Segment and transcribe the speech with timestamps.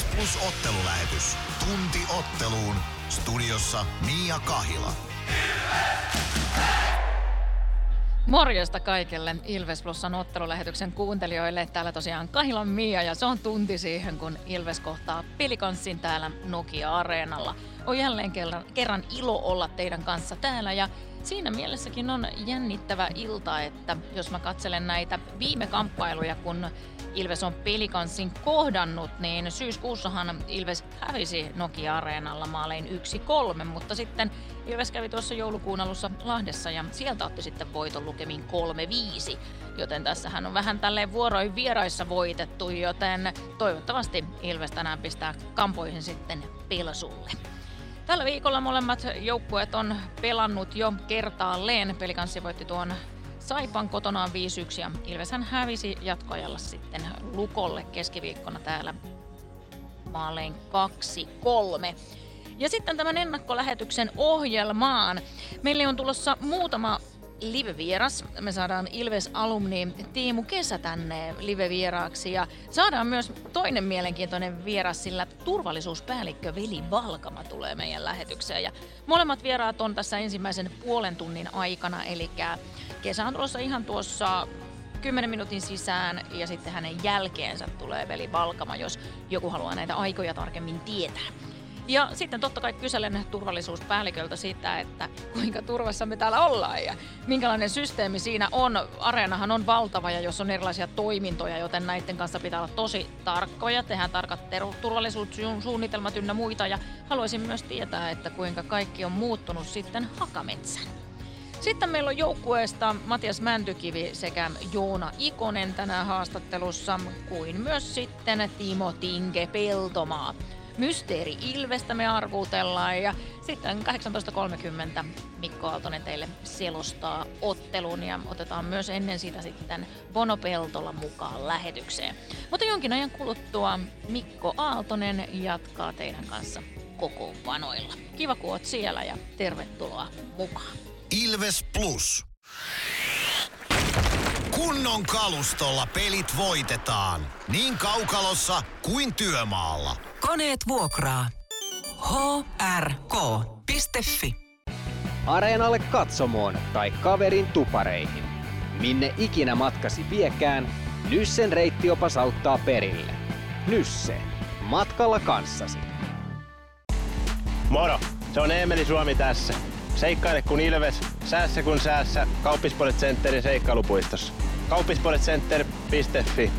[0.00, 1.36] Ilves Plus ottelulähetys.
[1.60, 2.76] Tunti otteluun.
[3.08, 4.92] Studiossa Mia Kahila.
[8.26, 11.66] Morjesta kaikille Ilves Plusan ottelulähetyksen kuuntelijoille.
[11.66, 17.54] Täällä tosiaan Kahilan Mia ja se on tunti siihen, kun Ilves kohtaa pelikanssin täällä Nokia-areenalla.
[17.86, 20.88] On jälleen kerran, kerran ilo olla teidän kanssa täällä ja
[21.22, 26.66] siinä mielessäkin on jännittävä ilta, että jos mä katselen näitä viime kamppailuja, kun
[27.14, 33.00] Ilves on pelikanssin kohdannut, niin syyskuussahan Ilves hävisi Nokia-areenalla maalein
[33.60, 34.30] 1-3, mutta sitten
[34.66, 38.44] Ilves kävi tuossa joulukuun alussa Lahdessa ja sieltä otti sitten voiton lukemin
[39.32, 39.38] 3-5.
[39.78, 46.44] Joten tässähän on vähän tälleen vuoroin vieraissa voitettu, joten toivottavasti Ilves tänään pistää kampoihin sitten
[46.68, 47.30] pelsulle.
[48.06, 51.96] Tällä viikolla molemmat joukkueet on pelannut jo kertaalleen.
[51.96, 52.94] Pelikanssi voitti tuon
[53.38, 54.32] Saipan kotonaan 5-1
[54.80, 57.02] ja Ilveshän hävisi jatkoajalla sitten
[57.34, 58.94] Lukolle keskiviikkona täällä
[60.12, 60.54] maalein
[61.92, 61.96] 2-3.
[62.58, 65.20] Ja sitten tämän ennakkolähetyksen ohjelmaan.
[65.62, 66.98] Meille on tulossa muutama
[67.40, 68.24] live-vieras.
[68.40, 76.54] Me saadaan Ilves-alumni Tiimu Kesä tänne live-vieraaksi ja saadaan myös toinen mielenkiintoinen vieras, sillä turvallisuuspäällikkö
[76.54, 78.62] Veli Valkama tulee meidän lähetykseen.
[78.62, 78.72] Ja
[79.06, 82.30] molemmat vieraat on tässä ensimmäisen puolen tunnin aikana, eli
[83.02, 84.48] Kesä on tulossa ihan tuossa
[85.02, 88.98] 10 minuutin sisään ja sitten hänen jälkeensä tulee Veli Valkama, jos
[89.30, 91.49] joku haluaa näitä aikoja tarkemmin tietää.
[91.90, 96.94] Ja sitten totta kai kyselen turvallisuuspäälliköltä sitä, että kuinka turvassa me täällä ollaan ja
[97.26, 98.88] minkälainen systeemi siinä on.
[98.98, 103.82] Areenahan on valtava ja jos on erilaisia toimintoja, joten näiden kanssa pitää olla tosi tarkkoja.
[103.82, 104.40] Tehdään tarkat
[104.80, 110.86] turvallisuussuunnitelmat ynnä muita ja haluaisin myös tietää, että kuinka kaikki on muuttunut sitten Hakametsän.
[111.60, 118.92] Sitten meillä on joukkueesta Matias Mäntykivi sekä Joona Ikonen tänään haastattelussa, kuin myös sitten Timo
[118.92, 120.34] Tinke Peltomaa.
[120.80, 123.14] Mysteeri Ilvestä me arvuutellaan ja
[123.46, 123.78] sitten
[125.00, 125.04] 18.30
[125.38, 132.16] Mikko Aaltonen teille selostaa ottelun ja otetaan myös ennen sitä sitten Bono Peltola mukaan lähetykseen.
[132.50, 136.62] Mutta jonkin ajan kuluttua Mikko Aaltonen jatkaa teidän kanssa
[136.96, 137.94] kokoonpanoilla.
[138.16, 140.76] Kiva kun oot siellä ja tervetuloa mukaan.
[141.22, 142.24] Ilves Plus.
[144.50, 147.32] Kunnon kalustolla pelit voitetaan.
[147.48, 150.09] Niin kaukalossa kuin työmaalla.
[150.20, 151.26] Koneet vuokraa.
[152.78, 154.34] hrk.fi
[155.26, 158.24] Areenalle katsomoon tai kaverin tupareihin.
[158.80, 160.68] Minne ikinä matkasi viekään,
[161.10, 163.12] Nyssen reittiopas auttaa perille.
[163.66, 164.16] Nysse.
[164.60, 165.78] Matkalla kanssasi.
[167.68, 168.00] Moro!
[168.34, 169.54] Se on Eemeli Suomi tässä.
[169.94, 172.26] Seikkaile kun ilves, säässä kun säässä.
[172.42, 174.32] Kauppispoilet Centerin seikkailupuistossa.
[174.68, 176.52] Kauppispoiletcenter.fi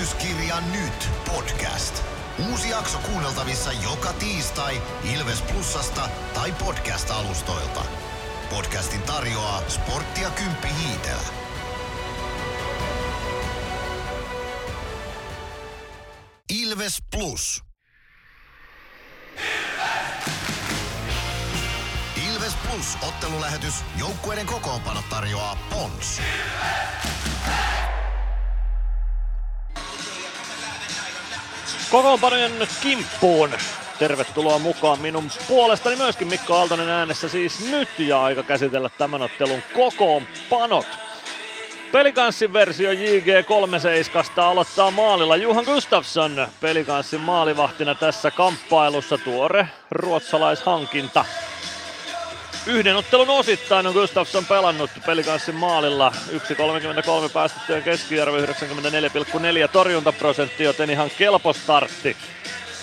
[0.00, 2.02] Ilvestyskirja nyt podcast.
[2.50, 4.82] Uusi jakso kuunneltavissa joka tiistai
[5.14, 7.84] Ilves Plusasta tai podcast-alustoilta.
[8.50, 11.28] Podcastin tarjoaa Sporttia Kymppi Hiitellä.
[16.48, 17.62] Ilves Plus.
[22.28, 23.74] Ilves Plus ottelulähetys.
[23.96, 26.20] Joukkueiden kokoonpano tarjoaa Pons.
[31.90, 33.50] Kokoonpanojen kimppuun.
[33.98, 39.62] Tervetuloa mukaan minun puolestani myöskin Mikko Aaltonen äänessä siis nyt ja aika käsitellä tämän ottelun
[39.74, 40.86] kokoonpanot.
[41.92, 51.24] Pelikanssin versio JG37 aloittaa maalilla Juhan Gustafsson pelikanssin maalivahtina tässä kamppailussa tuore ruotsalaishankinta.
[52.66, 61.10] Yhden ottelun osittain on Gustafsson pelannut pelikanssin maalilla 1.33 päästettyjen keskiarvo 94,4 torjuntaprosentti, joten ihan
[61.18, 62.16] kelpo startti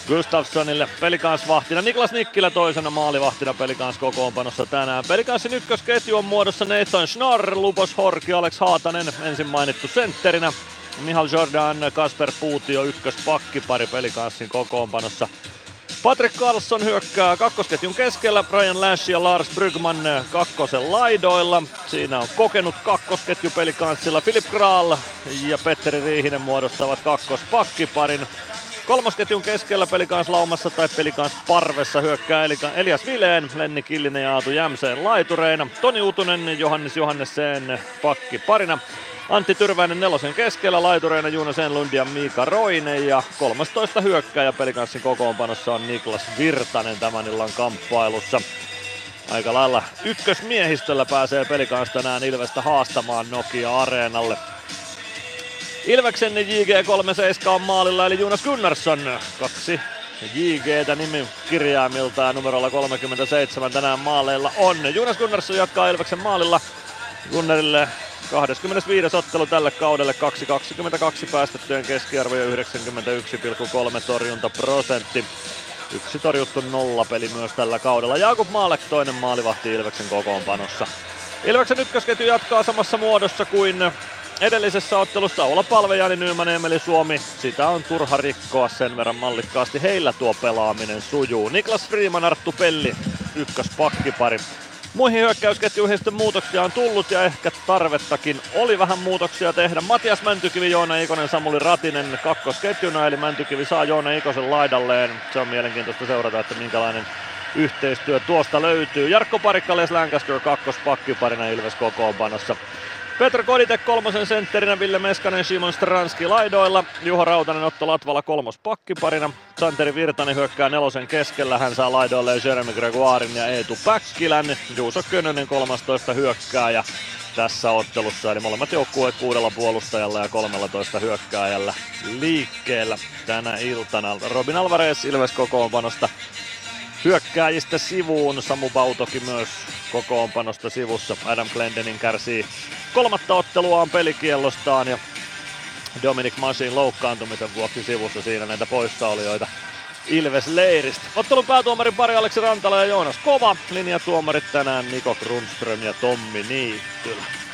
[0.07, 1.81] Gustafssonille pelikansvahtina.
[1.81, 5.03] Niklas Nikkilä toisena maalivahtina pelikans kokoonpanossa tänään.
[5.07, 10.53] Pelikanssin ykkösketju on muodossa Nathan Schnorr, Lupos Horki, Alex Haatanen ensin mainittu sentterinä.
[11.01, 15.27] Mihal Jordan, Kasper Puutio ykköspakkipari pelikanssin kokoonpanossa.
[16.03, 19.97] Patrick Carlson hyökkää kakkosketjun keskellä, Brian Lash ja Lars Brygman
[20.31, 21.63] kakkosen laidoilla.
[21.87, 24.21] Siinä on kokenut kakkosketju pelikanssilla.
[24.21, 24.97] Philip Graal
[25.47, 28.27] ja Petteri Riihinen muodostavat kakkospakkiparin.
[28.87, 32.45] Kolmosketjun keskellä pelikans laumassa tai pelikans parvessa hyökkää
[32.75, 35.67] Elias Vileen, Lenni Killinen ja Aatu Jämseen laitureina.
[35.81, 38.79] Toni Utunen, Johannes Johannesseen pakki parina.
[39.29, 45.73] Antti Tyrväinen nelosen keskellä, laitureina Juuna Senlund ja Miika Roine ja 13 hyökkääjä pelikanssin kokoonpanossa
[45.73, 48.41] on Niklas Virtanen tämän illan kamppailussa.
[49.31, 54.37] aika lailla ykkösmiehistöllä pääsee pelikanssa tänään Ilvestä haastamaan Nokia Areenalle.
[55.87, 59.19] Ilveksen JG37 on maalilla eli Jonas Gunnarsson.
[59.39, 59.79] Kaksi
[60.33, 64.95] JGtä nimi kirjaimiltaan numerolla 37 tänään maaleilla on.
[64.95, 66.61] Jonas Gunnarsson jatkaa Ilveksen maalilla.
[67.31, 67.87] Gunnarille
[68.31, 69.17] 25.
[69.17, 70.15] ottelu tälle kaudelle
[71.23, 75.25] 2.22 päästettyjen keskiarvo ja 91,3 torjuntaprosentti.
[75.95, 78.17] Yksi torjuttu nollapeli myös tällä kaudella.
[78.17, 80.87] Jakub Maalek toinen maalivahti Ilveksen kokoonpanossa.
[81.43, 83.91] Ilveksen ykkösketju jatkaa samassa muodossa kuin
[84.41, 87.21] edellisessä ottelussa Oula Palve, Jani Nyman, Emeli Suomi.
[87.41, 89.81] Sitä on turha rikkoa sen verran mallikkaasti.
[89.81, 91.49] Heillä tuo pelaaminen sujuu.
[91.49, 92.95] Niklas Freeman, Arttu Pelli,
[93.35, 94.37] ykköspakkipari.
[94.97, 99.81] Muihin hyökkäysketjuihin sitten muutoksia on tullut ja ehkä tarvettakin oli vähän muutoksia tehdä.
[99.81, 105.11] Matias Mäntykivi, Joona Ikonen, Samuli Ratinen kakkosketjuna, eli Mäntykivi saa Joona Ikosen laidalleen.
[105.33, 107.03] Se on mielenkiintoista seurata, että minkälainen
[107.55, 109.09] yhteistyö tuosta löytyy.
[109.09, 112.55] Jarkko Parikka, Les Lancaster kakkospakkiparina Ilves kokoonpanossa.
[113.19, 119.29] Petro Koditek kolmosen sentterinä, Ville Meskanen, Simon Stranski laidoilla, Juho Rautanen Otto Latvala kolmos pakkiparina,
[119.59, 125.47] Santeri Virtanen hyökkää nelosen keskellä, hän saa laidoille Jeremy Gregoirin ja Eetu Päkkilän, Juuso Könönen
[125.47, 126.83] 13 hyökkääjä
[127.35, 131.73] tässä ottelussa, eli molemmat joukkueet kuudella puolustajalla ja 13 hyökkääjällä
[132.19, 134.17] liikkeellä tänä iltana.
[134.29, 136.09] Robin Alvarez Ilves kokoonpanosta
[137.05, 138.43] hyökkääjistä sivuun.
[138.43, 139.49] Samu Bautoki myös
[139.91, 141.17] kokoonpanosta sivussa.
[141.25, 142.45] Adam Glendening kärsii
[142.93, 144.97] kolmatta otteluaan pelikiellostaan ja
[146.03, 149.47] Dominic Masin loukkaantumisen vuoksi sivussa siinä näitä poissaolijoita
[150.07, 151.01] Ilves Leiristä.
[151.15, 153.55] Ottelun päätuomarin pari Aleksi Rantala ja Joonas Kova.
[153.71, 157.46] Linjatuomarit tänään Niko Grundström ja Tommi Niittylä.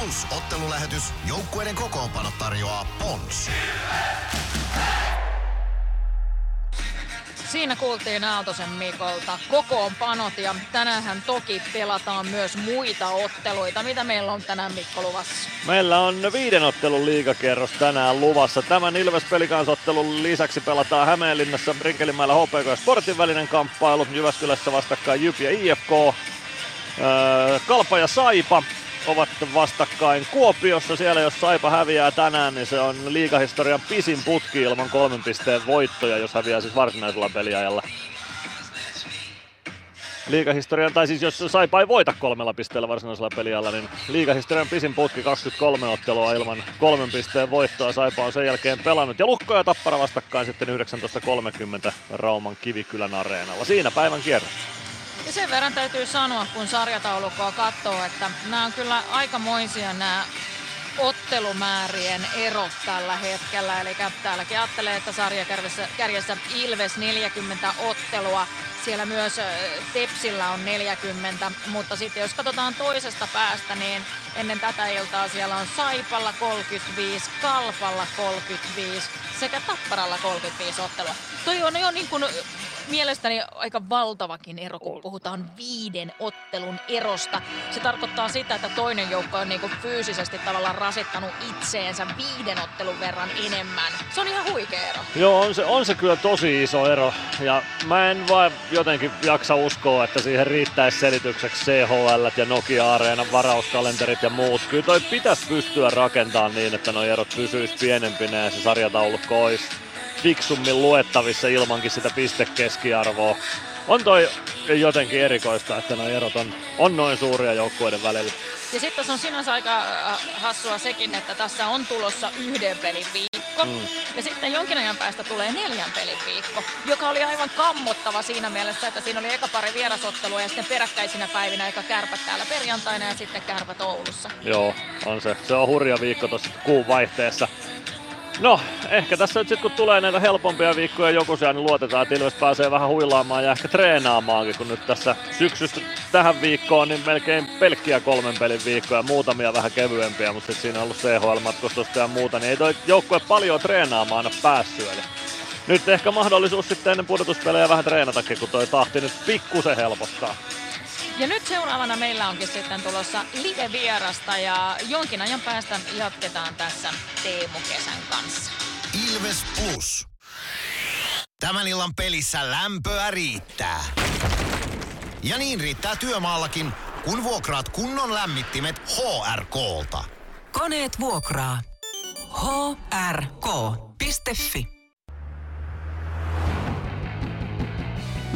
[0.00, 1.02] Plus ottelulähetys.
[1.28, 3.50] Joukkueiden kokoonpano tarjoaa Pons.
[7.52, 13.82] Siinä kuultiin Aaltosen Mikolta kokoonpanot ja tänään toki pelataan myös muita otteluita.
[13.82, 15.50] Mitä meillä on tänään Mikko luvassa?
[15.66, 18.62] Meillä on viiden ottelun liigakerros tänään luvassa.
[18.62, 24.06] Tämän Ilves pelikansottelun lisäksi pelataan Hämeenlinnassa Rinkelimäellä HPK ja Sportin välinen kamppailu.
[24.12, 25.90] Jyväskylässä vastakkain Jyp ja IFK.
[27.00, 28.62] Öö, Kalpa ja Saipa
[29.08, 30.96] ovat vastakkain Kuopiossa.
[30.96, 36.18] Siellä jos Saipa häviää tänään, niin se on liigahistorian pisin putki ilman kolmen pisteen voittoja,
[36.18, 37.82] jos häviää siis varsinaisella peliajalla.
[40.28, 45.22] Liigahistorian, tai siis jos Saipa ei voita kolmella pisteellä varsinaisella peliajalla, niin liigahistorian pisin putki
[45.22, 47.92] 23 ottelua ilman kolmen pisteen voittoa.
[47.92, 49.18] Saipa on sen jälkeen pelannut.
[49.18, 50.68] Ja Lukko ja Tappara vastakkain sitten
[51.86, 53.64] 19.30 Rauman Kivikylän areenalla.
[53.64, 54.50] Siinä päivän kierros.
[55.28, 60.24] Ja sen verran täytyy sanoa, kun sarjataulukkoa katsoo, että nämä on kyllä aikamoisia nämä
[60.98, 63.80] ottelumäärien erot tällä hetkellä.
[63.80, 68.46] Eli täälläkin ajattelee, että sarjakärjessä Ilves 40 ottelua,
[68.84, 69.40] siellä myös
[69.92, 75.66] Tepsillä on 40, mutta sitten jos katsotaan toisesta päästä, niin ennen tätä iltaa siellä on
[75.76, 79.08] Saipalla 35, Kalpalla 35
[79.40, 81.14] sekä Tapparalla 35 ottelua.
[81.44, 82.24] Toi on jo niin kuin
[82.90, 87.42] mielestäni aika valtavakin ero, kun puhutaan viiden ottelun erosta.
[87.70, 93.28] Se tarkoittaa sitä, että toinen joukko on niin fyysisesti tavallaan rasittanut itseensä viiden ottelun verran
[93.46, 93.92] enemmän.
[94.14, 95.00] Se on ihan huikea ero.
[95.16, 97.12] Joo, on se, on se kyllä tosi iso ero.
[97.40, 103.32] Ja mä en vaan jotenkin jaksa uskoa, että siihen riittäisi selitykseksi CHL ja Nokia Areenan
[103.32, 104.60] varauskalenterit ja muut.
[104.70, 109.64] Kyllä toi pitäisi pystyä rakentamaan niin, että nuo erot pysyisi pienempinä ja se sarjataulukko olisi
[110.22, 113.36] fiksummin luettavissa ilmankin sitä pistekeskiarvoa.
[113.88, 114.28] On toi
[114.68, 118.32] jotenkin erikoista, että nuo erot on, on noin suuria joukkueiden välillä.
[118.72, 123.06] Ja sitten tässä on sinänsä aika äh, hassua sekin, että tässä on tulossa yhden pelin
[123.12, 123.64] viikko.
[123.64, 123.80] Mm.
[124.16, 128.88] Ja sitten jonkin ajan päästä tulee neljän pelin viikko, joka oli aivan kammottava siinä mielessä,
[128.88, 133.14] että siinä oli eka pari vierasottelua ja sitten peräkkäisinä päivinä eka kärpät täällä perjantaina ja
[133.14, 134.30] sitten kärpät Oulussa.
[134.42, 134.74] Joo,
[135.06, 135.36] on se.
[135.48, 137.48] Se on hurja viikko tuossa kuun vaihteessa.
[138.40, 142.14] No, ehkä tässä nyt sitten kun tulee näitä helpompia viikkoja joku siellä, niin luotetaan, että
[142.14, 145.80] Ilves pääsee vähän huilaamaan ja ehkä treenaamaankin, kun nyt tässä syksystä
[146.12, 150.82] tähän viikkoon niin melkein pelkkiä kolmen pelin viikkoja, muutamia vähän kevyempiä, mutta sitten siinä on
[150.82, 154.92] ollut CHL-matkustusta ja muuta, niin ei toi joukkue paljon treenaamaan aina päässyt.
[154.92, 155.02] Eli
[155.66, 160.34] nyt ehkä mahdollisuus sitten ennen pudotuspelejä vähän treenatakin, kun toi tahti nyt pikkusen helpottaa.
[161.18, 166.90] Ja nyt seuraavana meillä onkin sitten tulossa live-vierasta ja jonkin ajan päästä jatketaan tässä
[167.22, 168.50] Teemu Kesän kanssa.
[169.08, 170.06] Ilves Plus.
[171.40, 173.84] Tämän illan pelissä lämpöä riittää.
[175.22, 176.72] Ja niin riittää työmaallakin,
[177.04, 180.04] kun vuokraat kunnon lämmittimet HRK-lta.
[180.52, 181.60] Koneet vuokraa.
[182.92, 184.77] hrk.fi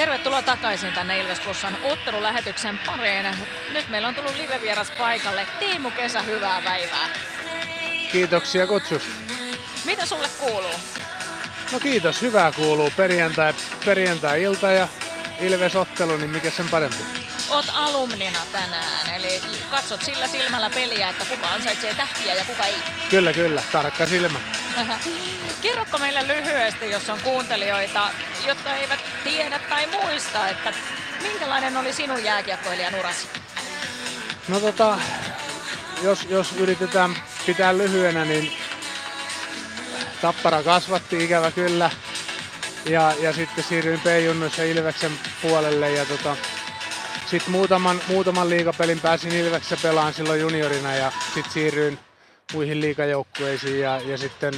[0.00, 3.26] Tervetuloa takaisin tänne Ilves Plusan ottelulähetyksen pariin.
[3.72, 5.46] Nyt meillä on tullut live-vieras paikalle.
[5.58, 7.08] Tiimu Kesä, hyvää päivää.
[8.12, 9.10] Kiitoksia kutsusta.
[9.84, 10.74] Mitä sulle kuuluu?
[11.72, 12.92] No kiitos, hyvää kuuluu.
[12.96, 13.54] Perjantai,
[13.84, 14.88] perjantai-ilta ja
[15.40, 17.29] Ilves-ottelu, niin mikä sen parempi?
[17.50, 19.40] Oot alumnina tänään, eli
[19.70, 22.74] katsot sillä silmällä peliä, että kuka ansaitsee tähtiä ja kuka ei.
[23.10, 24.38] Kyllä, kyllä, tarkka silmä.
[25.62, 28.10] Kerrotko meille lyhyesti, jos on kuuntelijoita,
[28.46, 30.72] jotka eivät tiedä tai muista, että
[31.22, 33.28] minkälainen oli sinun jääkiekkoilijan urasi?
[34.48, 34.98] No tota,
[36.02, 37.16] jos, jos yritetään
[37.46, 38.52] pitää lyhyenä, niin
[40.20, 41.90] Tappara kasvatti ikävä kyllä.
[42.84, 46.36] Ja, ja sitten siirryin P-junnuissa Ilveksen puolelle ja tota,
[47.30, 51.98] sitten muutaman, muutaman liigapelin pääsin Ilveksessä pelaan silloin juniorina ja sitten siirryin
[52.52, 54.54] muihin liigajoukkueisiin ja, ja sitten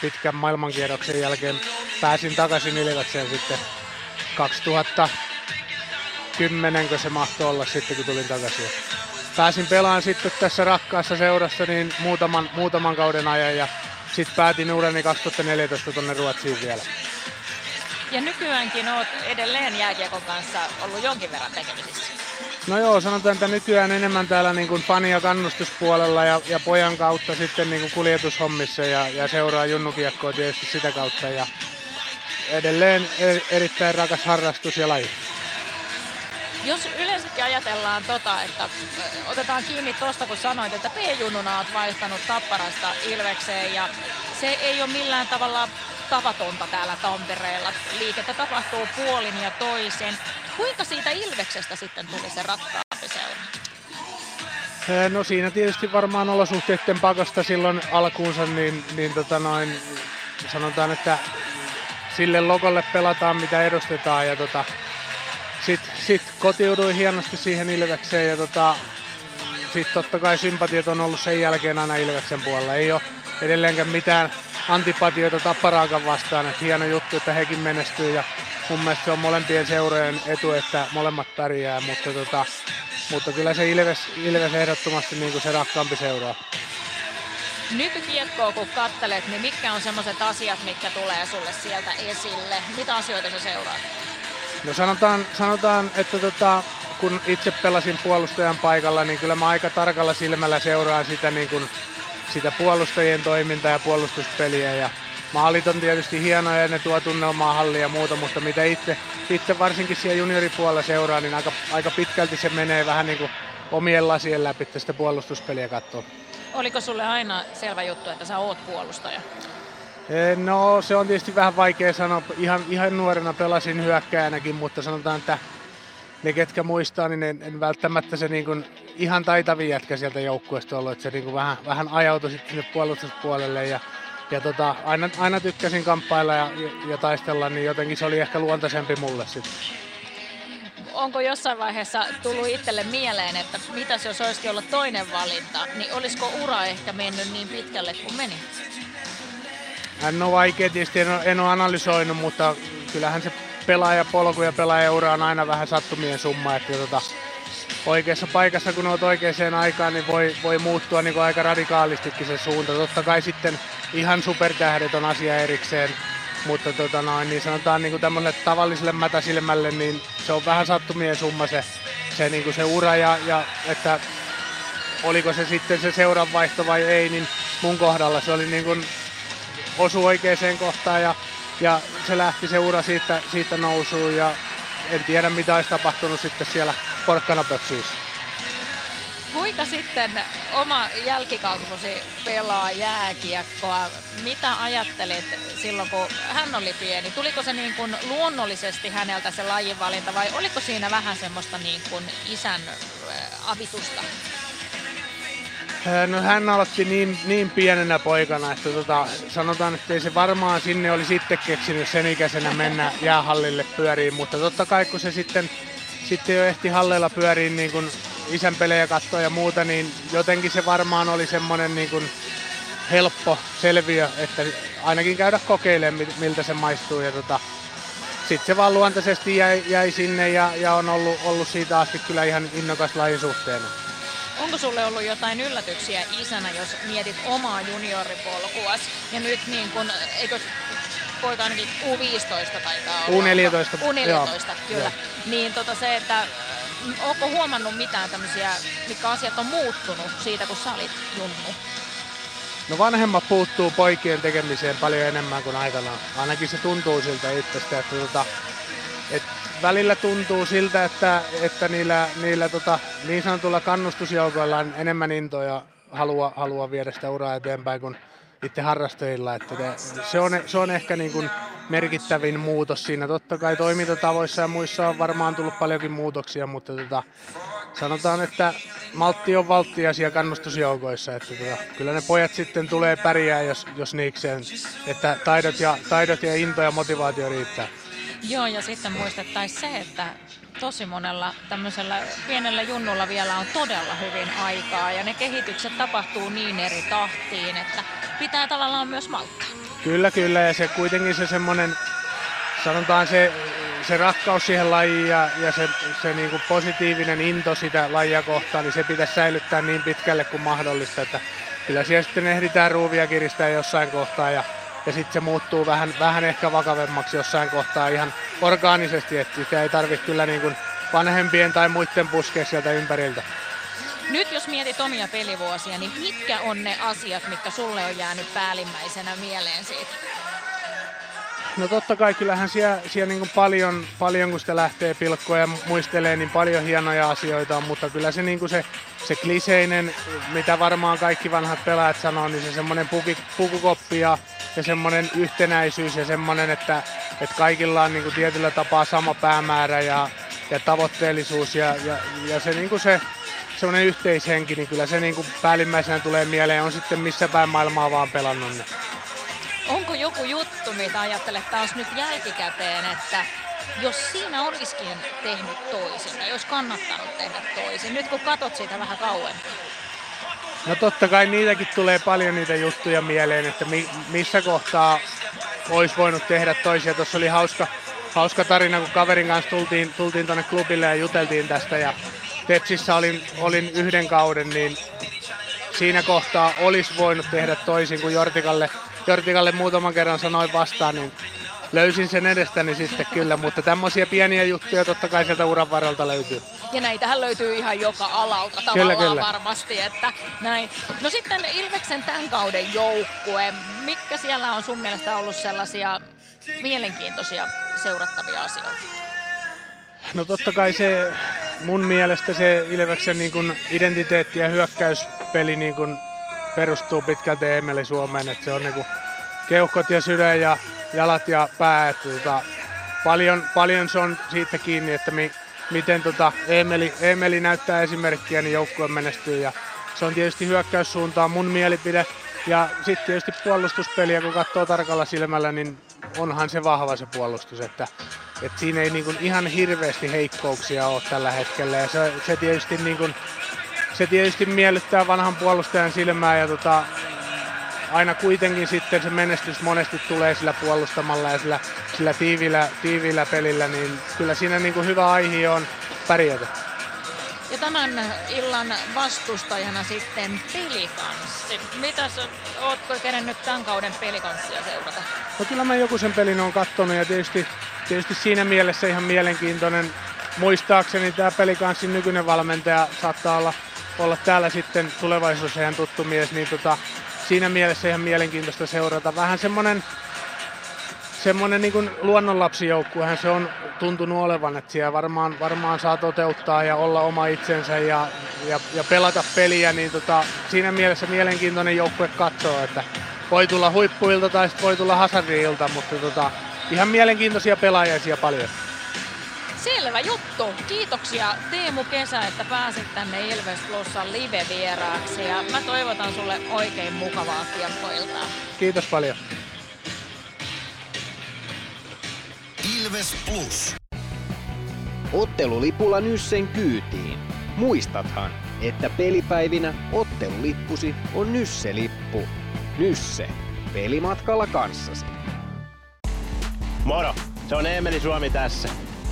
[0.00, 1.60] pitkän maailmankierroksen jälkeen
[2.00, 3.58] pääsin takaisin Ilvekseen sitten
[4.36, 8.66] 2010, kun se mahtoi olla sitten, kun tulin takaisin.
[9.36, 13.68] Pääsin pelaan sitten tässä rakkaassa seurassa niin muutaman, muutaman kauden ajan ja
[14.12, 16.82] sitten päätin urani 2014 tuonne Ruotsiin vielä.
[18.14, 22.12] Ja nykyäänkin oot edelleen jääkiekon kanssa ollut jonkin verran tekemisissä.
[22.66, 26.96] No joo, sanotaan, että nykyään enemmän täällä niin kuin fani- ja kannustuspuolella ja, ja pojan
[26.96, 31.28] kautta sitten niin kuin kuljetushommissa ja, ja seuraa junnukiekkoa tietysti sitä kautta.
[31.28, 31.46] Ja
[32.50, 35.10] edelleen er, erittäin rakas harrastus ja laji.
[36.64, 38.68] Jos yleensäkin ajatellaan tota, että
[39.26, 43.88] otetaan kiinni tuosta, kun sanoit, että P-junnuna olet vaihtanut Tapparasta Ilvekseen ja
[44.40, 45.68] se ei ole millään tavalla
[46.14, 47.72] tavatonta täällä Tampereella.
[47.98, 50.18] Liikettä tapahtuu puolin ja toisin.
[50.56, 53.40] Kuinka siitä Ilveksestä sitten tuli se rakkaampi seura?
[55.08, 59.80] No siinä tietysti varmaan olosuhteiden pakosta silloin alkuunsa, niin, niin tota noin,
[60.52, 61.18] sanotaan, että
[62.16, 64.64] sille logolle pelataan mitä edustetaan ja tota,
[65.66, 68.76] sitten sit kotiuduin hienosti siihen Ilvekseen ja tota,
[69.72, 72.74] sitten totta kai sympatiot on ollut sen jälkeen aina Ilveksen puolella.
[72.74, 73.02] Ei ole
[73.42, 74.32] edelleenkään mitään
[74.68, 76.46] antipatioita Tapparaakan vastaan.
[76.46, 78.24] Et hieno juttu, että hekin menestyy ja
[78.68, 82.44] mun mielestä se on molempien seurojen etu, että molemmat pärjää, mutta, tota,
[83.10, 86.34] mutta kyllä se Ilves, Ilves ehdottomasti niin kuin se rakkaampi seuraa.
[87.70, 92.56] Nykykiekkoa kun kattelet, niin mitkä on sellaiset asiat, mitkä tulee sulle sieltä esille?
[92.76, 93.78] Mitä asioita sä seuraat?
[94.64, 96.62] No sanotaan, sanotaan että tota,
[97.00, 101.68] kun itse pelasin puolustajan paikalla, niin kyllä mä aika tarkalla silmällä seuraan sitä, niin kuin,
[102.32, 104.74] sitä puolustajien toimintaa ja puolustuspeliä.
[104.74, 104.90] Ja
[105.32, 108.96] maalit on tietysti hienoja ja ne tuo tunnelmaa halliin ja muuta, mutta mitä itse,
[109.30, 113.30] itse varsinkin siellä junioripuolella seuraa, niin aika, aika pitkälti se menee vähän niin kuin
[113.72, 116.02] omien lasien läpi tästä puolustuspeliä katsoa.
[116.54, 119.20] Oliko sulle aina selvä juttu, että sä oot puolustaja?
[120.36, 122.22] No se on tietysti vähän vaikea sanoa.
[122.38, 125.38] Ihan, ihan nuorena pelasin hyökkäänäkin, mutta sanotaan, että
[126.24, 128.64] ne ketkä muistaa, niin en, en välttämättä se niin kuin
[128.96, 132.66] ihan taitavin jätkä sieltä joukkueesta ollut, että se niin kuin vähän, vähän ajautui sitten sinne
[132.72, 133.80] puolustuspuolelle ja,
[134.30, 138.38] ja tota, aina, aina tykkäsin kamppailla ja, ja, ja, taistella, niin jotenkin se oli ehkä
[138.38, 139.52] luontaisempi mulle sitten.
[140.92, 146.30] Onko jossain vaiheessa tullut itselle mieleen, että mitäs jos olisikin ollut toinen valinta, niin olisiko
[146.42, 148.34] ura ehkä mennyt niin pitkälle kuin meni?
[150.00, 152.56] Hän on vaikea, tietysti en ole, en ole analysoinut, mutta
[152.92, 153.32] kyllähän se
[153.66, 157.00] pelaajapolku ja pelaajaura on aina vähän sattumien summa, että tota,
[157.86, 162.38] oikeassa paikassa kun olet oikeaan aikaan, niin voi, voi muuttua niin kuin aika radikaalistikin se
[162.38, 162.72] suunta.
[162.72, 163.58] Totta kai sitten
[163.92, 165.90] ihan supertähdet on asia erikseen,
[166.46, 171.16] mutta tota noin, niin sanotaan niin kuin tämmöiselle tavalliselle mätäsilmälle, niin se on vähän sattumien
[171.16, 171.64] summa se,
[172.16, 174.00] se, niin kuin se ura ja, ja että
[175.02, 177.28] oliko se sitten se seuranvaihto vai ei, niin
[177.62, 178.86] mun kohdalla se oli niin kuin
[179.78, 181.14] osui oikeaan kohtaan ja,
[181.60, 184.32] ja se lähti se ura siitä, siitä nousuun ja
[184.90, 186.74] en tiedä mitä olisi tapahtunut sitten siellä
[187.06, 187.92] porkkanapöksyissä.
[189.32, 190.10] Kuinka sitten
[190.52, 193.86] oma jälkikasvusi pelaa jääkiekkoa?
[194.22, 195.24] Mitä ajattelit
[195.62, 197.10] silloin, kun hän oli pieni?
[197.10, 202.04] Tuliko se niin kuin luonnollisesti häneltä se lajinvalinta vai oliko siinä vähän semmoista niin kuin
[202.26, 202.60] isän
[203.46, 204.02] avitusta?
[206.06, 210.92] No hän aloitti niin, niin pienenä poikana, että tota, sanotaan, että ei se varmaan sinne
[210.92, 215.50] oli sitten keksinyt sen ikäisenä mennä jäähallille pyöriin, mutta totta kai kun se sitten,
[216.04, 217.90] sitten jo ehti halleilla pyöriin niin kun
[218.30, 222.02] isän pelejä katsoa ja muuta, niin jotenkin se varmaan oli semmoinen niin kun
[222.90, 224.42] helppo selviö, että
[224.82, 227.00] ainakin käydä kokeilemaan, miltä se maistuu.
[227.00, 227.40] Ja tota,
[228.28, 232.24] sitten se vaan luontaisesti jäi, jäi sinne ja, ja on ollut, ollut siitä asti kyllä
[232.24, 233.62] ihan innokas lajin suhteen.
[234.38, 238.80] Onko sulle ollut jotain yllätyksiä isänä, jos mietit omaa junioripolkuas?
[239.12, 240.40] Ja nyt niin kun, eikö
[241.20, 243.24] poika ainakin U15 taitaa olla?
[243.24, 243.78] U14.
[243.78, 244.28] U14, joo.
[244.68, 244.80] kyllä.
[244.80, 244.90] Joo.
[245.26, 246.26] Niin tota se, että
[247.02, 248.50] onko huomannut mitään tämmöisiä,
[248.88, 251.54] mitkä asiat on muuttunut siitä, kun sä olit junnu?
[252.68, 255.98] No vanhemmat puuttuu poikien tekemiseen paljon enemmän kuin aikanaan.
[256.16, 258.24] Ainakin se tuntuu siltä itsestä, että tota,
[259.10, 259.22] et
[259.64, 266.32] välillä tuntuu siltä, että, että niillä, niillä tota, niin sanotulla kannustusjoukoilla on enemmän intoja halua,
[266.36, 267.96] halua viedä sitä uraa eteenpäin kuin
[268.42, 269.34] itse harrastajilla.
[269.34, 269.72] Että te,
[270.10, 271.30] se, on, se on ehkä niin kuin
[271.68, 273.08] merkittävin muutos siinä.
[273.08, 277.02] Totta kai toimintatavoissa ja muissa on varmaan tullut paljonkin muutoksia, mutta tota,
[277.74, 278.54] sanotaan, että
[278.94, 281.16] maltti on valtti asia kannustusjoukoissa.
[281.16, 284.42] Että tota, kyllä ne pojat sitten tulee pärjää, jos, jos niikseen,
[284.86, 287.68] että taidot ja, taidot ja into ja motivaatio riittää.
[288.28, 290.06] Joo, ja sitten muistettaisiin se, että
[290.60, 296.60] tosi monella tämmöisellä pienellä junnulla vielä on todella hyvin aikaa ja ne kehitykset tapahtuu niin
[296.60, 297.84] eri tahtiin, että
[298.18, 299.48] pitää tavallaan myös malttaa.
[299.84, 301.76] Kyllä, kyllä ja se kuitenkin se semmoinen,
[302.64, 303.32] sanotaan se,
[303.88, 305.68] se rakkaus siihen lajiin ja, ja se,
[306.02, 310.42] se niin kuin positiivinen into sitä lajia kohtaan, niin se pitäisi säilyttää niin pitkälle kuin
[310.42, 311.20] mahdollista, että
[311.66, 314.44] kyllä siellä sitten ehditään ruuvia kiristää jossain kohtaa ja
[314.86, 319.68] ja sitten se muuttuu vähän, vähän ehkä vakavemmaksi jossain kohtaa ihan orgaanisesti, että sitä ei
[319.68, 320.56] tarvitse kyllä niin kuin
[320.92, 323.22] vanhempien tai muiden puskea sieltä ympäriltä.
[324.10, 329.16] Nyt jos mietit omia pelivuosia, niin mitkä on ne asiat, mitkä sulle on jäänyt päällimmäisenä
[329.16, 329.94] mieleen siitä?
[331.56, 336.16] No totta kai kyllähän siellä, siellä niin paljon, paljon, kun sitä lähtee pilkkoa ja muistelee,
[336.16, 338.64] niin paljon hienoja asioita on, mutta kyllä se, niin se,
[339.04, 339.94] se kliseinen,
[340.32, 342.90] mitä varmaan kaikki vanhat pelaajat sanoo, niin se semmoinen
[343.36, 344.18] pukukoppi ja,
[344.56, 346.82] ja semmoinen yhtenäisyys ja semmoinen, että,
[347.20, 350.08] että kaikilla on niin tietyllä tapaa sama päämäärä ja,
[350.50, 353.00] ja tavoitteellisuus ja, ja, ja se, niin se
[353.56, 357.90] semmoinen yhteishenki, niin kyllä se niin kuin päällimmäisenä tulee mieleen, on sitten missä päin maailmaa
[357.90, 358.52] vaan pelannut.
[358.52, 358.64] Niin
[359.68, 363.24] onko joku juttu, mitä ajattelet taas nyt jälkikäteen, että
[363.80, 368.98] jos siinä olisikin tehnyt toisin, tai jos kannattanut tehdä toisin, nyt kun katot siitä vähän
[368.98, 369.44] kauemmin?
[370.66, 374.98] No totta kai niitäkin tulee paljon niitä juttuja mieleen, että mi- missä kohtaa
[375.70, 376.94] olisi voinut tehdä toisia.
[376.94, 377.66] Tuossa oli hauska,
[378.14, 381.94] hauska tarina, kun kaverin kanssa tultiin, tultiin tuonne klubille ja juteltiin tästä ja
[382.46, 384.76] Tepsissä olin, olin yhden kauden, niin
[385.78, 388.70] siinä kohtaa olisi voinut tehdä toisin kuin Jortikalle
[389.06, 391.12] Jortikalle muutaman kerran sanoin vastaan, niin
[391.72, 396.42] löysin sen edestäni sitten kyllä, mutta tämmöisiä pieniä juttuja totta kai sieltä uran varrelta löytyy.
[396.72, 399.22] Ja näitähän löytyy ihan joka alalta tavallaan kyllä, kyllä.
[399.22, 400.70] varmasti, että näin.
[401.00, 406.00] No sitten Ilveksen tämän kauden joukkue, mitkä siellä on sun mielestä ollut sellaisia
[406.62, 407.46] mielenkiintoisia
[407.82, 408.78] seurattavia asioita?
[410.14, 411.12] No totta kai se
[411.64, 415.98] mun mielestä se Ilveksen niin kuin identiteetti ja hyökkäyspeli niin kuin
[416.56, 418.86] perustuu pitkälti Emeli Suomeen, että se on niinku
[419.48, 420.56] keuhkot ja sydän ja
[420.94, 421.92] jalat ja pää.
[421.92, 422.42] Tota,
[423.04, 425.32] paljon, paljon se on siitä kiinni, että mi,
[425.70, 429.40] miten tota Emeli, Emeli näyttää esimerkkiä, niin joukkue menestyy.
[429.40, 429.52] Ja
[429.94, 432.06] se on tietysti hyökkäyssuuntaan mun mielipide.
[432.46, 435.78] Ja sitten tietysti puolustuspeliä, kun katsoo tarkalla silmällä, niin
[436.18, 437.88] onhan se vahva se puolustus, että,
[438.42, 441.76] että siinä ei niin kuin ihan hirveästi heikkouksia ole tällä hetkellä.
[441.76, 443.14] Ja se, se tietysti niin kuin
[443.94, 446.84] se tietysti miellyttää vanhan puolustajan silmää ja tota,
[447.92, 451.60] aina kuitenkin sitten se menestys monesti tulee sillä puolustamalla ja sillä,
[451.96, 455.66] sillä tiivillä, tiivillä pelillä, niin kyllä siinä niin kuin hyvä aihe on
[456.08, 456.46] pärjätä.
[457.50, 457.90] Ja tämän
[458.28, 461.60] illan vastustajana sitten pelikanssi.
[461.80, 462.20] Mitäs,
[462.60, 465.02] ootko kerennyt tämän kauden pelikanssia seurata?
[465.38, 467.46] No kyllä mä joku sen pelin on katsonut ja tietysti,
[467.88, 469.90] tietysti siinä mielessä ihan mielenkiintoinen.
[470.36, 473.54] Muistaakseni tämä pelikanssin nykyinen valmentaja saattaa olla
[473.98, 476.78] olla täällä sitten tulevaisuudessa ihan tuttu mies, niin tota,
[477.28, 479.16] siinä mielessä ihan mielenkiintoista seurata.
[479.16, 479.84] Vähän semmoinen
[481.24, 486.76] semmoinen niin kuin luonnonlapsijoukkuehan se on tuntunut olevan, että siellä varmaan, varmaan saa toteuttaa ja
[486.76, 488.06] olla oma itsensä ja,
[488.46, 492.84] ja, ja pelata peliä, niin tota, siinä mielessä mielenkiintoinen joukkue katsoo, että
[493.30, 496.30] voi tulla huippuilta tai voi tulla hazardilta, mutta tota,
[496.70, 498.48] ihan mielenkiintoisia pelaajia paljon.
[499.64, 500.44] Selvä juttu.
[500.68, 507.44] Kiitoksia Teemu Kesä, että pääsit tänne Ilves Plusan live-vieraaksi ja mä toivotan sulle oikein mukavaa
[507.56, 508.24] kiekkoiltaa.
[508.58, 509.16] Kiitos paljon.
[512.78, 513.74] Ilves Plus.
[515.12, 517.18] Ottelulipulla Nyssen kyytiin.
[517.56, 522.28] Muistathan, että pelipäivinä ottelulippusi on Nysse-lippu.
[522.78, 523.28] Nysse.
[523.72, 525.06] Pelimatkalla kanssasi.
[526.84, 527.14] Moro!
[527.48, 528.68] Se on Eemeli Suomi tässä.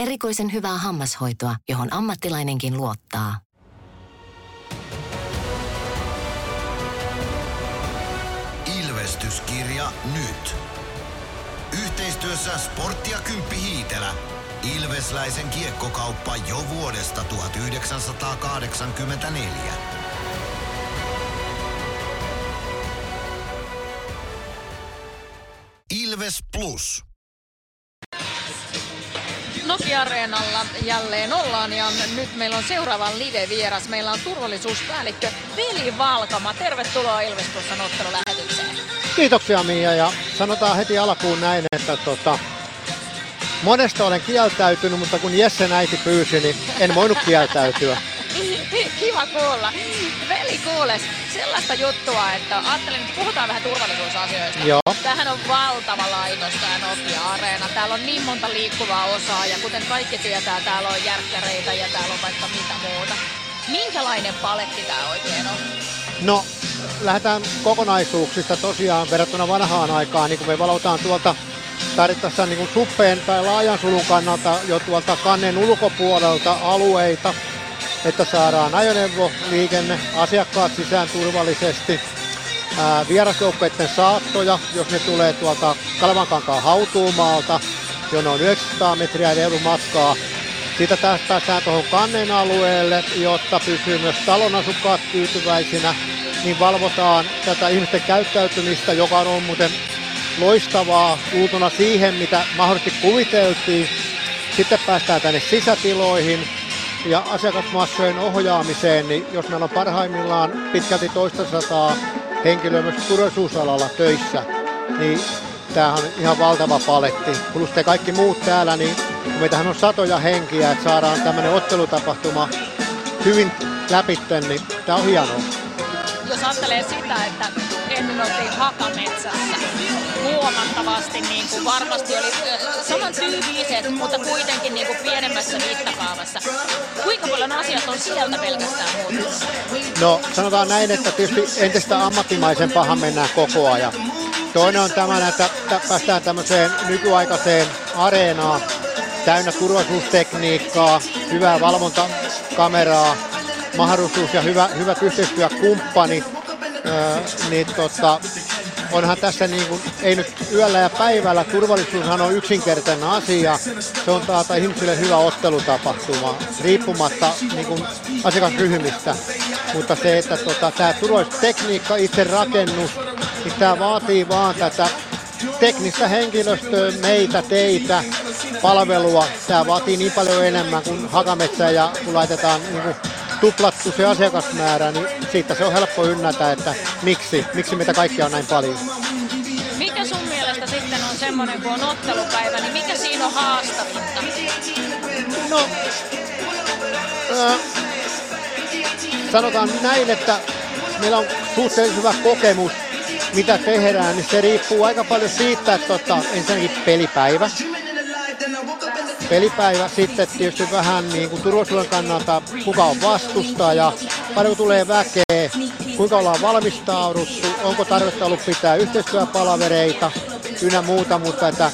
[0.00, 3.40] Erikoisen hyvää hammashoitoa, johon ammattilainenkin luottaa.
[8.78, 10.54] Ilvestyskirja nyt.
[11.84, 14.14] Yhteistyössä Sporttia Kymppi Hiitelä.
[14.76, 19.74] Ilvesläisen kiekkokauppa jo vuodesta 1984.
[25.90, 27.09] Ilves Plus.
[29.70, 31.84] Nokia-areenalla jälleen ollaan ja
[32.16, 33.88] nyt meillä on seuraava live-vieras.
[33.88, 36.54] Meillä on turvallisuuspäällikkö Veli Valkama.
[36.54, 38.76] Tervetuloa Ilves Plusan ottelulähetykseen.
[39.16, 42.38] Kiitoksia Mia ja sanotaan heti alkuun näin, että tota,
[43.62, 47.96] monesta olen kieltäytynyt, mutta kun Jesse äiti pyysi, niin en voinut kieltäytyä.
[49.00, 49.72] Kiva kuulla.
[50.28, 51.02] Veli kuules,
[51.34, 54.64] sellaista juttua, että ajattelin, että puhutaan vähän turvallisuusasioista.
[54.64, 54.80] Joo.
[55.02, 57.68] Tämähän on valtava laitos tämä Nokia-areena.
[57.74, 62.14] Täällä on niin monta liikkuvaa osaa ja kuten kaikki tietää, täällä on järkkäreitä ja täällä
[62.14, 63.14] on vaikka mitä muuta.
[63.68, 65.56] Minkälainen paletti tämä oikein on?
[66.20, 66.44] No,
[67.00, 71.34] lähdetään kokonaisuuksista tosiaan verrattuna vanhaan aikaan, niin kun me valotaan tuolta
[71.96, 77.34] tarvittaessa niin suppeen tai laajan sulun kannalta jo tuolta kannen ulkopuolelta alueita,
[78.04, 82.00] että saadaan ajoneuvoliikenne, asiakkaat sisään turvallisesti,
[82.78, 83.06] ää,
[83.96, 87.60] saattoja, jos ne tulee tuolta Kalvankankaan hautuumaalta,
[88.12, 89.30] jonne on 900 metriä
[89.62, 90.16] matkaa.
[90.78, 95.94] Siitä taas päästään tuohon kannen alueelle, jotta pysyy myös talon asukkaat tyytyväisinä,
[96.44, 99.70] niin valvotaan tätä ihmisten käyttäytymistä, joka on muuten
[100.38, 103.88] loistavaa uutuna siihen, mitä mahdollisesti kuviteltiin.
[104.56, 106.59] Sitten päästään tänne sisätiloihin
[107.06, 111.96] ja asiakasmassojen ohjaamiseen, niin jos meillä on parhaimmillaan pitkälti toista sataa
[112.44, 114.42] henkilöä myös turvallisuusalalla töissä,
[114.98, 115.20] niin
[115.74, 117.30] tämähän on ihan valtava paletti.
[117.52, 122.48] Plus te kaikki muut täällä, niin kun meitähän on satoja henkiä, että saadaan tämmöinen ottelutapahtuma
[123.24, 123.52] hyvin
[123.90, 125.40] läpitten, niin tämä on hienoa.
[126.28, 129.30] Jos ajattelee sitä, että ennen oltiin Hakametsässä
[130.22, 132.32] huomattavasti niin kuin varmasti oli
[132.88, 136.40] saman tyyliset, mutta kuitenkin niin kuin pienemmässä mittakaavassa.
[137.02, 139.44] Kuinka paljon asiat on sieltä pelkästään muuttunut?
[140.00, 143.92] No sanotaan näin, että tietysti entistä ammattimaisempaahan mennään koko ajan.
[144.52, 145.50] Toinen on tämä, että
[145.88, 148.60] päästään tämmöiseen nykyaikaiseen areenaan,
[149.24, 151.00] täynnä turvallisuustekniikkaa,
[151.32, 153.16] hyvää valvontakameraa,
[153.76, 156.24] mahdollisuus ja hyvä, hyvät yhteistyökumppani,
[156.86, 158.20] öö, niin tota,
[158.92, 163.58] onhan tässä niin kuin, ei nyt yöllä ja päivällä, turvallisuushan on yksinkertainen asia.
[164.04, 167.86] Se on taata ihmisille hyvä ottelutapahtuma, riippumatta niin kuin,
[168.24, 169.14] asiakasryhmistä.
[169.74, 172.90] Mutta se, että tota, tämä turvallisuustekniikka, itse rakennus,
[173.44, 174.88] niin tämä vaatii vaan tätä
[175.60, 178.04] teknistä henkilöstöä, meitä, teitä,
[178.62, 179.26] palvelua.
[179.48, 182.94] Tämä vaatii niin paljon enemmän kuin Hakametsä ja kun laitetaan niin kuin,
[183.40, 188.32] tuplattu se asiakasmäärä, niin siitä se on helppo ynnätä, että miksi, miksi meitä kaikkia on
[188.32, 188.78] näin paljon.
[189.78, 194.20] Mikä sun mielestä sitten on semmoinen, kun on ottelupäivä, niin mikä siinä on haastavinta?
[195.48, 195.58] No,
[197.40, 197.60] äh,
[199.32, 200.38] sanotaan näin, että
[201.00, 202.72] meillä on suhteellisen hyvä kokemus,
[203.34, 207.50] mitä tehdään, niin se riippuu aika paljon siitä, että tota, ensinnäkin pelipäivä,
[209.30, 209.88] pelipäivä.
[209.88, 213.92] Sitten tietysti vähän niin kuin turvallisuuden kannalta, kuka on vastustaja,
[214.34, 215.50] paljon tulee väkeä,
[215.96, 220.10] kuinka ollaan valmistauduttu, onko tarvetta ollut pitää yhteistyöpalavereita
[220.62, 221.70] ynnä muuta, mutta että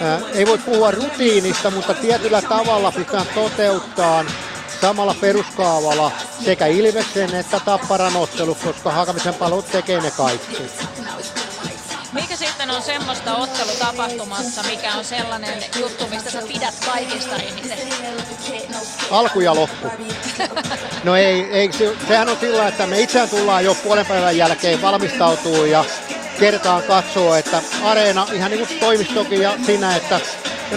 [0.00, 4.24] ää, ei voi puhua rutiinista, mutta tietyllä tavalla pitää toteuttaa
[4.80, 6.12] samalla peruskaavalla
[6.44, 10.62] sekä Ilveksen että Tapparan ottelu, koska Hakamisen palvelut tekee ne kaikki.
[12.12, 17.78] Mikä sitten on semmoista ottelutapahtumassa, mikä on sellainen juttu, mistä sä pidät kaikista eniten?
[19.10, 19.90] Alku ja loppu.
[21.04, 24.82] No ei, ei se, sehän on sillä, että me itseään tullaan jo puolen päivän jälkeen
[24.82, 25.84] valmistautuu ja
[26.38, 30.20] kertaan katsoo, että areena ihan niin kuin toimistokin ja siinä, että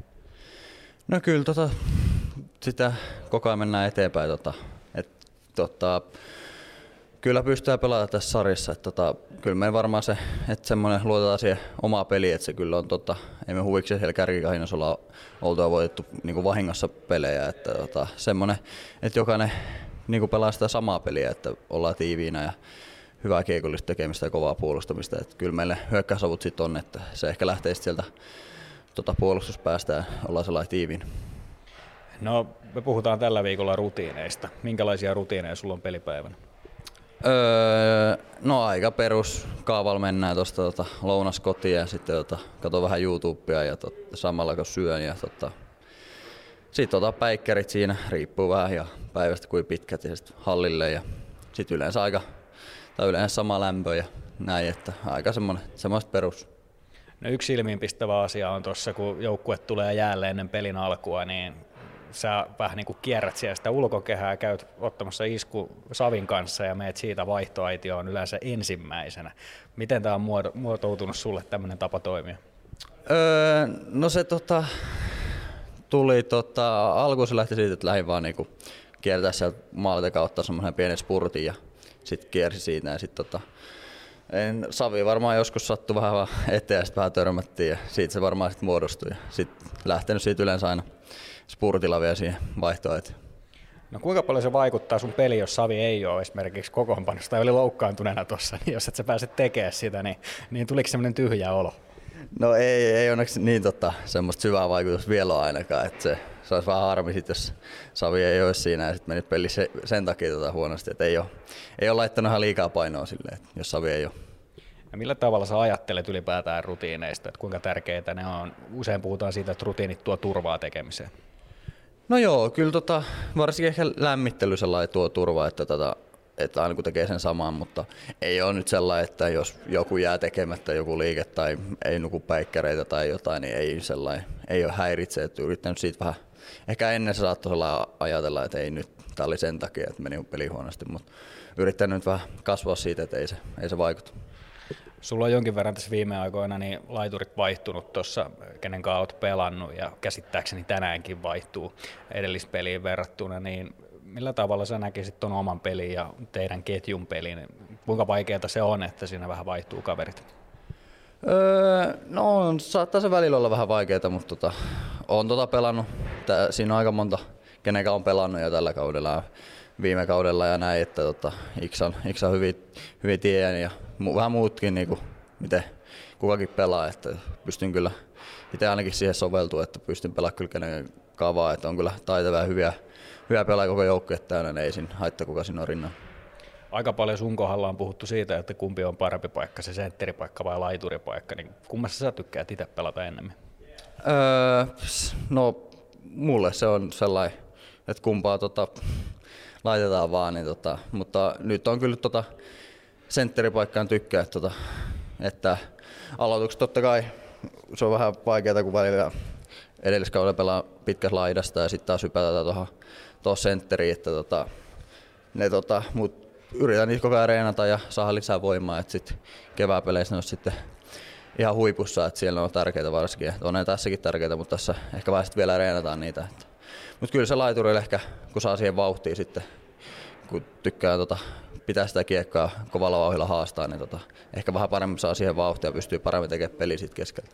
[1.08, 1.70] No kyllä tota,
[2.60, 2.92] sitä
[3.30, 4.30] koko ajan mennään eteenpäin.
[4.30, 4.54] Tota,
[4.94, 5.08] et,
[5.54, 6.02] tota,
[7.20, 8.72] kyllä pystytään pelaamaan tässä sarjassa.
[8.72, 12.78] Et, tota, kyllä me varmaan se, että semmoinen luotetaan siihen omaa peliä, että se kyllä
[12.78, 13.16] on, tota,
[13.48, 14.98] ei me huvikseen siellä kärkikahinnassa olla
[15.42, 17.48] oltua voitettu niin vahingossa pelejä.
[17.48, 18.56] Että, tota, semmoinen,
[19.02, 19.52] että jokainen
[20.08, 22.52] niin pelaa sitä samaa peliä, että ollaan tiiviinä ja
[23.24, 25.16] hyvää kiekollista tekemistä ja kovaa puolustamista.
[25.20, 28.02] Että kyllä meille hyökkäysavut sitten on, että se ehkä lähtee sieltä
[28.94, 31.02] tota, puolustuspäästä ja ollaan sellainen tiiviin.
[32.20, 34.48] No, me puhutaan tällä viikolla rutiineista.
[34.62, 36.34] Minkälaisia rutiineja sulla on pelipäivänä?
[37.26, 43.02] Öö, no aika perus kaavalla mennään tuosta tota, lounas kotiin ja sitten tota, katon vähän
[43.02, 45.50] YouTubea ja tot, samalla kun syön ja tota,
[46.72, 51.00] sitten tota, päikkärit siinä, riippuu vähän ja päivästä kuin pitkät ja sitten hallille ja
[51.52, 52.20] sitten yleensä aika,
[52.96, 54.04] tai yleensä sama lämpö ja
[54.38, 56.48] näin, että aika semmoinen, semmoista perus.
[57.20, 61.54] No yksi silmiinpistävä asia on tuossa, kun joukkue tulee jäälle ennen pelin alkua, niin
[62.12, 66.96] sä vähän niin kuin kierrät siellä sitä ulkokehää, käyt ottamassa isku Savin kanssa ja meet
[66.96, 69.30] siitä vaihtoaitioon yleensä ensimmäisenä.
[69.76, 72.36] Miten tämä on muotoutunut sulle tämmöinen tapa toimia?
[73.10, 74.64] Öö, no se tota,
[75.92, 78.46] tuli, tota, alkuun se lähti siitä, että lähdin vaan niinku
[79.00, 81.54] kiertää sieltä maalta kautta semmoinen pienen spurtin ja
[82.04, 83.40] sitten kiersi siitä ja sitten tota,
[84.32, 88.50] en, Savi varmaan joskus sattui vähän eteen ja sitten vähän törmättiin ja siitä se varmaan
[88.50, 89.10] sitten muodostui.
[89.30, 90.82] Sitten lähtenyt siitä yleensä aina
[91.48, 93.18] spurtilla vielä siihen vaihtoehtoon.
[93.90, 97.50] No kuinka paljon se vaikuttaa sun peli, jos Savi ei ole esimerkiksi kokoonpanosta tai oli
[97.50, 100.16] loukkaantuneena tuossa, niin jos et sä pääse tekemään sitä, niin,
[100.50, 101.74] niin tuliko semmoinen tyhjä olo?
[102.40, 106.66] No ei, ei onneksi niin tota, semmoista syvää vaikutusta vielä ainakaan, että se, se olisi
[106.66, 107.54] vähän harmi sit, jos
[107.94, 111.18] Savi ei olisi siinä ja sitten mennyt peli se, sen takia tota huonosti, että ei
[111.18, 111.26] ole,
[111.78, 114.14] ei ole laittanut ihan liikaa painoa silleen, että jos Savi ei ole.
[114.92, 118.52] Ja millä tavalla sä ajattelet ylipäätään rutiineista, että kuinka tärkeitä ne on?
[118.74, 121.10] Usein puhutaan siitä, että rutiinit tuo turvaa tekemiseen.
[122.08, 123.02] No joo, kyllä tota,
[123.36, 125.96] varsinkin ehkä lämmittely sellainen tuo turvaa, että, tota,
[126.38, 127.84] että aina kun tekee sen saman, mutta
[128.22, 132.84] ei ole nyt sellainen, että jos joku jää tekemättä joku liike tai ei nuku päikkäreitä
[132.84, 136.14] tai jotain, niin ei sellainen, ei ole häiritse, että yrittänyt siitä vähän,
[136.68, 137.52] ehkä ennen se saattoi
[138.00, 141.12] ajatella, että ei nyt, tämä oli sen takia, että meni peli huonosti, mutta
[141.56, 144.12] yrittänyt nyt vähän kasvaa siitä, että ei se, ei se vaikuta.
[145.00, 148.30] Sulla on jonkin verran tässä viime aikoina niin laiturit vaihtunut tuossa,
[148.60, 151.72] kenen kanssa olet pelannut ja käsittääkseni tänäänkin vaihtuu
[152.10, 153.74] edellispeliin verrattuna, niin
[154.12, 157.46] millä tavalla sä näkisit tuon oman pelin ja teidän ketjun pelin?
[157.86, 160.24] Kuinka vaikeaa se on, että siinä vähän vaihtuu kaverit?
[161.28, 164.52] Öö, no saattaa se välillä olla vähän vaikeaa, mutta tota,
[165.08, 165.86] on tota pelannut.
[166.26, 167.18] Tää, siinä on aika monta,
[167.62, 169.22] kenen on pelannut jo tällä kaudella
[169.82, 172.56] viime kaudella ja näin, että tota, Iksan, Iksan hyvin,
[173.02, 175.00] hyvin tien ja mu, vähän muutkin, niin kuin,
[175.40, 175.64] miten
[176.18, 177.08] kukakin pelaa, että
[177.44, 177.90] pystyn kyllä
[178.54, 182.44] itse ainakin siihen soveltuu, että pystyn pelaamaan kyllä kenen kavaa, että on kyllä taitavia ja
[182.44, 182.72] hyviä,
[183.30, 185.96] hyviä pelaajia koko joukkue täynnä, niin ei siinä haittaa kuka siinä on rinnalla.
[186.72, 190.58] Aika paljon sun kohdalla on puhuttu siitä, että kumpi on parempi paikka, se sentteripaikka vai
[190.58, 193.34] laituripaikka, niin kummassa sä tykkäät itse pelata enemmän?
[194.06, 194.64] Öö,
[195.30, 195.70] no
[196.04, 197.38] mulle se on sellainen,
[197.88, 198.68] että kumpaa tota,
[199.64, 200.34] laitetaan vaan.
[200.34, 202.24] Niin tota, mutta nyt on kyllä tota,
[203.08, 204.52] sentteripaikkaan tykkää, tota,
[205.20, 205.56] että
[206.18, 207.04] aloitukset totta kai
[207.74, 209.10] se on vähän vaikeaa, kun välillä
[209.82, 212.66] edelliskaudella pelaa pitkästä laidasta ja sitten taas hypätään tuohon
[213.22, 214.46] tuohon sentteriin, että tota,
[215.34, 216.22] ne tota, mut
[216.54, 219.18] yritän niitä koko ajan reenata ja saada lisää voimaa, että sitten
[219.56, 220.52] kevääpeleissä ne on sitten
[221.38, 223.28] ihan huipussa, että siellä on tärkeitä varsinkin.
[223.28, 226.28] Että on ne tässäkin tärkeitä, mutta tässä ehkä vähän vielä reenataan niitä.
[227.00, 228.00] Mutta kyllä se laiturille ehkä,
[228.32, 229.42] kun saa siihen vauhtiin sitten,
[230.26, 231.18] kun tykkää tota,
[231.66, 234.00] pitää sitä kiekkaa kovalla vauhdilla haastaa, niin tota,
[234.34, 237.30] ehkä vähän paremmin saa siihen vauhtia ja pystyy paremmin tekemään peli sitten keskellä.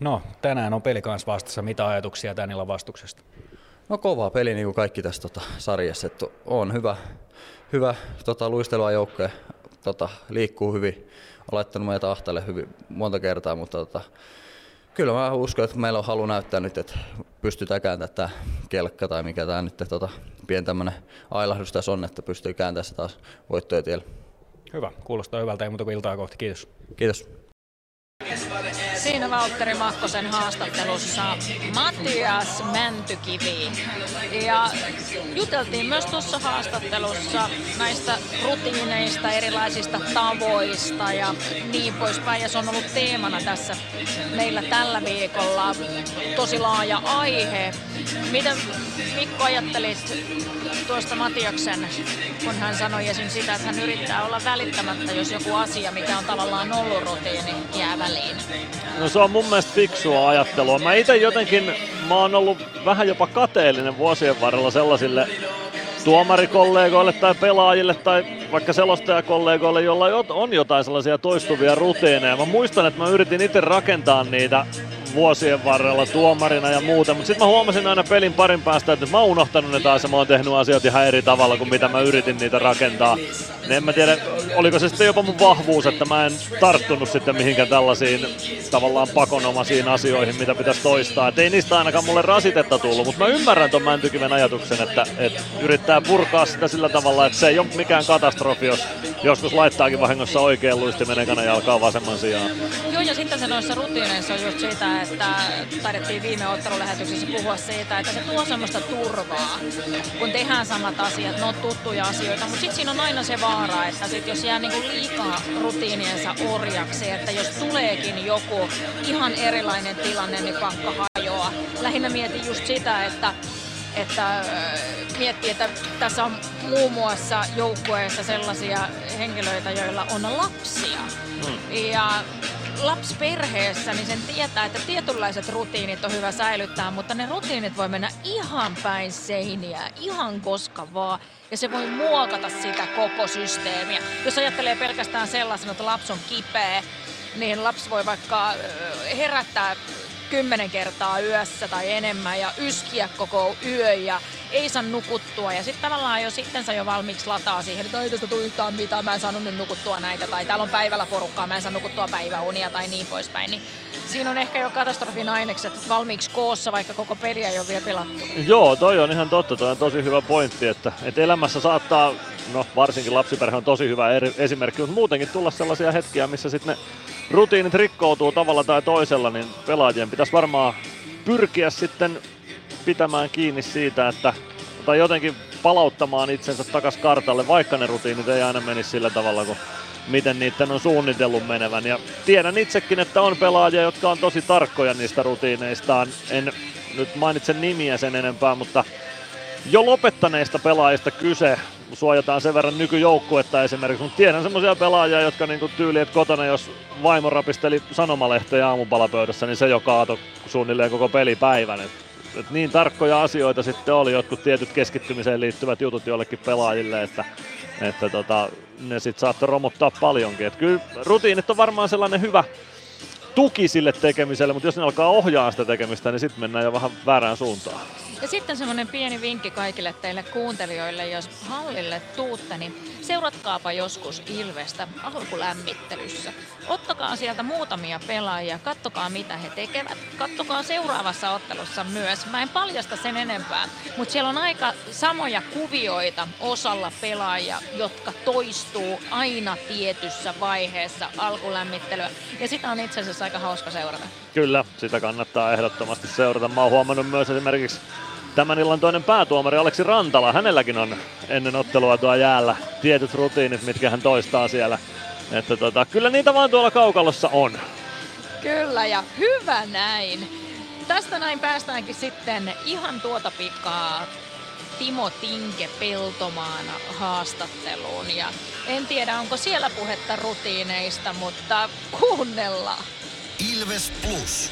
[0.00, 1.62] No, tänään on peli kanssa vastassa.
[1.62, 3.22] Mitä ajatuksia tän illan vastuksesta?
[3.88, 6.06] No kova peli niin kuin kaikki tässä tota, sarjassa.
[6.06, 6.96] Että on hyvä,
[7.72, 9.30] hyvä tota, luistelua joukkoja,
[9.84, 11.10] tota, liikkuu hyvin.
[11.40, 14.00] On laittanut meitä ahtalle hyvin monta kertaa, mutta tota,
[14.94, 16.98] kyllä mä uskon, että meillä on halu näyttää nyt, että
[17.40, 18.28] pystytään kääntämään tämä
[18.68, 20.08] kelkka tai mikä tämä nyt tota,
[20.46, 20.94] pieni tämmöinen
[21.30, 23.18] ailahdus tässä on, että pystyy kääntämään se taas
[23.50, 24.04] voittoja tiellä.
[24.72, 26.36] Hyvä, kuulostaa hyvältä, ei muuta kuin iltaa kohti.
[26.36, 26.68] Kiitos.
[26.96, 27.28] Kiitos.
[29.02, 31.36] Siinä Valtteri Makkosen haastattelussa
[31.74, 33.72] Mattias Mäntykivi.
[34.46, 34.70] Ja
[35.34, 37.48] juteltiin myös tuossa haastattelussa
[37.78, 41.34] näistä rutiineista, erilaisista tavoista ja
[41.72, 42.42] niin poispäin.
[42.42, 43.76] Ja se on ollut teemana tässä
[44.36, 45.74] meillä tällä viikolla.
[46.36, 47.74] Tosi laaja aihe.
[48.30, 48.56] Miten
[49.14, 50.24] Mikko ajattelit
[50.86, 51.88] tuosta Matiaksen,
[52.44, 53.28] kun hän sanoi esim.
[53.28, 57.98] sitä, että hän yrittää olla välittämättä, jos joku asia, mikä on tavallaan ollut rutiini, jää
[57.98, 58.36] väliin?
[58.98, 60.78] No se on mun mielestä fiksua ajattelua.
[60.78, 61.72] Mä itse jotenkin,
[62.08, 65.28] mä oon ollut vähän jopa kateellinen vuosien varrella sellaisille
[66.04, 72.36] tuomarikollegoille tai pelaajille tai vaikka selostajakollegoille, joilla on jotain sellaisia toistuvia rutiineja.
[72.36, 74.66] Mä muistan, että mä yritin itse rakentaa niitä
[75.14, 79.18] vuosien varrella tuomarina ja muuta, mutta sitten mä huomasin aina pelin parin päästä, että mä
[79.18, 82.00] oon unohtanut ne taas ja mä oon tehnyt asiat ihan eri tavalla kuin mitä mä
[82.00, 83.16] yritin niitä rakentaa.
[83.62, 84.18] Niin en mä tiedä,
[84.54, 88.26] oliko se sitten jopa mun vahvuus, että mä en tarttunut sitten mihinkään tällaisiin
[88.70, 91.28] tavallaan pakonomaisiin asioihin, mitä pitäisi toistaa.
[91.28, 95.40] Et ei niistä ainakaan mulle rasitetta tullut, mutta mä ymmärrän ton Mäntykiven ajatuksen, että, että
[95.60, 98.84] yrittää purkaa sitä sillä tavalla, että se ei ole mikään katastrofi, jos
[99.22, 102.50] joskus laittaakin vahingossa oikein luistimen ekana jalkaa vasemman sijaan.
[102.92, 105.34] Joo, ja sitten se noissa rutiineissa on just siitä, että
[105.82, 109.58] taidettiin viime ottelulähetyksessä puhua siitä, että se tuo semmoista turvaa,
[110.18, 113.86] kun tehdään samat asiat, ne on tuttuja asioita, mutta sitten siinä on aina se vaara,
[113.86, 118.68] että sit jos jää niinku liikaa rutiiniensa orjaksi, että jos tuleekin joku
[119.06, 121.52] ihan erilainen tilanne, niin pakka hajoaa.
[121.80, 123.34] lähinnä mietin just sitä, että
[123.96, 124.44] että
[125.18, 125.68] miettii, että
[125.98, 126.36] tässä on
[126.68, 128.78] muun muassa joukkueessa sellaisia
[129.18, 130.98] henkilöitä, joilla on lapsia.
[131.46, 131.74] Mm.
[131.92, 132.24] Ja
[132.82, 138.10] lapsiperheessä, niin sen tietää, että tietynlaiset rutiinit on hyvä säilyttää, mutta ne rutiinit voi mennä
[138.24, 141.20] ihan päin seiniä, ihan koska vaan.
[141.50, 144.00] Ja se voi muokata sitä koko systeemiä.
[144.24, 146.82] Jos ajattelee pelkästään sellaisena, että lapsi on kipeä,
[147.36, 148.54] niin lapsi voi vaikka
[149.16, 149.76] herättää
[150.32, 154.20] kymmenen kertaa yössä tai enemmän ja yskiä koko yö ja
[154.52, 155.52] ei saa nukuttua.
[155.52, 158.74] Ja sitten tavallaan jo sitten sä jo valmiiksi lataa siihen, että ei tästä tule yhtään
[158.74, 161.72] mitään, mä en saanut nyt nukuttua näitä tai täällä on päivällä porukkaa, mä en saa
[161.72, 163.50] nukuttua päiväunia tai niin poispäin.
[163.50, 163.62] Niin
[164.06, 168.24] siinä on ehkä jo katastrofin ainekset valmiiksi koossa, vaikka koko peliä ei ole vielä pelattu.
[168.46, 172.12] Joo, toi on ihan totta, toi on tosi hyvä pointti, että, että elämässä saattaa,
[172.52, 176.76] no varsinkin lapsiperhe on tosi hyvä eri, esimerkki, mutta muutenkin tulla sellaisia hetkiä, missä sitten
[176.76, 176.82] ne
[177.30, 180.74] rutiinit rikkoutuu tavalla tai toisella, niin pelaajien pitäisi varmaan
[181.24, 182.20] pyrkiä sitten
[182.84, 184.32] pitämään kiinni siitä, että
[184.86, 189.58] tai jotenkin palauttamaan itsensä takas kartalle, vaikka ne rutiinit ei aina menisi sillä tavalla kuin
[190.08, 191.86] miten niiden on suunnitellut menevän.
[191.86, 196.08] Ja tiedän itsekin, että on pelaajia, jotka on tosi tarkkoja niistä rutiineistaan.
[196.30, 196.52] En
[196.96, 198.84] nyt mainitse nimiä sen enempää, mutta
[199.70, 201.58] jo lopettaneista pelaajista kyse.
[201.92, 206.70] Suojataan sen verran nykyjoukkuetta esimerkiksi, mutta tiedän semmoisia pelaajia, jotka niinku tyyli, että kotona jos
[207.02, 211.80] vaimo rapisteli sanomalehteä aamupalapöydässä, niin se jo kaato suunnilleen koko pelipäivän.
[211.80, 211.90] Et,
[212.36, 217.24] et niin tarkkoja asioita sitten oli, jotkut tietyt keskittymiseen liittyvät jutut jollekin pelaajille, että,
[217.80, 218.48] että tota,
[218.80, 220.46] ne sitten saattoi romuttaa paljonkin.
[220.46, 222.44] Et kyllä rutiinit on varmaan sellainen hyvä,
[223.34, 226.90] tuki sille tekemiselle, mutta jos ne alkaa ohjaa sitä tekemistä, niin sitten mennään jo vähän
[227.06, 227.80] väärään suuntaan.
[228.22, 234.88] Ja sitten semmoinen pieni vinkki kaikille teille kuuntelijoille, jos hallille tuutte, niin seuratkaapa joskus Ilvestä
[235.02, 236.32] alkulämmittelyssä.
[236.68, 239.98] Ottakaa sieltä muutamia pelaajia, kattokaa mitä he tekevät.
[240.18, 242.26] Kattokaa seuraavassa ottelussa myös.
[242.26, 249.00] Mä en paljasta sen enempää, mutta siellä on aika samoja kuvioita osalla pelaajia, jotka toistuu
[249.10, 252.10] aina tietyssä vaiheessa alkulämmittelyä.
[252.40, 254.04] Ja sitä on itse asiassa aika hauska seurata.
[254.34, 256.48] Kyllä, sitä kannattaa ehdottomasti seurata.
[256.48, 257.80] Mä oon huomannut myös esimerkiksi
[258.34, 260.32] tämän illan toinen päätuomari Aleksi Rantala.
[260.32, 260.96] Hänelläkin on
[261.28, 264.78] ennen ottelua tuo jäällä tietyt rutiinit, mitkä hän toistaa siellä.
[265.32, 267.58] Että tota, kyllä niitä vaan tuolla kaukalossa on.
[268.42, 270.42] Kyllä ja hyvä näin.
[270.88, 274.06] Tästä näin päästäänkin sitten ihan tuota pikaa
[274.78, 276.64] Timo Tinke Peltomaan
[276.98, 278.16] haastatteluun.
[278.16, 278.26] Ja
[278.66, 281.68] en tiedä, onko siellä puhetta rutiineista, mutta
[282.00, 282.84] kuunnellaan.
[283.50, 284.50] Ilves Plus.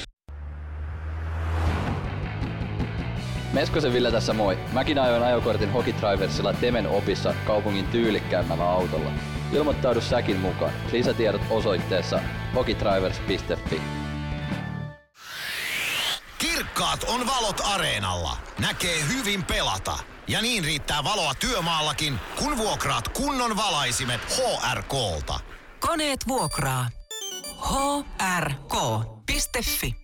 [3.53, 4.59] Meskosen Ville tässä moi.
[4.73, 9.11] Mäkin ajoin ajokortin Hokitriversilla Temen opissa kaupungin tyylikkäämmällä autolla.
[9.53, 10.73] Ilmoittaudu säkin mukaan.
[10.93, 12.21] Lisätiedot osoitteessa
[12.55, 13.83] hokitrivers.fi.
[16.39, 18.37] Kirkkaat on valot areenalla.
[18.59, 19.99] Näkee hyvin pelata.
[20.29, 25.41] Ja niin riittää valoa työmaallakin, kun vuokraat kunnon valaisimet HRKlta.
[25.81, 26.87] Koneet vuokraa.
[28.39, 29.95] hrk.fi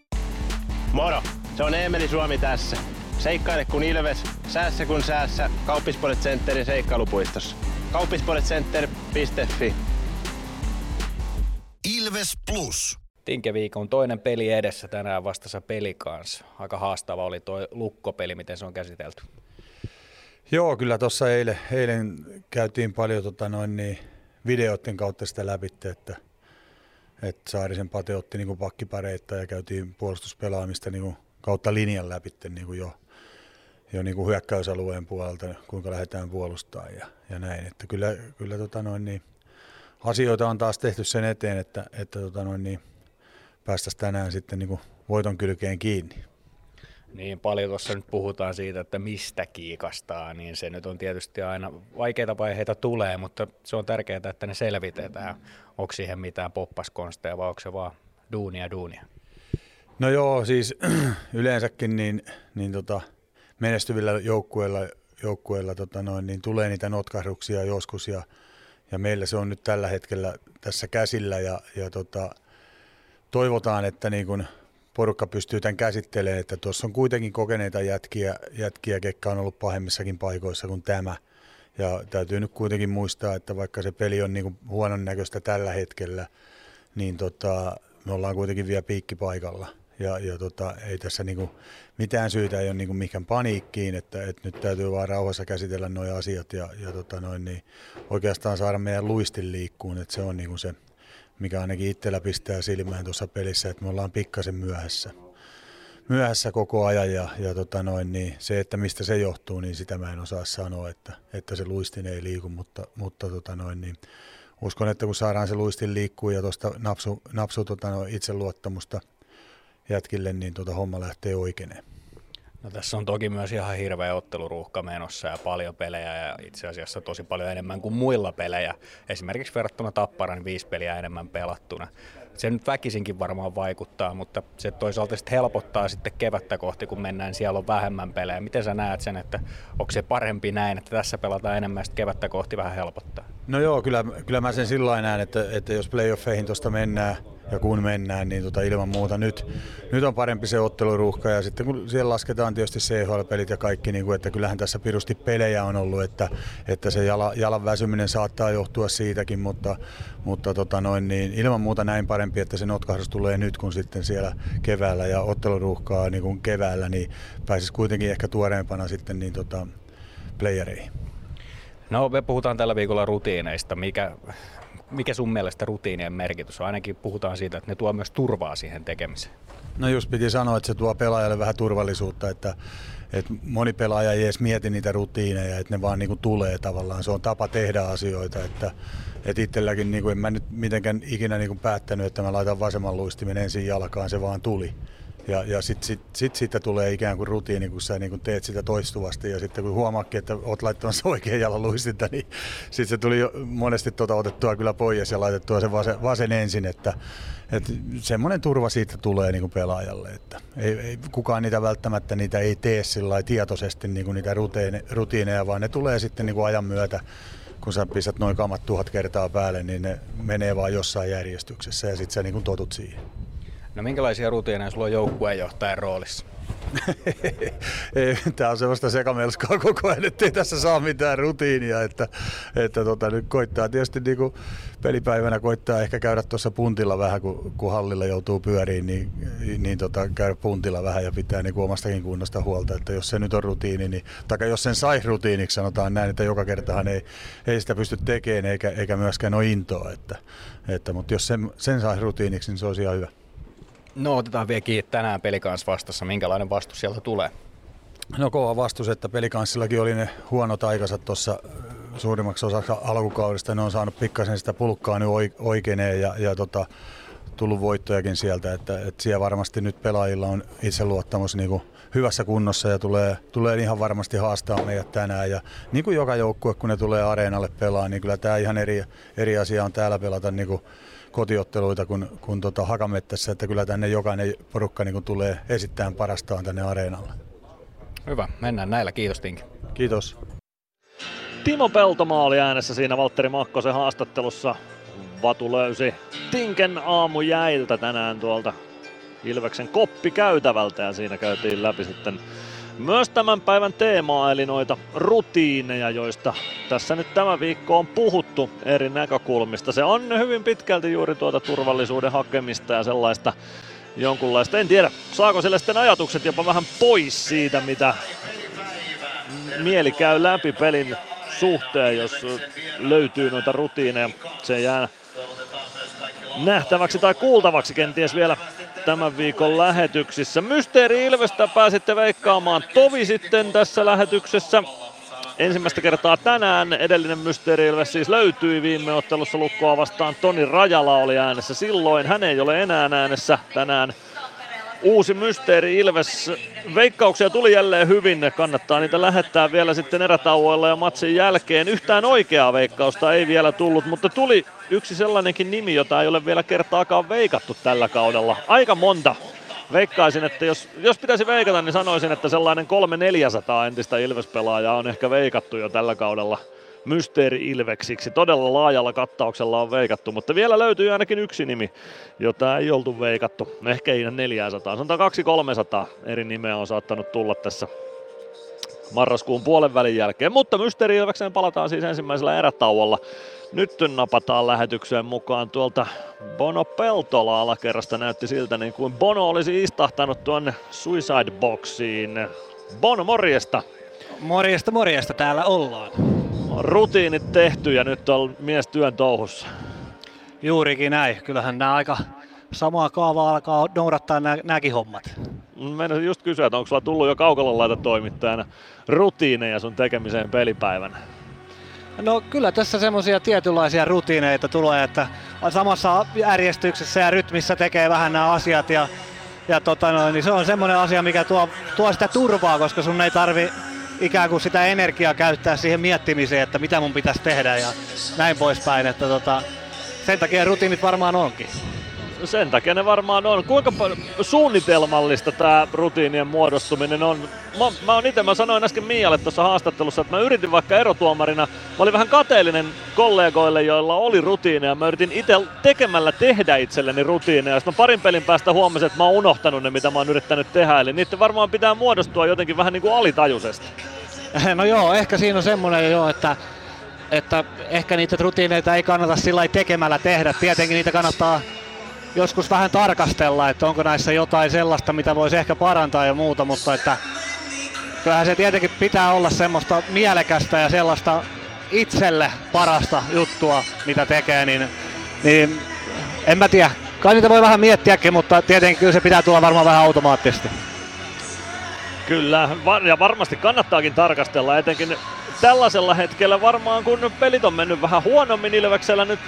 [0.92, 1.22] Moro,
[1.56, 2.76] se on Eemeli Suomi tässä.
[3.18, 5.50] Seikkaile kun ilves, säässä kun säässä.
[5.66, 7.56] Kauppispoilet Centerin seikkailupuistossa.
[7.92, 9.74] Kauppispoiletcenter.fi
[11.96, 12.98] Ilves Plus.
[13.24, 16.44] Tinkeviikon toinen peli edessä tänään vastassa peli kanssa.
[16.58, 19.22] Aika haastava oli tuo lukkopeli, miten se on käsitelty.
[20.50, 22.16] Joo, kyllä tuossa eilen, eilen
[22.50, 23.98] käytiin paljon tota noin niin,
[24.46, 26.16] videoiden kautta sitä läpi, että,
[27.22, 32.92] että Saarisen Pate otti niin pakkipareita ja käytiin puolustuspelaamista niin kautta linjan läpi niin jo
[33.92, 37.66] jo niin kuin hyökkäysalueen puolelta, kuinka lähdetään puolustamaan ja, ja näin.
[37.66, 39.22] Että kyllä, kyllä tota noin, niin,
[40.04, 42.80] asioita on taas tehty sen eteen, että, että tota noin, niin,
[43.64, 46.24] päästäisiin tänään sitten niin kuin voiton kylkeen kiinni.
[47.14, 51.72] Niin paljon tuossa nyt puhutaan siitä, että mistä kiikastaa, niin se nyt on tietysti aina
[51.98, 55.34] vaikeita vaiheita tulee, mutta se on tärkeää, että ne selvitetään.
[55.78, 57.92] Onko siihen mitään poppaskonsteja vai onko se vaan
[58.32, 59.02] duunia duunia?
[59.98, 60.74] No joo, siis
[61.34, 62.22] yleensäkin niin,
[62.54, 63.00] niin tota,
[63.60, 64.80] menestyvillä joukkueilla,
[65.22, 68.22] joukkueilla tota noin, niin tulee niitä notkahduksia joskus ja,
[68.92, 72.30] ja meillä se on nyt tällä hetkellä tässä käsillä ja, ja tota,
[73.30, 74.44] toivotaan, että niin kun
[74.96, 80.18] porukka pystyy tämän käsittelemään, että tuossa on kuitenkin kokeneita jätkiä, jätkiä, ketkä on ollut pahemmissakin
[80.18, 81.16] paikoissa kuin tämä.
[81.78, 86.26] Ja täytyy nyt kuitenkin muistaa, että vaikka se peli on niin huonon näköistä tällä hetkellä,
[86.94, 89.68] niin tota, me ollaan kuitenkin vielä piikkipaikalla.
[89.98, 91.50] Ja, ja tota, ei tässä niinku
[91.98, 96.14] mitään syytä ei ole niinku mikään paniikkiin, että, että nyt täytyy vaan rauhassa käsitellä nuo
[96.14, 97.62] asiat ja, ja tota noin, niin
[98.10, 100.74] oikeastaan saada meidän luistin liikkuun, että se on niinku se,
[101.38, 105.10] mikä ainakin itsellä pistää silmään tuossa pelissä, että me ollaan pikkasen myöhässä.
[106.08, 109.98] myöhässä koko ajan ja, ja tota noin, niin se, että mistä se johtuu, niin sitä
[109.98, 113.96] mä en osaa sanoa, että, että se luistin ei liiku, mutta, mutta tota noin, niin
[114.62, 119.00] uskon, että kun saadaan se luistin liikkuu ja tuosta napsu, napsu tota noin, itseluottamusta
[119.88, 121.95] jätkille, niin tota homma lähtee oikeineen.
[122.66, 127.00] No tässä on toki myös ihan hirveä otteluruuhka menossa ja paljon pelejä ja itse asiassa
[127.00, 128.74] tosi paljon enemmän kuin muilla pelejä.
[129.08, 131.86] Esimerkiksi verrattuna Tapparan viisi peliä enemmän pelattuna.
[132.34, 137.34] Se nyt väkisinkin varmaan vaikuttaa, mutta se toisaalta sitten helpottaa sitten kevättä kohti, kun mennään,
[137.34, 138.40] siellä on vähemmän pelejä.
[138.40, 139.40] Miten sä näet sen, että
[139.78, 143.35] onko se parempi näin, että tässä pelataan enemmän ja kevättä kohti vähän helpottaa?
[143.46, 147.16] No joo, kyllä, kyllä mä sen sillä näen, että, että jos playoffeihin tuosta mennään,
[147.52, 149.46] ja kun mennään, niin tota ilman muuta nyt,
[149.92, 154.04] nyt on parempi se otteluruuhka ja sitten kun siellä lasketaan tietysti CHL-pelit ja kaikki, niin
[154.04, 156.28] kuin, että kyllähän tässä pirusti pelejä on ollut, että,
[156.68, 159.76] että se jala, jalan väsyminen saattaa johtua siitäkin, mutta,
[160.24, 164.04] mutta tota noin, niin ilman muuta näin parempi, että se notkahdus tulee nyt kun sitten
[164.04, 164.32] siellä
[164.62, 167.10] keväällä ja otteluruuhkaa niin kuin keväällä, niin
[167.46, 169.66] pääsisi kuitenkin ehkä tuoreempana sitten niin tota,
[170.38, 171.06] playereihin.
[171.90, 173.76] No me puhutaan tällä viikolla rutiineista.
[173.76, 174.16] Mikä,
[174.90, 176.66] mikä sun mielestä rutiinien merkitys on?
[176.66, 179.34] Ainakin puhutaan siitä, että ne tuo myös turvaa siihen tekemiseen.
[179.78, 182.54] No just piti sanoa, että se tuo pelaajalle vähän turvallisuutta, että,
[183.12, 187.04] että moni pelaaja ei edes mieti niitä rutiineja, että ne vaan niin kuin tulee tavallaan.
[187.04, 188.70] Se on tapa tehdä asioita, että,
[189.24, 192.60] että itselläkin niin kuin en mä nyt mitenkään ikinä niin kuin päättänyt, että mä laitan
[192.60, 194.74] vasemman luistimen ensin jalkaan, se vaan tuli.
[195.28, 198.44] Ja, ja sitten sit, sit siitä tulee ikään kuin rutiini, kun sä niin kuin teet
[198.44, 202.26] sitä toistuvasti ja sitten kun huomaakin, että oot laittamassa oikean jalan luistinta, niin
[202.70, 206.94] sitten se tuli monesti tuota otettua kyllä pois ja laitettua se vasen, vasen ensin, että,
[207.52, 212.56] että semmoinen turva siitä tulee niin pelaajalle, että ei, ei, kukaan niitä välttämättä niitä ei
[212.56, 217.00] tee sillä tietoisesti niin niitä rutiine, rutiineja, vaan ne tulee sitten niin ajan myötä
[217.60, 221.96] kun sä pistät noin kamat tuhat kertaa päälle, niin ne menee vaan jossain järjestyksessä ja
[221.96, 223.00] sitten sä niin totut siihen.
[223.76, 226.26] No minkälaisia rutiineja sulla on joukkueenjohtajan roolissa?
[228.36, 231.82] Tämä on sellaista sekamelskaa koko ajan, ettei tässä saa mitään rutiinia.
[231.82, 232.08] Että,
[232.56, 234.34] että tota, nyt koittaa tietysti niin kuin
[234.82, 239.10] pelipäivänä koittaa ehkä käydä tuossa puntilla vähän, kun, kun hallilla joutuu pyöriin, niin,
[239.58, 242.74] niin tota, käydä puntilla vähän ja pitää niin kuin omastakin kunnosta huolta.
[242.74, 246.24] Että jos se nyt on rutiini, niin, tai jos sen sai rutiiniksi, sanotaan näin, että
[246.24, 247.04] joka kertahan ei,
[247.46, 249.90] ei sitä pysty tekemään eikä, eikä myöskään ole intoa.
[249.92, 250.16] Että,
[250.68, 253.08] että, mutta jos sen, sen sai rutiiniksi, niin se olisi ihan hyvä.
[253.96, 256.04] No otetaan vielä kiinni tänään pelikans vastassa.
[256.04, 257.30] Minkälainen vastus sieltä tulee?
[258.18, 261.38] No kova vastus, että pelikanssillakin oli ne huonot aikansa tuossa
[261.96, 263.54] suurimmaksi osaksi alkukaudesta.
[263.54, 266.66] Ne on saanut pikkasen sitä pulkkaa nyt oikeineen ja, ja tota,
[267.36, 268.52] tullut voittojakin sieltä.
[268.52, 271.62] Että, että siellä varmasti nyt pelaajilla on itseluottamus niin kuin
[271.94, 275.30] hyvässä kunnossa ja tulee, tulee ihan varmasti haastaa meidät tänään.
[275.30, 275.40] Ja
[275.72, 278.84] niin kuin joka joukkue, kun ne tulee areenalle pelaa, niin kyllä tämä ihan eri,
[279.16, 280.62] eri asia on täällä pelata niin kuin
[281.16, 286.62] kotiotteluita kuin, kuin tota Hakamettässä, että kyllä tänne jokainen porukka niin tulee esittämään parastaan tänne
[286.62, 287.12] areenalle.
[288.06, 288.92] Hyvä, mennään näillä.
[288.92, 289.42] Kiitos Tinki.
[289.74, 290.16] Kiitos.
[291.44, 294.54] Timo Peltomaa oli äänessä siinä Valtteri Makkosen haastattelussa.
[295.22, 295.94] Vatu löysi
[296.30, 298.52] Tinken aamu jäiltä tänään tuolta
[299.24, 302.20] Ilveksen koppikäytävältä ja siinä käytiin läpi sitten
[302.78, 306.34] myös tämän päivän teemaa, eli noita rutiineja, joista
[306.68, 309.72] tässä nyt tämä viikko on puhuttu eri näkökulmista.
[309.72, 313.32] Se on hyvin pitkälti juuri tuota turvallisuuden hakemista ja sellaista
[313.96, 314.58] jonkunlaista.
[314.58, 317.94] En tiedä, saako sille sitten ajatukset jopa vähän pois siitä, mitä
[319.58, 320.96] mieli käy läpi pelin
[321.38, 322.26] suhteen, jos
[322.78, 324.10] löytyy noita rutiineja.
[324.42, 324.88] Se jää
[326.36, 328.36] nähtäväksi tai kuultavaksi kenties vielä
[328.86, 330.40] tämän viikon lähetyksissä.
[330.40, 334.62] Mysteeri Ilvestä pääsitte veikkaamaan tovi sitten tässä lähetyksessä.
[335.38, 340.14] Ensimmäistä kertaa tänään edellinen Mysteeri Ilves siis löytyi viime ottelussa lukkoa vastaan.
[340.20, 342.06] Toni Rajala oli äänessä silloin.
[342.06, 343.92] Hän ei ole enää äänessä tänään.
[344.82, 346.30] Uusi Mysteeri Ilves.
[346.74, 348.32] Veikkauksia tuli jälleen hyvin.
[348.36, 351.68] Kannattaa niitä lähettää vielä sitten erätauoilla ja matsin jälkeen.
[351.68, 356.42] Yhtään oikeaa veikkausta ei vielä tullut, mutta tuli yksi sellainenkin nimi, jota ei ole vielä
[356.42, 358.36] kertaakaan veikattu tällä kaudella.
[358.48, 359.14] Aika monta.
[359.72, 365.10] Veikkaisin, että jos, jos pitäisi veikata, niin sanoisin, että sellainen 300-400 entistä Ilves-pelaajaa on ehkä
[365.10, 366.38] veikattu jo tällä kaudella
[366.86, 368.10] Mysteeri Ilveksiksi.
[368.10, 371.70] Todella laajalla kattauksella on veikattu, mutta vielä löytyy ainakin yksi nimi,
[372.18, 373.48] jota ei oltu veikattu.
[373.66, 375.12] Ehkä ei 400, sanotaan
[375.84, 377.68] 200-300 eri nimeä on saattanut tulla tässä
[378.92, 380.32] marraskuun puolen välin jälkeen.
[380.32, 382.98] Mutta Mysteeri Ilvekseen palataan siis ensimmäisellä erätauolla.
[383.52, 385.86] Nyt napataan lähetykseen mukaan tuolta
[386.36, 387.98] Bono Peltola alakerrasta.
[387.98, 392.28] Näytti siltä niin kuin Bono olisi istahtanut tuonne Suicide Boxiin.
[392.80, 393.62] Bono, morjesta!
[394.20, 396.15] Morjesta, morjesta, täällä ollaan.
[396.58, 399.46] Rutiinit tehty ja nyt on mies työn touhussa.
[400.42, 401.16] Juurikin näin.
[401.24, 401.96] Kyllähän nämä aika
[402.52, 405.20] samaa kaavaa alkaa noudattaa nää, nämäkin hommat.
[405.76, 408.44] Meidän just kysyä, että onko sulla tullut jo kaukalon toimittajana
[408.88, 410.98] rutiineja sun tekemiseen pelipäivänä?
[412.02, 415.06] No kyllä tässä semmoisia tietynlaisia rutiineita tulee, että
[415.48, 418.88] samassa järjestyksessä ja rytmissä tekee vähän nämä asiat ja,
[419.48, 423.00] ja tota no, niin se on semmoinen asia, mikä tuo, tuo sitä turvaa, koska sun
[423.00, 423.48] ei tarvi
[424.00, 427.68] ikään kuin sitä energiaa käyttää siihen miettimiseen, että mitä mun pitäisi tehdä ja
[428.16, 428.86] näin poispäin.
[428.86, 429.42] Että tota,
[430.06, 431.46] sen takia rutiinit varmaan onkin.
[432.24, 433.44] Sen takia ne varmaan on.
[433.44, 433.72] Kuinka
[434.20, 437.18] suunnitelmallista tämä rutiinien muodostuminen on?
[437.58, 441.46] Mä, mä oon itse, mä sanoin äsken Mialle tuossa haastattelussa, että mä yritin vaikka erotuomarina,
[441.46, 444.74] mä olin vähän kateellinen kollegoille, joilla oli rutiineja.
[444.74, 447.60] Mä yritin itse tekemällä tehdä itselleni rutiineja.
[447.60, 450.80] Sitten parin pelin päästä huomasin, että mä oon unohtanut ne, mitä mä oon yrittänyt tehdä.
[450.80, 453.66] Eli niitä varmaan pitää muodostua jotenkin vähän niin kuin alitajuisesti.
[454.54, 456.36] No joo, ehkä siinä on semmoinen jo, että
[457.10, 460.32] että ehkä niitä rutiineita ei kannata sillä tekemällä tehdä.
[460.32, 461.40] Tietenkin niitä kannattaa
[462.16, 466.74] joskus vähän tarkastella, että onko näissä jotain sellaista, mitä voisi ehkä parantaa ja muuta, mutta
[466.74, 466.96] että
[468.04, 471.22] kyllähän se tietenkin pitää olla semmoista mielekästä ja sellaista
[471.70, 474.68] itselle parasta juttua, mitä tekee, niin,
[475.24, 475.60] niin
[476.26, 476.70] en mä tiedä.
[477.00, 480.48] Kai niitä voi vähän miettiäkin, mutta tietenkin kyllä se pitää tulla varmaan vähän automaattisesti.
[482.06, 482.48] Kyllä,
[482.86, 484.96] ja varmasti kannattaakin tarkastella, etenkin
[485.40, 489.20] tällaisella hetkellä varmaan, kun pelit on mennyt vähän huonommin Ilveksellä nyt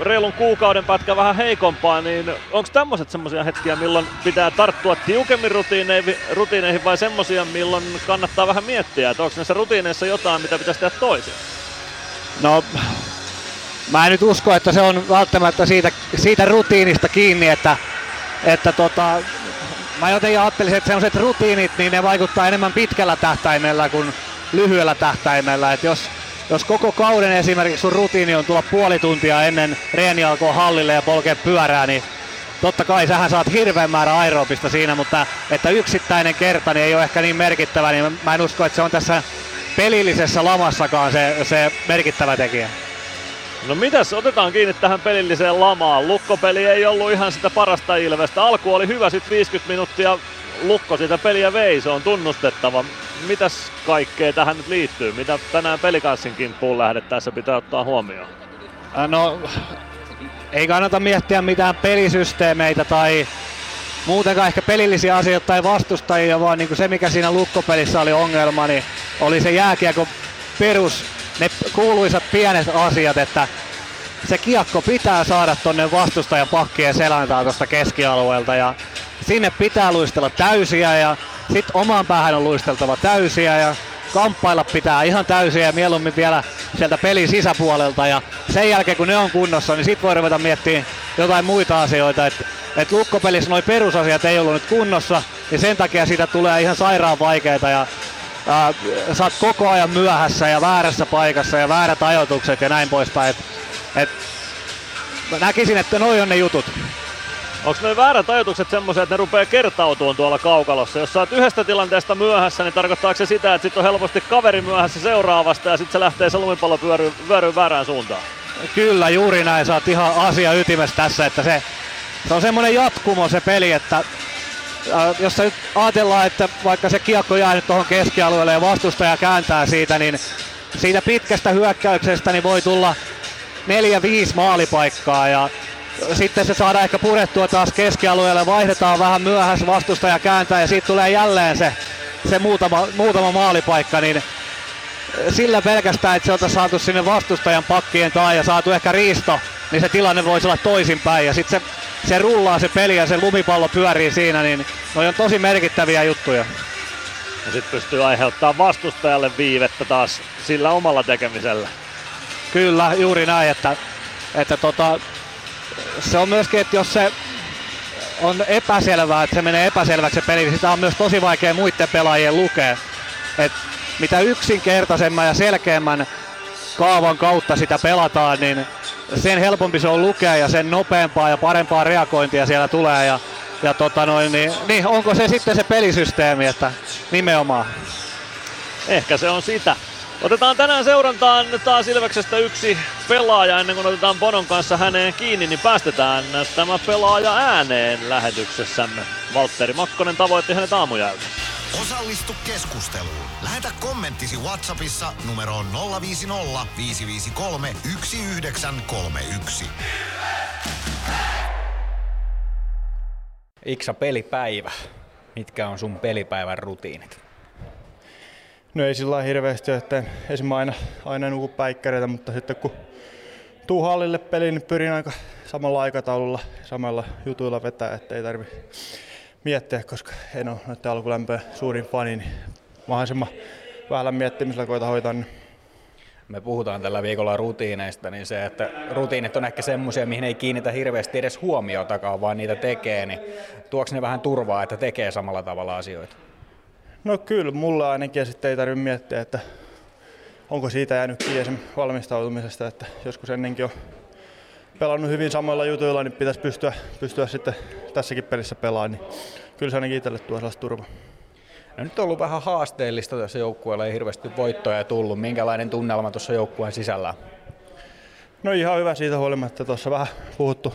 [0.00, 6.16] reilun kuukauden pätkä vähän heikompaa, niin onko tämmöiset semmoisia hetkiä, milloin pitää tarttua tiukemmin rutiineihin,
[6.32, 10.96] rutiineihin vai semmoisia, milloin kannattaa vähän miettiä, että onko näissä rutiineissa jotain, mitä pitäisi tehdä
[11.00, 11.32] toisin?
[12.40, 12.64] No,
[13.90, 17.76] mä en nyt usko, että se on välttämättä siitä, siitä rutiinista kiinni, että,
[18.44, 19.22] että tota,
[20.00, 24.12] mä jotenkin ajattelisin, että sellaiset rutiinit, niin ne vaikuttaa enemmän pitkällä tähtäimellä kuin
[24.52, 25.72] lyhyellä tähtäimellä.
[25.72, 26.10] Että jos,
[26.50, 31.02] jos koko kauden esimerkiksi sun rutiini on tulla puoli tuntia ennen reeni alkoi hallille ja
[31.02, 32.02] polkea pyörää, niin
[32.60, 37.04] totta kai sähän saat hirveän määrä aerobista siinä, mutta että yksittäinen kerta niin ei ole
[37.04, 39.22] ehkä niin merkittävä, niin mä en usko, että se on tässä
[39.76, 42.68] pelillisessä lamassakaan se, se merkittävä tekijä.
[43.66, 46.08] No mitäs, otetaan kiinni tähän pelilliseen lamaan.
[46.08, 48.42] Lukkopeli ei ollut ihan sitä parasta Ilvestä.
[48.42, 50.18] Alku oli hyvä, sitten 50 minuuttia
[50.62, 52.84] Lukko sitä peliä vei, se on tunnustettava.
[53.26, 55.12] Mitäs kaikkea tähän nyt liittyy?
[55.12, 58.28] Mitä tänään pelikanssin kimppuun lähdettäessä pitää ottaa huomioon?
[58.98, 59.40] Äh, no,
[60.52, 63.26] ei kannata miettiä mitään pelisysteemeitä tai
[64.06, 68.66] muutenkaan ehkä pelillisiä asioita tai vastustajia, vaan niin kuin se mikä siinä lukkopelissä oli ongelma,
[68.66, 68.82] niin
[69.20, 70.08] oli se jääkiekko
[70.58, 71.04] perus,
[71.40, 73.48] ne kuuluisat pienet asiat, että
[74.28, 78.74] se kiekko pitää saada tonne vastustajan pakkien seläntaan tuosta keskialueelta ja
[79.26, 81.16] sinne pitää luistella täysiä ja
[81.46, 83.74] sitten omaan päähän on luisteltava täysiä ja
[84.14, 86.42] kamppailla pitää ihan täysiä ja mieluummin vielä
[86.78, 88.22] sieltä pelin sisäpuolelta ja
[88.52, 90.86] sen jälkeen kun ne on kunnossa, niin sitten voi ruveta miettimään
[91.18, 92.26] jotain muita asioita.
[92.26, 92.44] Että
[92.76, 97.18] et lukkopelissä nuo perusasiat ei ollut nyt kunnossa, niin sen takia siitä tulee ihan sairaan
[97.18, 97.86] vaikeita ja
[98.46, 98.74] ää,
[99.12, 103.30] sä oot koko ajan myöhässä ja väärässä paikassa ja väärät ajoitukset ja näin poispäin.
[103.30, 103.36] Et,
[103.96, 104.10] et,
[105.40, 106.64] näkisin, että noi on ne jutut.
[107.66, 110.98] Onko ne väärät ajatukset semmoisia, että ne rupeaa kertautumaan tuolla kaukalossa?
[110.98, 114.60] Jos sä oot yhdestä tilanteesta myöhässä, niin tarkoittaako se sitä, että sit on helposti kaveri
[114.60, 118.20] myöhässä seuraavasta ja sitten se lähtee se lumipallo pyöryy, pyöryy väärään suuntaan?
[118.74, 119.66] Kyllä, juuri näin.
[119.66, 121.62] Sä oot ihan asia ytimessä tässä, että se,
[122.28, 126.98] se on semmoinen jatkumo se peli, että äh, jos sä nyt ajatellaan, että vaikka se
[126.98, 130.18] kiekko jää nyt tuohon keskialueelle ja vastustaja kääntää siitä, niin
[130.78, 132.94] siitä pitkästä hyökkäyksestä niin voi tulla
[133.66, 135.48] neljä, viisi maalipaikkaa ja
[136.12, 141.10] sitten se saadaan ehkä purettua taas keskialueelle, vaihdetaan vähän myöhässä vastustaja kääntää ja siitä tulee
[141.10, 141.72] jälleen se,
[142.28, 144.22] se muutama, muutama maalipaikka, niin
[145.28, 149.40] sillä pelkästään, että se on saatu sinne vastustajan pakkien taa ja saatu ehkä riisto,
[149.72, 153.16] niin se tilanne voisi olla toisinpäin ja sitten se, se rullaa se peli ja se
[153.16, 156.44] lumipallo pyörii siinä, niin ne on tosi merkittäviä juttuja.
[157.46, 161.68] Ja sitten pystyy aiheuttaa vastustajalle viivettä taas sillä omalla tekemisellä.
[162.52, 163.76] Kyllä, juuri näin, että,
[164.34, 165.00] että tota,
[166.00, 167.12] se on myöskin, että jos se
[168.22, 171.88] on epäselvää, että se menee epäselväksi se peli, niin sitä on myös tosi vaikea muiden
[171.92, 172.76] pelaajien lukea.
[173.38, 173.52] Et
[173.98, 176.06] mitä yksinkertaisemman ja selkeämmän
[176.78, 178.66] kaavan kautta sitä pelataan, niin
[179.16, 183.06] sen helpompi se on lukea ja sen nopeampaa ja parempaa reagointia siellä tulee.
[183.06, 183.20] Ja,
[183.62, 186.72] ja tota noin, niin, niin onko se sitten se pelisysteemi, että
[187.10, 187.66] nimenomaan.
[188.88, 189.76] Ehkä se on sitä.
[190.22, 195.58] Otetaan tänään seurantaan taas Ilveksestä yksi pelaaja ennen kuin otetaan Bonon kanssa häneen kiinni, niin
[195.58, 196.24] päästetään
[196.56, 199.02] tämä pelaaja ääneen lähetyksessämme.
[199.34, 201.22] Valtteri Makkonen tavoitti hänet aamujältä.
[201.82, 203.26] Osallistu keskusteluun.
[203.42, 205.66] Lähetä kommenttisi Whatsappissa numeroon
[206.00, 209.64] 050 553 1931.
[213.64, 214.70] Iksa, pelipäivä.
[215.36, 217.25] Mitkä on sun pelipäivän rutiinit?
[218.76, 220.72] No ei sillä hirveästi että esimerkiksi aina,
[221.04, 222.72] aina nuku päikkäreitä, mutta sitten kun
[223.66, 225.12] tuu hallille peliin, niin pyrin aika
[225.46, 228.44] samalla aikataululla, samalla jutuilla vetää, että ei tarvi
[229.44, 232.28] miettiä, koska en ole noiden alkulämpöä suurin fani, niin
[232.86, 233.28] mahdollisimman
[233.90, 235.12] vähällä miettimisellä koita hoitaa.
[235.12, 235.26] Niin
[236.28, 240.70] me puhutaan tällä viikolla rutiineista, niin se, että rutiinit on ehkä semmoisia, mihin ei kiinnitä
[240.70, 243.20] hirveästi edes huomiotakaan, vaan niitä tekee, niin
[243.70, 246.25] tuoksi ne vähän turvaa, että tekee samalla tavalla asioita?
[247.06, 249.38] No kyllä, mulla ainakin, sitten ei tarvitse miettiä, että
[250.50, 253.70] onko siitä jäänyt kiinni valmistautumisesta, että joskus ennenkin on
[254.78, 257.54] pelannut hyvin samoilla jutuilla, niin pitäisi pystyä, pystyä sitten
[257.94, 259.02] tässäkin pelissä pelaamaan, niin
[259.56, 260.86] kyllä se ainakin itselle tuo sellaista turvaa.
[261.76, 265.20] No nyt on ollut vähän haasteellista tässä joukkueella, ei hirveästi voittoja tullut.
[265.20, 267.14] Minkälainen tunnelma tuossa joukkueen sisällä
[268.42, 269.64] No ihan hyvä siitä huolimatta.
[269.64, 270.06] Tuossa vähän
[270.38, 270.74] puhuttu,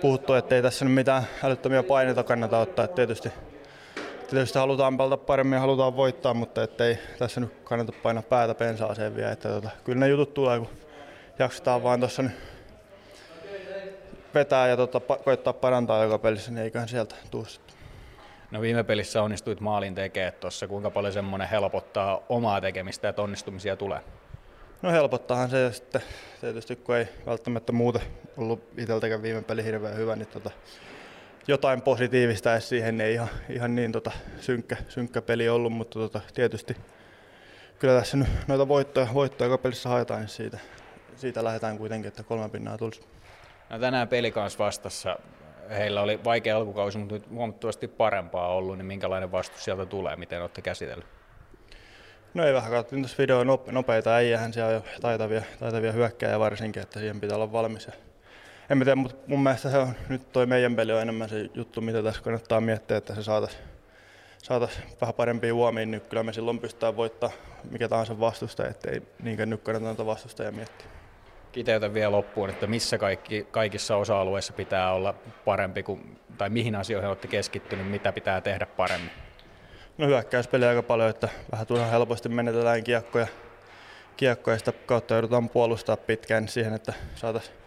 [0.00, 2.84] puhuttu että ei tässä nyt mitään älyttömiä paineita kannata ottaa.
[2.84, 3.32] Että tietysti,
[4.36, 9.16] tietysti halutaan pelata paremmin ja halutaan voittaa, mutta ei tässä nyt kannata painaa päätä pensaaseen
[9.16, 9.32] vielä.
[9.32, 10.68] Että tota, kyllä ne jutut tulee, kun
[11.38, 12.32] jaksetaan vaan tuossa nyt
[14.34, 17.76] vetää ja tota, koittaa parantaa joka pelissä, niin eiköhän sieltä tuu sitten.
[18.50, 20.68] No viime pelissä onnistuit maalin tekemään tuossa.
[20.68, 24.00] Kuinka paljon semmoinen helpottaa omaa tekemistä, että onnistumisia tulee?
[24.82, 26.02] No helpottaahan se sitten
[26.40, 28.02] tietysti, kun ei välttämättä muuten
[28.36, 30.50] ollut itseltäkään viime peli hirveän hyvä, niin tota,
[31.48, 36.20] jotain positiivista edes siihen ei ihan, ihan niin tota, synkkä, synkkä peli ollut, mutta tota,
[36.34, 36.76] tietysti
[37.78, 40.58] kyllä tässä nyt noita voittoja, voittoja joka pelissä haetaan, niin siitä,
[41.16, 43.02] siitä lähdetään kuitenkin, että kolme pinnaa tulisi.
[43.70, 45.18] No tänään peli kanssa vastassa
[45.70, 50.40] heillä oli vaikea alkukausi, mutta nyt huomattavasti parempaa ollut, niin minkälainen vastus sieltä tulee, miten
[50.40, 51.06] olette käsitellyt?
[52.34, 56.82] No ei vähän, katsoin tuossa videoa nopeita äijähän siellä on jo taitavia, taitavia hyökkäjä varsinkin,
[56.82, 57.86] että siihen pitää olla valmis.
[57.86, 57.92] Ja
[58.72, 61.80] en tiedä, mutta mun mielestä se on, nyt toi meidän peli on enemmän se juttu,
[61.80, 63.62] mitä tässä kannattaa miettiä, että se saataisiin
[64.42, 67.38] saatais vähän parempia huomiin, niin kyllä me silloin pystytään voittamaan
[67.70, 70.86] mikä tahansa vastustaja, ettei niinkään nyt kannata vastustajia miettiä
[71.52, 75.14] kiteytä vielä loppuun, että missä kaikki, kaikissa osa-alueissa pitää olla
[75.44, 79.10] parempi, kuin, tai mihin asioihin olette keskittynyt, mitä pitää tehdä paremmin?
[79.98, 83.26] No hyökkäyspeli aika paljon, että vähän turhan helposti menetetään kiekkoja,
[84.16, 87.61] kiekkoja sitä kautta joudutaan puolustaa pitkään siihen, että saataisiin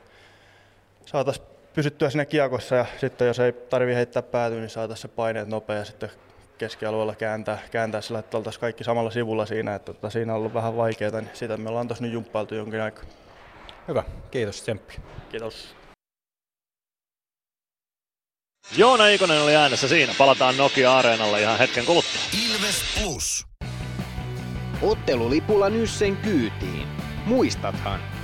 [1.06, 1.42] saatais
[1.74, 5.76] pysyttyä siinä kiekossa ja sitten jos ei tarvi heittää päätyä, niin saataisiin se paineet nopea
[5.76, 6.10] ja sitten
[6.58, 10.54] keskialueella kääntää, kääntää sillä, että oltaisiin kaikki samalla sivulla siinä, että tota, siinä on ollut
[10.54, 13.04] vähän vaikeaa, niin sitä me ollaan tuossa nyt jumppailtu jonkin aikaa.
[13.88, 14.94] Hyvä, kiitos Tsemppi.
[15.30, 15.76] Kiitos.
[18.78, 20.14] Joona Ikonen oli äänessä siinä.
[20.18, 22.22] Palataan Nokia-areenalle ihan hetken kuluttua.
[22.48, 23.46] Ilves Plus.
[24.82, 26.88] Ottelulipulla Nyssen kyytiin.
[27.26, 28.00] Muistathan,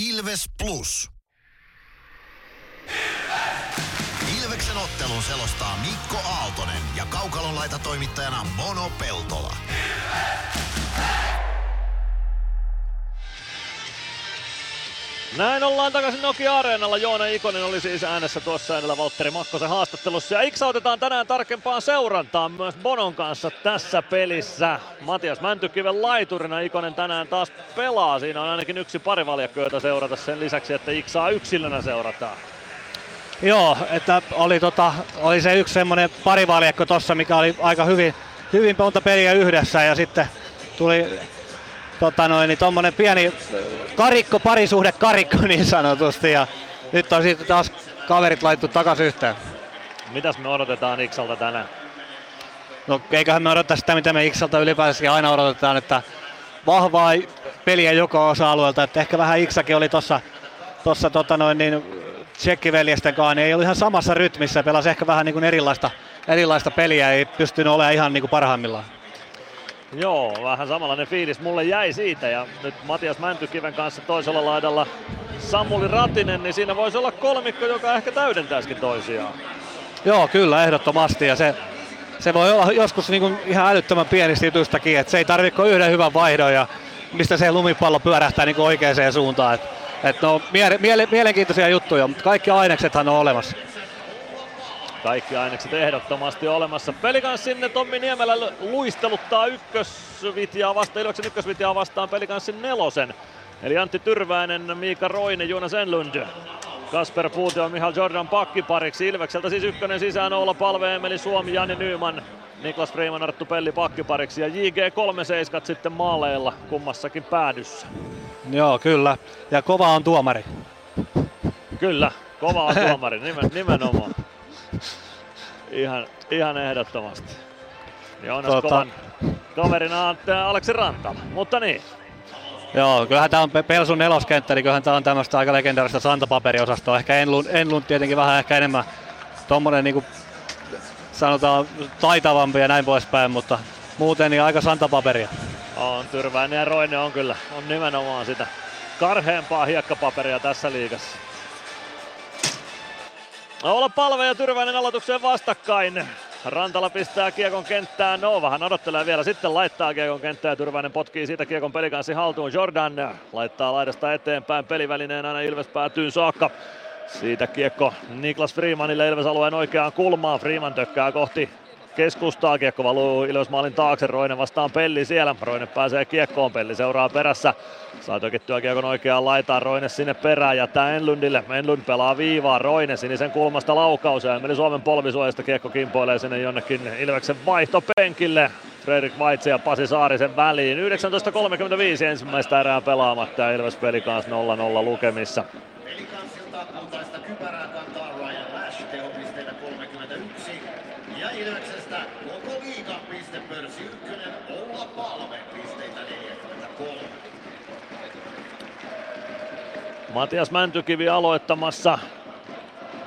[0.00, 1.08] Ilves Plus.
[4.38, 9.56] Ilveksen ottelun selostaa Mikko Aaltonen ja Kaukalon toimittajana Mono Peltola.
[15.36, 16.96] Näin ollaan takaisin Nokia-areenalla.
[16.96, 20.34] Joona Ikonen oli siis äänessä tuossa edellä Valtteri Makkosen haastattelussa.
[20.34, 24.80] Ja Iksa otetaan tänään tarkempaan seurantaan myös Bonon kanssa tässä pelissä.
[25.00, 28.18] Matias Mäntykiven laiturina Ikonen tänään taas pelaa.
[28.18, 32.36] Siinä on ainakin yksi parivaljakko, seurata sen lisäksi, että Iksaa yksilönä seurataan.
[33.42, 38.14] Joo, että oli, tota, oli se yksi semmoinen parivaljakko tossa, mikä oli aika hyvin,
[38.52, 40.26] hyvin monta peliä yhdessä ja sitten
[40.78, 41.20] tuli
[42.02, 43.32] tota noin, niin tommonen pieni
[43.94, 46.32] karikko, parisuhde karikko niin sanotusti.
[46.32, 46.46] Ja
[46.92, 47.72] nyt on sitten taas
[48.08, 49.34] kaverit laittu takaisin yhteen.
[50.12, 51.68] Mitäs me odotetaan Iksalta tänään?
[52.86, 56.02] No eiköhän me odottaa sitä, mitä me Iksalta ylipäänsä aina odotetaan, että
[56.66, 57.12] vahvaa
[57.64, 58.82] peliä joka osa-alueelta.
[58.82, 60.20] Että ehkä vähän Iksakin oli tuossa
[60.84, 61.82] tossa, tota noin, niin,
[62.32, 65.90] tsekkiveljestenkaan, niin ei ollut ihan samassa rytmissä, pelasi ehkä vähän niin kuin erilaista,
[66.28, 68.84] erilaista peliä, ei pystynyt olemaan ihan niin kuin parhaimmillaan.
[69.92, 74.86] Joo, vähän samanlainen fiilis mulle jäi siitä ja nyt Matias Mäntykiven kanssa toisella laidalla
[75.38, 79.32] Samuli Ratinen, niin siinä voisi olla kolmikko, joka ehkä täydentäisikin toisiaan.
[80.04, 81.54] Joo, kyllä, ehdottomasti ja se,
[82.18, 85.90] se voi olla joskus niin kuin ihan älyttömän pienistä jutustakin, että se ei tarvitse yhden
[85.90, 86.66] hyvän vaihdon ja
[87.12, 89.54] mistä se lumipallo pyörähtää niin oikeaan suuntaan.
[89.54, 89.60] Et,
[90.04, 93.56] et no, miele, miele, mielenkiintoisia juttuja, mutta kaikki aineksethan on olemassa.
[95.02, 96.92] Kaikki ainekset ehdottomasti olemassa.
[96.92, 103.14] Pelikanssin Tommi Niemelä luisteluttaa ykkösvitiaa vastaan, Ilveksen ykkösvitiaa vastaan Pelikanssin nelosen.
[103.62, 106.26] Eli Antti Tyrväinen, Miika Roine, Jonas Enlund.
[106.90, 109.08] Kasper Puutio, Mihal Jordan pakkipariksi.
[109.08, 112.22] Ilvekseltä siis ykkönen sisään Oula Palve, Emeli Suomi, Jani Nyman,
[112.62, 117.86] Niklas Freeman, Arttu Pelli pakkipariksi ja JG 37 sitten maaleilla kummassakin päädyssä.
[118.50, 119.16] Joo, kyllä.
[119.50, 120.44] Ja kova on tuomari.
[121.80, 124.14] Kyllä, kova on tuomari, nimen, nimenomaan.
[125.70, 127.32] Ihan, ihan ehdottomasti.
[128.22, 128.68] Joonas tota...
[128.68, 128.92] kovan
[129.56, 131.82] kaverina on Aleksi Rantala, mutta niin.
[132.74, 136.98] Joo, kyllähän tämä on Pelsun neloskenttä, niin kyllähän tämä on tämmöistä aika legendaarista santapaperiosastoa.
[136.98, 138.84] Ehkä Enlund, Enlund tietenkin vähän ehkä enemmän
[139.48, 140.04] tommonen niinku
[141.12, 141.66] sanotaan
[142.00, 143.58] taitavampi ja näin poispäin, mutta
[143.98, 145.28] muuten niin aika santapaperia.
[145.76, 148.46] On, Tyrväinen ja Roine on kyllä, on nimenomaan sitä
[149.00, 151.16] karheempaa hiekkapaperia tässä liigassa.
[153.62, 156.08] Olla palve ja Tyrväinen aloitukseen vastakkain.
[156.44, 161.46] Rantala pistää kiekon kenttään, no vähän odottelee vielä, sitten laittaa kiekon kenttään Tyrväinen potkii siitä
[161.46, 162.52] kiekon pelikanssi haltuun.
[162.52, 166.50] Jordan laittaa laidasta eteenpäin, pelivälineen aina Ilves päätyy saakka.
[167.06, 170.40] Siitä kiekko Niklas Freemanille Ilves alueen oikeaan kulmaan.
[170.40, 171.50] Freeman tökkää kohti
[171.96, 172.58] keskustaa.
[172.58, 174.06] Kiekko valuu Ilves maalin taakse.
[174.06, 175.34] Roine vastaan Pelli siellä.
[175.40, 176.52] Roine pääsee kiekkoon.
[176.52, 177.54] Pelli seuraa perässä.
[178.00, 179.62] Saa tökittyä kiekon oikeaan laitaan.
[179.62, 181.44] Roine sinne perään jättää Enlundille.
[181.58, 182.58] Enlund pelaa viivaa.
[182.58, 184.24] Roine sinisen kulmasta laukaus.
[184.24, 185.42] Ja meni Suomen polvisuojasta.
[185.42, 188.50] Kiekko kimpoilee sinne jonnekin Ilveksen vaihtopenkille.
[188.84, 190.78] Fredrik Vaitse ja Pasi Saarisen väliin.
[191.98, 194.34] 19.35 ensimmäistä erää pelaamatta ja Ilves peli kanssa 0-0
[194.84, 195.44] lukemissa.
[196.78, 200.52] Kultaista kypärää kantaa Ryan Lash, tehopisteitä 31.
[201.20, 201.81] Ja Ilveksestä koko
[203.32, 207.00] liigan pistepörssi ykkönen Olla Palme, pisteitä 43.
[210.14, 211.98] Matias Mäntykivi aloittamassa.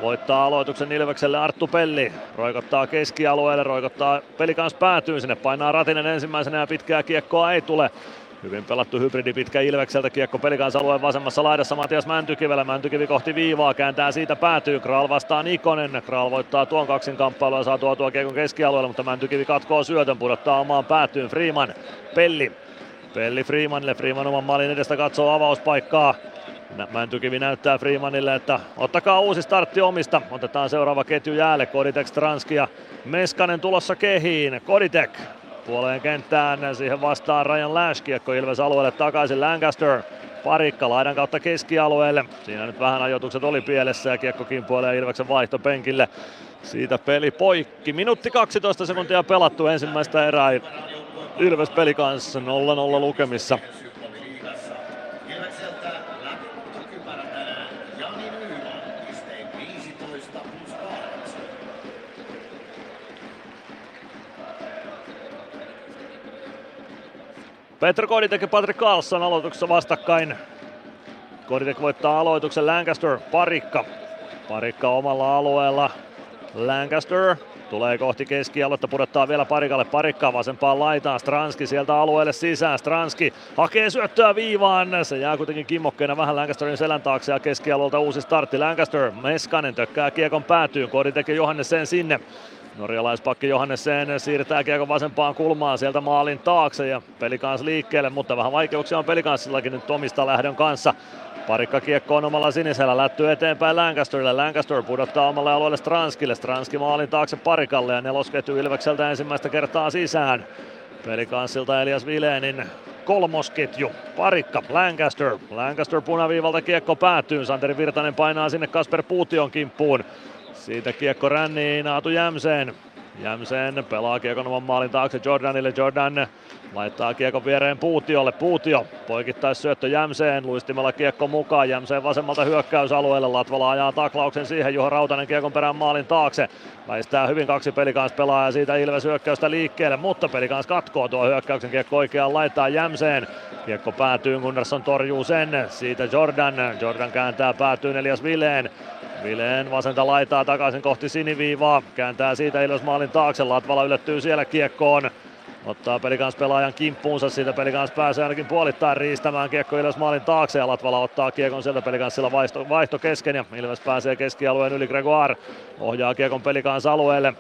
[0.02, 2.14] Voittaa aloituksen Ilvekselle Arttu Pelli.
[2.36, 5.36] Roikottaa keskialueelle, roikottaa peli kanssa päätyy sinne.
[5.36, 7.92] Painaa Ratinen ensimmäisenä ja pitkää kiekkoa ei tule.
[8.44, 10.40] Hyvin pelattu hybridi pitkä Ilvekseltä, kiekko
[10.80, 12.64] alueen vasemmassa laidassa Matias Mäntykivellä.
[12.64, 14.80] Mäntykivi kohti viivaa, kääntää siitä päätyy.
[14.80, 16.04] Kral vastaa Nikonen.
[16.06, 20.60] Kral voittaa tuon kaksin kamppailua ja saa tuotua kiekon keskialueelle, mutta Mäntykivi katkoo syötön, pudottaa
[20.60, 21.30] omaan päätyyn.
[21.30, 21.74] Freeman,
[22.16, 22.52] Pelli.
[23.14, 26.16] Pelli Freemanille, Freeman oman maalin edestä katsoo avauspaikkaa.
[26.94, 30.22] Mäntykivi näyttää Freemanille, että ottakaa uusi startti omista.
[30.32, 31.66] Otetaan seuraava ketju jäälle.
[31.66, 32.68] Koditek, Stranski ja
[33.06, 34.62] Meskanen tulossa kehiin.
[34.66, 35.20] Koditek
[35.66, 36.76] puoleen kenttään.
[36.76, 40.02] Siihen vastaan Ryan Lash, kiekko Ilves alueelle takaisin Lancaster.
[40.44, 42.26] Parikka laidan kautta keskialueelle.
[42.44, 46.10] Siinä nyt vähän ajoitukset oli pielessä ja kiekko kimpoilee Ilveksen vaihtopenkille.
[46.64, 47.94] Siitä peli poikki.
[47.94, 50.52] Minuutti 12 sekuntia pelattu ensimmäistä erää.
[51.40, 52.44] Ilves peli kanssa 0-0
[53.00, 53.60] lukemissa.
[67.80, 70.36] Petro Koditek ja Patrick Carlson aloituksessa vastakkain.
[71.48, 73.86] Koditek voittaa aloituksen Lancaster, Parikka.
[74.50, 75.90] Parikka omalla alueella.
[76.54, 77.36] Lancaster
[77.70, 79.86] tulee kohti keskialuetta, pudottaa vielä Parikalle.
[79.86, 82.80] Parikka vasempaan laitaan, Stranski sieltä alueelle sisään.
[82.80, 84.90] Stranski hakee syöttöä viivaan.
[85.04, 88.58] Se jää kuitenkin kimmokkeena vähän Lancasterin selän taakse ja keskialueelta uusi startti.
[88.58, 90.90] Lancaster, Meskanen tökkää kiekon päätyyn.
[90.90, 92.20] Koditek ja Johannes sen sinne.
[92.78, 98.52] Norjalaispakki Johannesen siirtää kiekon vasempaan kulmaan sieltä maalin taakse ja peli kanssa liikkeelle, mutta vähän
[98.52, 100.94] vaikeuksia on pelikanssillakin nyt omista lähdön kanssa.
[101.48, 104.34] Parikka kiekko on omalla sinisellä, lätty eteenpäin Lancasterille.
[104.34, 106.36] Lancaster pudottaa omalle alueelle Stranskille.
[106.36, 110.48] Stranski maalin taakse Parikalle ja nelosketju Ilvekseltä ensimmäistä kertaa sisään.
[111.06, 112.64] Pelikanssilta Elias Vilenin
[113.06, 113.92] kolmosketju.
[114.18, 115.38] Parikka, Lancaster.
[115.52, 117.46] Lancaster punaviivalta kiekko päätyy.
[117.46, 120.04] Santeri Virtanen painaa sinne Kasper Puution kimppuun.
[120.66, 122.74] Siitä kiekko ränniin Aatu Jämseen.
[123.24, 125.74] Jämseen pelaa kiekon oman maalin taakse Jordanille.
[125.78, 126.28] Jordan
[126.74, 128.32] laittaa kiekon viereen Puutiolle.
[128.32, 130.46] Puutio poikittais syöttö Jämseen.
[130.46, 131.70] Luistimella kiekko mukaan.
[131.70, 133.28] Jämseen vasemmalta hyökkäysalueelle.
[133.28, 134.74] Latvala ajaa taklauksen siihen.
[134.74, 136.50] Juho Rautanen kiekon perään maalin taakse.
[136.88, 139.98] Väistää hyvin kaksi pelikans pelaajaa siitä Ilves hyökkäystä liikkeelle.
[139.98, 143.28] Mutta pelikans katkoo tuo hyökkäyksen kiekko oikeaan laittaa Jämseen.
[143.66, 145.50] Kiekko päätyy, Gunnarsson torjuu sen.
[145.70, 146.56] Siitä Jordan.
[146.82, 148.70] Jordan kääntää päätyy Elias Vileen.
[149.26, 151.82] Vileen vasenta laitaa takaisin kohti siniviivaa.
[151.96, 153.44] Kääntää siitä Ilves maalin taakse.
[153.44, 155.12] Latvala yllättyy siellä kiekkoon.
[155.66, 160.68] Ottaa pelikans pelaajan kimppuunsa, siitä pelikans pääsee ainakin puolittain riistämään kiekko Ilves maalin taakse ja
[160.68, 165.38] Latvala ottaa kiekon sieltä pelikanssilla vaihto, vaihto kesken ja Ilves pääsee keskialueen yli Gregoire.
[165.80, 167.34] Ohjaa kiekon pelikans alueelle.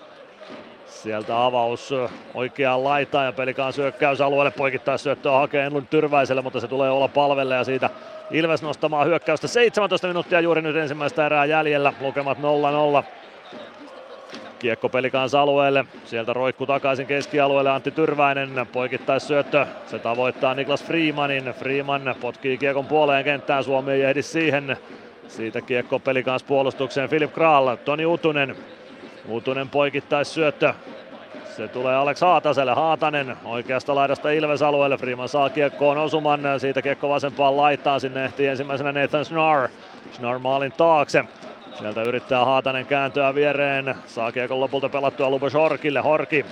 [1.06, 1.94] Sieltä avaus
[2.34, 7.56] oikeaan laitaan ja pelikaan syökkäysalueelle poikittaa syöttöä hakee Enlund Tyrväiselle, mutta se tulee olla palvelle
[7.56, 7.90] ja siitä
[8.32, 9.48] Ilves nostamaan hyökkäystä.
[9.48, 12.38] 17 minuuttia juuri nyt ensimmäistä erää jäljellä, lukemat
[13.02, 13.04] 0-0.
[14.60, 21.46] Kiekko pelikaans alueelle, sieltä roikku takaisin keskialueelle Antti Tyrväinen, poikittais syöttö, se tavoittaa Niklas Freemanin,
[21.46, 24.78] Freeman potkii kiekon puoleen kenttään, Suomi ei ehdi siihen,
[25.28, 28.56] siitä kiekko pelikaans puolustukseen Filip Kral, Toni Utunen,
[29.30, 30.74] Utunen poikittais syöttö,
[31.56, 32.74] se tulee Alex Haataselle.
[32.74, 34.98] Haatanen oikeasta laidasta Ilves alueelle.
[34.98, 36.42] Freeman saa kiekkoon osuman.
[36.58, 38.00] Siitä kiekko vasempaan laittaa.
[38.00, 39.70] Sinne ehtii ensimmäisenä Nathan Snar.
[40.12, 41.26] Snar maalin taakse.
[41.80, 43.96] Sieltä yrittää Haatanen kääntöä viereen.
[44.06, 46.00] Saa kiekon lopulta pelattua Lubos Horkille.
[46.00, 46.46] Horki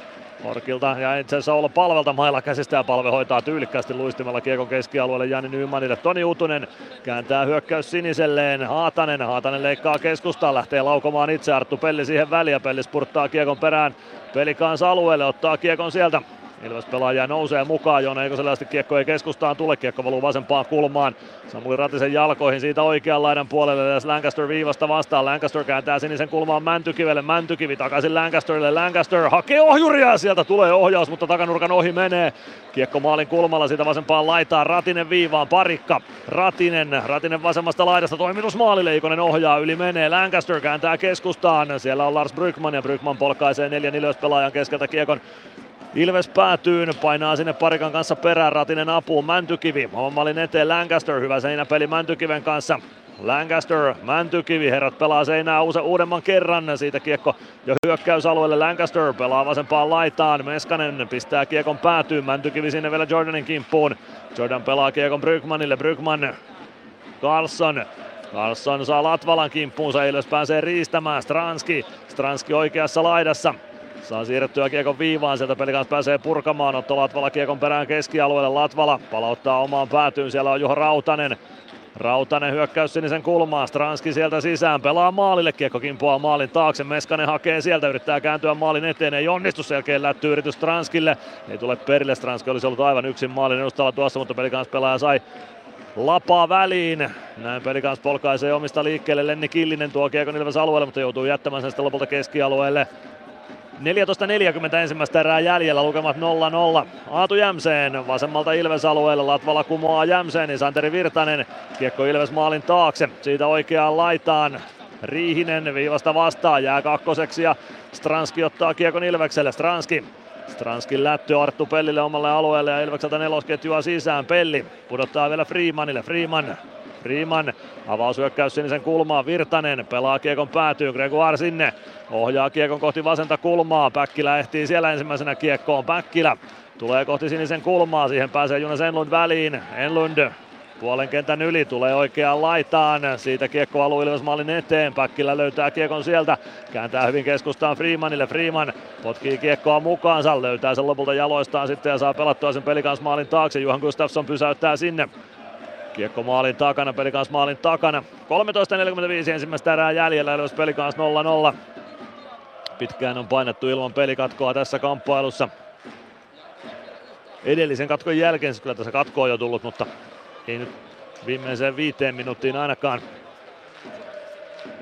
[0.44, 5.26] Horkilta ja itse asiassa olla palvelta mailla käsistä ja palve hoitaa tyylikkäästi luistimella kiekon keskialueelle
[5.26, 5.96] Jani Nymanille.
[5.96, 6.68] Toni Utunen
[7.04, 8.68] kääntää hyökkäys siniselleen.
[8.68, 12.60] Haatanen, Haatanen leikkaa keskustaan, lähtee laukomaan itse Arttu Pelli siihen väliä.
[12.60, 13.96] Pelli spurttaa kiekon perään
[14.34, 16.22] Pelikaans alueelle, ottaa kiekon sieltä
[16.66, 21.16] Ilves pelaaja nousee mukaan, Joona Eikoselle asti kiekko ei keskustaan tule, kiekko valuu vasempaan kulmaan.
[21.47, 25.26] Samuli Ratisen jalkoihin siitä oikean laidan puolelle, ja Lancaster viivasta vastaan.
[25.26, 31.28] Lancaster kääntää sinisen kulmaan Mäntykivelle, Mäntykivi takaisin Lancasterille, Lancaster hakee ohjuria, sieltä tulee ohjaus, mutta
[31.28, 32.34] takanurkan ohi menee.
[32.72, 38.95] Kiekko maalin kulmalla siitä vasempaan laitaan, Ratinen viivaan, parikka, Ratinen, Ratinen vasemmasta laidasta, toimitus maalille,
[38.95, 43.95] Ikonen ohjaa, yli menee, Lancaster kääntää keskustaan, siellä on Lars Brykman ja Brykman polkaisee neljän
[43.95, 45.22] Ilves pelaajan keskeltä kiekon
[45.96, 51.39] Ilves päätyy, painaa sinne parikan kanssa perään, Ratinen apuun, Mäntykivi, oman maalin eteen Lancaster, hyvä
[51.39, 52.80] seinäpeli Mäntykiven kanssa.
[53.20, 57.36] Lancaster, Mäntykivi, herrat pelaa seinää uudemman kerran, siitä kiekko
[57.66, 63.96] jo hyökkäysalueelle, Lancaster pelaa vasempaan laitaan, Meskanen pistää kiekon päätyyn, Mäntykivi sinne vielä Jordanin kimppuun,
[64.38, 66.36] Jordan pelaa kiekon Brygmanille, Brygman,
[67.22, 67.86] Carlson,
[68.34, 73.54] Carlson saa Latvalan kimppuunsa, Ilves pääsee riistämään, Stranski, Stranski oikeassa laidassa,
[74.04, 79.62] Saa siirrettyä kiekon viivaan, sieltä pelikans pääsee purkamaan, Otto Latvala kiekon perään keskialueelle, Latvala palauttaa
[79.62, 81.38] omaan päätyyn, siellä on Juho Rautanen.
[81.95, 87.62] Rautanen hyökkäys sinisen kulmaan, Stranski sieltä sisään, pelaa maalille, kiekko kimpoaa maalin taakse, Meskanen hakee
[87.62, 91.18] sieltä, yrittää kääntyä maalin eteen, ei onnistu, selkeä lätty yritys Stranskille,
[91.49, 95.22] ei tule perille, Stranski olisi ollut aivan yksin maalin edustalla tuossa, mutta pelikans pelaaja sai
[95.95, 97.10] lapaa väliin.
[97.38, 101.72] Näin pelikans polkaisee omista liikkeelle, Lenni Killinen tuo kiekon Ilves alueelle, mutta joutuu jättämään sen
[101.72, 102.88] sitten lopulta keskialueelle.
[103.84, 106.88] 14.40 ensimmäistä erää jäljellä, lukemat 0-0.
[107.12, 111.46] Aatu Jämseen vasemmalta Ilves alueelle, Latvala kumoaa Jämseen, niin Santeri Virtanen,
[111.80, 114.62] kiekko Ilves maalin taakse, siitä oikeaan laitaan.
[115.04, 117.56] Riihinen viivasta vastaan, jää kakkoseksi ja
[117.92, 119.52] Stranski ottaa kiekon Ilvekselle.
[119.52, 120.04] Stranski
[120.48, 124.26] Stranskin lättö Arttu Pellille omalle alueelle ja Ilvekseltä nelosketjua sisään.
[124.26, 126.02] Pelli pudottaa vielä Freemanille.
[126.02, 126.58] Freeman
[127.04, 127.54] Freeman
[127.88, 131.74] avaushyökkäys sinisen kulmaa, Virtanen pelaa kiekon päätyy, Gregoire sinne,
[132.12, 136.38] ohjaa kiekon kohti vasenta kulmaa, Päkkilä ehtii siellä ensimmäisenä kiekkoon, Päkkilä
[136.78, 140.32] tulee kohti sinisen kulmaa, siihen pääsee Jonas Enlund väliin, Enlund
[140.80, 146.04] puolen kentän yli, tulee oikeaan laitaan, siitä kiekko valuu Ilves maalin eteen, Päkkilä löytää kiekon
[146.04, 146.38] sieltä,
[146.74, 148.74] kääntää hyvin keskustaan Freemanille, Freeman
[149.04, 153.60] potkii kiekkoa mukaansa, löytää sen lopulta jaloistaan sitten ja saa pelattua sen pelikans maalin taakse,
[153.60, 155.10] Juhan Gustafsson pysäyttää sinne,
[155.94, 158.04] Kiekko maalin takana, pelikans maalin takana.
[159.24, 160.96] 13.45 ensimmäistä erää jäljellä, Ilves pelikans
[161.54, 161.56] 0-0.
[162.78, 165.50] Pitkään on painettu ilman pelikatkoa tässä kamppailussa.
[167.46, 169.86] Edellisen katkon jälkeen, siis kyllä tässä katko on jo tullut, mutta
[170.47, 170.70] ei nyt
[171.26, 173.01] viimeiseen viiteen minuuttiin ainakaan.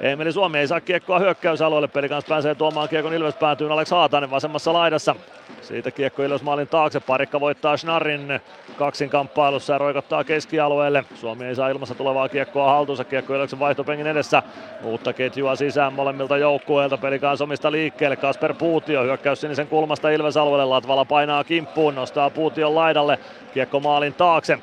[0.01, 4.73] Emeli Suomi ei saa kiekkoa hyökkäysalueelle, pelikans pääsee tuomaan kiekon Ilves päätyyn Alex Haatanen vasemmassa
[4.73, 5.15] laidassa.
[5.61, 8.39] Siitä kiekko Ilves maalin taakse, parikka voittaa Schnarrin
[8.77, 11.03] kaksin kamppailussa ja roikottaa keskialueelle.
[11.15, 14.43] Suomi ei saa ilmassa tulevaa kiekkoa haltuunsa, kiekko Ilveksen vaihtopengin edessä.
[14.83, 18.15] Uutta ketjua sisään molemmilta joukkueilta, pelikaan somista liikkeelle.
[18.15, 23.19] Kasper Puutio hyökkäys sinisen kulmasta Ilves alueelle, Latvala painaa kimppuun, nostaa Puution laidalle,
[23.53, 24.59] kiekko maalin taakse.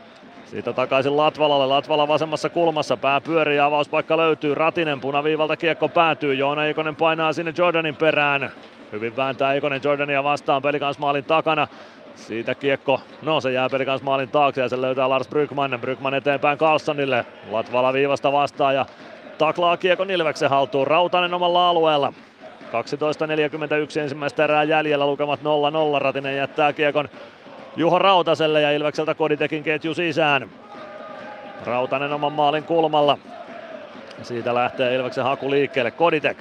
[0.51, 6.65] Siitä takaisin Latvalalle, Latvala vasemmassa kulmassa, pää pyörii avauspaikka löytyy, Ratinen punaviivalta kiekko päätyy, Joona
[6.65, 8.51] Ikonen painaa sinne Jordanin perään.
[8.93, 11.69] Hyvin vääntää Ikonen Jordania vastaan pelikans maalin takana.
[12.15, 15.79] Siitä kiekko, no se jää pelikans maalin taakse ja se löytää Lars Brygman.
[15.81, 17.27] Brygman eteenpäin Carlsonille.
[17.51, 18.87] Latvala viivasta vastaan ja
[19.39, 20.87] taklaa kiekon Ilveksen haltuun.
[20.87, 22.13] Rautanen omalla alueella.
[22.69, 25.99] 12.41 ensimmäistä erää jäljellä, lukemat 0-0.
[25.99, 27.09] Ratinen jättää kiekon
[27.77, 30.51] Juho Rautaselle ja Ilvekseltä Koditekin ketju sisään.
[31.65, 33.19] Rautanen oman maalin kulmalla.
[34.23, 35.91] Siitä lähtee Ilveksen haku liikkeelle.
[35.91, 36.39] Koditek.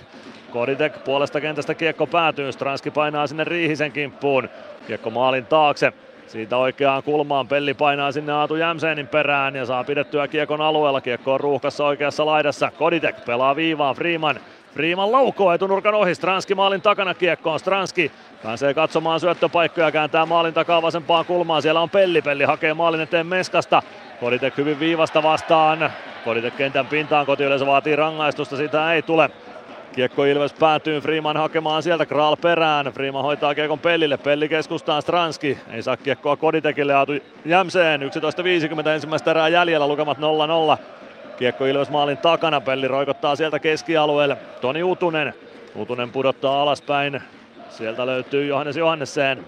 [0.51, 2.51] Koditek puolesta kentästä kiekko päätyy.
[2.51, 4.49] Stranski painaa sinne Riihisen kimppuun.
[4.87, 5.93] Kiekko maalin taakse.
[6.27, 11.01] Siitä oikeaan kulmaan Pelli painaa sinne Aatu Jämseenin perään ja saa pidettyä kiekon alueella.
[11.01, 12.71] Kiekko on ruuhkassa oikeassa laidassa.
[12.77, 14.39] Koditek pelaa viivaan Freeman.
[14.77, 16.15] Freeman laukoo etunurkan ohi.
[16.15, 17.59] Stranski maalin takana kiekkoon.
[17.59, 18.11] Stranski
[18.43, 21.61] pääsee katsomaan syöttöpaikkoja, kääntää maalin takaa vasempaan kulmaan.
[21.61, 22.21] Siellä on Pelli.
[22.21, 23.83] Pelli hakee maalin eteen Meskasta.
[24.19, 25.91] Koditek hyvin viivasta vastaan.
[26.25, 27.25] Koditek kentän pintaan.
[27.25, 28.57] Kotiyleisö vaatii rangaistusta.
[28.57, 29.29] Sitä ei tule.
[29.95, 32.85] Kiekko Ilves päätyy Freeman hakemaan sieltä Kral perään.
[32.85, 34.17] Freeman hoitaa kiekon Pellille.
[34.17, 35.57] Pelli keskustaan Stranski.
[35.71, 36.93] Ei saa kiekkoa Koditekille.
[36.93, 37.11] Aatu
[37.45, 38.01] Jämseen.
[38.83, 39.87] 11.50 ensimmäistä erää jäljellä.
[39.87, 40.21] Lukemat 0-0.
[41.37, 42.61] Kiekko Ilves maalin takana.
[42.61, 44.37] Pelli roikottaa sieltä keskialueelle.
[44.61, 45.33] Toni Utunen.
[45.75, 47.21] Utunen pudottaa alaspäin.
[47.69, 49.45] Sieltä löytyy Johannes Johannesseen.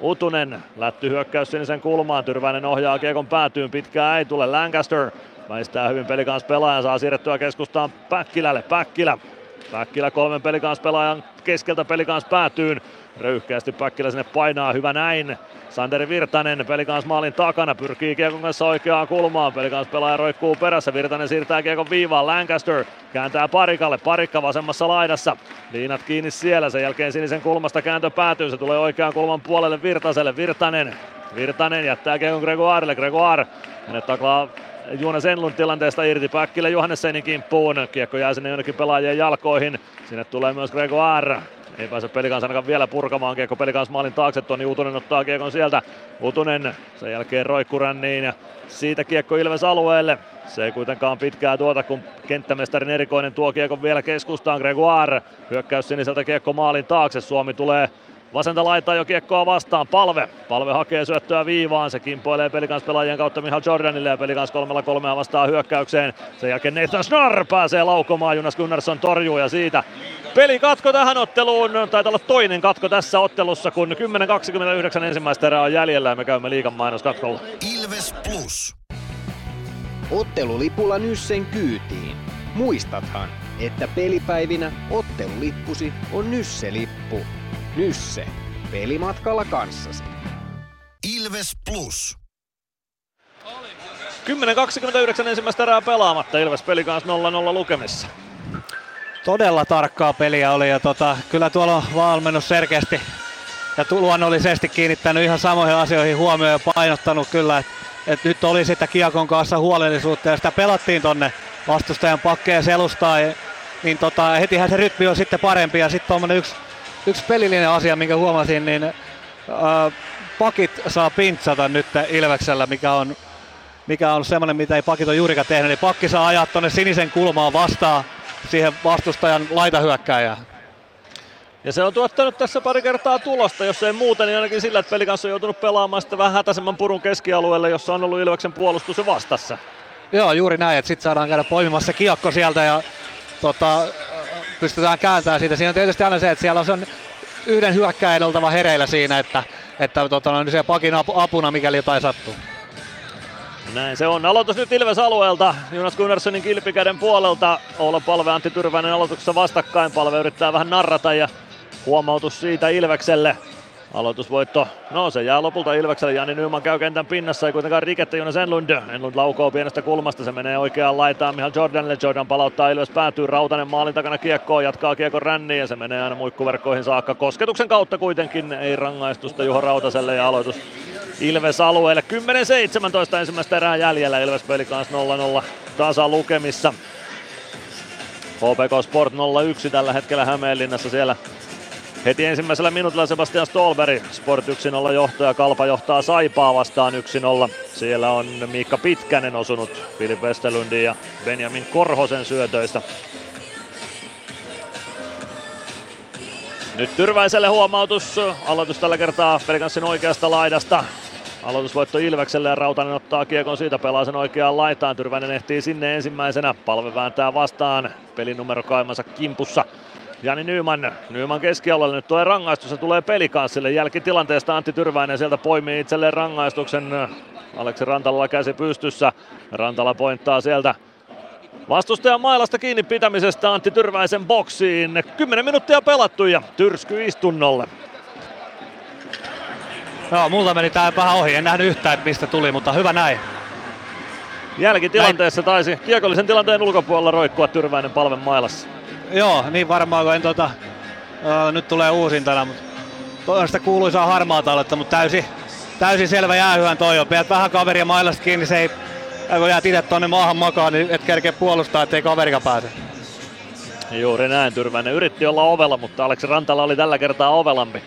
[0.00, 2.24] Utunen lätty hyökkäys sinisen kulmaan.
[2.24, 3.70] Tyrväinen ohjaa kiekon päätyyn.
[3.70, 4.46] Pitkää ei tule.
[4.46, 5.10] Lancaster
[5.48, 6.82] väistää hyvin pelikans pelaajan.
[6.82, 8.62] Saa siirrettyä keskustaan Päkkilälle.
[8.62, 9.18] Päkkilä
[9.72, 12.80] Päkkilä kolmen pelikans pelaajan keskeltä pelikans päätyyn.
[13.20, 15.36] Röyhkeästi Päkkilä sinne painaa, hyvä näin.
[15.68, 19.52] Santeri Virtanen pelikans maalin takana, pyrkii kiekon kanssa oikeaan kulmaan.
[19.52, 22.26] Pelikans pelaaja roikkuu perässä, Virtanen siirtää kiekon viivaan.
[22.26, 25.36] Lancaster kääntää parikalle, parikka vasemmassa laidassa.
[25.72, 30.36] Liinat kiinni siellä, sen jälkeen sinisen kulmasta kääntö päätyy, se tulee oikeaan kulman puolelle Virtaselle.
[30.36, 30.94] Virtanen
[31.34, 33.46] Virtanen jättää kiekon Gregoirelle, Gregoire
[33.86, 34.48] hänet taklaa
[35.00, 36.28] Juunes Enlund tilanteesta irti.
[36.28, 37.76] Päkkilä Johannessenin kimppuun.
[37.92, 39.80] Kiekko jää sinne jonnekin pelaajien jalkoihin.
[40.08, 41.36] Sinne tulee myös Gregoire.
[41.78, 44.42] Ei pääse pelikans ainakaan vielä purkamaan kiekko pelikans maalin taakse.
[44.42, 45.82] Toni Utunen ottaa kiekon sieltä.
[46.20, 48.32] Utunen sen jälkeen roikkuränniin ja
[48.68, 50.18] siitä kiekko Ilves alueelle.
[50.46, 54.60] Se ei kuitenkaan pitkää tuota, kun kenttämestarin erikoinen tuo kiekon vielä keskustaan.
[54.60, 57.20] Gregoire hyökkäys siniseltä kiekko maalin taakse.
[57.20, 57.90] Suomi tulee
[58.36, 59.86] Vasenta laittaa jo kiekkoa vastaan.
[59.86, 60.28] Palve.
[60.48, 61.90] Palve hakee syöttöä viivaan.
[61.90, 66.14] Se kimpoilee pelikans pelaajien kautta Mihal Jordanille ja pelikans kolmella kolmea vastaa hyökkäykseen.
[66.38, 68.36] Sen jälkeen Nathan Snarr pääsee laukomaan.
[68.36, 69.84] Jonas Gunnarsson torjuu ja siitä
[70.34, 71.70] peli katko tähän otteluun.
[71.90, 73.92] Taitaa olla toinen katko tässä ottelussa, kun
[74.98, 77.40] 10.29 ensimmäistä erää on jäljellä ja me käymme liikan mainoskatkolla.
[77.74, 78.76] Ilves Plus.
[80.10, 82.16] Ottelulipulla Nyssen kyytiin.
[82.54, 83.28] Muistathan,
[83.60, 87.20] että pelipäivinä ottelulippusi on Nysse-lippu.
[87.76, 88.26] Nysse.
[88.70, 90.04] Pelimatkalla kanssasi.
[91.16, 92.16] Ilves Plus.
[95.22, 96.38] 10.29 ensimmäistä erää pelaamatta.
[96.38, 98.06] Ilves peli kanssa 0-0 lukemissa.
[99.24, 103.00] Todella tarkkaa peliä oli ja tota, kyllä tuolla on valmennus selkeästi
[103.76, 107.72] ja luonnollisesti kiinnittänyt ihan samoihin asioihin huomioon ja painottanut kyllä, että
[108.06, 111.32] et nyt oli sitä Kiekon kanssa huolellisuutta ja sitä pelattiin tonne
[111.68, 113.16] vastustajan pakkeen selustaa,
[113.82, 116.54] niin tota, hetihän se rytmi on sitten parempi ja sitten tuommoinen yksi
[117.06, 118.92] yksi pelillinen asia, minkä huomasin, niin äh,
[120.38, 123.16] pakit saa pintsata nyt Ilveksellä, mikä on,
[123.86, 125.66] mikä on semmoinen, mitä ei pakit ole juurikaan tehnyt.
[125.66, 128.04] Eli pakki saa ajaa tuonne sinisen kulmaan vastaan
[128.50, 130.38] siihen vastustajan laitahyökkääjään.
[131.64, 134.90] Ja se on tuottanut tässä pari kertaa tulosta, jos ei muuta, niin ainakin sillä, että
[134.90, 139.06] peli kanssa on joutunut pelaamaan sitten vähän hätäisemmän purun keskialueelle, jossa on ollut Ilveksen puolustus
[139.06, 139.58] vastassa.
[140.12, 142.82] Joo, juuri näin, että sitten saadaan käydä poimimassa kiekko sieltä ja
[143.40, 143.82] tota,
[144.60, 145.56] pystytään kääntämään siitä.
[145.56, 146.86] Siinä on tietysti aina se, että siellä on
[147.46, 149.42] yhden hyökkäjän oltava hereillä siinä, että,
[149.80, 152.34] että tota, on se pakin apuna, mikäli jotain sattuu.
[153.74, 154.26] Näin se on.
[154.26, 155.54] Aloitus nyt Ilves alueelta.
[155.72, 157.60] Jonas Gunnarssonin kilpikäden puolelta.
[157.78, 159.92] Oula Palve Antti Tyrväinen aloituksessa vastakkain.
[159.92, 161.28] Palve yrittää vähän narrata ja
[161.86, 163.36] huomautus siitä Ilvekselle.
[163.96, 166.12] Aloitusvoitto, no se jää lopulta Ilvekselle.
[166.14, 168.70] Jani Nyman käy kentän pinnassa, ei kuitenkaan rikettä Jonas Enlund.
[168.70, 171.96] Enlund laukoo pienestä kulmasta, se menee oikeaan laitaan Mihal Jordanille.
[172.02, 176.16] Jordan palauttaa Ilves päätyy, Rautanen maalin takana kiekkoon, jatkaa kiekon ränniin ja se menee aina
[176.16, 177.14] muikkuverkkoihin saakka.
[177.14, 180.56] Kosketuksen kautta kuitenkin ei rangaistusta Juho Rautaselle ja aloitus
[181.20, 182.04] Ilves alueelle.
[183.12, 184.94] 10-17 ensimmäistä erää jäljellä, Ilves peli kanssa
[185.40, 185.42] 0-0
[185.76, 186.74] tasa lukemissa.
[188.36, 191.16] HPK Sport 0-1 tällä hetkellä Hämeenlinnassa siellä
[192.06, 194.44] Heti ensimmäisellä minuutilla Sebastian Stolberg, Sport
[194.88, 196.92] 1-0 johtaja, Kalpa johtaa Saipaa vastaan
[197.48, 197.52] 1-0.
[197.74, 202.82] Siellä on Miikka Pitkänen osunut Filip Westerlundin ja Benjamin Korhosen syötöistä.
[206.76, 210.84] Nyt Tyrväiselle huomautus, aloitus tällä kertaa Pelkanssin oikeasta laidasta.
[211.42, 214.96] Aloitusvoitto Ilvekselle ja Rautanen ottaa kiekon siitä, pelaa sen oikeaan laitaan.
[214.96, 219.64] Tyrväinen ehtii sinne ensimmäisenä, palve vääntää vastaan pelin numero kaimansa kimpussa.
[220.22, 223.70] Jani Nyman, Nyman keskialueelle nyt tulee rangaistus ja tulee pelikanssille.
[223.70, 227.08] Jälkitilanteesta Antti Tyrväinen sieltä poimii itselleen rangaistuksen.
[227.56, 229.12] Aleksi Rantalalla käsi pystyssä.
[229.52, 230.74] Rantala pointtaa sieltä
[231.68, 235.04] Vastustajan mailasta kiinni pitämisestä Antti Tyrväisen boksiin.
[235.16, 237.68] 10 minuuttia pelattu ja tyrsky istunnolle.
[240.12, 241.34] Joo, multa meni tää vähän ohi.
[241.34, 243.18] En nähnyt yhtään, että mistä tuli, mutta hyvä näin.
[244.58, 248.68] Jälkitilanteessa taisi kiekollisen tilanteen ulkopuolella roikkua Tyrväinen palven mailassa.
[249.10, 250.50] Joo, niin varmaan kun en tota,
[251.22, 255.24] uh, nyt tulee uusintana, mutta sitä kuuluisaa harmaata aletta, mutta täysin,
[255.78, 257.06] täysin selvä jäähyhän toi on.
[257.06, 258.70] Pidät vähän kaveria mailasta kiinni, se ei,
[259.38, 262.68] kun jäät itse tonne maahan makaan, niin et kerkeä puolustaa, ettei kaverika pääse.
[263.90, 267.82] Juuri näin, Tyrväinen yritti olla ovella, mutta Aleksi Rantala oli tällä kertaa ovelampi.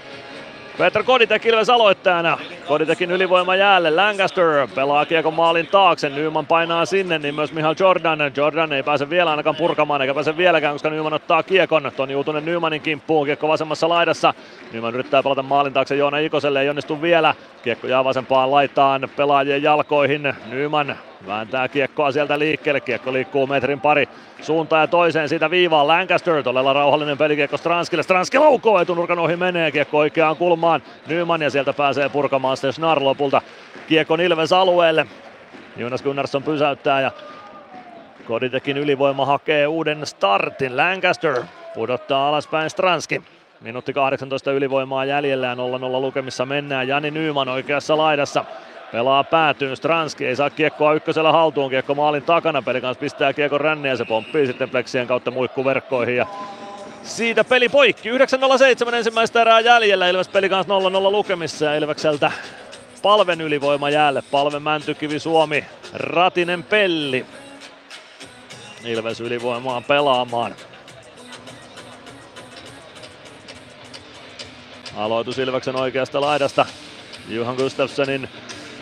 [0.79, 2.37] Peter Koditek Ilves aloittajana.
[2.67, 3.91] Koditekin ylivoima jäälle.
[3.91, 6.09] Lancaster pelaa kiekon maalin taakse.
[6.09, 8.19] Nyman painaa sinne, niin myös Mihail Jordan.
[8.37, 11.91] Jordan ei pääse vielä ainakaan purkamaan, eikä pääse vieläkään, koska Nyman ottaa kiekon.
[11.95, 13.25] Toni Juutunen Nymanin kimppuun.
[13.25, 14.33] Kiekko vasemmassa laidassa.
[14.73, 17.35] Nyman yrittää pelata maalin taakse Joona Ikoselle, ei onnistu vielä.
[17.63, 20.33] Kiekko jää vasempaan laitaan pelaajien jalkoihin.
[20.49, 20.97] Nyman
[21.27, 22.79] Vääntää kiekkoa sieltä liikkeelle.
[22.79, 24.09] Kiekko liikkuu metrin pari
[24.41, 25.87] suuntaan ja toiseen siitä viivaan.
[25.87, 28.03] Lancaster todella rauhallinen pelikiekko Stranskille.
[28.03, 29.71] Stranski laukoo etunurkan ohi menee.
[29.71, 30.83] Kiekko oikeaan kulmaan.
[31.07, 33.41] Nyman ja sieltä pääsee purkamaan sitten Snar lopulta.
[33.87, 35.07] Kiekko Ilves alueelle.
[35.77, 37.11] Jonas Gunnarsson pysäyttää ja
[38.29, 40.77] Koditekin ylivoima hakee uuden startin.
[40.77, 41.43] Lancaster
[41.73, 43.21] pudottaa alaspäin Stranski.
[43.61, 45.57] Minuutti 18 ylivoimaa jäljellä 0-0
[46.01, 46.87] lukemissa mennään.
[46.87, 48.45] Jani Nyman oikeassa laidassa.
[48.91, 53.61] Pelaa päätyyn, Stranski ei saa kiekkoa ykkösellä haltuun, kiekko maalin takana, peli kanssa pistää kiekon
[53.61, 56.25] ränniä, se pomppii sitten pleksien kautta muikkuverkkoihin ja
[57.03, 58.09] siitä peli poikki.
[58.11, 62.31] 9.07 ensimmäistä erää jäljellä, Ilves peli kanssa 0-0 lukemissa ja Ilvekseltä
[63.01, 64.23] palven ylivoima jäälle.
[64.31, 67.25] Palve Mäntykivi Suomi, Ratinen Pelli.
[68.83, 70.55] Ilves ylivoimaan pelaamaan.
[74.97, 76.65] Aloitus Ilveksen oikeasta laidasta.
[77.29, 78.29] Juhan Gustafssonin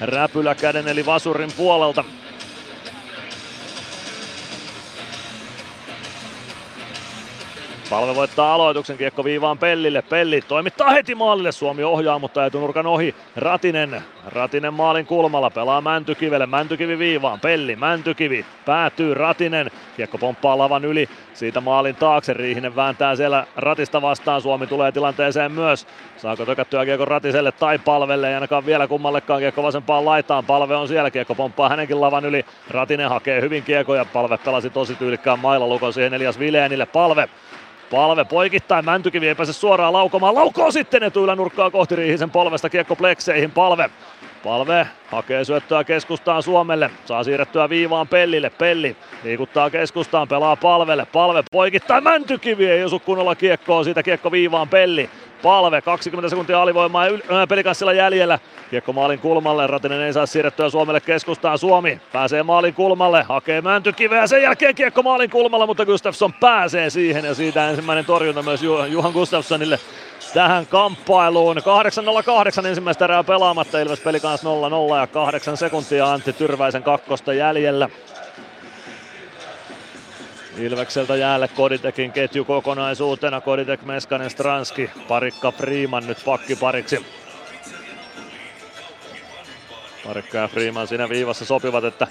[0.02, 2.06] räpyläkäden eli vasurin puolelta.
[7.90, 10.02] Palve voittaa aloituksen, kiekko viivaan Pellille.
[10.02, 13.16] Pelli toimittaa heti maalille, Suomi ohjaa, mutta etunurkan ohi.
[13.36, 20.86] Ratinen, Ratinen maalin kulmalla, pelaa Mäntykivelle, Mäntykivi viivaan, Pelli, Mäntykivi, päätyy Ratinen, kiekko pomppaa lavan
[20.86, 25.88] yli, siitä maalin taakse, Riihinen vääntää siellä Ratista vastaan, Suomi tulee tilanteeseen myös.
[26.18, 30.88] Saako tökättyä kiekko Ratiselle tai Palvelle, ei ainakaan vielä kummallekaan kiekko vasempaan laitaan, Palve on
[30.88, 35.94] siellä, kiekko pomppaa hänenkin lavan yli, Ratinen hakee hyvin kiekoja, Palve pelasi tosi tyylikkään mailalukon
[35.94, 37.30] siihen Elias Vileenille, Palve
[37.92, 42.96] Palve poikittain, Mäntykivi ei pääse suoraan laukomaan, laukoo sitten etuilla nurkkaa kohti Riihisen polvesta, kiekko
[42.96, 43.90] plekseihin, Palve.
[44.44, 51.44] Palve hakee syöttöä keskustaan Suomelle, saa siirrettyä viivaan Pellille, Pelli liikuttaa keskustaan, pelaa Palvelle, Palve
[51.52, 55.10] poikittain, Mäntykivi ei osu kunnolla kiekkoon, siitä kiekko viivaan Pelli,
[55.44, 58.40] Palve, 20 sekuntia alivoimaa ja yl- pelikanssilla jäljellä.
[58.70, 61.58] Kiekko maalin kulmalle, Ratinen ei saa siirrettyä Suomelle keskustaan.
[61.58, 67.26] Suomi pääsee maalin kulmalle, hakee Mäntykiveä, sen jälkeen kiekko maalin kulmalla, mutta Gustafsson pääsee siihen
[67.26, 69.80] ja siitä ensimmäinen torjunta myös Juhan Gustafssonille
[70.34, 71.58] tähän kamppailuun.
[71.58, 74.50] 8.08 ensimmäistä erää pelaamatta, Ilves peli kanssa
[74.96, 77.90] 0-0 ja 8 sekuntia Antti Tyrväisen kakkosta jäljellä.
[80.60, 83.42] Ilvekseltä jäälle Koditekin ketju kokonaisuutena.
[83.42, 87.06] Koditek, Meskanen, Stranski, Parikka, Freeman nyt pakkipariksi.
[90.08, 92.08] Parikka ja Freeman siinä viivassa sopivat, että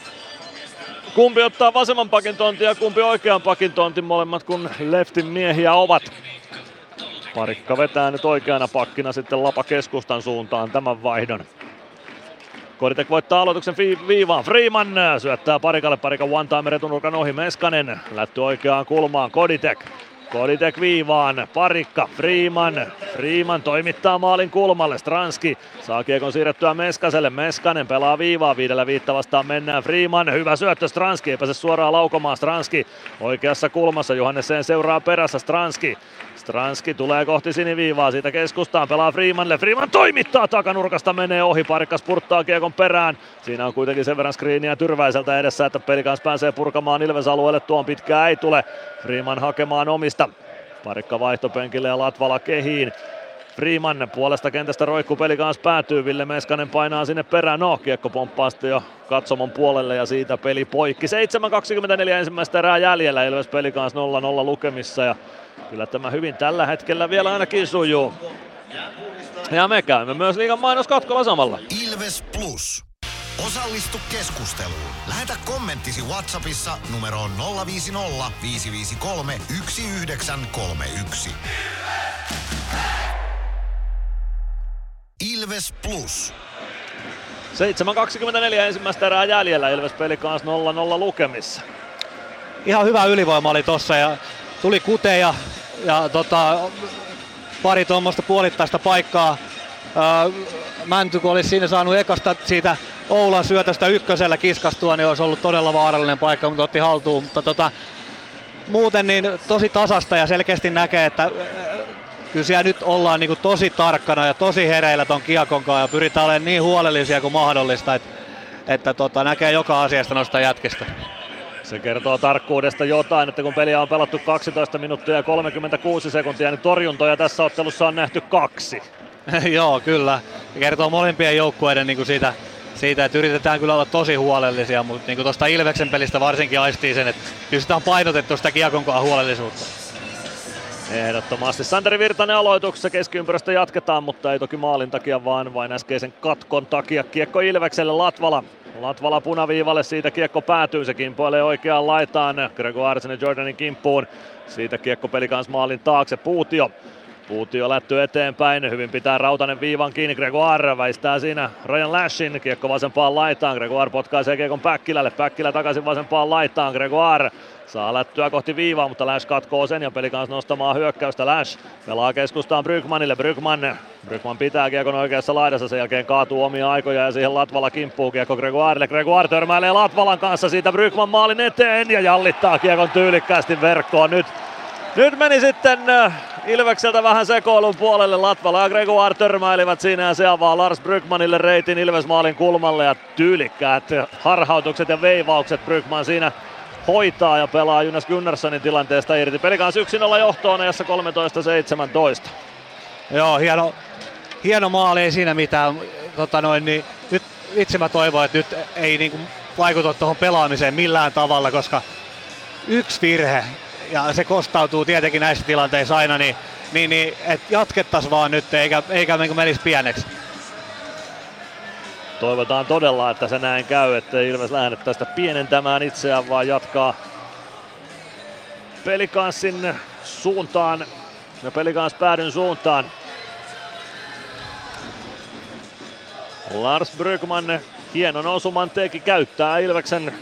[1.14, 6.02] kumpi ottaa vasemman pakin tontin ja kumpi oikean pakin tontin, molemmat kun leftin miehiä ovat.
[7.35, 11.44] Parikka vetää nyt oikeana pakkina sitten Lapa keskustan suuntaan tämän vaihdon.
[12.78, 13.74] Koditek voittaa aloituksen
[14.09, 14.44] viivaan.
[14.44, 14.89] Freeman
[15.19, 15.97] syöttää parikalle.
[15.97, 17.32] Parika one time retunurkan ohi.
[17.32, 19.31] Meskanen lätty oikeaan kulmaan.
[19.31, 19.78] Koditek.
[20.32, 22.74] Koditek viivaan, parikka, Freeman,
[23.12, 29.47] Freeman toimittaa maalin kulmalle, Stranski saa kiekon siirrettyä Meskaselle, Meskanen pelaa viivaa, viidellä viitta vastaan
[29.47, 32.86] mennään, Freeman, hyvä syöttö, Stranski ei pääse suoraan laukomaan, Stranski
[33.20, 35.98] oikeassa kulmassa, Johannesen seuraa perässä, Stranski,
[36.36, 42.44] Stranski tulee kohti siniviivaa, siitä keskustaan pelaa Freemanille, Freeman toimittaa takanurkasta, menee ohi, parikka spurttaa
[42.44, 47.02] kiekon perään, siinä on kuitenkin sen verran screeniä tyrväiseltä edessä, että peli kanssa pääsee purkamaan
[47.02, 48.64] Ilves alueelle, tuon pitkää ei tule,
[49.02, 50.28] Freeman hakemaan omista,
[50.84, 52.92] Parikka vaihtopenkille ja Latvala kehiin.
[53.57, 58.51] Freeman puolesta kentästä roikku peli kanssa päätyy, Ville Meskanen painaa sinne perään, no kiekko pomppaa
[58.51, 61.07] sitten jo katsomon puolelle ja siitä peli poikki.
[61.07, 65.15] 7.24 ensimmäistä erää jäljellä, Ilves peli kanssa 0-0 lukemissa ja
[65.70, 68.15] kyllä tämä hyvin tällä hetkellä vielä ainakin sujuu.
[69.51, 71.59] Ja me käymme myös liigan mainoskatkolla samalla.
[71.85, 72.85] Ilves Plus.
[73.47, 74.91] Osallistu keskusteluun.
[75.09, 77.31] Lähetä kommenttisi Whatsappissa numeroon
[77.66, 81.31] 050 553 1931.
[81.31, 83.15] Ilves
[85.82, 86.34] Plus.
[87.55, 91.60] 7.24 ensimmäistä erää jäljellä, Ilves peli kanssa 0-0 lukemissa.
[92.66, 94.16] Ihan hyvä ylivoima oli tossa ja
[94.62, 95.34] tuli kuteja
[95.84, 96.59] ja tota,
[97.62, 99.36] pari tuommoista puolittaista paikkaa.
[100.84, 102.76] Mänty, kun olisi siinä saanut ekasta siitä
[103.09, 107.22] Oulan syötöstä ykkösellä kiskastua, niin olisi ollut todella vaarallinen paikka, mutta otti haltuun.
[107.22, 107.70] Mutta tota,
[108.68, 111.30] muuten niin tosi tasasta ja selkeästi näkee, että
[112.36, 115.88] kyllä siellä nyt ollaan niin kuin tosi tarkkana ja tosi hereillä ton kiekon kanssa ja
[115.88, 118.08] pyritään olemaan niin huolellisia kuin mahdollista, että,
[118.68, 120.86] että tota, näkee joka asiasta noista jätkistä.
[121.62, 126.60] Se kertoo tarkkuudesta jotain, että kun peliä on pelattu 12 minuuttia ja 36 sekuntia, niin
[126.60, 128.82] torjuntoja tässä ottelussa on nähty kaksi.
[129.52, 130.20] Joo, kyllä.
[130.54, 132.34] Ja kertoo molempien joukkueiden niin kuin siitä,
[132.74, 137.08] siitä, että yritetään kyllä olla tosi huolellisia, mutta niin tuosta Ilveksen pelistä varsinkin aistii sen,
[137.08, 139.85] että kyllä sitä on painotettu sitä kiekonkoa huolellisuutta.
[140.92, 141.64] Ehdottomasti.
[141.64, 147.04] Santeri Virtanen aloituksessa keskiympyrästä jatketaan, mutta ei toki maalin takia, vaan vain äskeisen katkon takia.
[147.04, 148.44] Kiekko Ilvekselle Latvala.
[148.80, 154.06] Latvala punaviivalle, siitä kiekko päätyy, se kimpoilee oikeaan laitaan Gregoirisen ja Jordanin kimppuun.
[154.46, 156.70] Siitä kiekko peli kanssa maalin taakse, Puutio.
[157.28, 163.14] Puutio lätty eteenpäin, hyvin pitää Rautanen viivan kiinni, Gregoire väistää siinä Ryan Lashin, kiekko vasempaan
[163.14, 167.30] laitaan, Gregoire potkaisee kiekon Päkkilälle, Päkkilä takaisin vasempaan laitaan, Gregoire
[167.66, 171.26] saa lättyä kohti viivaa, mutta Lash katkoo sen ja peli kanssa nostamaan hyökkäystä.
[171.26, 177.05] Lash pelaa keskustaan Brygmanille, Brygman, Brygman pitää kiekon oikeassa laidassa, sen jälkeen kaatuu omia aikoja
[177.05, 182.01] ja siihen Latvala kimppuu kiekko Gregoirelle, Gregoire törmäilee Latvalan kanssa siitä Brygman maalin eteen ja
[182.01, 184.10] jallittaa kiekon tyylikkäästi verkkoon.
[184.10, 184.26] Nyt
[184.97, 186.12] nyt meni sitten äh,
[186.47, 188.16] Ilvekseltä vähän sekoilun puolelle.
[188.16, 193.84] Latvala ja Gregoire törmäilivät siinä ja se avaa Lars Brygmanille reitin Ilvesmaalin kulmalle ja tyylikkäät
[194.20, 196.32] harhautukset ja veivaukset Brygman siinä
[196.86, 199.38] hoitaa ja pelaa Jonas Gunnarssonin tilanteesta irti.
[199.38, 200.84] Peli kanssa 1-0 johtoon ajassa
[202.24, 202.28] 13-17.
[203.10, 203.74] Joo, hieno,
[204.44, 205.80] hieno maali, ei siinä mitään.
[206.16, 207.22] Tota noin, niin nyt
[207.54, 209.12] itse mä toivon, että nyt ei niin
[209.58, 211.82] vaikuta tuohon pelaamiseen millään tavalla, koska
[212.68, 213.44] yksi virhe
[213.92, 216.36] ja se kostautuu tietenkin näissä tilanteissa aina, niin,
[216.72, 220.06] niin, niin että jatkettaisiin vaan nyt eikä, eikä niin menisi pieneksi.
[222.20, 226.94] Toivotaan todella, että se näin käy, että Ilves lähde tästä pienentämään itseään, vaan jatkaa
[228.84, 229.74] pelikanssin
[230.05, 230.86] suuntaan
[231.43, 232.84] ja pelikans päädyn suuntaan.
[236.55, 237.60] Lars Brygman
[237.94, 240.14] hienon osuman teki, käyttää Ilveksen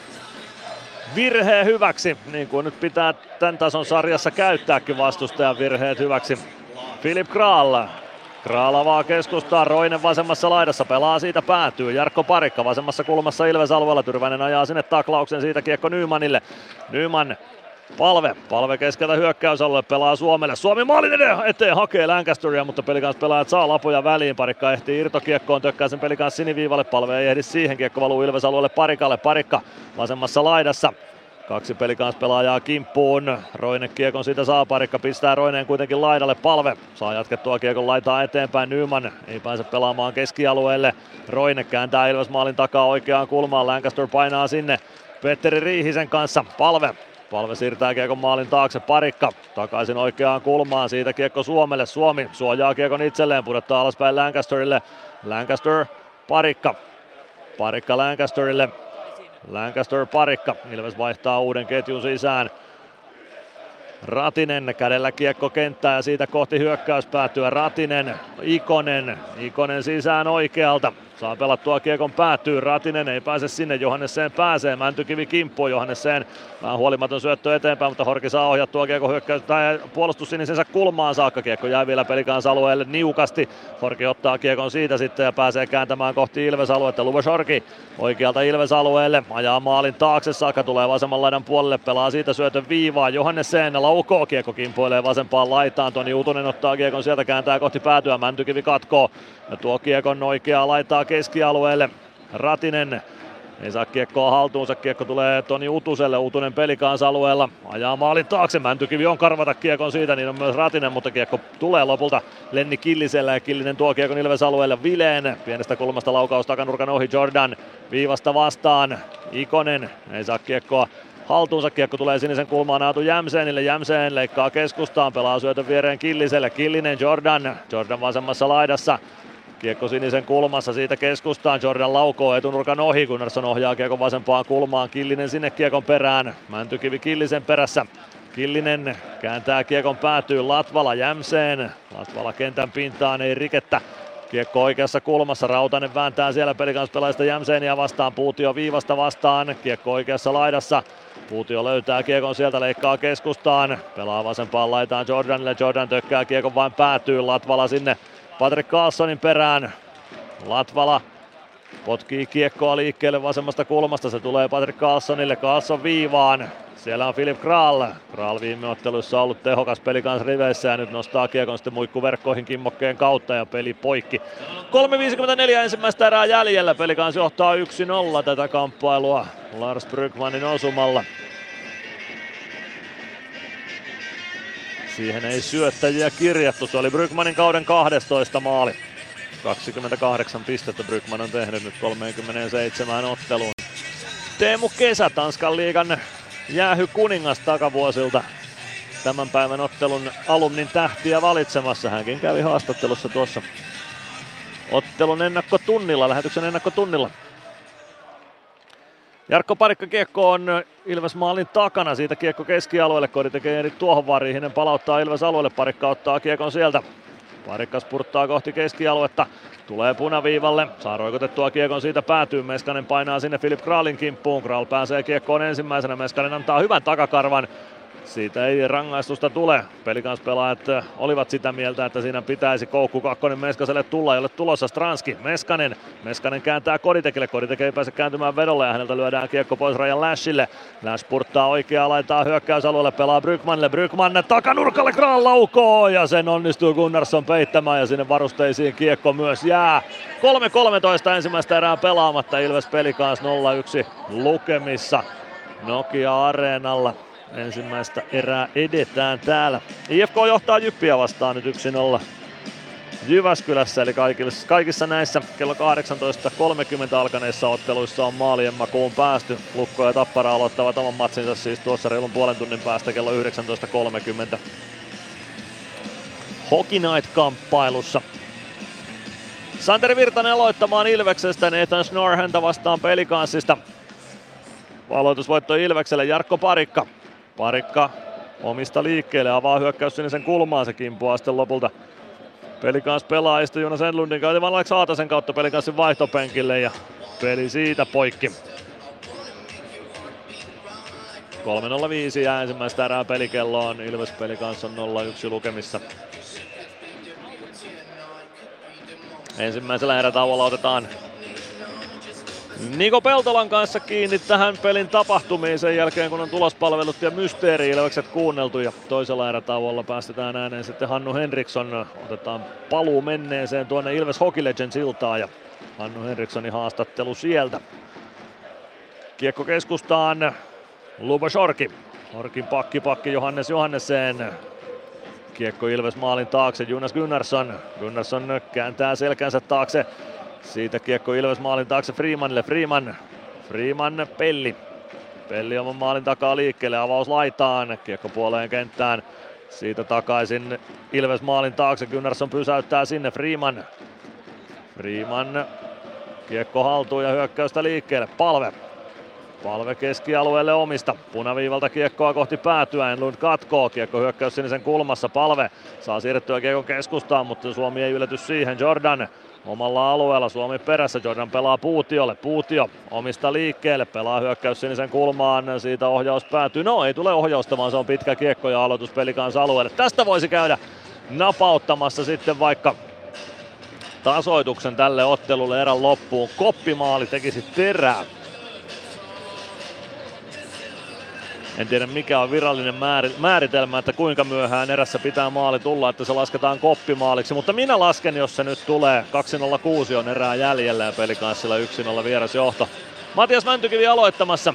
[1.15, 6.39] virheen hyväksi, niin kuin nyt pitää tämän tason sarjassa käyttääkin vastustajan virheet hyväksi.
[7.03, 7.87] Filip Kraal.
[8.45, 11.93] Kraal avaa keskustaa, Roinen vasemmassa laidassa, pelaa siitä päätyy.
[11.93, 16.43] Jarkko Parikka vasemmassa kulmassa Ilves alueella, Tyrväinen ajaa sinne taklauksen siitä kiekko Nymanille.
[16.91, 17.37] Nyman
[17.99, 20.57] Palve, palve keskeltä hyökkäysalue, pelaa Suomelle.
[20.57, 21.13] Suomi maalin
[21.47, 24.37] eteen, hakee Lancasteria, mutta pelikans pelaajat saa lapoja väliin.
[24.37, 26.85] Parikka ehtii irtokiekkoon, tökkää sen pelikans siniviivalle.
[26.85, 29.17] Palve ei ehdi siihen, kiekko valuu Ilves alueelle Parikalle.
[29.17, 29.61] Parikka
[29.97, 30.93] vasemmassa laidassa.
[31.49, 33.39] Kaksi pelikans pelaajaa kimppuun.
[33.55, 36.35] Roine kiekon siitä saa parikka, pistää Roineen kuitenkin laidalle.
[36.35, 38.69] Palve saa jatkettua kiekon laitaa eteenpäin.
[38.69, 40.95] Nyman ei pääse pelaamaan keskialueelle.
[41.29, 43.67] Roine kääntää Ilves maalin takaa oikeaan kulmaan.
[43.67, 44.79] Lancaster painaa sinne.
[45.23, 46.45] Petteri Riihisen kanssa.
[46.59, 46.95] Palve
[47.31, 53.03] Palve siirtää kiekon maalin taakse, parikka takaisin oikeaan kulmaan, siitä kiekko Suomelle, Suomi suojaa kiekon
[53.03, 54.83] itselleen, pudottaa alaspäin Lancasterille,
[55.27, 55.87] Lancaster,
[56.29, 56.75] parikka,
[57.59, 58.69] parikka Lancasterille,
[59.49, 62.51] Lancaster parikka, Ilves vaihtaa uuden ketjun sisään,
[64.03, 70.93] Ratinen kädellä kiekko kenttää ja siitä kohti hyökkäys päätyä Ratinen, Ikonen, Ikonen sisään oikealta.
[71.21, 76.27] Saa pelattua kiekon päätyy, Ratinen ei pääse sinne, Johannesseen pääsee, Mäntykivi kimppuu, Johannesseen.
[76.63, 81.15] Vähän huolimaton syöttö eteenpäin, mutta Horki saa ohjattua kiekko hyökkäys tai puolustus sinisensä kulmaan.
[81.15, 83.49] Saakka, kiekko jää vielä pelikans alueelle niukasti,
[83.83, 87.63] Horki ottaa kiekon siitä sitten ja pääsee kääntämään kohti Ilves-aluetta, Luvos Horki
[87.99, 90.33] oikealta Ilves-alueelle, ajaa maalin taakse.
[90.33, 95.93] Saakka, tulee vasemman laidan puolelle, pelaa siitä syötön viivaa, Johannesseen laukoo, kiekko kimpoilee vasempaan laitaan,
[95.93, 99.11] Toni Utunen ottaa kiekon sieltä, kääntää kohti päätyä, Mäntykivi katkoo.
[99.51, 101.91] Ja tuo kiekon oikeaa laitaa keskialueelle.
[102.33, 103.03] Ratinen
[103.63, 109.19] ei saa kiekkoa haltuunsa, kiekko tulee Toni Utuselle, Utunen pelikansa-alueella, ajaa maalin taakse, Mäntykivi on
[109.19, 112.21] karvata kiekon siitä, niin on myös Ratinen, mutta kiekko tulee lopulta
[112.53, 117.57] Lenni Killiselle ja Killinen tuo kiekon Ilves alueelle Vileen, pienestä kulmasta laukaus takanurkan ohi Jordan,
[117.91, 118.99] viivasta vastaan,
[119.33, 120.89] Ikonen ei saa kiekkoa
[121.27, 121.71] haltuunsa.
[121.71, 123.63] Kiekko tulee sinisen kulmaan Aatu Jämseenille.
[123.63, 126.51] Jämseen leikkaa keskustaan, pelaa syötön viereen Killiselle.
[126.51, 127.57] Killinen Jordan.
[127.73, 128.99] Jordan vasemmassa laidassa.
[129.65, 131.61] Kiekko sinisen kulmassa siitä keskustaan.
[131.63, 133.07] Jordan laukoo etunurkan ohi.
[133.07, 134.91] Gunnarsson ohjaa kiekon vasempaan kulmaan.
[134.91, 136.35] Killinen sinne kiekon perään.
[136.49, 137.87] Mäntykivi Killisen perässä.
[138.35, 141.71] Killinen kääntää kiekon päätyy Latvala Jämseen.
[141.99, 143.81] Latvala kentän pintaan ei rikettä.
[144.31, 150.83] Kiekko oikeassa kulmassa, Rautanen vääntää siellä pelikansspelaajista Jämseeniä vastaan, Puutio viivasta vastaan, kiekko oikeassa laidassa,
[151.29, 157.21] Puutio löytää kiekon sieltä, leikkaa keskustaan, pelaa vasempaan laitaan Jordanille, Jordan tökkää kiekon vain päätyy,
[157.21, 157.97] Latvala sinne
[158.39, 159.73] Patrick Carlsonin perään,
[160.47, 161.01] Latvala
[161.85, 166.49] Potkii kiekkoa liikkeelle vasemmasta kulmasta, se tulee Patrick Carlsonille, Carlson viivaan.
[166.77, 167.87] Siellä on Philip Kral.
[168.13, 172.97] Kral viime ottelussa ollut tehokas peli kanssa riveissä ja nyt nostaa kiekon sitten muikkuverkkoihin kimmokkeen
[172.97, 174.19] kautta ja peli poikki.
[174.19, 176.75] 3.54 ensimmäistä erää jäljellä.
[176.75, 177.59] Peli johtaa 1-0
[178.25, 179.27] tätä kamppailua
[179.59, 181.05] Lars Brygmanin osumalla.
[184.97, 186.67] Siihen ei syöttäjiä kirjattu.
[186.67, 188.75] Se oli Brygmanin kauden 12 maali.
[189.43, 193.53] 28 pistettä Brygman on tehnyt nyt 37 otteluun.
[194.39, 195.99] Teemu Kesä, Tanskan liigan
[196.49, 198.25] jäähy kuningas takavuosilta.
[199.05, 201.91] Tämän päivän ottelun alumnin tähtiä valitsemassa.
[201.91, 203.43] Hänkin kävi haastattelussa tuossa
[204.71, 207.11] ottelun ennakkotunnilla, lähetyksen ennakkotunnilla.
[209.29, 210.47] Jarkko Parikka kiekko on
[210.87, 216.21] Ilves maalin takana, siitä kiekko keskialueelle, Kodi tekee tuohon Riihinen palauttaa Ilves alueelle, Parikka ottaa
[216.21, 216.83] kiekon sieltä.
[217.47, 219.27] Parikka spurttaa kohti keskialuetta,
[219.67, 225.03] tulee punaviivalle, saa roikotettua kiekon siitä päätyy, Meskanen painaa sinne Filip Kraalin kimppuun, Kraal pääsee
[225.03, 227.49] kiekkoon ensimmäisenä, Meskanen antaa hyvän takakarvan,
[228.05, 229.65] siitä ei rangaistusta tule.
[229.85, 235.17] Pelikanspelaajat äh, olivat sitä mieltä, että siinä pitäisi koukku kakkonen Meskaselle tulla, jolle tulossa Stranski.
[235.23, 240.01] Meskanen, Meskanen kääntää Koditekille, Koditeke ei pääse kääntymään vedolle ja häneltä lyödään kiekko pois rajan
[240.01, 240.49] Lashille.
[240.83, 247.25] Lash purttaa oikeaa, laittaa hyökkäysalueelle, pelaa Brykmanille, Brykman takanurkalle Kral laukoo ja sen onnistuu Gunnarsson
[247.25, 249.83] peittämään ja sinne varusteisiin kiekko myös jää.
[251.07, 253.25] 3-13 ensimmäistä erää pelaamatta, Ilves Pelikans 0-1
[254.09, 255.03] lukemissa
[255.63, 256.95] Nokia-areenalla.
[257.33, 259.61] Ensimmäistä erää edetään täällä.
[259.89, 262.01] IFK johtaa Jyppiä vastaan nyt 1-0
[263.09, 269.39] Jyväskylässä, eli kaikissa, kaikissa näissä kello 18.30 alkaneissa otteluissa on maalien makuun päästy.
[269.55, 273.11] Lukko ja Tappara aloittavat oman matsinsa siis tuossa reilun puolen tunnin päästä kello
[274.33, 274.39] 19.30.
[276.51, 278.01] Hockey Night-kamppailussa.
[279.61, 283.57] Santeri Virtanen aloittamaan Ilveksestä, Nathan Schnorr häntä vastaan pelikanssista.
[284.91, 286.87] Aloitusvoitto Ilvekselle Jarkko Parikka.
[287.37, 287.91] Parikka
[288.43, 291.71] omista liikkeelle, avaa hyökkäys sinne sen kulmaan, se kimpuaa sitten lopulta
[292.61, 296.71] Pelikans pelaajista Jonas Enlundin kautta, Alex Haatasen kautta Pelikansin vaihtopenkille ja
[297.21, 298.29] peli siitä poikki.
[301.45, 303.81] 3.05 ja ensimmäistä erää pelikelloon.
[303.81, 304.75] Ilves Pelikans on
[305.27, 305.81] 0-1 lukemissa.
[309.39, 310.89] Ensimmäisellä erätauolla otetaan
[312.77, 317.73] Niko Peltolan kanssa kiinni tähän pelin tapahtumiin sen jälkeen, kun on tulospalvelut ja mysteeri
[318.13, 318.59] kuunneltu.
[318.59, 321.87] Ja toisella erätauolla päästetään ääneen sitten Hannu Henriksson.
[322.05, 325.29] Otetaan paluu menneeseen tuonne Ilves Hockey Legends iltaan ja
[325.79, 327.61] Hannu Henrikssonin haastattelu sieltä.
[329.17, 330.35] Kiekko keskustaan.
[330.99, 331.71] Lubo Shorki.
[332.11, 334.33] Shorkin pakki pakki Johannes Johannesen.
[335.35, 337.55] Kiekko Ilves maalin taakse, Jonas Gunnarsson.
[337.81, 339.87] Gunnarsson kääntää selkänsä taakse
[340.45, 342.43] siitä kiekko Ilves maalin taakse Freemanille.
[342.43, 342.97] Freeman,
[343.49, 344.57] Freeman Pelli.
[345.29, 349.03] Pelli oman maalin takaa liikkeelle, avaus laitaan, kiekko puoleen kenttään.
[349.51, 350.59] Siitä takaisin
[350.93, 353.65] Ilves maalin taakse, Gunnarsson pysäyttää sinne Freeman.
[354.75, 355.45] Freeman,
[356.29, 358.53] kiekko haltuun ja hyökkäystä liikkeelle, palve.
[359.43, 360.97] Palve keskialueelle omista.
[361.13, 362.93] Punaviivalta kiekkoa kohti päätyä.
[362.93, 363.71] Enlund katkoo.
[363.71, 365.09] Kiekko hyökkäys sinisen kulmassa.
[365.09, 365.51] Palve
[365.81, 368.59] saa siirrettyä kiekko keskustaan, mutta Suomi ei ylety siihen.
[368.61, 369.09] Jordan
[369.47, 370.29] omalla alueella.
[370.29, 372.15] Suomi perässä, Jordan pelaa Puutiolle.
[372.15, 376.65] Puutio omista liikkeelle, pelaa hyökkäys sinisen kulmaan, siitä ohjaus päätyy.
[376.65, 379.71] No ei tule ohjausta, vaan se on pitkä kiekko ja aloitus kanssa alueelle.
[379.71, 380.59] Tästä voisi käydä
[381.11, 382.75] napauttamassa sitten vaikka
[384.05, 386.29] tasoituksen tälle ottelulle erän loppuun.
[386.37, 388.05] Koppimaali tekisi terää.
[391.59, 392.75] En tiedä mikä on virallinen
[393.19, 397.35] määritelmä, että kuinka myöhään erässä pitää maali tulla, että se lasketaan koppimaaliksi.
[397.35, 399.05] Mutta minä lasken, jos se nyt tulee.
[399.89, 401.55] 2.06 on erää jäljellä ja pelikanssilla
[402.01, 402.69] 1-0 vierasjohto.
[403.15, 404.55] Matias Mäntykivi aloittamassa.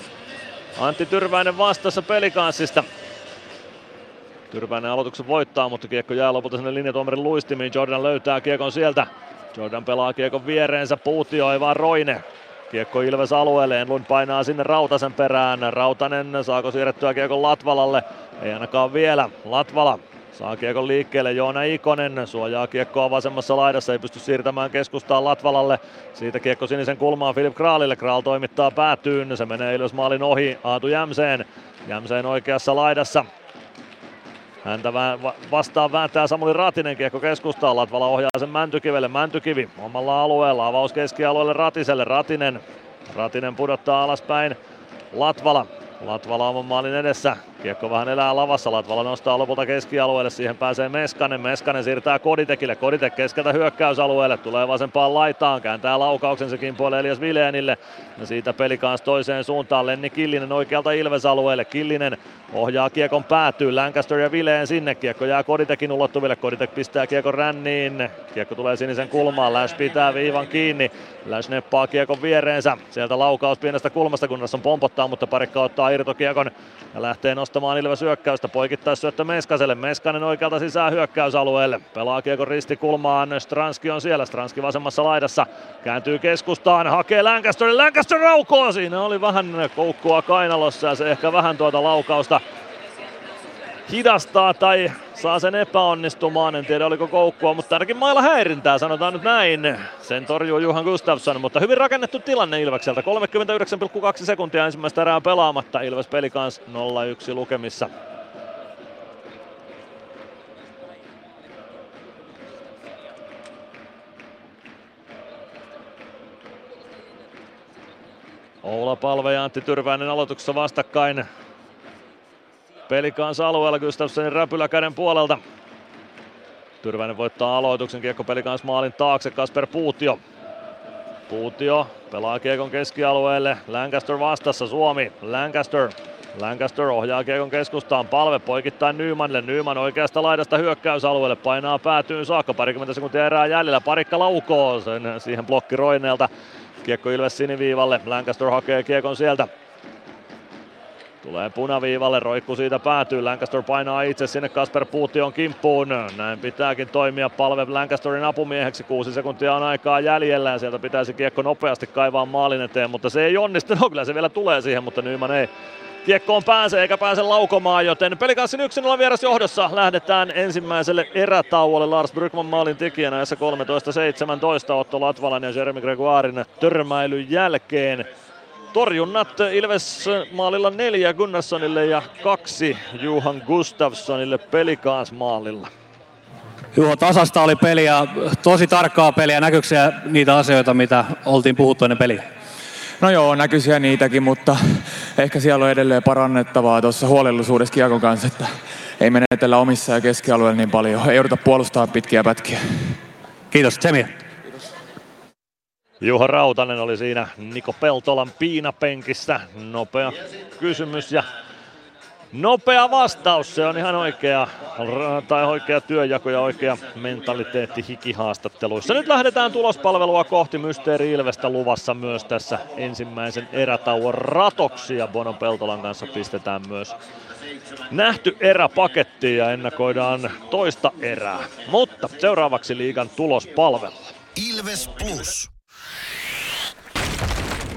[0.79, 2.83] Antti Tyrväinen vastassa pelikanssista.
[4.51, 7.71] Tyrväinen aloituksen voittaa, mutta kiekko jää lopulta sinne linjatuomarin luistimiin.
[7.75, 9.07] Jordan löytää kiekon sieltä.
[9.57, 12.23] Jordan pelaa kiekon viereensä, puutioi vaan Roine.
[12.71, 15.73] Kiekko Ilves alueelle, Enlund painaa sinne Rautasen perään.
[15.73, 18.03] Rautanen saako siirrettyä kiekon Latvalalle?
[18.41, 19.29] Ei ainakaan vielä.
[19.45, 19.99] Latvala
[20.31, 25.79] saa kiekon liikkeelle, Joona Ikonen suojaa kiekkoa vasemmassa laidassa, ei pysty siirtämään keskustaan Latvalalle.
[26.13, 30.87] Siitä kiekko sinisen kulmaan Filip Kraalille, Kraal toimittaa päätyyn, se menee Ilves maalin ohi Aatu
[30.87, 31.45] Jämseen.
[31.87, 33.25] Jämseen oikeassa laidassa,
[34.65, 34.93] Häntä
[35.51, 37.75] vastaan vääntää Samuli Ratinen kiekko keskustaan.
[37.75, 39.07] Latvala ohjaa sen Mäntykivelle.
[39.07, 40.67] Mäntykivi omalla alueella.
[40.67, 42.03] Avaus keskialueelle Ratiselle.
[42.03, 42.59] Ratinen.
[43.15, 44.55] Ratinen pudottaa alaspäin.
[45.13, 45.65] Latvala.
[46.05, 47.37] Latvala oman maalin edessä.
[47.63, 53.15] Kiekko vähän elää lavassa, Latvala nostaa lopulta keskialueelle, siihen pääsee Meskanen, Meskanen siirtää Koditekille, Koditek
[53.15, 57.77] keskeltä hyökkäysalueelle, tulee vasempaan laitaan, kääntää laukauksen sekin puolelle Elias Vileenille,
[58.19, 62.17] ja siitä peli kanssa toiseen suuntaan, Lenni Killinen oikealta Ilves-alueelle, Killinen
[62.53, 68.09] ohjaa kiekon päätyy, Lancaster ja Vileen sinne, kiekko jää Koditekin ulottuville, Koditek pistää kiekon ränniin,
[68.33, 70.91] kiekko tulee sinisen kulmaan, Lash pitää viivan kiinni,
[71.25, 76.51] Lash neppaa kiekon viereensä, sieltä laukaus pienestä kulmasta, kunnes on pompottaa, mutta parikka ottaa irtokiekon
[76.93, 77.35] ja lähtee
[77.79, 84.25] Ilves hyökkäystä, poikittais syöttö Meskaselle, Meskanen oikealta sisään hyökkäysalueelle, pelaa kiekon ristikulmaan, Stranski on siellä,
[84.25, 85.45] Stranski vasemmassa laidassa,
[85.83, 91.57] kääntyy keskustaan, hakee Lancasterin, Lancaster raukoo, siinä oli vähän koukkua kainalossa ja se ehkä vähän
[91.57, 92.41] tuota laukausta
[93.91, 96.55] hidastaa tai saa sen epäonnistumaan.
[96.55, 99.77] En tiedä oliko koukkua, mutta ainakin mailla häirintää, sanotaan nyt näin.
[100.01, 103.01] Sen torjuu Juhan Gustafsson, mutta hyvin rakennettu tilanne Ilvekseltä.
[103.01, 105.81] 39,2 sekuntia ensimmäistä erää pelaamatta.
[105.81, 106.61] Ilves peli kanssa
[107.31, 107.89] 0-1 lukemissa.
[118.63, 121.25] Oula Palve ja Antti Tyrväinen aloituksessa vastakkain.
[122.89, 125.37] Peli kanssa alueella Gustafssonin räpylä käden puolelta.
[126.81, 130.19] Tyrväinen voittaa aloituksen, kiekko peli kanssa maalin taakse, Kasper Puutio.
[131.29, 135.89] Puutio pelaa kiekon keskialueelle, Lancaster vastassa, Suomi, Lancaster.
[136.41, 142.93] Lancaster ohjaa kiekon keskustaan, palve poikittain Nymanille, Nyman oikeasta laidasta hyökkäysalueelle, painaa päätyyn saakka, parikymmentä
[142.93, 146.29] sekuntia erää jäljellä, parikka laukoo sen siihen blokki Roineelta.
[146.83, 149.47] Kiekko Ilves siniviivalle, Lancaster hakee kiekon sieltä,
[151.23, 155.89] Tulee punaviivalle, roikku siitä päätyy, Lancaster painaa itse sinne Kasper Puution kimppuun.
[156.17, 161.41] Näin pitääkin toimia palve Lancasterin apumieheksi, kuusi sekuntia on aikaa jäljellä ja sieltä pitäisi kiekko
[161.41, 163.75] nopeasti kaivaa maalin eteen, mutta se ei onnistu.
[163.75, 165.49] No kyllä se vielä tulee siihen, mutta Nyman ei
[166.05, 172.45] kiekkoon pääse eikä pääse laukomaan, joten pelikanssin 1-0 vieras johdossa lähdetään ensimmäiselle erätauolle Lars Brygman
[172.45, 173.35] maalin tekijänä näissä
[174.69, 178.05] 13-17 Otto Latvalan ja Jeremy Gregoirin törmäilyn jälkeen.
[178.73, 185.67] Torjunnat Ilves maalilla neljä Gunnarssonille ja kaksi Juhan Gustafssonille pelikaas maalilla.
[186.77, 188.07] Juho, tasasta oli peli ja
[188.43, 189.39] tosi tarkkaa peliä.
[189.41, 189.67] Näkyykö
[190.05, 192.23] niitä asioita, mitä oltiin puhuttu ennen peliä?
[193.01, 194.57] No joo, näkyy siellä niitäkin, mutta
[195.17, 198.47] ehkä siellä on edelleen parannettavaa tuossa huolellisuudessa kiekon kanssa, että
[198.99, 201.09] ei menetellä omissa ja keskialueella niin paljon.
[201.09, 202.59] Ei jouduta puolustaa pitkiä pätkiä.
[203.49, 204.05] Kiitos, Tsemi.
[206.01, 209.39] Juha Rautanen oli siinä Niko Peltolan piinapenkissä.
[209.55, 210.11] Nopea
[210.59, 211.23] kysymys ja
[212.33, 213.55] nopea vastaus.
[213.55, 214.47] Se on ihan oikea,
[215.27, 218.93] tai oikea työjako ja oikea mentaliteetti hikihaastatteluissa.
[218.93, 225.07] Nyt lähdetään tulospalvelua kohti Mysteeri Ilvestä luvassa myös tässä ensimmäisen erätauon ratoksia.
[225.07, 226.95] Bono Peltolan kanssa pistetään myös
[227.91, 231.39] nähty erä pakettiin ja ennakoidaan toista erää.
[231.67, 233.93] Mutta seuraavaksi liigan tulospalvelu.
[234.49, 235.58] Ilves Plus.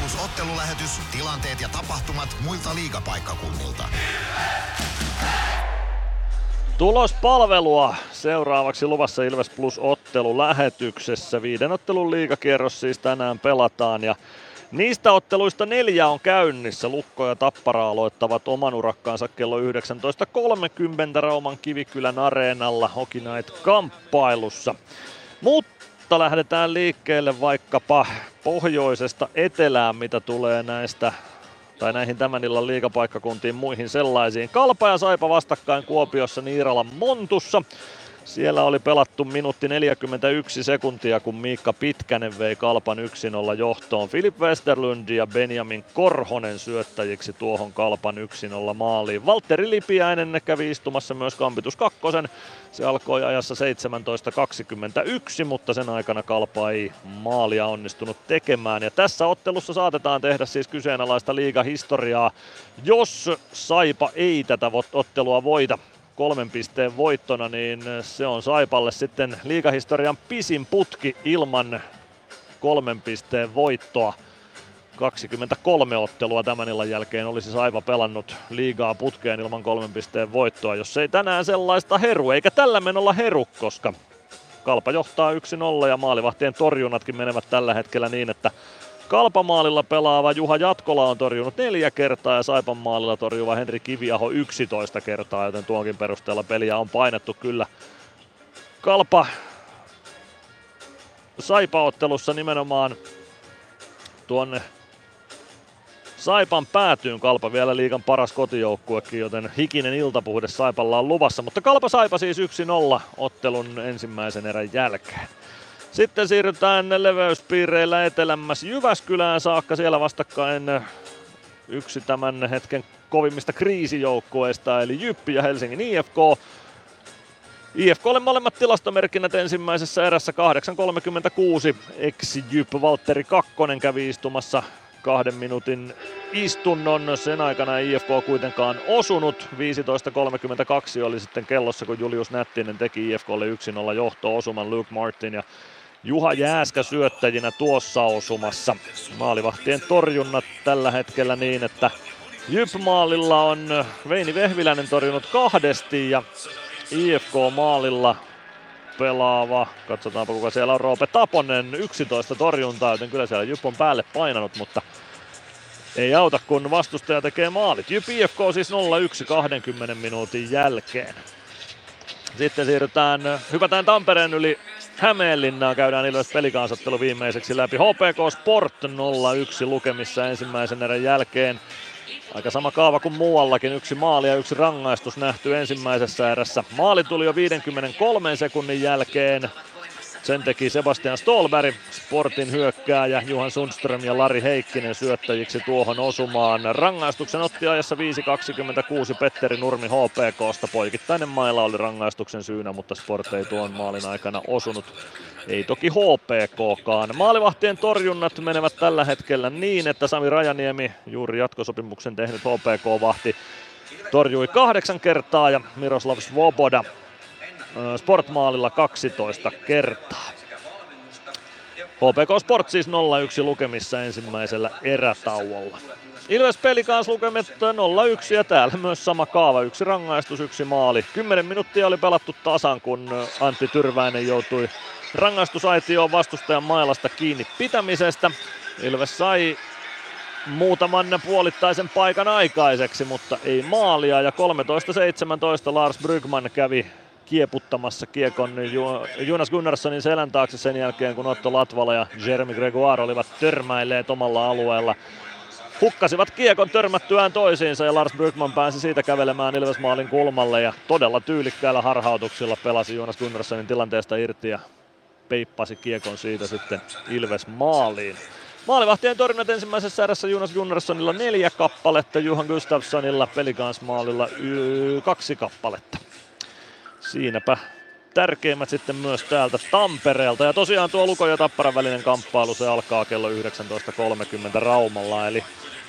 [0.00, 3.84] Plus ottelulähetys, tilanteet ja tapahtumat muilta liigapaikkakunnilta.
[6.78, 11.42] Tulospalvelua seuraavaksi luvassa Ilves Plus ottelu lähetyksessä.
[11.42, 14.14] Viiden ottelun liigakierros siis tänään pelataan ja
[14.72, 16.88] Niistä otteluista neljä on käynnissä.
[16.88, 19.64] Lukko ja Tappara aloittavat oman urakkaansa kello 19.30
[21.20, 24.74] Rauman Kivikylän areenalla Night kamppailussa.
[25.40, 25.79] Mutta
[26.18, 28.06] lähdetään liikkeelle vaikkapa
[28.44, 31.12] pohjoisesta etelään, mitä tulee näistä
[31.78, 34.48] tai näihin tämän illan liigapaikkakuntiin muihin sellaisiin.
[34.48, 37.62] Kalpa ja Saipa vastakkain Kuopiossa Niiralan Montussa.
[38.24, 44.08] Siellä oli pelattu minuutti 41 sekuntia, kun Miikka Pitkänen vei Kalpan 1-0 johtoon.
[44.08, 48.16] Filip Westerlund ja Benjamin Korhonen syöttäjiksi tuohon Kalpan
[48.70, 49.26] 1-0 maaliin.
[49.26, 52.28] Valtteri Lipiäinen kävi istumassa myös Kampitus kakkosen.
[52.72, 53.54] Se alkoi ajassa
[55.40, 58.82] 17.21, mutta sen aikana Kalpa ei maalia onnistunut tekemään.
[58.82, 62.30] Ja tässä ottelussa saatetaan tehdä siis kyseenalaista liigahistoriaa,
[62.84, 65.78] jos Saipa ei tätä ottelua voita
[66.20, 71.80] kolmen pisteen voittona, niin se on Saipalle sitten liigahistorian pisin putki ilman
[72.60, 74.14] kolmen pisteen voittoa.
[74.96, 80.96] 23 ottelua tämän illan jälkeen olisi Saipa pelannut liigaa putkeen ilman kolmen pisteen voittoa, jos
[80.96, 83.92] ei tänään sellaista heru, eikä tällä menolla heru, koska
[84.64, 88.50] Kalpa johtaa 1-0 ja maalivahtien torjunnatkin menevät tällä hetkellä niin, että
[89.10, 95.00] Kalpamaalilla pelaava Juha Jatkola on torjunut neljä kertaa ja Saipan maalilla torjuva Henri Kiviaho 11
[95.00, 97.66] kertaa, joten tuonkin perusteella peliä on painettu kyllä.
[98.80, 99.26] Kalpa
[101.38, 102.96] Saipa-ottelussa nimenomaan
[104.26, 104.62] tuonne
[106.16, 111.42] Saipan päätyyn Kalpa vielä liikan paras kotijoukkuekin, joten hikinen iltapuhde Saipalla on luvassa.
[111.42, 112.42] Mutta Kalpa Saipa siis 1-0
[113.16, 115.28] ottelun ensimmäisen erän jälkeen.
[115.92, 119.76] Sitten siirrytään leveyspiireillä etelämmässä Jyväskylään saakka.
[119.76, 120.62] Siellä vastakkain
[121.68, 126.16] yksi tämän hetken kovimmista kriisijoukkueista, eli Jyppi ja Helsingin IFK.
[127.74, 130.32] IFKlle molemmat tilastomerkinnät ensimmäisessä erässä
[131.72, 131.76] 8.36.
[131.98, 134.62] Ex-Jyp Valtteri Kakkonen kävi istumassa
[135.02, 135.94] kahden minuutin
[136.32, 137.16] istunnon.
[137.16, 139.48] Sen aikana ei IFK kuitenkaan osunut.
[140.98, 145.42] 15.32 oli sitten kellossa, kun Julius Nättinen teki IFKlle 1-0 johto-osuman Luke Martin ja
[146.04, 148.76] Juha Jääskä syöttäjinä tuossa osumassa.
[149.18, 151.90] Maalivahtien torjunnat tällä hetkellä niin, että
[152.48, 156.22] Jyp-maalilla on Veini Vehviläinen torjunut kahdesti ja
[156.90, 158.16] IFK-maalilla
[158.98, 164.04] pelaava, katsotaanpa kuka siellä on, Roope Taponen, 11 torjuntaa, joten kyllä siellä Jyp on päälle
[164.14, 164.82] painanut, mutta
[165.96, 167.90] ei auta kun vastustaja tekee maalit.
[167.90, 168.74] Jyp IFK siis 0-1
[169.24, 171.14] 20 minuutin jälkeen.
[172.38, 173.20] Sitten siirrytään,
[173.52, 174.58] hypätään Tampereen yli
[174.96, 177.76] Hämeenlinnaa, käydään Ilves pelikansattelu viimeiseksi läpi.
[177.76, 181.60] HPK Sport 0-1 lukemissa ensimmäisen erän jälkeen.
[182.34, 186.64] Aika sama kaava kuin muuallakin, yksi maali ja yksi rangaistus nähty ensimmäisessä erässä.
[186.76, 189.50] Maali tuli jo 53 sekunnin jälkeen.
[190.22, 196.60] Sen teki Sebastian Stolberg, Sportin hyökkääjä Juhan Sundström ja Lari Heikkinen syöttäjiksi tuohon osumaan.
[196.72, 200.68] Rangaistuksen otti ajassa 5.26 Petteri Nurmi HPKsta.
[200.72, 204.84] Poikittainen maila oli rangaistuksen syynä, mutta Sport ei tuon maalin aikana osunut.
[205.48, 207.10] Ei toki HPKkaan.
[207.16, 213.36] Maalivahtien torjunnat menevät tällä hetkellä niin, että Sami Rajaniemi, juuri jatkosopimuksen tehnyt HPK-vahti,
[214.10, 216.84] torjui kahdeksan kertaa ja Miroslav Svoboda
[217.96, 220.30] Sportmaalilla 12 kertaa.
[221.96, 222.90] HPK Sport siis 0-1
[223.42, 225.78] lukemissa ensimmäisellä erätauolla.
[226.28, 229.62] Ilves peli kanssa lukemet 0-1 ja täällä myös sama kaava.
[229.62, 231.04] Yksi rangaistus, yksi maali.
[231.14, 234.68] 10 minuuttia oli pelattu tasan, kun Antti Tyrväinen joutui
[235.14, 238.30] rangaistusaitioon vastustajan mailasta kiinni pitämisestä.
[238.82, 239.56] Ilves sai
[240.46, 244.20] muutaman puolittaisen paikan aikaiseksi, mutta ei maalia.
[244.20, 244.34] Ja 13-17
[245.74, 246.86] Lars Brygman kävi
[247.30, 248.52] kieputtamassa kiekon
[249.18, 254.50] Jonas Gunnarssonin selän taakse sen jälkeen, kun Otto Latvala ja Jeremy Gregoire olivat törmäilleet omalla
[254.50, 254.94] alueella.
[255.80, 261.82] Hukkasivat kiekon törmättyään toisiinsa ja Lars Brygman pääsi siitä kävelemään Ilvesmaalin kulmalle ja todella tyylikkäillä
[261.82, 264.58] harhautuksilla pelasi Jonas Gunnarssonin tilanteesta irti ja
[265.28, 266.80] peippasi kiekon siitä sitten
[267.10, 268.16] Ilves maaliin.
[268.66, 275.98] Maalivahtien torjunnat ensimmäisessä erässä Jonas Gunnarssonilla neljä kappaletta, Juhan Gustafssonilla pelikansmaalilla y- kaksi kappaletta.
[277.10, 277.56] Siinäpä
[278.14, 280.44] tärkeimmät sitten myös täältä Tampereelta.
[280.44, 283.34] Ja tosiaan tuo Luko ja Tapparan välinen kamppailu, se alkaa kello 19.30
[284.54, 285.44] Raumalla, eli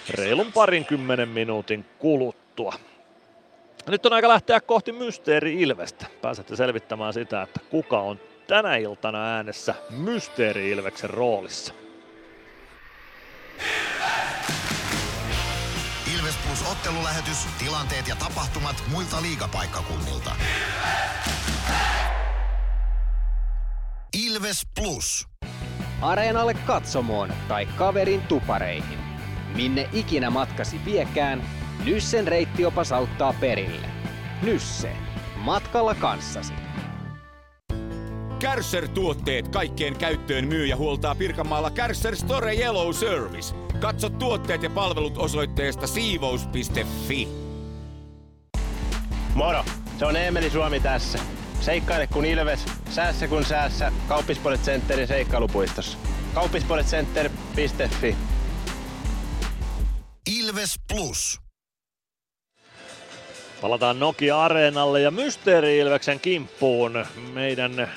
[0.09, 2.73] reilun parin kymmenen minuutin kuluttua.
[3.87, 6.05] Nyt on aika lähteä kohti Mysteeri Ilvestä.
[6.21, 11.73] Pääsette selvittämään sitä, että kuka on tänä iltana äänessä Mysteeri Ilveksen roolissa.
[13.57, 14.60] Ilves
[16.51, 20.35] Plus ottelulähetys, tilanteet ja tapahtumat muilta liigapaikkakunnilta.
[24.13, 25.27] Ilves Plus.
[26.01, 28.99] Areenalle katsomoon tai kaverin tupareihin.
[29.55, 31.43] Minne ikinä matkasi viekään,
[31.85, 33.87] Nyssen reittiopas auttaa perille.
[34.41, 34.95] Nysse.
[35.35, 36.53] Matkalla kanssasi.
[38.41, 43.55] Kärsser-tuotteet kaikkeen käyttöön myy ja huoltaa Pirkanmaalla Kärsser Store Yellow Service.
[43.79, 47.27] Katso tuotteet ja palvelut osoitteesta siivous.fi.
[49.35, 49.65] Moro!
[49.99, 51.19] Se on Eemeli Suomi tässä.
[51.59, 53.91] Seikkaile kun ilves, säässä kun säässä.
[54.07, 55.97] Kauppispoilet Centerin seikkailupuistossa.
[56.33, 58.15] Kauppispoiletcenter.fi
[60.39, 61.39] Ilves Plus.
[63.61, 67.05] Palataan Nokia-areenalle ja Mysteeri Ilveksen kimppuun.
[67.33, 67.89] Meidän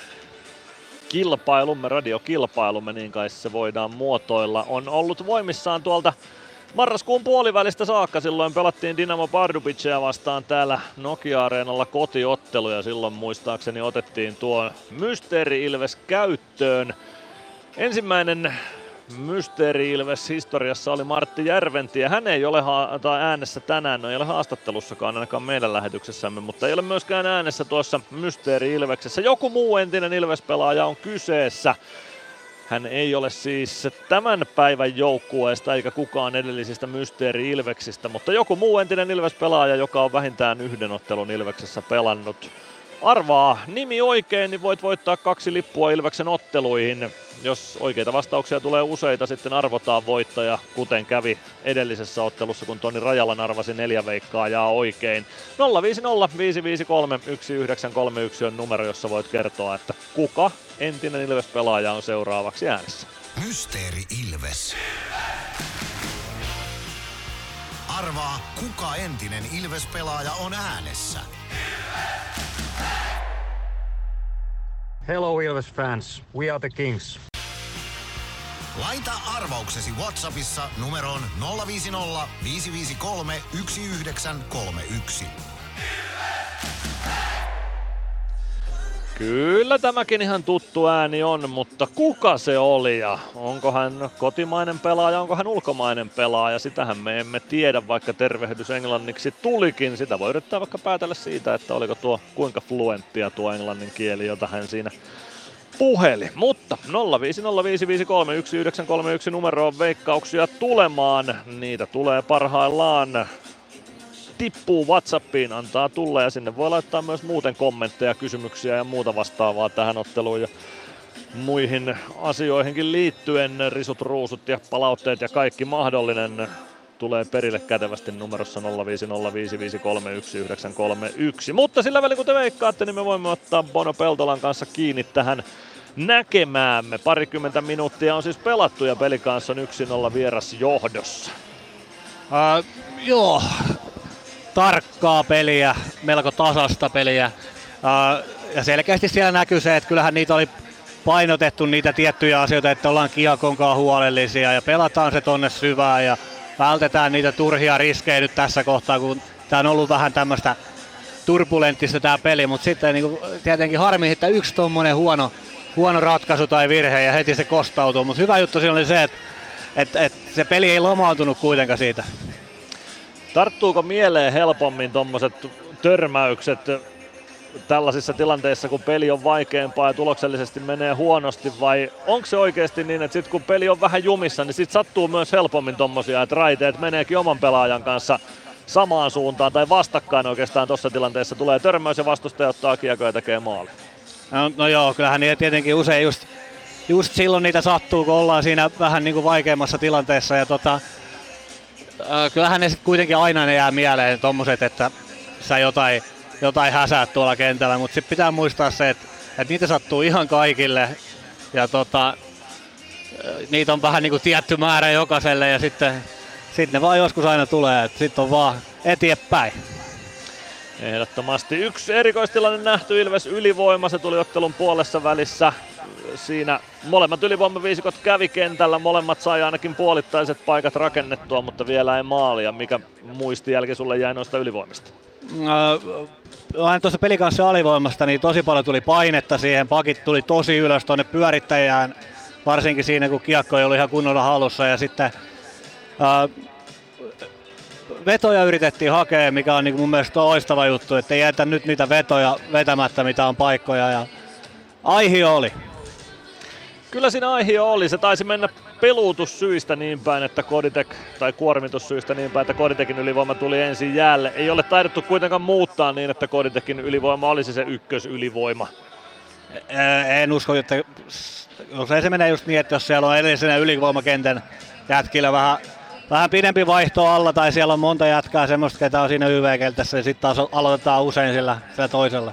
[1.14, 6.12] kilpailumme, radiokilpailumme, niin kai se voidaan muotoilla, on ollut voimissaan tuolta
[6.74, 8.20] marraskuun puolivälistä saakka.
[8.20, 15.96] Silloin pelattiin Dinamo Pardubicia vastaan täällä Nokia-areenalla kotiottelu ja silloin muistaakseni otettiin tuo Mysteeri Ilves
[15.96, 16.94] käyttöön.
[17.76, 18.54] Ensimmäinen
[19.18, 24.10] mysteeri Ilves historiassa oli Martti Järventi ja hän ei ole ha- tai äänessä tänään, no
[24.10, 29.20] ei ole haastattelussakaan ainakaan meidän lähetyksessämme, mutta ei ole myöskään äänessä tuossa mysteeri Ilveksessä.
[29.20, 31.74] Joku muu entinen Ilves-pelaaja on kyseessä.
[32.68, 38.78] Hän ei ole siis tämän päivän joukkueesta eikä kukaan edellisistä Mysteeri Ilveksistä, mutta joku muu
[38.78, 42.50] entinen Ilves-pelaaja, joka on vähintään yhden ottelun Ilveksessä pelannut.
[43.02, 47.12] Arvaa nimi oikein, niin voit voittaa kaksi lippua Ilveksen otteluihin.
[47.44, 53.40] Jos oikeita vastauksia tulee useita, sitten arvotaan voittaja, kuten kävi edellisessä ottelussa, kun Toni Rajalan
[53.40, 55.26] arvasi neljä veikkaajaa oikein.
[55.82, 63.06] 050 553 1931 on numero, jossa voit kertoa, että kuka entinen Ilves-pelaaja on seuraavaksi äänessä.
[63.46, 64.76] Mysteeri Ilves.
[67.98, 71.20] Arvaa, kuka entinen Ilves-pelaaja on äänessä.
[75.08, 77.33] Hello Ilves fans, we are the Kings.
[78.80, 81.20] Laita arvauksesi Whatsappissa numeroon
[81.66, 85.24] 050 553 1931.
[89.18, 95.20] Kyllä tämäkin ihan tuttu ääni on, mutta kuka se oli ja onko hän kotimainen pelaaja,
[95.20, 99.96] onko hän ulkomainen pelaaja, sitähän me emme tiedä, vaikka tervehdys englanniksi tulikin.
[99.96, 104.46] Sitä voi yrittää vaikka päätellä siitä, että oliko tuo kuinka fluenttia tuo englannin kieli, jota
[104.46, 104.90] hän siinä
[105.78, 106.30] puheli.
[106.34, 106.90] Mutta 0505531
[109.30, 111.34] numero on veikkauksia tulemaan.
[111.46, 113.26] Niitä tulee parhaillaan
[114.38, 119.68] tippuu Whatsappiin, antaa tulla ja sinne voi laittaa myös muuten kommentteja, kysymyksiä ja muuta vastaavaa
[119.68, 120.48] tähän otteluun ja
[121.34, 123.52] muihin asioihinkin liittyen.
[123.68, 126.48] Risut, ruusut ja palautteet ja kaikki mahdollinen
[126.98, 128.64] tulee perille kätevästi numerossa 05055531931.
[131.52, 135.44] Mutta sillä välin kun te veikkaatte, niin me voimme ottaa Bono Peltolan kanssa kiinni tähän
[135.96, 136.98] näkemäämme.
[136.98, 139.58] Parikymmentä minuuttia on siis pelattu ja peli kanssa on
[140.10, 141.30] 1-0 vieras johdossa.
[142.24, 142.64] Uh,
[143.02, 143.42] joo,
[144.54, 147.30] tarkkaa peliä, melko tasasta peliä.
[147.76, 150.48] Uh, ja selkeästi siellä näkyy se, että kyllähän niitä oli
[151.04, 156.16] painotettu niitä tiettyjä asioita, että ollaan kiekonkaan huolellisia ja pelataan se tonne syvään ja
[156.58, 160.56] vältetään niitä turhia riskejä nyt tässä kohtaa, kun tämä on ollut vähän tämmöistä
[161.26, 165.32] turbulenttista tämä peli, mutta sitten niin kuin, tietenkin harmi, että yksi tuommoinen huono,
[165.76, 169.16] huono ratkaisu tai virhe ja heti se kostautuu, mutta hyvä juttu siinä oli se, että,
[169.76, 172.04] että, että se peli ei lomautunut kuitenkaan siitä.
[173.34, 175.32] Tarttuuko mieleen helpommin tuommoiset
[175.82, 176.58] törmäykset
[177.68, 183.02] tällaisissa tilanteissa, kun peli on vaikeampaa ja tuloksellisesti menee huonosti, vai onko se oikeasti niin,
[183.02, 186.78] että sitten kun peli on vähän jumissa, niin sitten sattuu myös helpommin tuommoisia, että raiteet
[186.78, 188.18] meneekin oman pelaajan kanssa
[188.66, 193.40] samaan suuntaan tai vastakkain oikeastaan tuossa tilanteessa tulee törmäys ja vastustaja ottaa kiekko ja tekee
[193.40, 193.70] maali.
[194.30, 196.26] No, no joo, kyllähän niitä tietenkin usein just,
[196.88, 200.36] just silloin niitä sattuu, kun ollaan siinä vähän niin kuin vaikeammassa tilanteessa.
[200.36, 200.74] Ja tota,
[202.00, 204.90] äh, kyllähän ne sitten kuitenkin aina ne jää mieleen tommoset, että
[205.40, 206.02] sä jotain,
[206.42, 209.06] jotain häsäät tuolla kentällä, mutta sitten pitää muistaa se, että,
[209.38, 210.88] että niitä sattuu ihan kaikille.
[211.52, 212.16] Ja tota,
[213.50, 216.04] niitä on vähän niin kuin tietty määrä jokaiselle ja sitten
[216.56, 219.52] sit ne vaan joskus aina tulee, sitten on vaan eteenpäin.
[220.80, 225.52] Ehdottomasti yksi erikoistilanne nähty Ilves ylivoima, se tuli ottelun puolessa välissä.
[226.14, 232.52] Siinä molemmat ylivoimaviisikot kävi kentällä, molemmat sai ainakin puolittaiset paikat rakennettua, mutta vielä ei maalia.
[232.52, 234.90] Mikä muistijälki sulle jäi noista ylivoimista?
[235.32, 241.04] Äh, tuossa pelikanssa alivoimasta, niin tosi paljon tuli painetta siihen, pakit tuli tosi ylös tuonne
[241.04, 241.94] pyörittäjään,
[242.46, 246.30] varsinkin siinä kun kiekko ei ollut ihan kunnolla halussa ja sitten äh,
[248.06, 251.88] vetoja yritettiin hakea, mikä on niin mun mielestä loistava juttu, että ei jätä nyt niitä
[251.88, 254.06] vetoja vetämättä, mitä on paikkoja ja
[254.84, 255.52] aihi oli.
[256.90, 257.88] Kyllä siinä aihe oli.
[257.88, 258.48] Se taisi mennä
[258.80, 260.88] peluutussyistä niin päin, että Koditek,
[261.18, 264.32] tai kuormitussyistä niin päin, että Koditekin ylivoima tuli ensin jäälle.
[264.36, 268.68] Ei ole taidettu kuitenkaan muuttaa niin, että Koditekin ylivoima olisi se ykkösylivoima.
[270.08, 270.82] En usko, että
[271.78, 274.42] usein se menee just niin, että jos siellä on edellisenä ylivoimakentän
[274.88, 275.58] jätkillä vähän
[276.10, 280.02] vähän pidempi vaihto alla tai siellä on monta jatkaa semmoista, ketä on siinä YV-keltässä ja
[280.02, 282.32] sitten taas aloitetaan usein sillä, sillä toisella.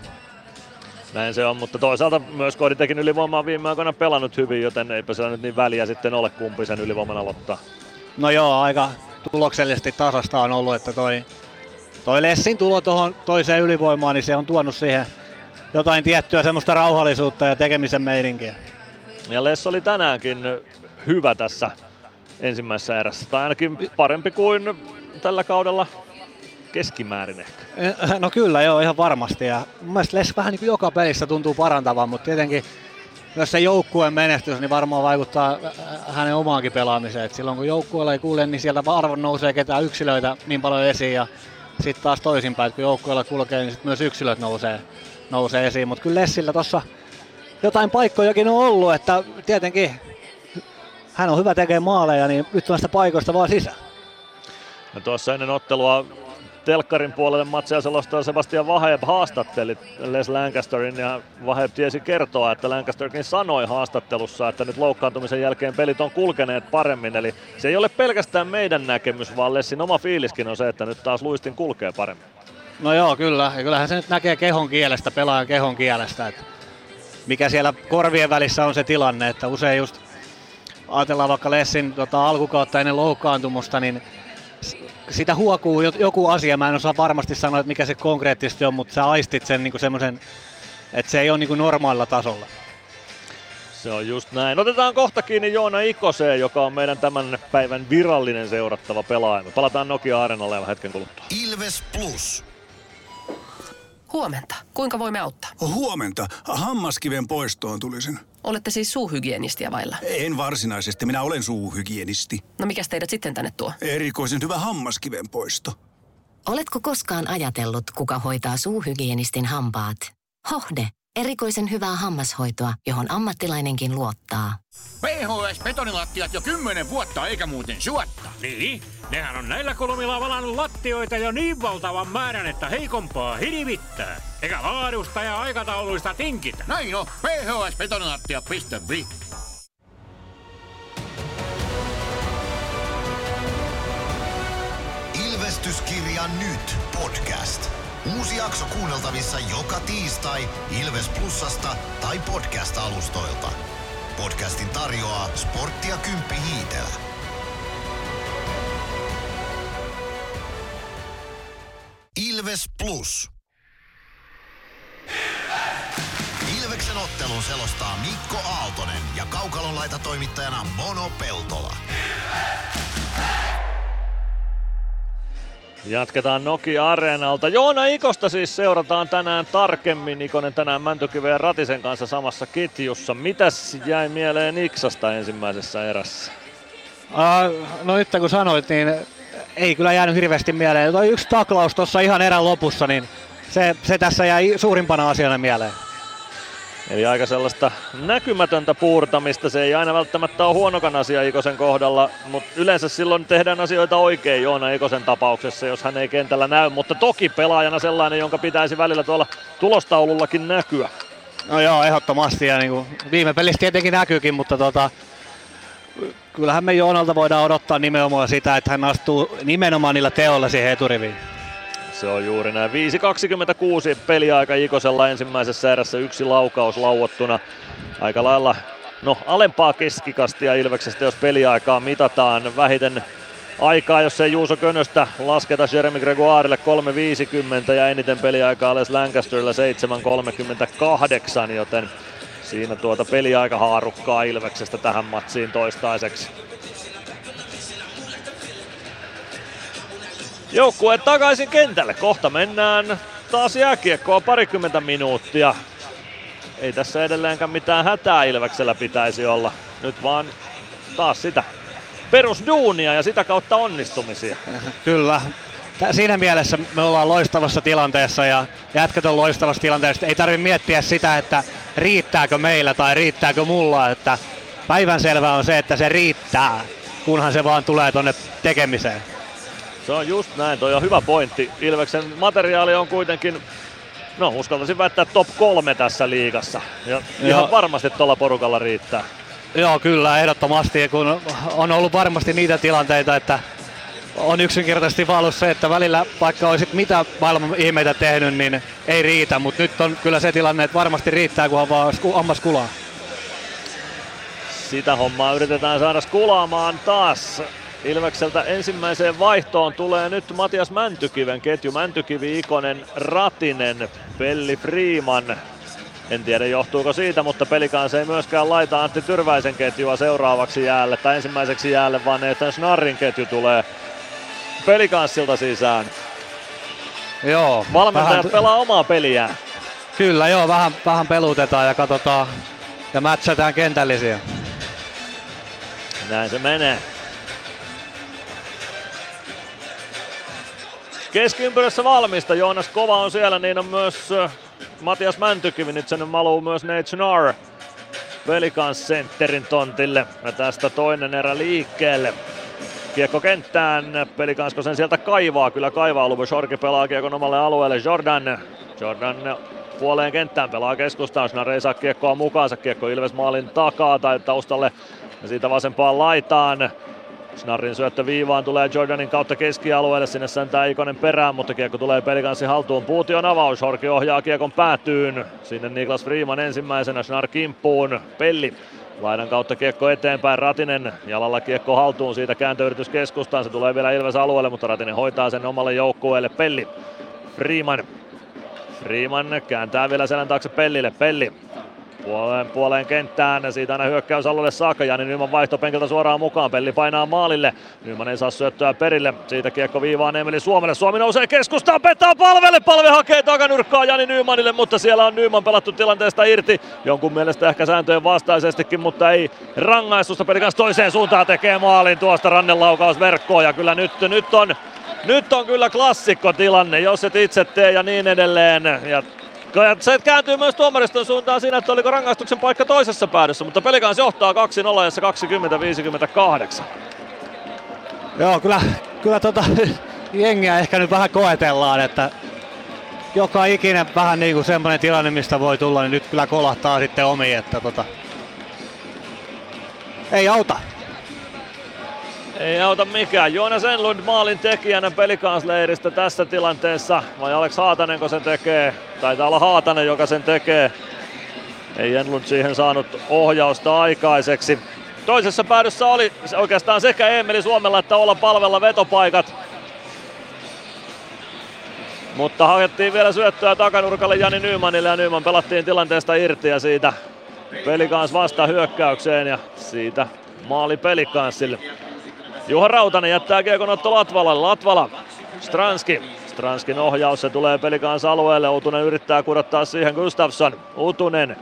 [1.13, 5.13] Näin se on, mutta toisaalta myös Koditekin ylivoima on viime aikoina pelannut hyvin, joten eipä
[5.13, 7.57] se nyt niin väliä sitten ole kumpi sen ylivoiman aloittaa.
[8.17, 8.89] No joo, aika
[9.31, 11.25] tuloksellisesti tasasta on ollut, että toi,
[12.05, 15.05] toi Lessin tulo tuohon toiseen ylivoimaan, niin se on tuonut siihen
[15.73, 18.55] jotain tiettyä semmoista rauhallisuutta ja tekemisen meininkiä.
[19.29, 20.43] Ja Less oli tänäänkin
[21.07, 21.71] hyvä tässä
[22.41, 24.77] ensimmäisessä erässä, tai ainakin parempi kuin
[25.21, 25.87] tällä kaudella
[26.71, 27.61] keskimäärin ehkä.
[28.19, 29.45] No kyllä joo, ihan varmasti.
[29.45, 32.63] Ja mun mielestä Les vähän niin kuin joka pelissä tuntuu parantavan, mutta tietenkin
[33.35, 37.25] myös se joukkueen menestys niin varmaan vaikuttaa äh, hänen omaankin pelaamiseen.
[37.25, 41.13] Et silloin kun joukkueella ei kuule, niin sieltä arvon nousee ketään yksilöitä niin paljon esiin
[41.13, 41.27] ja
[41.81, 44.79] sitten taas toisinpäin, että kun joukkueella kulkee, niin sit myös yksilöt nousee,
[45.29, 45.87] nousee esiin.
[45.87, 46.81] Mutta kyllä Lessillä tuossa
[47.63, 49.99] jotain paikkojakin on ollut, että tietenkin
[51.13, 53.77] hän on hyvä tekemään maaleja, niin nyt näistä paikoista vaan sisään.
[54.93, 56.05] No tuossa ennen ottelua
[56.65, 63.23] telkkarin puolelle matsia selostaa Sebastian Vaheb haastatteli Les Lancasterin ja Vaheb tiesi kertoa, että Lancasterkin
[63.23, 67.15] sanoi haastattelussa, että nyt loukkaantumisen jälkeen pelit on kulkeneet paremmin.
[67.15, 71.03] Eli se ei ole pelkästään meidän näkemys, vaan Lessin oma fiiliskin on se, että nyt
[71.03, 72.25] taas luistin kulkee paremmin.
[72.79, 73.51] No joo, kyllä.
[73.57, 76.43] Ja kyllähän se nyt näkee kehon kielestä, pelaajan kehon kielestä, että
[77.27, 80.01] mikä siellä korvien välissä on se tilanne, että usein just
[80.91, 84.01] ajatellaan vaikka Lessin tota, alkukautta ennen loukkaantumusta, niin
[85.09, 88.93] sitä huokuu joku asia, mä en osaa varmasti sanoa, että mikä se konkreettisesti on, mutta
[88.93, 90.19] sä aistit sen niin semmoisen,
[90.93, 92.45] että se ei ole niin normaalilla tasolla.
[93.83, 94.59] Se on just näin.
[94.59, 99.43] Otetaan kohta kiinni Joona Ikoseen, joka on meidän tämän päivän virallinen seurattava pelaaja.
[99.43, 101.25] Me palataan Nokia Arenalle hetken kuluttua.
[101.43, 102.43] Ilves Plus.
[104.13, 104.55] Huomenta.
[104.73, 105.51] Kuinka voimme auttaa?
[105.61, 106.27] Huomenta.
[106.43, 108.19] Hammaskiven poistoon tulisin.
[108.43, 109.97] Olette siis suuhygienistia vailla?
[110.03, 111.05] En varsinaisesti.
[111.05, 112.39] Minä olen suuhygienisti.
[112.59, 113.73] No mikä teidät sitten tänne tuo?
[113.81, 115.73] Erikoisen hyvä hammaskiven poisto.
[116.47, 119.97] Oletko koskaan ajatellut, kuka hoitaa suuhygienistin hampaat?
[120.51, 120.87] Hohde.
[121.15, 124.57] Erikoisen hyvää hammashoitoa, johon ammattilainenkin luottaa.
[125.01, 128.29] PHS-betonilattiat jo kymmenen vuotta eikä muuten suotta.
[128.41, 128.81] Niin,
[129.11, 134.21] nehän on näillä kolmilla valannut lattioita jo niin valtavan määrän, että heikompaa hirvittää.
[134.41, 136.63] Eikä laadusta ja aikatauluista tinkitä.
[136.67, 139.07] Näin on, phsbetonilattia.fi.
[145.29, 147.69] Ilvestyskirja nyt podcast.
[148.17, 150.49] Uusi jakso kuunneltavissa joka tiistai
[150.81, 153.49] Ilves Plusasta tai podcast-alustoilta.
[154.17, 157.10] Podcastin tarjoaa Sporttia Kymppi Hiitellä.
[162.19, 163.29] Ilves Plus.
[166.63, 171.75] Ilveksen ottelun selostaa Mikko Aaltonen ja Kaukalon laita toimittajana Mono Peltola.
[175.85, 177.47] Jatketaan Nokia Areenalta.
[177.47, 180.21] Joona Ikosta siis seurataan tänään tarkemmin.
[180.21, 183.13] Ikonen tänään Mäntykiven ja Ratisen kanssa samassa ketjussa.
[183.13, 186.31] Mitäs jäi mieleen Iksasta ensimmäisessä erässä?
[187.11, 188.87] Uh, no nyt kun sanoit, niin
[189.55, 190.91] ei kyllä jäänyt hirveästi mieleen.
[190.91, 193.07] Toi yksi taklaus tuossa ihan erän lopussa, niin
[193.49, 195.71] se, se tässä jäi suurimpana asiana mieleen.
[196.89, 199.49] Eli aika sellaista näkymätöntä puurtamista.
[199.49, 204.43] Se ei aina välttämättä ole huonokan asia Ikosen kohdalla, mutta yleensä silloin tehdään asioita oikein
[204.43, 206.69] Joona Ikosen tapauksessa, jos hän ei kentällä näy.
[206.69, 209.27] Mutta toki pelaajana sellainen, jonka pitäisi välillä tuolla
[209.59, 210.89] tulostaulullakin näkyä.
[211.47, 212.45] No joo, ehdottomasti.
[212.45, 214.89] Ja niin kuin viime pelissä tietenkin näkyykin, mutta tota,
[216.33, 221.15] kyllähän me Joonalta voidaan odottaa nimenomaan sitä, että hän astuu nimenomaan niillä teoilla siihen eturiviin.
[221.93, 222.71] Se on juuri näin.
[222.71, 222.77] 5.26
[224.07, 227.39] peliaika Ikosella ensimmäisessä erässä yksi laukaus lauottuna.
[228.01, 228.55] Aika lailla
[229.01, 232.55] no, alempaa keskikastia Ilveksestä, jos peliaikaa mitataan.
[232.55, 233.03] Vähiten
[233.61, 236.59] aikaa, jos ei Juuso Könöstä lasketa Jeremy Gregoirelle
[237.67, 239.51] 3.50 ja eniten peliaikaa Les Lancasterilla
[241.47, 241.89] 7.38, joten
[242.51, 246.27] siinä tuota peliaika haarukkaa Ilveksestä tähän matsiin toistaiseksi.
[250.51, 251.93] Joukkue takaisin kentälle.
[251.93, 252.99] Kohta mennään
[253.31, 255.55] taas jääkiekkoa parikymmentä minuuttia.
[256.57, 259.51] Ei tässä edelleenkään mitään hätää Ilveksellä pitäisi olla.
[259.81, 260.25] Nyt vaan
[260.95, 261.43] taas sitä
[262.11, 264.35] perusduunia ja sitä kautta onnistumisia.
[264.85, 265.21] Kyllä.
[265.91, 270.05] Siinä mielessä me ollaan loistavassa tilanteessa ja jätkät on loistavassa tilanteessa.
[270.05, 271.43] Ei tarvitse miettiä sitä, että
[271.77, 273.89] riittääkö meillä tai riittääkö mulla.
[273.89, 274.17] Että
[274.67, 276.61] päivänselvää on se, että se riittää,
[277.05, 278.13] kunhan se vaan tulee tonne
[278.43, 279.03] tekemiseen.
[279.85, 281.51] Se on just näin, toi on hyvä pointti.
[281.61, 283.41] Ilveksen materiaali on kuitenkin,
[284.17, 286.61] no uskaltaisin väittää top kolme tässä liigassa.
[286.85, 289.03] Ja ihan varmasti tuolla porukalla riittää.
[289.55, 291.21] Joo, kyllä, ehdottomasti, kun
[291.51, 293.39] on ollut varmasti niitä tilanteita, että
[294.15, 299.39] on yksinkertaisesti vaan se, että välillä vaikka olisit mitä maailman ihmeitä tehnyt, niin ei riitä,
[299.39, 302.67] mutta nyt on kyllä se tilanne, että varmasti riittää, kunhan vaan ammas kulaa.
[304.69, 307.41] Sitä hommaa yritetään saada kulaamaan taas.
[307.83, 311.71] Ilvekseltä ensimmäiseen vaihtoon tulee nyt Matias Mäntykiven ketju.
[311.71, 315.37] Mäntykivi, Ikonen, Ratinen, Pelli Freeman.
[316.09, 321.15] En tiedä johtuuko siitä, mutta pelikansa ei myöskään laita Antti Tyrväisen ketjua seuraavaksi jäälle tai
[321.15, 323.63] ensimmäiseksi jäälle, vaan Nathan Snarrin ketju tulee
[324.65, 325.85] pelikanssilta sisään.
[327.23, 327.65] Joo.
[327.73, 328.31] Valmentajat vähän...
[328.31, 329.37] pelaa omaa peliään.
[329.97, 332.27] Kyllä joo, vähän, vähän pelutetaan ja katsotaan,
[332.93, 334.19] ja mätsätään kentällisiä.
[336.09, 336.77] Näin se menee.
[341.11, 342.35] Keskiympyrässä valmista.
[342.35, 344.31] Joonas Kova on siellä, niin on myös äh,
[344.81, 345.73] Matias Mäntykivi.
[345.73, 347.33] Nyt sen valuu myös Nate Schnarr
[348.27, 350.07] Pelikans sentterin tontille.
[350.23, 352.13] Ja tästä toinen erä liikkeelle.
[352.95, 353.85] Kiekko kenttään,
[354.17, 358.39] Pelikansko sen sieltä kaivaa, kyllä kaivaa, Lubo Shorki pelaa kiekon omalle alueelle, Jordan,
[358.79, 359.15] Jordan
[359.79, 360.49] puoleen kenttään.
[360.49, 364.71] Pelaa keskustaan, Schnarr ei saa kiekkoa mukaansa, kiekko Ilves maalin takaa tai taustalle
[365.21, 366.69] ja siitä vasempaan laitaan.
[367.35, 372.45] Snarrin syöttö viivaan tulee Jordanin kautta keskialueelle, sinne säntää Ikonen perään, mutta kiekko tulee pelikanssi
[372.45, 372.85] haltuun.
[372.85, 375.25] Puution avaus, Horki ohjaa kiekon päätyyn.
[375.43, 378.53] Sinne Niklas Freeman ensimmäisenä, Snar kimppuun, Pelli
[379.01, 384.15] Laidan kautta kiekko eteenpäin, Ratinen jalalla kiekko haltuun, siitä kääntöyritys keskustaan, se tulee vielä Ilves
[384.15, 386.67] alueelle, mutta Ratinen hoitaa sen omalle joukkueelle, Pelli,
[387.35, 387.83] Freeman,
[388.79, 391.33] Freeman kääntää vielä selän taakse Pellille, Pelli
[392.05, 393.53] puoleen, puoleen kenttään.
[393.53, 394.85] Siitä aina hyökkäysalueelle saakka.
[394.85, 396.51] Jani Nyman vaihto penkiltä suoraan mukaan.
[396.51, 397.53] Pelli painaa maalille.
[397.85, 399.13] Nyman ei saa syöttöä perille.
[399.27, 400.75] Siitä kiekko viivaan Emeli Suomelle.
[400.75, 401.81] Suomi nousee keskustaan.
[401.81, 402.59] Petaa palvelle.
[402.59, 406.61] Palve hakee takanyrkkaa Jani Nymanille, mutta siellä on Nyman pelattu tilanteesta irti.
[406.85, 410.25] Jonkun mielestä ehkä sääntöjen vastaisestikin, mutta ei rangaistusta.
[410.25, 413.43] Peli kanssa toiseen suuntaan tekee maalin tuosta rannenlaukaus verkkoon.
[413.43, 414.55] Ja kyllä nyt, nyt on
[415.05, 418.63] nyt on kyllä klassikko tilanne, jos et itse tee ja niin edelleen.
[418.85, 419.03] Ja
[419.79, 424.33] se kääntyy myös tuomariston suuntaan siinä, että oliko rangaistuksen paikka toisessa päädyssä, mutta pelikans johtaa
[424.33, 425.11] 2-0 ja
[426.59, 426.63] 20-58.
[428.19, 428.61] Joo, kyllä,
[429.01, 429.43] kyllä tota,
[430.13, 432.11] jengiä ehkä nyt vähän koetellaan, että
[433.15, 437.05] joka ikinen vähän niin kuin semmoinen tilanne, mistä voi tulla, niin nyt kyllä kolahtaa sitten
[437.05, 437.85] omi, että tota,
[440.11, 440.70] ei auta.
[442.41, 443.33] Ei auta mikään.
[443.33, 447.03] Joonas Enlund maalin tekijänä pelikansleiristä tässä tilanteessa.
[447.19, 448.73] Vai Alex Haatanen, kun sen tekee?
[449.01, 450.71] Taitaa olla Haatanen, joka sen tekee.
[451.77, 454.59] Ei Enlund siihen saanut ohjausta aikaiseksi.
[455.05, 459.33] Toisessa päädyssä oli oikeastaan sekä Emeli Suomella että olla palvella vetopaikat.
[462.15, 466.93] Mutta hakettiin vielä syöttöä takanurkalle Jani Nymanille ja Nyman pelattiin tilanteesta irti ja siitä
[467.65, 470.07] Pelikans vasta hyökkäykseen ja siitä
[470.47, 471.59] maali Pelikansille.
[472.47, 474.41] Juha Rautanen jättää kiekon Otto Latvalalle.
[474.41, 474.89] Latvala,
[475.39, 476.01] Stranski.
[476.27, 478.49] Stranskin ohjaus, se tulee pelikans alueelle.
[478.49, 480.53] Utunen yrittää kudottaa siihen Gustafsson.
[480.77, 481.37] Utunen.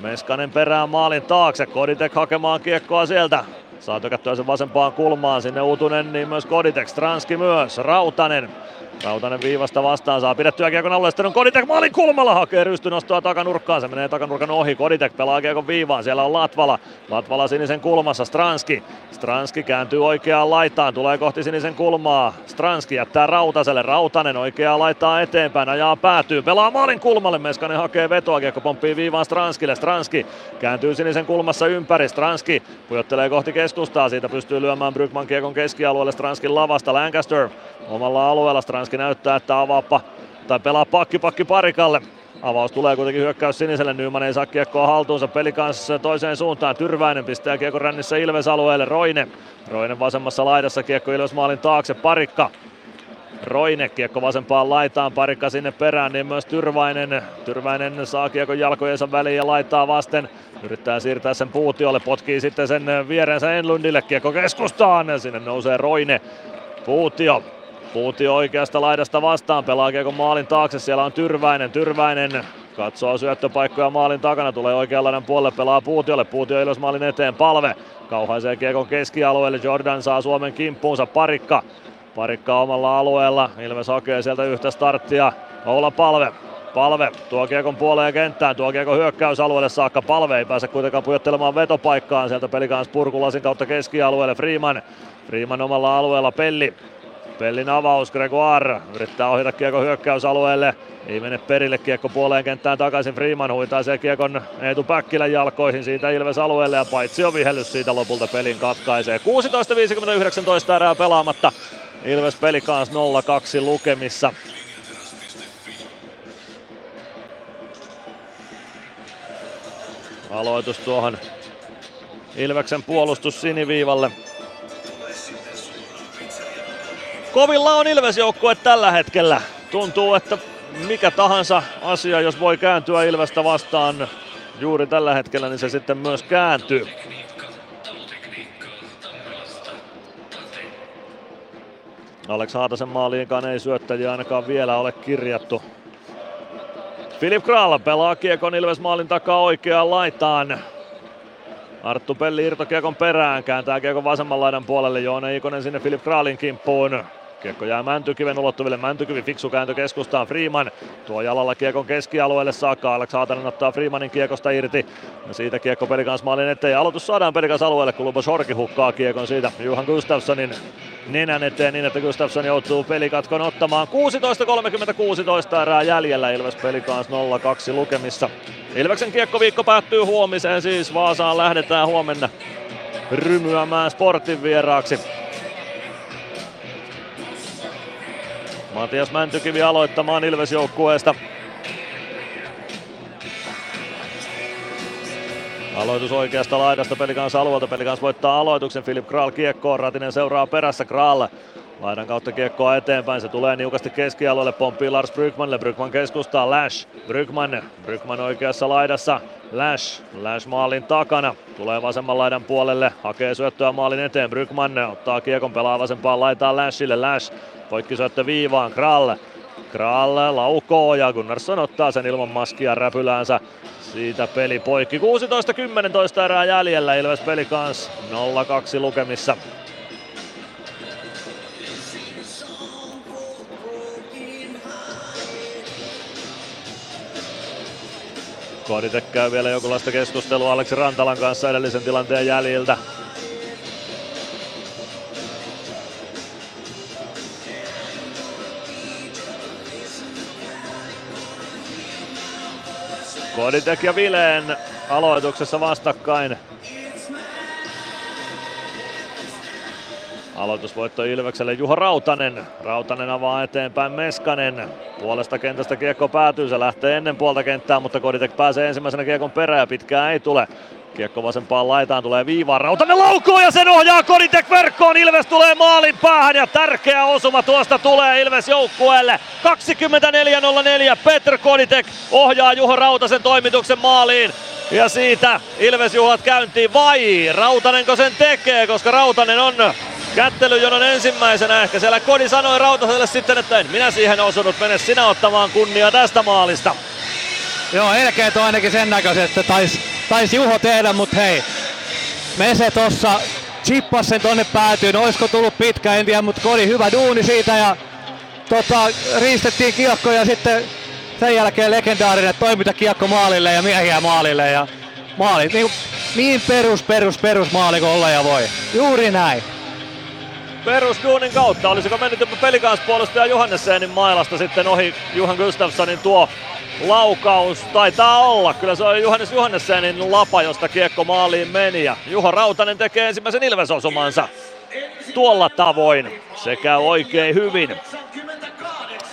[0.00, 1.66] Meskanen perään maalin taakse.
[1.66, 3.44] Koditek hakemaan kiekkoa sieltä.
[3.80, 5.42] Saa tökättyä sen vasempaan kulmaan.
[5.42, 6.88] Sinne Utunen, niin myös Koditek.
[6.88, 7.78] Stranski myös.
[7.78, 8.48] Rautanen.
[9.02, 13.80] Rautanen viivasta vastaan saa pidettyä kiekon alle, sitten on Koditek maalin kulmalla, hakee rystynostoa takanurkkaan,
[13.80, 18.82] se menee takanurkan ohi, Koditek pelaa kiekon viivaan, siellä on Latvala, Latvala sinisen kulmassa, Stranski,
[19.10, 25.68] Stranski kääntyy oikeaan laitaan, tulee kohti sinisen kulmaa, Stranski jättää Rautaselle, Rautanen oikeaa laittaa eteenpäin,
[25.68, 30.26] ajaa päätyy, pelaa maalin kulmalle, Meskanen hakee vetoa, kiekko pomppii viivaan Stranskille, Stranski
[30.60, 36.54] kääntyy sinisen kulmassa ympäri, Stranski pujottelee kohti keskustaa, siitä pystyy lyömään Brygman kiekon keskialueelle Stranskin
[36.54, 37.48] lavasta, Lancaster
[37.88, 40.00] omalla alueella, Stranski Stranski näyttää, että avaapa
[40.46, 42.00] tai pelaa pakki pakki parikalle.
[42.42, 47.24] Avaus tulee kuitenkin hyökkäys siniselle, Nyman ei saa kiekkoa haltuunsa, peli kanssa toiseen suuntaan, Tyrväinen
[47.24, 49.28] pistää kiekko rännissä Ilves alueelle, Roine.
[49.70, 52.50] Roine vasemmassa laidassa, kiekko Ilves maalin taakse, Parikka.
[53.44, 57.22] Roine kiekko vasempaan laitaan, parikka sinne perään, niin myös Tyrväinen.
[57.44, 60.28] Tyrväinen saa kiekon jalkojensa väliin ja laittaa vasten.
[60.62, 66.20] Yrittää siirtää sen puutiolle, potkii sitten sen vierensä Enlundille, kiekko keskustaan, sinne nousee Roine.
[66.86, 67.42] Puutio
[67.94, 72.44] Puuti oikeasta laidasta vastaan, pelaa Kiekon maalin taakse, siellä on Tyrväinen, Tyrväinen
[72.76, 77.74] katsoo syöttöpaikkoja maalin takana, tulee oikean laidan puolelle, pelaa Puutiolle, Puutio ylös maalin eteen, palve,
[78.10, 81.62] kauhaisee Kiekon keskialueelle, Jordan saa Suomen kimppuunsa, Parikka,
[82.16, 85.32] Parikka omalla alueella, Ilves hakee sieltä yhtä starttia,
[85.66, 86.32] olla palve,
[86.74, 90.02] Palve tuo kiekon puoleen kenttään, tuo kiekon hyökkäysalueelle saakka.
[90.02, 92.28] Palve ei pääse kuitenkaan pujottelemaan vetopaikkaan.
[92.28, 94.34] Sieltä pelikans purkulasin kautta keskialueelle.
[94.34, 94.82] Freeman,
[95.26, 96.32] Freeman omalla alueella.
[96.32, 96.74] Pelli
[97.38, 100.74] Pellin avaus, Gregoire yrittää ohjata kiekko hyökkäysalueelle.
[101.06, 103.14] Ei mene perille kiekko puoleen kenttään takaisin.
[103.14, 107.94] Freeman huitaa se kiekon Eetu Päkkilän jalkoihin siitä Ilves alueelle ja paitsi on vihellys siitä
[107.94, 109.20] lopulta pelin katkaisee.
[110.68, 111.52] 16.59 erää pelaamatta.
[112.04, 114.32] Ilves peli kanssa 0-2 lukemissa.
[120.30, 121.18] Aloitus tuohon
[122.36, 124.10] Ilveksen puolustus siniviivalle.
[127.34, 129.40] Kovilla on Ilves-joukkue tällä hetkellä.
[129.70, 130.38] Tuntuu, että
[130.86, 134.08] mikä tahansa asia, jos voi kääntyä Ilvestä vastaan
[134.60, 136.86] juuri tällä hetkellä, niin se sitten myös kääntyy.
[142.28, 145.62] Alex Haatasen maaliinkaan ei syöttäjiä ainakaan vielä ole kirjattu.
[147.20, 150.58] Filip Kral pelaa kiekon Ilves maalin takaa oikeaan laitaan.
[151.82, 157.04] Arttu Pelli irtokiekon perään, kääntää kiekon vasemman laidan puolelle, Joona Ikonen sinne Filip Kraalin kimppuun.
[157.44, 158.76] Kiekko jää Mäntykiven ulottuville.
[158.76, 160.26] Mäntykivi fiksu kääntö keskustaan.
[160.26, 160.70] Freeman
[161.06, 162.94] tuo jalalla kiekon keskialueelle saakka.
[162.94, 164.86] Alex Haatanen ottaa Freemanin kiekosta irti.
[165.28, 166.78] Ja siitä kiekko pelikans maalin eteen.
[166.78, 170.50] Aloitus saadaan pelikans alueelle, kun Lubos Horki hukkaa kiekon siitä Juhan Gustafssonin
[171.08, 173.88] nenän eteen niin, että Gustafsson joutuu pelikatkon ottamaan.
[173.88, 177.12] 16.30 erää jäljellä Ilves pelikans 0-2
[177.72, 178.30] lukemissa.
[178.74, 180.94] Ilveksen kiekkoviikko päättyy huomiseen siis.
[180.94, 182.28] Vaasaan lähdetään huomenna
[183.12, 185.23] rymyämään sportin vieraaksi.
[188.74, 191.14] Matias Mäntykivi aloittamaan Ilves-joukkueesta.
[195.76, 197.66] Aloitus oikeasta laidasta Pelikans alueelta.
[197.66, 198.82] Pelikans voittaa aloituksen.
[198.82, 199.80] Filip Kral kiekkoon.
[199.80, 200.84] Ratinen seuraa perässä.
[200.84, 201.28] Kral
[201.80, 207.62] Laidan kautta kiekkoa eteenpäin, se tulee niukasti keskialueelle, pomppii Lars Brygmanille, Brygman keskustaa, Lash, Brygman,
[207.82, 209.20] Brygman oikeassa laidassa,
[209.52, 215.52] Lash, Lash maalin takana, tulee vasemman laidan puolelle, hakee syöttöä maalin eteen, Brygman ottaa kiekon,
[215.52, 217.32] pelaa vasempaan laitaan Lashille, Lash,
[217.70, 219.14] poikki syöttö viivaan, Krall,
[219.72, 223.40] Krall laukoo ja Gunnarsson ottaa sen ilman maskia räpyläänsä.
[223.80, 224.98] Siitä peli poikki.
[224.98, 225.02] 16-10
[226.24, 226.94] erää jäljellä.
[226.94, 229.36] Ilves peli kans 0-2 lukemissa.
[238.66, 242.76] Koditek käy vielä jonkunlaista keskustelua Aleksi Rantalan kanssa edellisen tilanteen jäljiltä.
[253.36, 254.56] Koditek ja Vileen
[254.90, 256.36] aloituksessa vastakkain.
[260.36, 262.46] Aloitusvoitto Ilvekselle Juho Rautanen.
[262.64, 264.68] Rautanen avaa eteenpäin Meskanen.
[265.00, 269.60] Puolesta kentästä kiekko päätyy, se lähtee ennen puolta kenttää, mutta Koditek pääsee ensimmäisenä kiekon perään
[269.60, 270.48] ja pitkään ei tule.
[270.96, 275.98] Kiekko vasempaan laitaan tulee viivaan, Rautanen laukoo ja sen ohjaa Koditek verkkoon, Ilves tulee maalin
[276.02, 279.20] päähän ja tärkeä osuma tuosta tulee Ilves joukkueelle.
[280.92, 284.32] 24.04 Petr Koditek ohjaa Juho Rautasen toimituksen maaliin.
[284.70, 289.54] Ja siitä Ilves juhlat käyntiin vai Rautanenko sen tekee, koska Rautanen on
[290.14, 291.62] Kättelyjonon ensimmäisenä.
[291.62, 295.90] Ehkä siellä Kodi sanoi Rautaselle sitten, että en minä siihen osunut, mene sinä ottamaan kunnia
[295.90, 296.74] tästä maalista.
[297.72, 301.44] Joo, elkeet on ainakin sen näköiset, että taisi tais Juho tehdä, mutta hei,
[302.36, 303.20] Mese tossa
[303.64, 307.76] chippas sen tonne päätyyn, oisko tullut pitkä, en tiedä, mutta Kodi hyvä duuni siitä ja
[308.48, 308.86] tota,
[309.18, 310.64] riistettiin kiekko ja sitten
[311.20, 314.66] sen jälkeen legendaarinen toimintakiekko maalille ja miehiä maalille ja
[315.16, 315.70] maali, niin,
[316.16, 318.42] niin perus, perus, perus maali kuin olla ja voi.
[318.74, 319.42] Juuri näin
[320.64, 321.68] perusduunin kautta.
[321.68, 326.28] Olisiko mennyt jopa pelikanspuolustaja Johannessenin mailasta sitten ohi Juhan Gustafssonin tuo
[326.86, 327.58] laukaus.
[327.72, 328.54] Taitaa olla.
[328.54, 331.84] Kyllä se on Johannes Johannessenin lapa, josta kiekko maaliin meni.
[331.84, 334.28] Ja Juha Rautanen tekee ensimmäisen Ilvesosumansa
[335.14, 336.20] tuolla tavoin.
[336.34, 337.76] Se käy oikein hyvin.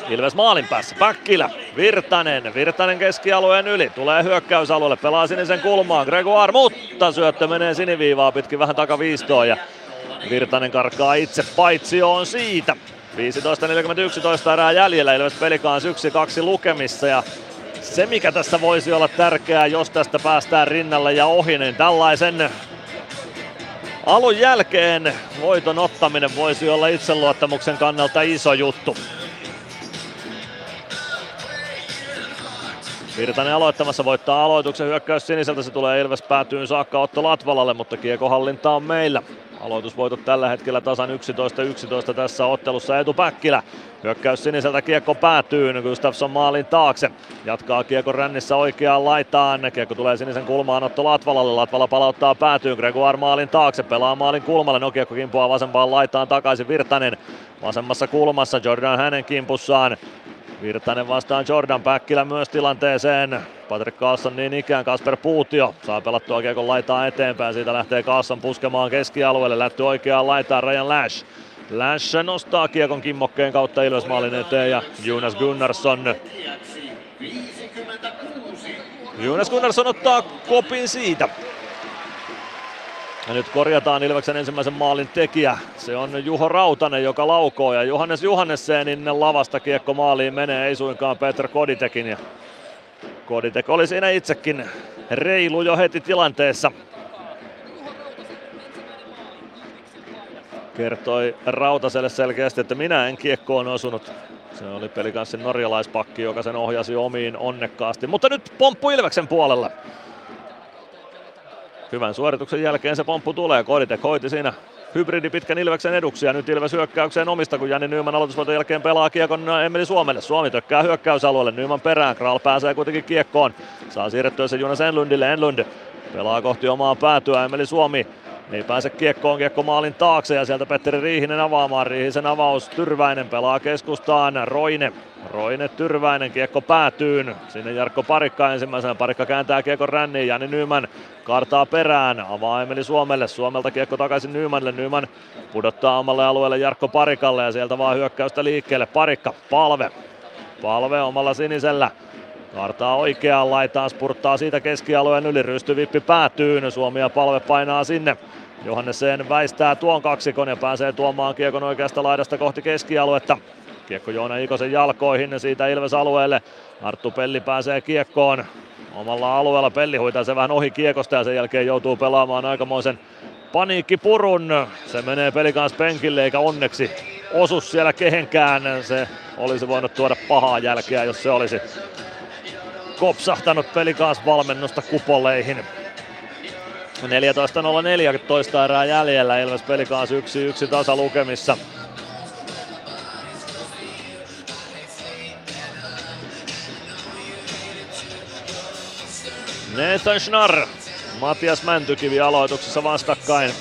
[0.10, 0.96] Ilves maalin päässä.
[1.00, 8.32] Päkkilä, Virtanen, Virtanen keskialueen yli, tulee hyökkäysalueelle, pelaa sinisen kulmaan, Gregoire, mutta syöttö menee siniviivaa
[8.32, 9.58] pitkin vähän takaviistoon ja
[10.30, 12.76] Virtanen karkaa itse paitsi on siitä.
[13.18, 15.82] 15.41 erää jäljellä, Ilves pelikaan
[16.40, 17.24] 1-2 lukemissa ja
[17.82, 22.50] se mikä tässä voisi olla tärkeää, jos tästä päästään rinnalle ja ohi, niin tällaisen
[24.06, 28.98] alun jälkeen voiton ottaminen voisi olla itseluottamuksen kannalta iso juttu.
[33.18, 38.72] Virtanen aloittamassa voittaa aloituksen hyökkäys siniseltä, se tulee Ilves päätyyn saakka Otto Latvalalle, mutta kiekohallinta
[38.72, 39.24] on meillä.
[39.62, 43.64] Aloitusvoitot tällä hetkellä tasan 11-11 tässä ottelussa Etu Päkkilä.
[44.04, 47.12] Hyökkäys siniseltä kiekko päätyy, Gustafsson maalin taakse.
[47.46, 49.62] Jatkaa kiekko rännissä oikeaan laitaan.
[49.74, 51.54] Kiekko tulee sinisen kulmaan Otto Latvalalle.
[51.54, 53.84] Latvala palauttaa päätyyn Gregoire maalin taakse.
[53.84, 54.80] Pelaa maalin kulmalle.
[54.80, 57.18] No kiekko kimpoaa vasempaan laitaan takaisin Virtanen.
[57.62, 59.98] Vasemmassa kulmassa Jordan hänen kimpussaan.
[60.62, 63.40] Virtanen vastaan Jordan Päkkilä myös tilanteeseen.
[63.70, 67.54] Patrick Carlson niin ikään, Kasper Puutio saa pelattua kiekon laitaa eteenpäin.
[67.54, 71.26] Siitä lähtee Carlson puskemaan keskialueelle, lähty oikeaan laitaan Ryan Lash.
[71.72, 76.16] Lash nostaa kiekon kimmokkeen kautta Ilves maalin eteen ja Jonas Gunnarsson.
[79.20, 81.30] Jonas Gunnarsson ottaa kopin siitä.
[83.32, 85.58] Ja nyt korjataan Ilveksen ensimmäisen maalin tekijä.
[85.78, 91.18] Se on Juho Rautanen, joka laukoo ja Johannes Johannessenin lavasta kiekko maaliin menee, ei suinkaan
[91.18, 92.08] Peter Koditekin.
[92.08, 92.18] Ja
[93.26, 94.66] Koditek oli siinä itsekin
[95.12, 96.72] reilu jo heti tilanteessa.
[100.78, 104.12] Kertoi Rautaselle selkeästi, että minä en kiekkoon osunut.
[104.54, 108.08] Se oli pelikanssin norjalaispakki, joka sen ohjasi omiin onnekkaasti.
[108.08, 109.72] Mutta nyt pomppu Ilveksen puolella.
[111.92, 113.64] Hyvän suorituksen jälkeen se pomppu tulee.
[113.64, 114.54] Koditek hoiti siinä
[114.96, 119.10] hybridi pitkän Ilveksen eduksi ja nyt Ilves hyökkäykseen omista, kun Jani Nyman aloitusvoiton jälkeen pelaa
[119.10, 120.22] kiekon Emeli Suomelle.
[120.22, 123.54] Suomi tökkää hyökkäysalueelle, Nyman perään, Kral pääsee kuitenkin kiekkoon.
[123.90, 125.66] Saa siirrettyä se Jonas Enlundille, Enlund
[126.14, 128.08] pelaa kohti omaa päätyä, Emeli Suomi
[128.52, 131.88] ei pääse kiekkoon, kiekko maalin taakse ja sieltä Petteri Riihinen avaamaan.
[131.88, 134.94] Riihisen avaus, Tyrväinen pelaa keskustaan, Roine.
[135.32, 137.36] Roine Tyrväinen, kiekko päätyyn.
[137.48, 138.96] Sinne Jarkko Parikka ensimmäisenä.
[138.96, 140.88] Parikka kääntää kiekon ränniin, Jani Nyman
[141.24, 143.28] kartaa perään, avaa Emeli Suomelle.
[143.28, 144.72] Suomelta kiekko takaisin Nymanille.
[144.72, 145.08] Nyman
[145.54, 148.86] pudottaa omalle alueelle Jarkko Parikalle ja sieltä vaan hyökkäystä liikkeelle.
[148.86, 149.92] Parikka, palve.
[150.62, 151.92] Palve omalla sinisellä.
[152.56, 158.18] Kartaa oikeaan laitaan, spurttaa siitä keskialueen yli, rystyvippi päätyy, Suomi ja palve painaa sinne.
[158.66, 163.38] Johannesen väistää tuon kaksikon ja pääsee tuomaan kiekon oikeasta laidasta kohti keskialuetta.
[163.88, 166.42] Kiekko Joona Ikosen jalkoihin siitä Ilves alueelle.
[166.82, 168.46] Arttu Pelli pääsee kiekkoon
[168.96, 169.72] omalla alueella.
[169.72, 173.00] Pelli hoitaa se vähän ohi kiekosta ja sen jälkeen joutuu pelaamaan aikamoisen
[173.54, 174.68] paniikkipurun.
[174.86, 176.92] Se menee pelikanssa penkille eikä onneksi
[177.34, 178.64] osu siellä kehenkään.
[178.82, 179.08] Se
[179.38, 181.62] olisi voinut tuoda pahaa jälkeä, jos se olisi
[183.02, 185.58] kopsahtanut pelikaas valmennusta kupoleihin.
[185.58, 185.64] 14.04
[188.20, 190.14] toista erää jäljellä, Ilves pelikaas 1-1
[190.70, 191.58] tasa lukemissa.
[199.76, 200.68] Nathan Schnarr,
[201.20, 203.52] Matias Mäntykivi aloituksessa vastakkain.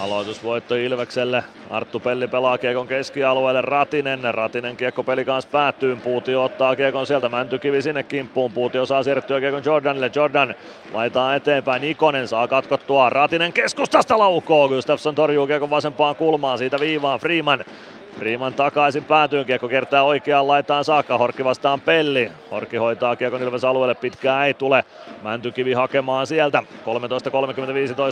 [0.00, 1.44] Aloitusvoitto Ilvekselle.
[1.70, 3.60] Arttu Pelli pelaa kiekon keskialueelle.
[3.60, 4.34] Ratinen.
[4.34, 5.96] Ratinen kiekko peli kanssa päättyy.
[5.96, 7.28] Puutio ottaa kiekon sieltä.
[7.28, 8.52] Mäntykivi sinne kimppuun.
[8.52, 10.10] Puutio saa siirrettyä kiekon Jordanille.
[10.14, 10.54] Jordan
[10.92, 11.84] laitaa eteenpäin.
[11.84, 13.10] Ikonen saa katkottua.
[13.10, 14.68] Ratinen keskustasta laukoo.
[14.68, 16.58] Gustafsson torjuu kiekon vasempaan kulmaan.
[16.58, 17.64] Siitä viivaan Freeman.
[18.18, 22.32] Freeman takaisin päätyyn, kiekko kertaa oikeaan laitaan saakka, Horkki vastaan Pelli.
[22.50, 24.84] Horkki hoitaa kiekon Ilves alueelle, pitkää ei tule.
[25.22, 26.62] Mäntykivi hakemaan sieltä.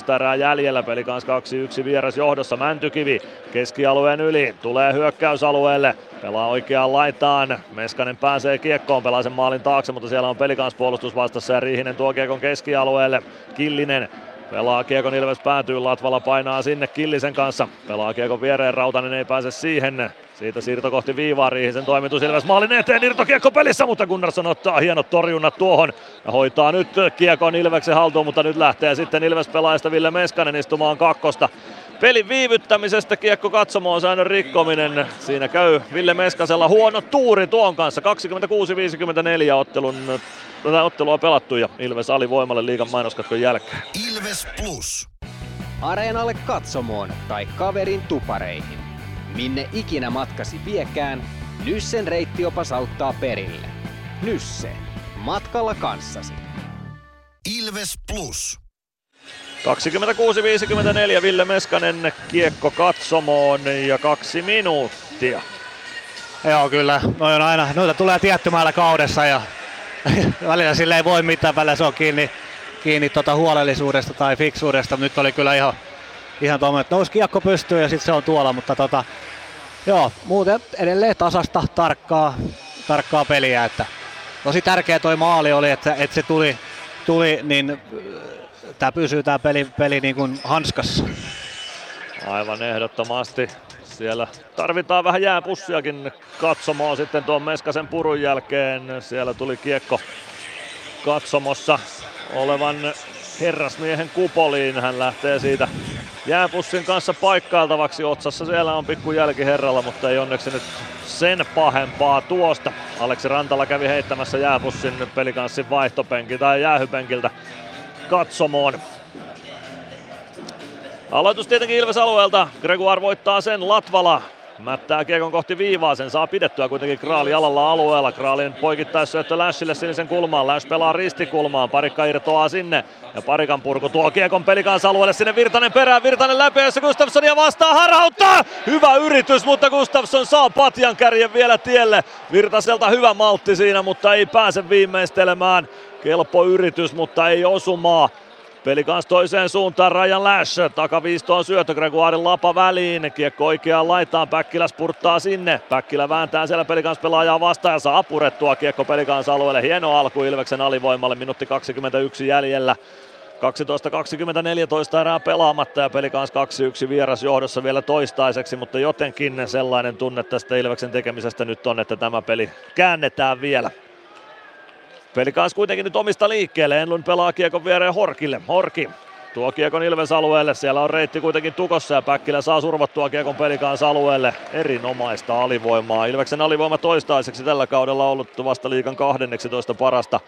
[0.08, 1.40] 13.35 erää jäljellä, peli kanssa
[1.80, 2.56] 2-1 vieras johdossa.
[2.56, 3.20] Mäntykivi
[3.52, 5.94] keskialueen yli, tulee hyökkäysalueelle.
[6.22, 11.16] Pelaa oikeaan laitaan, Meskanen pääsee kiekkoon, pelaa sen maalin taakse, mutta siellä on pelikans puolustus
[11.16, 13.22] vastassa ja Riihinen tuo kiekon keskialueelle.
[13.54, 14.08] Killinen
[14.52, 17.68] Pelaa Kiekon Ilves päätyy, Latvala painaa sinne Killisen kanssa.
[17.88, 20.10] Pelaa Kiekon viereen, Rautanen ei pääse siihen.
[20.34, 25.10] Siitä siirto kohti viivaa, Riihisen toimitus Ilves maalin eteen, irtokiekko pelissä, mutta Gunnarsson ottaa hienot
[25.10, 25.92] torjunnat tuohon
[26.24, 30.98] ja hoitaa nyt Kiekon Ilveksen haltuun, mutta nyt lähtee sitten Ilves pelaajista Ville Meskanen istumaan
[30.98, 31.48] kakkosta.
[32.00, 35.06] Pelin viivyttämisestä kiekko katsomoon säännön rikkominen.
[35.18, 38.00] Siinä käy Ville Meskasella huono tuuri tuon kanssa.
[39.50, 39.94] 26-54 ottelun
[40.62, 43.82] tätä ottelua pelattu ja Ilves alivoimalle liigan mainoskatkon jälkeen.
[44.08, 45.08] Ilves Plus.
[45.82, 48.78] Areenalle katsomoon tai kaverin tupareihin.
[49.36, 51.22] Minne ikinä matkasi viekään,
[51.64, 53.66] Nyssen reittiopas auttaa perille.
[54.22, 54.72] Nysse.
[55.16, 56.32] Matkalla kanssasi.
[57.58, 58.58] Ilves Plus.
[61.18, 65.42] 26-54 Ville Meskanen kiekko katsomoon ja kaksi minuuttia.
[66.44, 69.40] Joo kyllä, Noi on aina, noita tulee tiettymällä kaudessa ja
[70.48, 72.30] välillä sille ei voi mitään, välillä se on kiinni,
[72.82, 74.96] kiinni tota huolellisuudesta tai fiksuudesta.
[74.96, 75.72] Nyt oli kyllä ihan,
[76.40, 79.04] ihan tuommoinen, että nousi kiekko pystyyn ja sitten se on tuolla, mutta tota,
[79.86, 82.34] joo, muuten edelleen tasasta, tarkkaa,
[82.88, 83.86] tarkkaa peliä, että
[84.44, 86.58] tosi tärkeä toi maali oli, että, että se tuli,
[87.06, 87.80] tuli niin
[88.78, 91.04] tämä pysyy tämä peli, peli niin kuin hanskassa.
[92.26, 93.48] Aivan ehdottomasti.
[93.92, 99.02] Siellä tarvitaan vähän jääpussiakin katsomaan sitten tuon Meskasen purun jälkeen.
[99.02, 100.00] Siellä tuli kiekko
[101.04, 101.78] katsomossa
[102.34, 102.76] olevan
[103.40, 104.80] herrasmiehen kupoliin.
[104.80, 105.68] Hän lähtee siitä
[106.26, 108.04] jääpussin kanssa paikkailtavaksi.
[108.04, 110.62] Otsassa siellä on pikku jälki herralla, mutta ei onneksi nyt
[111.06, 112.72] sen pahempaa tuosta.
[113.00, 117.30] Aleksi Rantala kävi heittämässä jääpussin pelikanssin vaihtopenkiltä tai jäähypenkiltä
[118.10, 118.74] katsomoon.
[121.12, 122.48] Aloitus tietenkin Ilves alueelta.
[122.62, 123.68] Gregoire voittaa sen.
[123.68, 124.22] Latvala
[124.58, 125.94] mättää kiekon kohti viivaa.
[125.94, 128.12] Sen saa pidettyä kuitenkin Kraali alalla alueella.
[128.12, 130.46] Kraalin poikittaissyöttö Lashille sinisen kulmaan.
[130.46, 131.70] Lash pelaa ristikulmaan.
[131.70, 132.84] Parikka irtoaa sinne.
[133.14, 136.02] Ja Parikan purku tuo kiekon pelikans alueelle sinne Virtanen perään.
[136.02, 138.44] Virtanen läpi, jossa Gustafssonia vastaa harhauttaa.
[138.66, 142.04] Hyvä yritys, mutta Gustafsson saa patjan kärjen vielä tielle.
[142.32, 145.68] Virtaselta hyvä maltti siinä, mutta ei pääse viimeistelemään.
[146.02, 148.08] Kelpo yritys, mutta ei osumaa.
[148.64, 154.68] Peli kanssa toiseen suuntaan, Rajan Lash, takaviistoon syöttö, Gregoirin lapa väliin, kiekko oikeaan laitaan, Päkkilä
[154.68, 159.98] spurttaa sinne, Päkkilä vääntää siellä pelikans pelaajaa vastaan ja saa purettua kiekko pelikans alueelle, hieno
[159.98, 162.76] alku Ilveksen alivoimalle, minuutti 21 jäljellä.
[164.96, 166.44] 12-24 erää pelaamatta ja peli kanssa
[166.84, 171.96] 2-1 vieras johdossa vielä toistaiseksi, mutta jotenkin sellainen tunne tästä Ilveksen tekemisestä nyt on, että
[171.96, 173.70] tämä peli käännetään vielä.
[175.14, 176.82] Pelikans kuitenkin nyt omista liikkeelle.
[176.82, 178.40] Enlund pelaa kiekon viereen Horkille.
[178.48, 178.88] Horki
[179.34, 180.54] tuo kiekon Ilves alueelle.
[180.54, 184.34] Siellä on reitti kuitenkin tukossa ja Päkkilä saa survattua kiekon Pelikans alueelle.
[184.52, 186.06] Erinomaista alivoimaa.
[186.06, 190.20] Ilveksen alivoima toistaiseksi tällä kaudella ollut vasta liikan 12 parasta.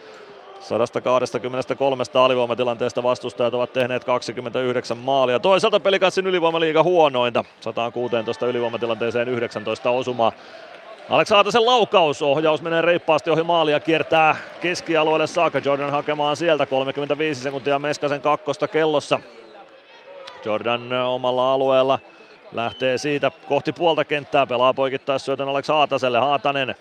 [0.61, 5.39] 123 alivoimatilanteesta vastustajat ovat tehneet 29 maalia.
[5.39, 7.45] Toisaalta pelikanssin ylivoimaliiga huonointa.
[7.61, 10.33] 116 ylivoimatilanteeseen 19 osumaa.
[11.11, 15.61] Alex Haatasen laukaus, ohjaus menee reippaasti ohi maalia, kiertää keskialueelle saakka.
[15.65, 19.21] Jordan hakemaan sieltä 35 sekuntia Meskasen kakkosta kellossa.
[20.45, 21.99] Jordan omalla alueella
[22.53, 26.19] lähtee siitä kohti puolta kenttää, pelaa poikittaissyötön Alex Haataselle.
[26.19, 26.75] Haatanen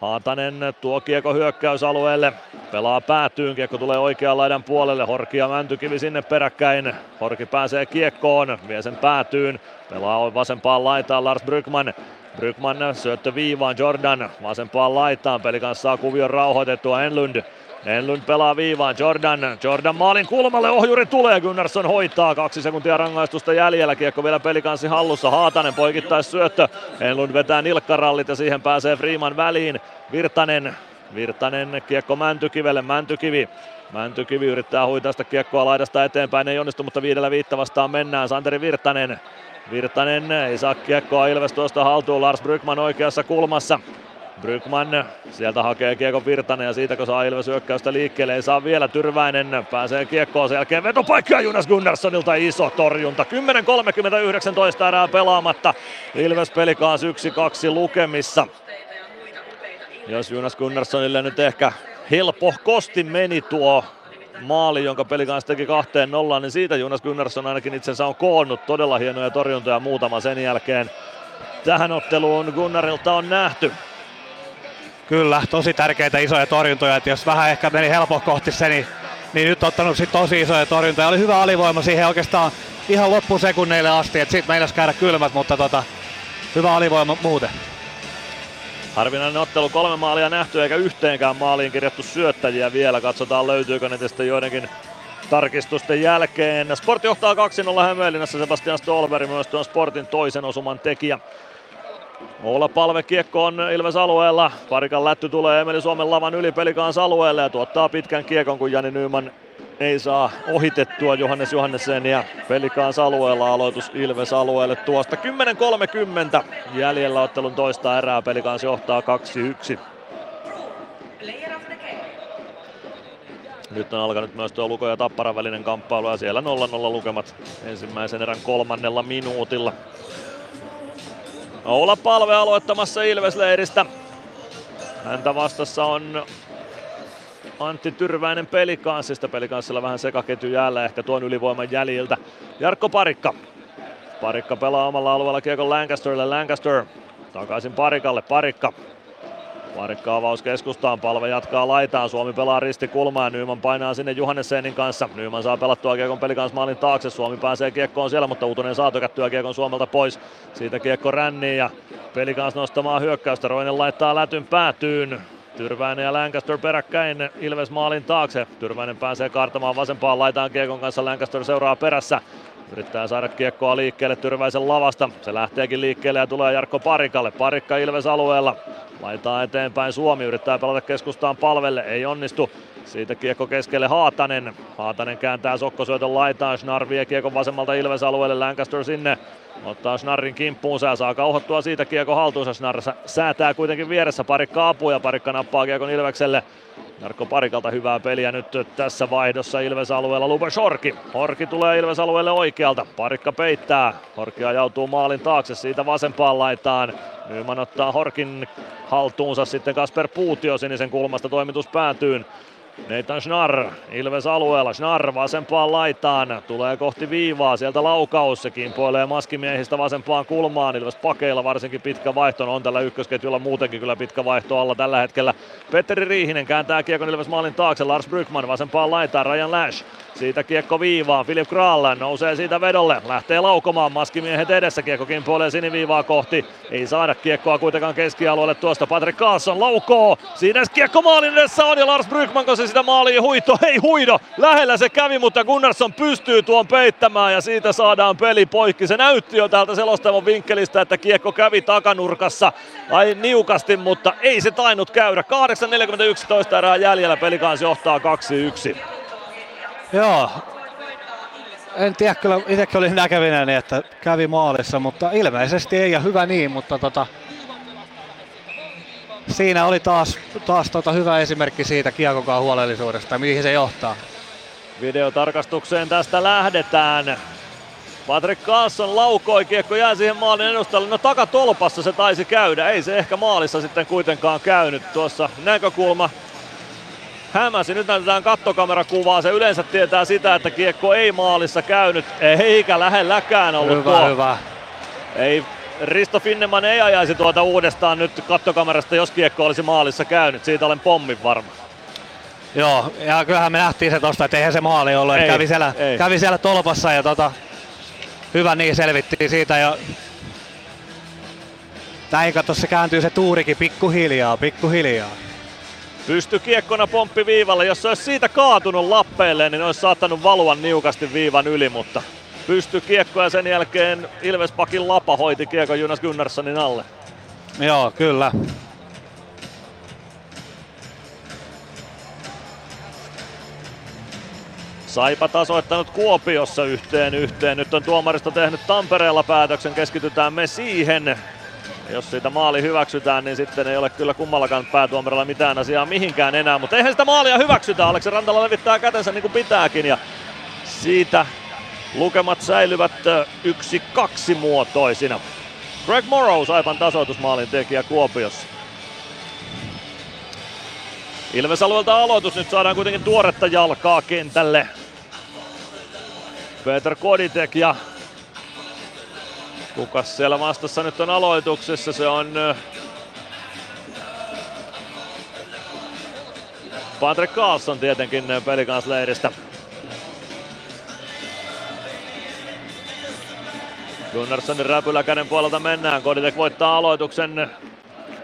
[0.00, 2.32] Haatanen tuo kiekko hyökkäysalueelle,
[2.72, 6.94] pelaa päätyyn, kiekko tulee oikean laidan puolelle, Horki ja Mäntykivi sinne peräkkäin.
[7.20, 11.94] Horki pääsee kiekkoon, vie sen päätyyn, pelaa vasempaan laitaan Lars Brygman.
[12.36, 17.42] Brygman syöttö viivaan, Jordan vasempaan laitaan, peli kanssa saa kuvion rauhoitettua Enlund.
[17.86, 23.96] Enlund pelaa viivaan, Jordan, Jordan maalin kulmalle, ohjuri tulee, Gunnarsson hoitaa, kaksi sekuntia rangaistusta jäljellä,
[23.96, 26.68] kiekko vielä pelikanssi hallussa, Haatanen poikittais syöttö,
[27.00, 29.80] Enlund vetää nilkkarallit ja siihen pääsee Freeman väliin,
[30.12, 30.76] Virtanen,
[31.14, 33.48] Virtanen kiekko Mäntykivelle, Mäntykivi,
[33.92, 38.60] Mäntykivi yrittää huitaa sitä kiekkoa laidasta eteenpäin, ei onnistu, mutta viidellä viitta vastaan mennään, Santeri
[38.60, 39.20] Virtanen,
[39.70, 43.80] Virtanen ei saa kiekkoa Ilves tuosta haltuun, Lars Brygman oikeassa kulmassa,
[44.40, 48.88] Brygman sieltä hakee kiekko Virtanen ja siitä kun saa Ilves hyökkäystä liikkeelle, ei saa vielä
[48.88, 53.26] Tyrväinen, pääsee kiekkoon sen jälkeen vetopaikka Jonas Gunnarssonilta iso torjunta.
[54.82, 55.74] 10.30-19 erää pelaamatta,
[56.14, 57.06] Ilves pelikaas 1-2
[57.70, 58.46] lukemissa.
[60.08, 61.72] Jos Jonas Gunnarssonille nyt ehkä
[62.10, 63.84] helpo kosti meni tuo
[64.40, 68.66] maali, jonka pelikanssa teki kahteen nollaan, niin siitä Jonas Gunnarsson ainakin itsensä on koonnut.
[68.66, 70.90] Todella hienoja torjuntoja muutama sen jälkeen.
[71.64, 73.72] Tähän otteluun Gunnarilta on nähty.
[75.08, 78.86] Kyllä, tosi tärkeitä isoja torjuntoja, että jos vähän ehkä meni helpohkohti se, niin,
[79.32, 81.08] niin nyt ottanut sit tosi isoja torjuntoja.
[81.08, 82.52] Oli hyvä alivoima siihen oikeastaan
[82.88, 85.82] ihan loppusekunneille asti, että sitten meinas käydä kylmät, mutta tota,
[86.54, 87.50] hyvä alivoima muuten.
[88.94, 93.00] Harvinainen ottelu, kolme maalia nähty eikä yhteenkään maaliin kirjattu syöttäjiä vielä.
[93.00, 94.68] Katsotaan löytyykö ne tästä joidenkin
[95.30, 96.76] tarkistusten jälkeen.
[96.76, 97.36] Sport johtaa 2-0
[97.82, 101.18] Hämeenlinnassa, Sebastian Stolberg myös tuon Sportin toisen osuman tekijä.
[102.42, 104.52] Olla palve kiekko on Ilves alueella.
[104.68, 108.90] Parikan lätty tulee Emeli Suomen lavan yli pelikaans alueelle ja tuottaa pitkän kiekon, kun Jani
[108.90, 109.30] Nyman
[109.82, 115.16] ei saa ohitettua Johannes Johannesen ja pelikaans alueella aloitus Ilves alueelle tuosta
[116.36, 116.44] 10.30
[116.74, 119.78] jäljellä ottelun toista erää pelikaans johtaa 2-1.
[123.70, 126.44] Nyt on alkanut myös tuo Luko ja Tapparan välinen kamppailu ja siellä 0-0
[126.92, 127.34] lukemat
[127.64, 129.72] ensimmäisen erän kolmannella minuutilla.
[131.64, 133.86] Oula Palve aloittamassa Ilvesleiristä.
[135.04, 136.26] Häntä vastassa on
[137.62, 139.28] Antti Tyrväinen pelikanssista.
[139.28, 142.16] Pelikanssilla vähän sekaketju jäällä ehkä tuon ylivoiman jäljiltä.
[142.60, 143.34] Jarkko Parikka.
[144.20, 146.26] Parikka pelaa omalla alueella kiekon Lancasterille.
[146.26, 146.84] Lancaster
[147.32, 148.22] takaisin Parikalle.
[148.22, 148.72] Parikka
[149.76, 152.90] Parikka avaus keskustaan, palve jatkaa laitaan, Suomi pelaa risti
[153.30, 155.08] Nyman painaa sinne Johannessenin kanssa.
[155.14, 159.30] Nyman saa pelattua kiekon pelikans maalin taakse, Suomi pääsee kiekkoon siellä, mutta Uutonen saa tökättyä
[159.30, 160.20] kiekon Suomelta pois.
[160.54, 161.70] Siitä kiekko ränniin ja
[162.14, 165.20] pelikans nostamaan hyökkäystä, Roinen laittaa lätyn päätyyn.
[165.56, 168.46] Tyrväinen ja Lancaster peräkkäin Ilves maalin taakse.
[168.58, 172.20] Tyrväinen pääsee kartamaan vasempaan laitaan kiekon kanssa, Lancaster seuraa perässä.
[172.72, 175.08] Yrittää saada kiekkoa liikkeelle Tyrväisen lavasta.
[175.22, 177.30] Se lähteekin liikkeelle ja tulee Jarkko Parikalle.
[177.30, 178.56] Parikka Ilves alueella.
[179.02, 182.50] Laitaa eteenpäin Suomi, yrittää pelata keskustaan palvelle, ei onnistu.
[182.84, 184.54] Siitä kiekko keskelle Haatanen.
[184.78, 186.58] Haatanen kääntää sokkosyötön laitaan.
[186.58, 188.34] Schnarr vie kiekon vasemmalta Ilves alueelle.
[188.34, 189.18] Lancaster sinne.
[189.64, 192.54] Ottaa Schnarrin kimppuunsa ja saa kauhottua siitä kiekko haltuunsa.
[192.54, 195.00] Schnarr säätää kuitenkin vieressä parikka apuja.
[195.00, 196.42] Parikka nappaa kiekon Ilvekselle.
[197.02, 198.46] Jarkko Parikalta hyvää peliä nyt
[198.76, 200.94] tässä vaihdossa Ilves-alueella Lubes Horki.
[201.14, 202.86] Horki tulee Ilves-alueelle oikealta.
[202.96, 203.94] Parikka peittää.
[204.16, 206.92] Horki ajautuu maalin taakse siitä vasempaan laitaan.
[207.28, 208.48] Nyman ottaa Horkin
[208.86, 212.26] haltuunsa sitten Kasper Puutio sinisen kulmasta toimitus päätyyn.
[212.88, 214.72] Nathan Schnarr Ilves alueella.
[214.72, 216.42] Schnarr vasempaan laitaan.
[216.46, 217.56] Tulee kohti viivaa.
[217.56, 218.42] Sieltä laukaus.
[218.42, 220.76] Se kimpoilee maskimiehistä vasempaan kulmaan.
[220.76, 222.54] Ilves pakeilla varsinkin pitkä vaihto.
[222.54, 225.34] On tällä ykkösketjulla muutenkin kyllä pitkä vaihto alla tällä hetkellä.
[225.70, 227.84] Petteri Riihinen kääntää kiekon Ilves maalin taakse.
[227.84, 229.26] Lars Brykman vasempaan laitaan.
[229.26, 229.84] Ryan Lash.
[230.14, 231.26] Siitä kiekko viivaan.
[231.26, 233.02] Filip Kraallen nousee siitä vedolle.
[233.08, 233.92] Lähtee laukomaan.
[233.92, 234.82] Maskimiehet edessä.
[234.82, 236.44] Kiekko kimpoilee siniviivaa kohti.
[236.70, 238.86] Ei saada kiekkoa kuitenkaan keskialueelle tuosta.
[238.86, 240.18] Patrick Carlson laukoo.
[240.34, 243.58] Siinä kiekko maalin edessä on ja Lars Brygman, se sitä maaliin huito.
[243.62, 244.18] Ei huido.
[244.36, 248.86] Lähellä se kävi, mutta Gunnarsson pystyy tuon peittämään ja siitä saadaan peli poikki.
[248.86, 252.52] Se näytti jo täältä selostamon vinkkelistä, että kiekko kävi takanurkassa.
[252.90, 255.24] Ai niukasti, mutta ei se tainnut käydä.
[256.52, 257.16] 8.41 erää jäljellä.
[257.16, 259.01] Pelikaans johtaa 2-1.
[259.92, 260.30] Joo.
[261.76, 266.50] En tiedä, kyllä itsekin olin näkevinäni, että kävi maalissa, mutta ilmeisesti ei ja hyvä niin,
[266.50, 267.06] mutta tota,
[269.28, 273.96] siinä oli taas, taas tota hyvä esimerkki siitä kiekokaan huolellisuudesta, mihin se johtaa.
[274.80, 277.16] Videotarkastukseen tästä lähdetään.
[278.06, 280.88] Patrick Carlson laukoi, kiekko jää siihen maalin edustalle.
[280.88, 284.92] No takatolpassa se taisi käydä, ei se ehkä maalissa sitten kuitenkaan käynyt.
[284.92, 286.10] Tuossa näkökulma
[287.32, 287.74] hämäsi.
[287.74, 289.22] Nyt näytetään kattokamerakuvaa.
[289.22, 294.08] Se yleensä tietää sitä, että kiekko ei maalissa käynyt, eikä lähelläkään ollut hyvä, tuo.
[294.08, 294.38] Hyvä.
[295.16, 295.44] Ei,
[295.80, 300.44] Risto Finneman ei ajaisi tuota uudestaan nyt kattokamerasta, jos kiekko olisi maalissa käynyt.
[300.44, 301.48] Siitä olen pommin varma.
[302.54, 305.16] Joo, ja kyllähän me nähtiin se tosta, että eihän se maali ollut.
[305.16, 305.98] Ei, kävi, siellä, ei.
[305.98, 307.32] kävi siellä tolpassa ja tota,
[308.34, 309.58] hyvä niin selvittiin siitä.
[309.58, 309.76] Ja
[312.10, 315.10] näin kato, se kääntyy se tuurikin pikkuhiljaa, pikkuhiljaa.
[316.06, 317.66] Pysty kiekkona pomppi viivalle.
[317.66, 322.02] Jos se olisi siitä kaatunut lappeelle, niin olisi saattanut valua niukasti viivan yli, mutta
[322.46, 326.84] pysty kiekko ja sen jälkeen Ilvespakin lapa hoiti kiekon Jonas Gunnarssonin alle.
[327.58, 328.32] Joo, kyllä.
[334.86, 337.56] Saipa tasoittanut Kuopiossa yhteen yhteen.
[337.56, 339.74] Nyt on tuomaristo tehnyt Tampereella päätöksen.
[339.74, 341.18] Keskitytään me siihen.
[341.92, 346.58] Jos siitä maali hyväksytään, niin sitten ei ole kyllä kummallakaan päätuomarilla mitään asiaa mihinkään enää.
[346.58, 347.86] Mutta eihän sitä maalia hyväksytä.
[347.86, 349.86] Aleksi Rantala levittää kätensä niin kuin pitääkin.
[349.86, 349.98] Ja
[350.64, 351.26] siitä
[351.94, 352.92] lukemat säilyvät
[353.44, 355.20] yksi kaksi muotoisina.
[355.86, 358.46] Greg Morrow Saipan tasoitusmaalin tekijä Kuopiossa.
[361.34, 364.68] Ilves alueelta aloitus, nyt saadaan kuitenkin tuoretta jalkaa kentälle.
[366.64, 367.74] Peter Koditek ja
[369.74, 371.92] Kukas siellä vastassa nyt on aloituksessa?
[371.92, 372.32] Se on
[377.00, 379.32] Patrick Carlson tietenkin pelikansleiristä.
[384.12, 386.02] Gunnarssonin räpyläkäden puolelta mennään.
[386.02, 387.50] Koditek voittaa aloituksen.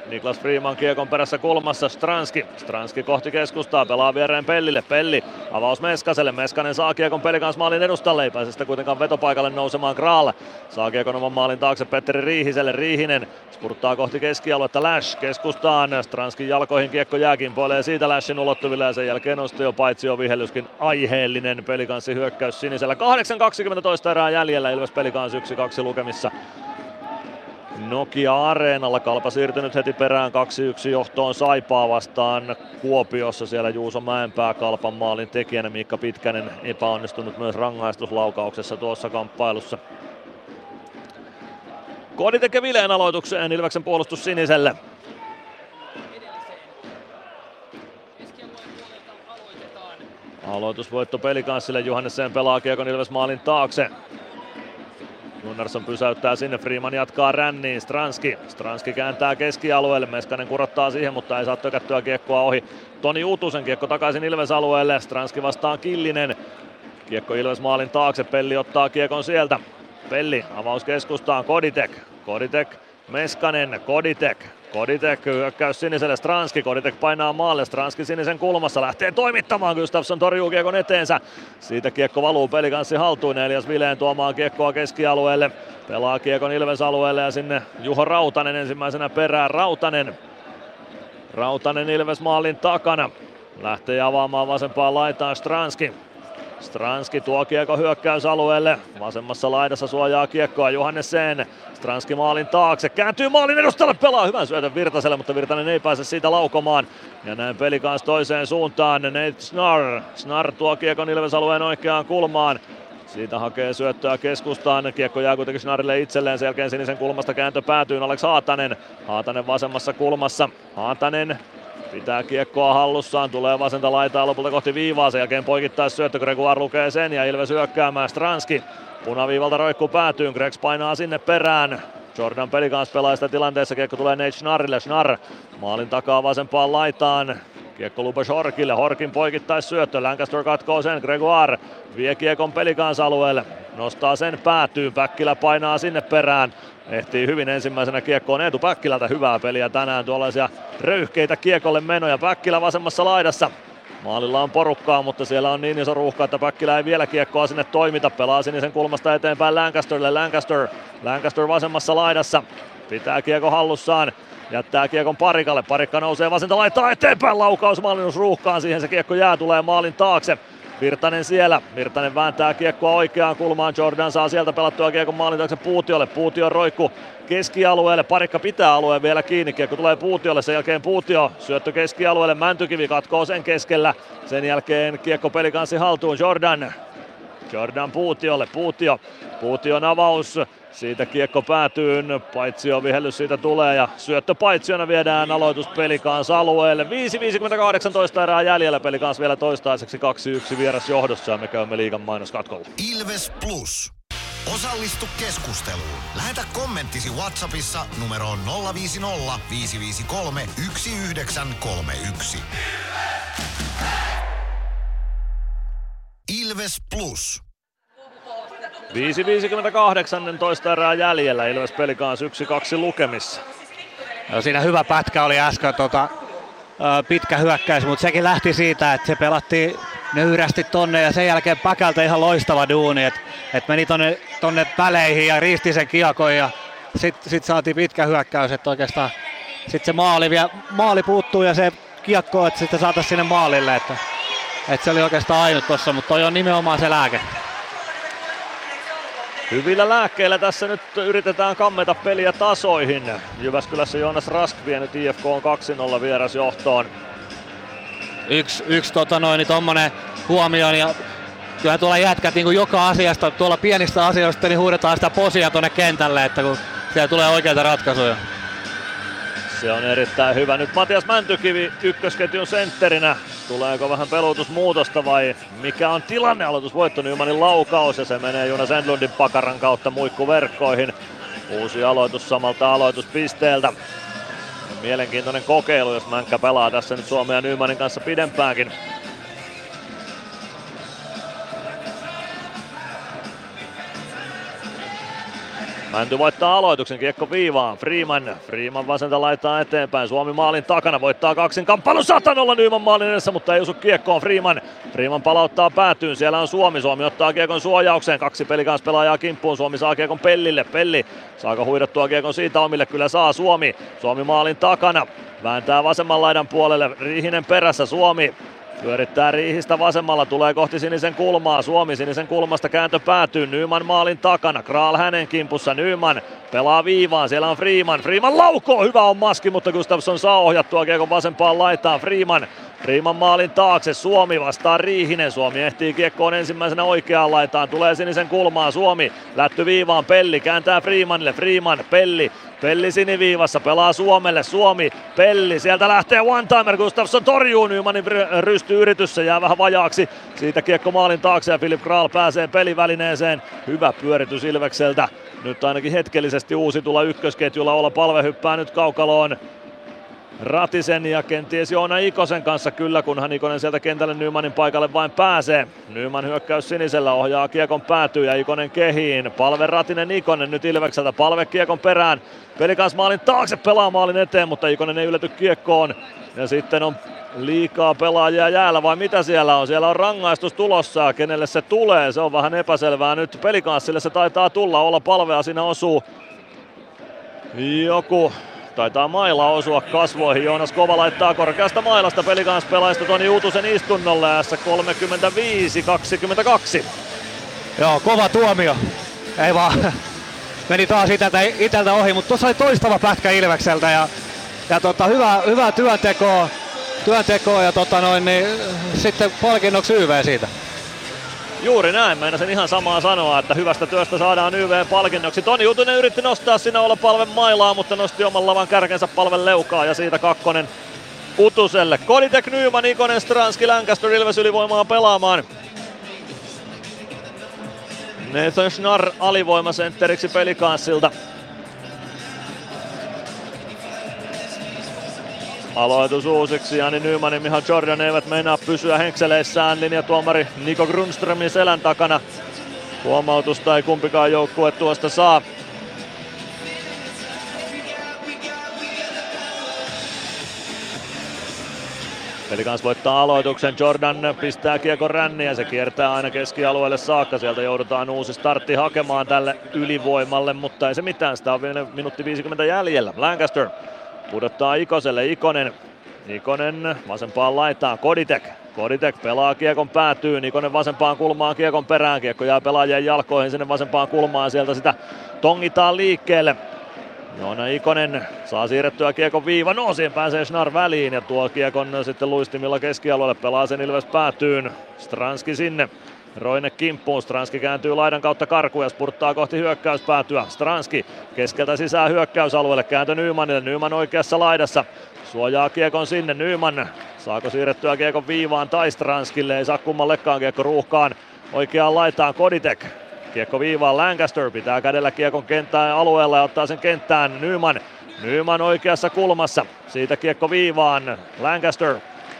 [0.09, 2.47] Niklas Freeman kiekon perässä kulmassa, Stranski.
[2.56, 4.82] Stranski kohti keskustaa, pelaa viereen Pellille.
[4.82, 6.32] Pelli, avaus Meskaselle.
[6.32, 10.35] Meskanen saa kiekon pelikans maalin edustalle, ei pääse sitä kuitenkaan vetopaikalle nousemaan Kraalle.
[10.68, 12.72] Saa kiekon oman maalin taakse Petteri Riihiselle.
[12.72, 15.90] Riihinen spurttaa kohti keskialuetta, Lash keskustaan.
[16.02, 20.18] Stranskin jalkoihin kiekko jääkin poilee siitä Lashin ulottuville ja sen jälkeen on jo paitsi jo
[20.18, 22.94] vihellyskin aiheellinen pelikanssi hyökkäys sinisellä.
[22.94, 25.36] 8.20 erää jäljellä Ilves pelikans 1-2
[25.82, 26.30] lukemissa.
[27.78, 29.00] Nokia Areenalla.
[29.00, 30.32] Kalpa siirtynyt heti perään
[30.86, 33.46] 2-1 johtoon Saipaa vastaan Kuopiossa.
[33.46, 35.70] Siellä Juuso Mäenpää Kalpan maalin tekijänä.
[35.70, 39.78] Miikka Pitkänen epäonnistunut myös rangaistuslaukauksessa tuossa kamppailussa.
[42.16, 44.74] Kodi tekee vileen aloitukseen Ilveksen puolustus siniselle.
[50.48, 51.80] Aloitusvoitto pelikanssille.
[51.80, 53.90] Johannessen pelaa Kiekon Ilves maalin taakse.
[55.43, 58.39] Gunnarsson pysäyttää sinne, Freeman jatkaa ränniin, Stranski.
[58.48, 62.65] Stranski kääntää keskialueelle, Meskanen kurottaa siihen, mutta ei saa tökättyä kiekkoa ohi.
[63.02, 66.36] Toni Utusen kiekko takaisin Ilves alueelle, Stranski vastaan Killinen.
[67.09, 69.60] Kiekko Ilves maalin taakse, Pelli ottaa kiekon sieltä.
[70.10, 71.90] Pelli avaus keskustaan, Koditek.
[72.27, 72.77] Koditek,
[73.09, 74.57] Meskanen, Koditek.
[74.73, 80.77] Koditek hyökkäys siniselle Stranski, Koditek painaa maalle, Stranski sinisen kulmassa lähtee toimittamaan, Gustafsson torjuu kiekon
[80.77, 81.20] eteensä.
[81.61, 85.51] Siitä kiekko valuu pelikanssi haltuun, Elias Vileen tuomaan kiekkoa keskialueelle.
[85.89, 90.19] Pelaa kiekon Ilves alueelle ja sinne Juho Rautanen ensimmäisenä perään, Rautanen.
[91.35, 93.11] Rautanen Ilves maalin takana.
[93.62, 95.93] Lähtee avaamaan vasempaan laitaan Stranski.
[96.60, 98.78] Stranski tuo kiekko hyökkäysalueelle.
[99.01, 101.47] Vasemmassa laidassa suojaa kiekkoa Johannesen.
[101.74, 102.89] Stranski maalin taakse.
[102.89, 103.94] Kääntyy maalin edustalle.
[103.94, 106.86] Pelaa hyvän syötön Virtaselle, mutta Virtanen ei pääse siitä laukomaan.
[107.24, 109.02] Ja näin peli kanssa toiseen suuntaan.
[109.02, 110.01] Nate Snar.
[110.14, 112.60] Snar tuo kiekon Ilves-alueen oikeaan kulmaan.
[113.06, 114.93] Siitä hakee syöttöä keskustaan.
[114.94, 116.39] Kiekko jää kuitenkin Snarille itselleen.
[116.39, 118.76] Sen sinisen kulmasta kääntö päätyy Alex Haatanen.
[119.06, 120.48] Haatanen vasemmassa kulmassa.
[120.76, 121.39] Haatanen
[121.93, 126.90] Pitää kiekkoa hallussaan, tulee vasenta laitaa lopulta kohti viivaa, sen jälkeen poikittaa syöttö, Gregoire lukee
[126.90, 128.62] sen ja Ilves hyökkäämään, Stranski.
[129.05, 131.82] Punaviivalta roikkuu päätyyn, Gregs painaa sinne perään,
[132.19, 135.16] Jordan Pelikans pelaa sitä tilanteessa, kiekko tulee Nate Schnarrille, Schnarr
[135.60, 137.40] maalin takaa vasempaan laitaan,
[137.78, 141.59] Kiekko Lupes Horkille, Horkin poikittais syöttö, Lancaster katkoo sen, Gregoire
[141.96, 143.44] vie kiekon pelikansalueelle,
[143.76, 146.55] nostaa sen päätyyn, Päkkilä painaa sinne perään,
[146.90, 148.40] ehtii hyvin ensimmäisenä kiekkoon.
[148.40, 150.48] Eetu Päkkilältä hyvää peliä tänään, tuollaisia
[150.80, 153.50] röyhkeitä kiekolle menoja, Päkkilä vasemmassa laidassa,
[154.05, 157.64] Maalilla on porukkaa, mutta siellä on niin iso ruuhka, että Päkkilä ei vielä kiekkoa sinne
[157.64, 158.10] toimita.
[158.10, 160.10] Pelaa sinisen kulmasta eteenpäin Lancasterille.
[160.10, 160.68] Lancaster,
[161.02, 162.42] Lancaster vasemmassa laidassa.
[162.88, 164.12] Pitää kiekko hallussaan.
[164.50, 165.62] Jättää kiekon parikalle.
[165.62, 167.38] Parikka nousee vasenta laittaa eteenpäin.
[167.38, 168.62] Laukaus Mallinus ruuhkaan.
[168.62, 169.36] Siihen se kiekko jää.
[169.36, 170.38] Tulee maalin taakse.
[170.80, 171.62] Virtanen siellä.
[171.76, 173.74] Virtanen vääntää kiekkoa oikeaan kulmaan.
[173.76, 176.06] Jordan saa sieltä pelattua kiekon maalin taakse Puutiolle.
[176.06, 176.92] Puutio roikku
[177.26, 178.02] keskialueelle.
[178.02, 179.52] Parikka pitää alueen vielä kiinni.
[179.52, 180.42] Kiekko tulee Puutiolle.
[180.42, 182.34] Sen jälkeen Puutio syöttö keskialueelle.
[182.34, 183.94] Mäntykivi katkoo sen keskellä.
[184.26, 186.18] Sen jälkeen kiekko pelikanssi haltuun.
[186.20, 186.72] Jordan.
[187.52, 188.48] Jordan Puutiolle.
[188.52, 189.00] Puutio.
[189.40, 190.38] Puution avaus.
[190.78, 196.84] Siitä kiekko päätyy, Paitsio vihellys siitä tulee ja syöttö Paitsiona viedään aloitus pelikans alueelle.
[196.84, 199.98] 5.58 erää jäljellä pelikans vielä toistaiseksi
[200.55, 202.66] 2-1 vieras johdossa ja me käymme liigan mainoskatkolla.
[202.90, 203.92] Ilves Plus.
[204.55, 205.98] Osallistu keskusteluun.
[206.16, 208.38] Lähetä kommenttisi Whatsappissa numeroon
[208.74, 212.38] 050 553 1931.
[216.40, 217.47] Ilves Plus.
[218.94, 222.24] 5.58 erää jäljellä, Ilves pelikaans 1-2
[222.77, 223.40] lukemissa.
[224.32, 226.09] No siinä hyvä pätkä oli äsken tota,
[227.09, 229.77] pitkä hyökkäys, mutta sekin lähti siitä, että se pelattiin
[230.15, 233.20] nöyrästi tonne ja sen jälkeen Päkältä ihan loistava duuni, että
[233.55, 236.51] et meni tonne, tonne väleihin ja riisti sen kiekon ja
[236.97, 239.10] sitten sit saatiin pitkä hyökkäys, että oikeastaan
[239.60, 243.97] sitten se maali, vielä, maali puuttuu ja se kiekko, että sitten saataisiin sinne maalille, että,
[244.69, 247.20] että se oli oikeastaan ainut tuossa, mutta toi on nimenomaan se lääke.
[249.50, 253.02] Hyvillä lääkkeillä tässä nyt yritetään kammeta peliä tasoihin.
[253.40, 255.42] Jyväskylässä Joonas Rask vie nyt IFK on
[255.96, 256.86] 2-0 vierasjohtoon.
[258.28, 259.92] Yksi, yksi tota noin, niin
[260.28, 260.94] huomioon ja
[261.62, 266.24] kyllä tuolla jätkät niin joka asiasta, tuolla pienistä asioista, niin huudetaan sitä posia tuonne kentälle,
[266.24, 266.58] että kun
[266.92, 268.16] siellä tulee oikeita ratkaisuja.
[269.60, 270.56] Se on erittäin hyvä.
[270.56, 273.16] Nyt Matias Mäntykivi ykkösketjun sentterinä.
[273.48, 276.44] Tuleeko vähän pelutusmuutosta vai mikä on tilanne?
[276.44, 280.93] Aloitus voitto Nymanin laukaus ja se menee Jonas Enlundin pakaran kautta muikkuverkkoihin.
[281.51, 283.72] Uusi aloitus samalta aloituspisteeltä.
[284.82, 288.72] Mielenkiintoinen kokeilu, jos Mänkkä pelaa tässä nyt Suomea Nymanin kanssa pidempäänkin.
[295.93, 297.77] Mänty voittaa aloituksen, kiekko viivaan.
[297.77, 300.09] Freeman, Freeman vasenta laittaa eteenpäin.
[300.09, 302.05] Suomi maalin takana, voittaa kaksin kamppailun.
[302.05, 304.60] Saattaa olla Nyman maalin edessä, mutta ei osu kiekkoon Freeman.
[304.93, 306.81] Freeman palauttaa päätyyn, siellä on Suomi.
[306.81, 309.56] Suomi ottaa kiekon suojaukseen, kaksi pelikans pelaajaa kimppuun.
[309.56, 311.06] Suomi saa kiekon Pellille, Pelli
[311.36, 313.77] saako huidottua kiekon siitä omille, kyllä saa Suomi.
[314.01, 315.06] Suomi maalin takana,
[315.43, 318.35] vääntää vasemman laidan puolelle, Riihinen perässä, Suomi
[318.82, 321.62] Pyörittää Riihistä vasemmalla, tulee kohti sinisen kulmaa.
[321.62, 323.46] Suomi sinisen kulmasta kääntö päätyy.
[323.46, 324.62] Nyman maalin takana.
[324.62, 325.74] Kraal hänen kimpussa.
[325.74, 326.22] Nyman
[326.52, 327.28] pelaa viivaan.
[327.28, 328.01] Siellä on Freeman.
[328.01, 328.85] Freeman laukoo.
[328.85, 332.01] Hyvä on maski, mutta Gustafsson saa ohjattua kiekon vasempaan laitaan.
[332.01, 332.46] Freeman
[332.82, 338.73] Freeman maalin taakse, Suomi vastaa Riihinen, Suomi ehtii kiekkoon ensimmäisenä oikeaan laitaan, tulee sinisen kulmaan,
[338.73, 345.89] Suomi lätty viivaan, Pelli kääntää Freemanille, Freeman, Pelli, Pelli siniviivassa, pelaa Suomelle, Suomi, Pelli, sieltä
[345.89, 348.05] lähtee one-timer, Gustafsson torjuu Nymanin
[348.40, 353.93] rystyyritys, se jää vähän vajaaksi, siitä kiekko maalin taakse ja Filip Kral pääsee pelivälineeseen, hyvä
[354.01, 355.09] pyöritys Ilvekseltä,
[355.45, 359.37] nyt ainakin hetkellisesti uusi tulla ykkösketjulla, olla palve hyppää nyt kaukaloon,
[360.42, 365.68] Ratisen ja kenties Joona Ikosen kanssa kyllä, kunhan Ikonen sieltä kentälle Nymanin paikalle vain pääsee.
[365.88, 369.30] Nyman hyökkäys sinisellä ohjaa kiekon päätyy ja Ikonen kehiin.
[369.30, 372.20] Palve Ratinen Ikonen nyt Ilvekseltä, palve kiekon perään.
[372.58, 375.94] Pelikans maalin taakse pelaa maalin eteen, mutta Ikonen ei ylety kiekkoon.
[376.36, 376.96] Ja sitten on
[377.36, 379.66] liikaa pelaajia jäällä vai mitä siellä on?
[379.66, 383.38] Siellä on rangaistus tulossa kenelle se tulee, se on vähän epäselvää nyt.
[383.42, 386.02] Pelikanssille se taitaa tulla, olla palvea siinä osuu
[387.84, 388.32] joku
[388.79, 390.45] Taitaa maila osua kasvoihin.
[390.45, 394.27] Joonas Kova laittaa korkeasta mailasta pelikans pelaajista Toni Uutusen istunnolle.
[394.40, 396.85] S35-22.
[397.79, 398.77] Joo, kova tuomio.
[399.39, 399.93] Ei vaan,
[400.69, 404.09] meni taas itältä, itältä ohi, mutta tuossa oli toistava pätkä Ilvekseltä ja,
[404.71, 406.48] ja tota, hyvä, hyvä työntekoa,
[407.05, 408.47] työntekoa ja tota noin, niin,
[408.95, 410.48] sitten palkinnoksi YV siitä.
[411.62, 415.43] Juuri näin, meinasin ihan samaa sanoa, että hyvästä työstä saadaan YV-palkinnoksi.
[415.43, 419.85] Toni Utunen yritti nostaa sinne olla palven mailaa, mutta nosti oman lavan kärkensä palven leukaa
[419.85, 420.69] ja siitä kakkonen
[421.38, 421.98] Utuselle.
[421.98, 425.45] Koditek, Nyman, Ikonen, Stranski, Lancaster, Ilves ylivoimaa pelaamaan.
[428.32, 431.11] Nathan Schnarr alivoimasentteriksi pelikanssilta.
[435.79, 439.81] Aloitus uusiksi, Jani Nyman ja Miha Jordan eivät meinaa pysyä henkseleissään.
[439.81, 442.21] Linjatuomari Niko Grundströmin selän takana.
[443.05, 445.43] Huomautusta ei kumpikaan joukkue tuosta saa.
[452.51, 458.32] Pelikans voittaa aloituksen, Jordan pistää kiekon ränniä, se kiertää aina keskialueelle saakka, sieltä joudutaan uusi
[458.32, 463.15] startti hakemaan tälle ylivoimalle, mutta ei se mitään, sitä on vielä minuutti 50 jäljellä.
[463.16, 463.69] Lancaster
[464.31, 465.73] pudottaa Ikoselle, Ikonen,
[466.29, 468.43] Ikonen vasempaan laitaan, Koditek,
[468.77, 474.09] Koditek pelaa kiekon päätyy, Ikonen vasempaan kulmaan kiekon perään, kiekko jää pelaajien jalkoihin sinne vasempaan
[474.09, 474.95] kulmaan, sieltä sitä
[475.40, 476.57] tongitaan liikkeelle.
[477.39, 482.31] Joona Ikonen saa siirrettyä kiekon viiva, no siihen pääsee Schnar väliin ja tuo kiekon sitten
[482.31, 485.89] luistimilla keskialueelle, pelaa sen Ilves päätyyn, Stranski sinne.
[486.38, 490.44] Roine kimppuun, Stranski kääntyy laidan kautta karkuun ja spurttaa kohti hyökkäyspäätyä.
[490.48, 494.84] Stranski keskeltä sisään hyökkäysalueelle, kääntö Nymanille, Nyman oikeassa laidassa.
[495.24, 501.14] Suojaa kiekon sinne, Nyman saako siirrettyä kiekon viivaan tai Stranskille, ei saa kummallekaan kiekko ruuhkaan.
[501.52, 502.84] Oikeaan laitaan Koditek,
[503.34, 507.80] Kiekko viivaan Lancaster pitää kädellä kiekon kenttään alueella ja ottaa sen kenttään Nyman.
[508.22, 509.66] Nyman oikeassa kulmassa.
[509.88, 511.18] Siitä kiekko viivaan.
[511.40, 511.96] Lancaster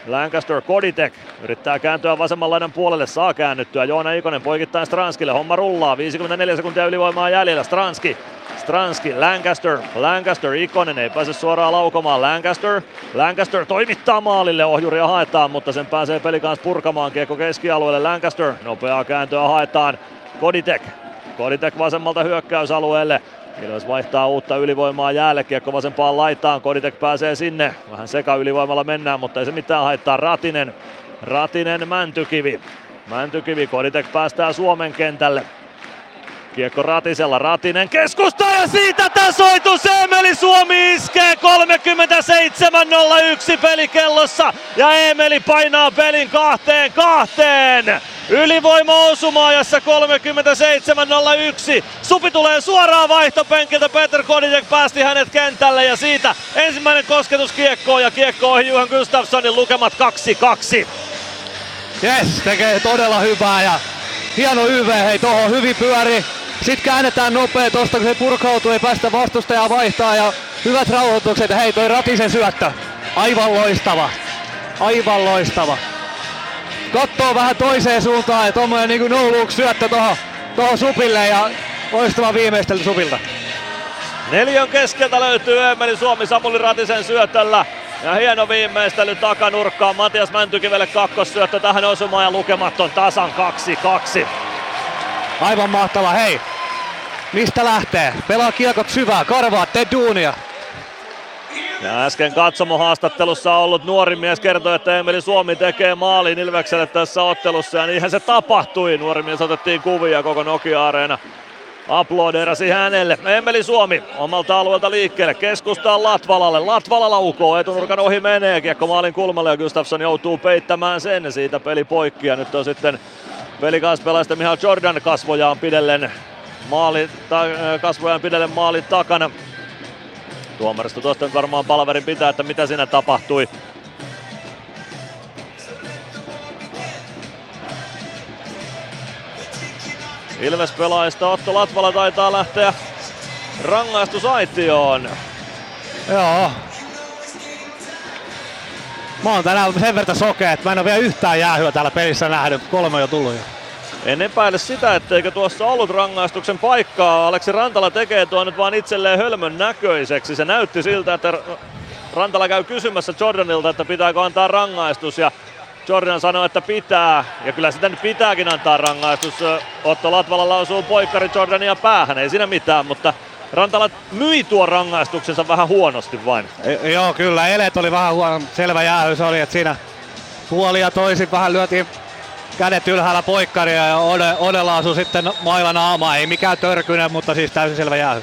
[0.07, 1.13] Lancaster Koditek
[1.43, 3.83] yrittää kääntyä vasemman laidan puolelle, saa käännyttyä.
[3.83, 8.17] Joona Ikonen poikittain Stranskille, homma rullaa, 54 sekuntia ylivoimaa jäljellä, Stranski,
[8.57, 12.81] Stranski, Lancaster, Lancaster, Ikonen ei pääse suoraan laukomaan, Lancaster,
[13.13, 19.41] Lancaster toimittaa maalille, ohjuria haetaan, mutta sen pääsee pelikanssa purkamaan, kiekko keskialueelle, Lancaster, nopeaa kääntöä
[19.41, 19.97] haetaan,
[20.39, 20.81] Koditek.
[21.37, 23.21] Koditek vasemmalta hyökkäysalueelle.
[23.63, 27.75] Ilves vaihtaa uutta ylivoimaa jäälle, kiekko vasempaan laitaan, Koditek pääsee sinne.
[27.91, 30.17] Vähän seka ylivoimalla mennään, mutta ei se mitään haittaa.
[30.17, 30.73] Ratinen,
[31.21, 32.59] Ratinen, Mäntykivi.
[33.07, 35.43] Mäntykivi, Koditek päästää Suomen kentälle.
[36.55, 41.39] Kiekko Ratisella, Ratinen keskustaa ja siitä tasoitus Emeli Suomi iskee 37.01
[43.61, 48.01] pelikellossa ja Emeli painaa pelin kahteen kahteen.
[48.29, 49.83] Ylivoima osumaajassa 37.01.
[52.01, 53.89] Supi tulee suoraan vaihtopenkiltä.
[53.89, 59.55] Peter Koditek päästi hänet kentälle ja siitä ensimmäinen kosketus kiekkoon ja kiekko ohi Juhan Gustafssonin
[59.55, 59.93] lukemat
[60.83, 60.87] 2-2.
[62.01, 63.79] Jes, tekee todella hyvää ja
[64.37, 66.25] hieno YV, hei tohon hyvin pyöri.
[66.61, 70.33] Sitten käännetään nopea tosta, kun se purkautuu, ei päästä vastustajaa vaihtaa ja
[70.65, 71.55] hyvät rauhoitukset.
[71.55, 72.71] Hei, toi Ratisen syöttö.
[73.15, 74.09] Aivan loistava.
[74.79, 75.77] Aivan loistava.
[76.93, 80.15] Kattoo vähän toiseen suuntaan ja tommonen niinku no look syöttö tohon,
[80.55, 81.49] tohon Supille ja
[81.91, 83.19] loistava viimeistely Supilta.
[84.31, 87.65] Neljän keskeltä löytyy Emeli Suomi Samuli Ratisen syötöllä.
[88.03, 89.95] Ja hieno viimeistely takanurkkaan.
[89.95, 93.31] Matias Mäntykivelle kakkossyöttö tähän osumaan ja lukemat on tasan
[94.21, 94.25] 2-2.
[95.41, 96.41] Aivan mahtava, hei!
[97.33, 98.13] Mistä lähtee?
[98.27, 100.33] Pelaa kiekot syvää, karvaa, tee duunia.
[101.81, 107.77] Ja äsken katsomohaastattelussa ollut nuori mies kertoi, että Emeli Suomi tekee maalin Ilvekselle tässä ottelussa
[107.77, 108.97] ja niinhän se tapahtui.
[108.97, 111.17] Nuori mies otettiin kuvia koko Nokia-areena.
[111.89, 113.17] Aplodeerasi hänelle.
[113.25, 115.33] Emeli Suomi omalta alueelta liikkeelle.
[115.33, 116.59] Keskustaa Latvalalle.
[116.59, 117.57] Latvala laukoo.
[117.57, 118.61] Etunurkan ohi menee.
[118.61, 121.31] Kiekko maalin kulmalle ja Gustafsson joutuu peittämään sen.
[121.31, 122.99] Siitä peli poikki ja nyt on sitten
[123.61, 126.11] pelikanspelaista Mihail Jordan kasvojaan pidellen
[126.69, 127.41] maali, ta,
[127.81, 129.31] kasvojaan pidellen maalin takana.
[130.59, 133.49] Tuomarista tuosta nyt varmaan palaverin pitää, että mitä siinä tapahtui.
[140.39, 142.73] Ilves pelaajista Otto Latvala taitaa lähteä
[143.63, 145.09] rangaistusaitioon.
[146.09, 146.51] Joo.
[149.23, 152.29] Mä oon tänään sen verran sokea, että mä en ole vielä yhtään jäähyä täällä pelissä
[152.29, 152.63] nähnyt.
[152.71, 153.58] Kolme on jo tullut jo.
[154.05, 157.27] En epäile sitä, etteikö tuossa ollut rangaistuksen paikkaa.
[157.27, 160.35] Aleksi Rantala tekee tuon nyt vaan itselleen hölmön näköiseksi.
[160.35, 161.33] Se näytti siltä, että
[162.13, 165.17] Rantala käy kysymässä Jordanilta, että pitääkö antaa rangaistus.
[165.17, 165.31] Ja
[165.87, 167.23] Jordan sanoi, että pitää.
[167.45, 169.33] Ja kyllä sitä nyt pitääkin antaa rangaistus.
[169.83, 172.17] Otto Latvala lausuu poikkari Jordania päähän.
[172.17, 173.13] Ei siinä mitään, mutta
[173.53, 176.49] Rantala myi tuon rangaistuksensa vähän huonosti vain.
[176.63, 177.47] E- joo, kyllä.
[177.47, 178.41] Elet oli vähän huono.
[178.53, 179.75] Selvä jäähy se oli, että siinä
[180.49, 181.87] puoli ja toisin vähän lyötiin
[182.59, 186.15] kädet ylhäällä poikkaria ja Ode, Odella asui sitten mailla naama.
[186.15, 188.21] Ei mikään törkynen, mutta siis täysin selvä jäähy.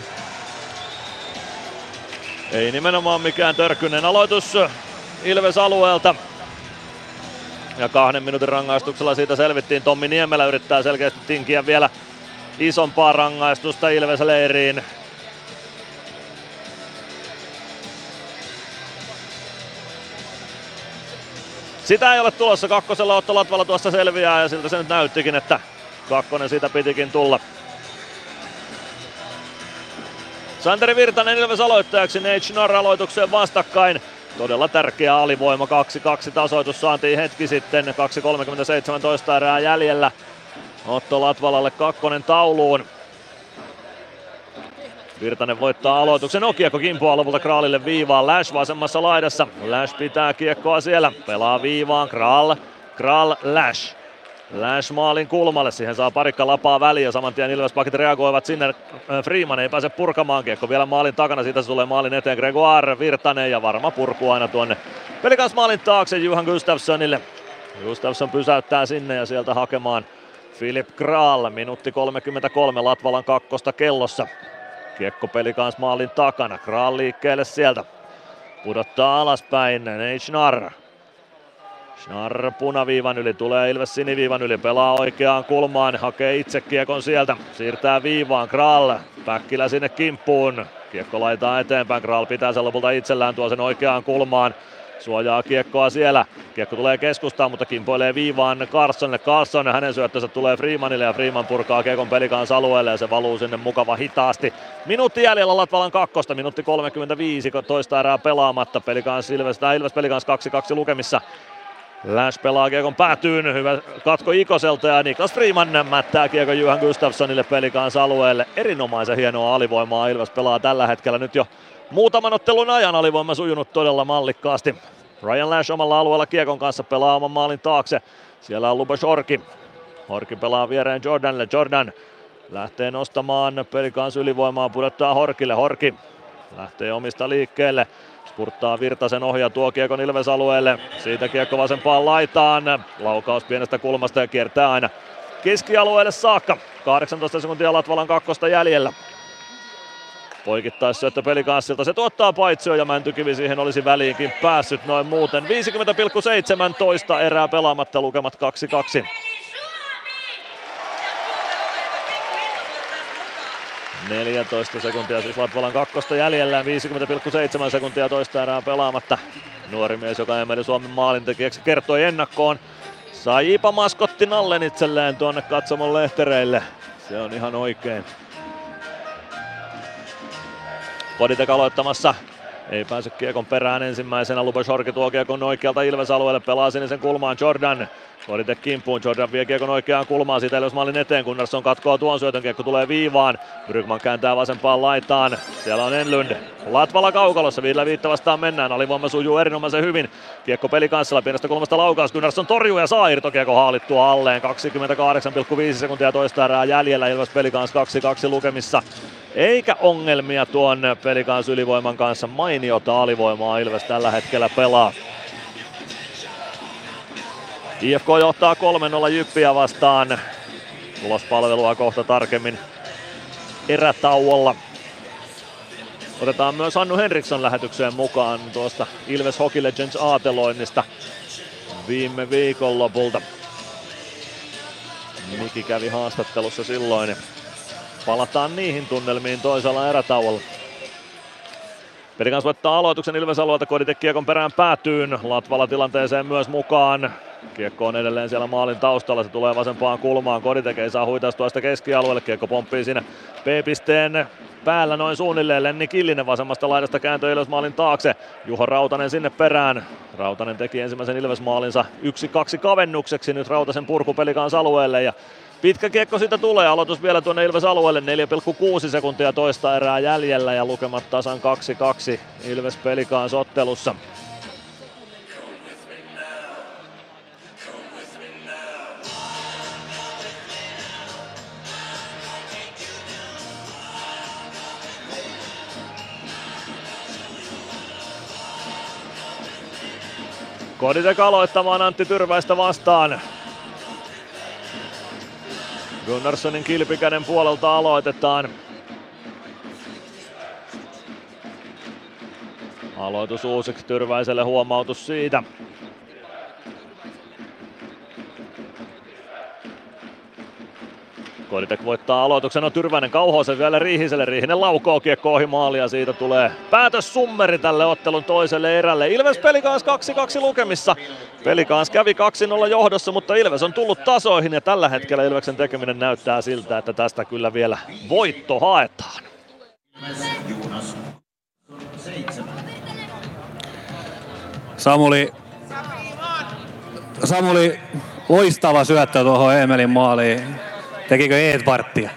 [2.53, 4.53] Ei nimenomaan mikään törkynen aloitus
[5.25, 6.15] Ilves alueelta.
[7.79, 9.83] Ja kahden minuutin rangaistuksella siitä selvittiin.
[9.83, 11.91] Tommi Niemelä yrittää selkeästi tinkiä vielä
[12.59, 14.83] isompaa rangaistusta Ilves leiriin.
[21.87, 25.61] Sitä ei ole tulossa kakkosella Otto Latvala tuossa selviää ja siltä se nyt näyttikin, että
[26.09, 27.41] kakkonen siitä pitikin tulla.
[30.61, 34.03] Santeri Virtanen Ilves aloittajaksi, Nate Schnarr aloitukseen vastakkain.
[34.39, 35.65] Todella tärkeä alivoima,
[36.29, 40.11] 2-2 tasoitus saatiin hetki sitten, 2.37 toista erää jäljellä.
[40.87, 42.85] Otto Latvalalle kakkonen tauluun.
[45.21, 46.43] Virtanen voittaa aloituksen.
[46.57, 48.27] Kiekko kimpoaa lopulta Kraalille viivaan.
[48.27, 49.47] Lash vasemmassa laidassa.
[49.67, 51.13] Lash pitää kiekkoa siellä.
[51.27, 52.09] Pelaa viivaan.
[52.09, 52.57] Kraal.
[52.97, 53.97] Kraal Lash.
[54.55, 58.75] Lash maalin kulmalle, siihen saa parikka lapaa väliin ja saman tien Ilvespakit reagoivat sinne.
[59.25, 63.51] Freeman ei pääse purkamaan kiekko vielä maalin takana, siitä se tulee maalin eteen Gregoire Virtanen
[63.51, 64.77] ja varma purku aina tuonne
[65.23, 67.21] pelikans maalin taakse Juhan Gustafssonille.
[67.85, 70.05] Gustafsson pysäyttää sinne ja sieltä hakemaan
[70.53, 74.27] Filip Kraal, minuutti 33 Latvalan kakkosta kellossa.
[74.99, 77.85] Kiekko pelikans maalin takana, Kraal liikkeelle sieltä.
[78.65, 80.71] Pudottaa alaspäin, Nate Schnarr.
[82.03, 88.03] Schnarr punaviivan yli, tulee Ilves siniviivan yli, pelaa oikeaan kulmaan, hakee itse kiekon sieltä, siirtää
[88.03, 93.61] viivaan, Kral, Päkkilä sinne kimppuun, kiekko laitaa eteenpäin, Kral pitää sen lopulta itsellään, tuo sen
[93.61, 94.55] oikeaan kulmaan,
[94.99, 96.25] suojaa kiekkoa siellä.
[96.55, 99.19] Kiekko tulee keskustaan, mutta kimpoilee viivaan Carlsonille.
[99.19, 103.57] Carlson hänen syöttönsä tulee Freemanille ja Freeman purkaa Kiekon pelikans alueelle ja se valuu sinne
[103.57, 104.53] mukava hitaasti.
[104.87, 108.81] Minuutti jäljellä Latvalan kakkosta, minuutti 35, toista erää pelaamatta.
[108.81, 110.27] Pelikans Ilves, Ilves pelikans
[110.73, 111.21] 2-2 lukemissa.
[112.05, 117.97] Lash pelaa Kiekon päätyyn, hyvä katko Ikoselta ja Niklas Freeman mättää Kiekon Juhan Gustafssonille pelikans
[117.97, 118.47] alueelle.
[118.57, 121.47] Erinomaisen hienoa alivoimaa Ilves pelaa tällä hetkellä nyt jo
[121.91, 124.75] muutaman ottelun ajan alivoima sujunut todella mallikkaasti.
[125.23, 128.01] Ryan Lash omalla alueella Kiekon kanssa pelaa oman maalin taakse.
[128.41, 129.41] Siellä on Lubos Orki.
[130.09, 131.49] Orki pelaa viereen Jordanille.
[131.53, 131.93] Jordan
[132.51, 135.55] lähtee nostamaan pelikans ylivoimaa, pudottaa Horkille.
[135.55, 135.95] Horki
[136.57, 137.87] lähtee omista liikkeelle.
[138.25, 140.79] Spurttaa Virtasen ohja tuo Kiekon Ilves alueelle.
[140.99, 142.85] Siitä Kiekko vasempaan laitaan.
[142.99, 144.91] Laukaus pienestä kulmasta ja kiertää aina
[145.43, 146.57] keskialueelle saakka.
[146.85, 148.93] 18 sekuntia Latvalan kakkosta jäljellä.
[150.47, 151.85] Poikittaisi pelikanssilta.
[151.85, 155.45] Se tuottaa paitsio ja Mäntykivi siihen olisi väliinkin päässyt noin muuten.
[155.45, 155.49] 50,17
[157.21, 158.39] erää pelaamatta lukemat
[159.03, 159.07] 2-2.
[164.09, 169.19] 14 sekuntia siis Latvalan kakkosta jäljellä, 50,7 sekuntia toista erää pelaamatta.
[169.71, 172.59] Nuori mies, joka Emeli Suomen maalintekijäksi kertoi ennakkoon.
[173.13, 176.63] Sai Ipa maskotti Nallen itselleen tuonne katsomon lehtereille.
[177.09, 178.05] Se on ihan oikein.
[181.19, 182.15] Koditek aloittamassa.
[182.71, 184.43] Ei pääse kiekon perään ensimmäisenä.
[184.43, 186.41] Lubos Horki tuo kiekon oikealta Ilves-alueelle.
[186.41, 187.89] Pelaa sinisen kulmaan Jordan.
[188.27, 189.01] Koditek kimppuun.
[189.05, 190.41] Jordan vie kiekon oikeaan kulmaan.
[190.41, 191.25] Siitä Ilves maalin eteen.
[191.25, 192.43] Gunnarsson katkoo tuon syötön.
[192.43, 193.39] Kiekko tulee viivaan.
[193.67, 195.39] Brygman kääntää vasempaan laitaan.
[195.65, 196.37] Siellä on Enlund.
[196.67, 197.63] Latvala kaukalossa.
[197.63, 198.73] Viidellä viitta vastaan mennään.
[198.73, 200.11] Alivoima sujuu erinomaisen hyvin.
[200.45, 201.23] Kiekko pelikanssilla.
[201.23, 202.13] Pienestä kulmasta laukaus.
[202.13, 204.43] Gunnarsson torjuu ja saa irtokiekko haalittua alleen.
[204.43, 207.09] 28,5 sekuntia toista erää jäljellä.
[207.09, 207.73] Ilves pelikans
[208.27, 208.83] 2-2 lukemissa
[209.35, 212.27] eikä ongelmia tuon pelikans ylivoiman kanssa.
[212.27, 214.93] Mainiota alivoimaa Ilves tällä hetkellä pelaa.
[217.81, 220.19] IFK johtaa 3-0 Jyppiä vastaan.
[221.03, 222.59] Tulospalvelua kohta tarkemmin
[223.69, 224.55] erätauolla.
[226.21, 230.85] Otetaan myös Hannu Henriksson lähetykseen mukaan tuosta Ilves Hockey Legends aateloinnista
[231.89, 233.21] viime viikonlopulta.
[235.39, 237.17] Miki kävi haastattelussa silloin
[238.07, 240.41] Palataan niihin tunnelmiin toisella erätauolla.
[242.19, 245.19] Pelikans voittaa aloituksen Ilves alueelta, Koditek kiekon perään päätyyn.
[245.23, 247.11] Latvala tilanteeseen myös mukaan.
[247.55, 250.43] Kiekko on edelleen siellä maalin taustalla, se tulee vasempaan kulmaan.
[250.43, 253.03] Koditek ei saa huitaistua sitä keskialueelle, kiekko pomppii siinä
[253.45, 254.27] P-pisteen
[254.65, 255.63] päällä noin suunnilleen.
[255.63, 258.15] Lenni Killinen vasemmasta laidasta kääntö Ilves maalin taakse.
[258.47, 259.87] Juho Rautanen sinne perään.
[260.19, 265.13] Rautanen teki ensimmäisen Ilves maalinsa 1-2 kavennukseksi nyt Rautasen purku pelikans alueelle ja
[265.63, 270.65] Pitkä kiekko siitä tulee, aloitus vielä tuonne Ilves alueelle, 4,6 sekuntia toista erää jäljellä ja
[270.65, 273.95] lukemat tasan 2-2 Ilves pelikaan ottelussa.
[290.79, 293.21] Koditek aloittamaan Antti Tyrväistä vastaan.
[296.07, 298.49] Gunnarssonin kilpikäden puolelta aloitetaan.
[302.97, 305.43] Aloitus uusiksi Tyrväiselle huomautus siitä.
[311.51, 314.25] Koditek voittaa aloituksen, on Tyrväinen kauhoisen vielä Riihiselle.
[314.25, 319.09] Riihinen laukoo kiekko ohi maalia, siitä tulee päätös summeri tälle ottelun toiselle erälle.
[319.09, 319.87] Ilves Pelikaans 2-2
[320.41, 320.97] lukemissa.
[321.47, 322.17] Pelikaans kävi 2-0
[322.71, 327.25] johdossa, mutta Ilves on tullut tasoihin ja tällä hetkellä Ilveksen tekeminen näyttää siltä, että tästä
[327.25, 329.25] kyllä vielä voitto haetaan.
[334.77, 335.33] Samuli,
[337.25, 337.81] Samuli,
[338.29, 340.61] loistava syöttö tuohon Emelin maaliin.
[341.09, 342.11] Tekikö Edvarttia?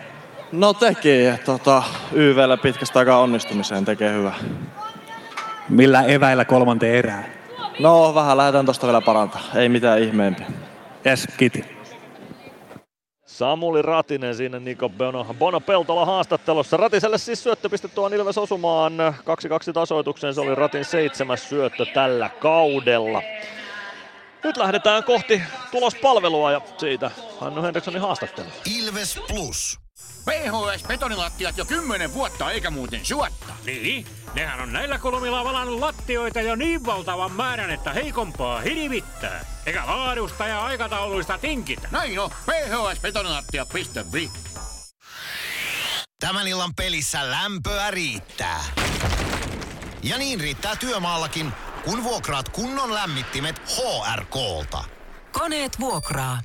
[0.51, 1.09] No teki,
[1.45, 4.33] tota, YVllä pitkästä aikaa onnistumiseen tekee hyvä.
[5.69, 7.38] Millä eväillä kolmanteen erään?
[7.79, 10.47] No vähän lähdetään tosta vielä parantaa, ei mitään ihmeempiä.
[11.05, 11.65] Yes, kiti.
[13.25, 16.77] Samuli Ratinen siinä Niko Bono, Bono Peltola haastattelussa.
[16.77, 18.93] Ratiselle siis syöttöpiste tuon Ilves osumaan
[19.69, 20.33] 2-2 tasoitukseen.
[20.33, 23.21] Se oli Ratin seitsemäs syöttö tällä kaudella.
[24.43, 25.41] Nyt lähdetään kohti
[25.71, 28.47] tulospalvelua ja siitä Hannu Henrikssonin haastattelu.
[28.79, 29.79] Ilves Plus.
[30.25, 33.53] PHS betonilattiat jo kymmenen vuotta eikä muuten suotta.
[33.65, 39.45] Niin, nehän on näillä kolmilla valannut lattioita jo niin valtavan määrän, että heikompaa hirvittää.
[39.65, 41.87] Eikä laadusta ja aikatauluista tinkitä.
[41.91, 44.31] Näin on, phsbetonilattia.fi.
[46.19, 48.63] Tämän illan pelissä lämpöä riittää.
[50.03, 51.51] Ja niin riittää työmaallakin,
[51.85, 54.83] kun vuokraat kunnon lämmittimet HRKlta.
[55.31, 56.41] Koneet vuokraa.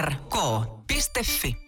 [0.00, 1.67] hrk.fi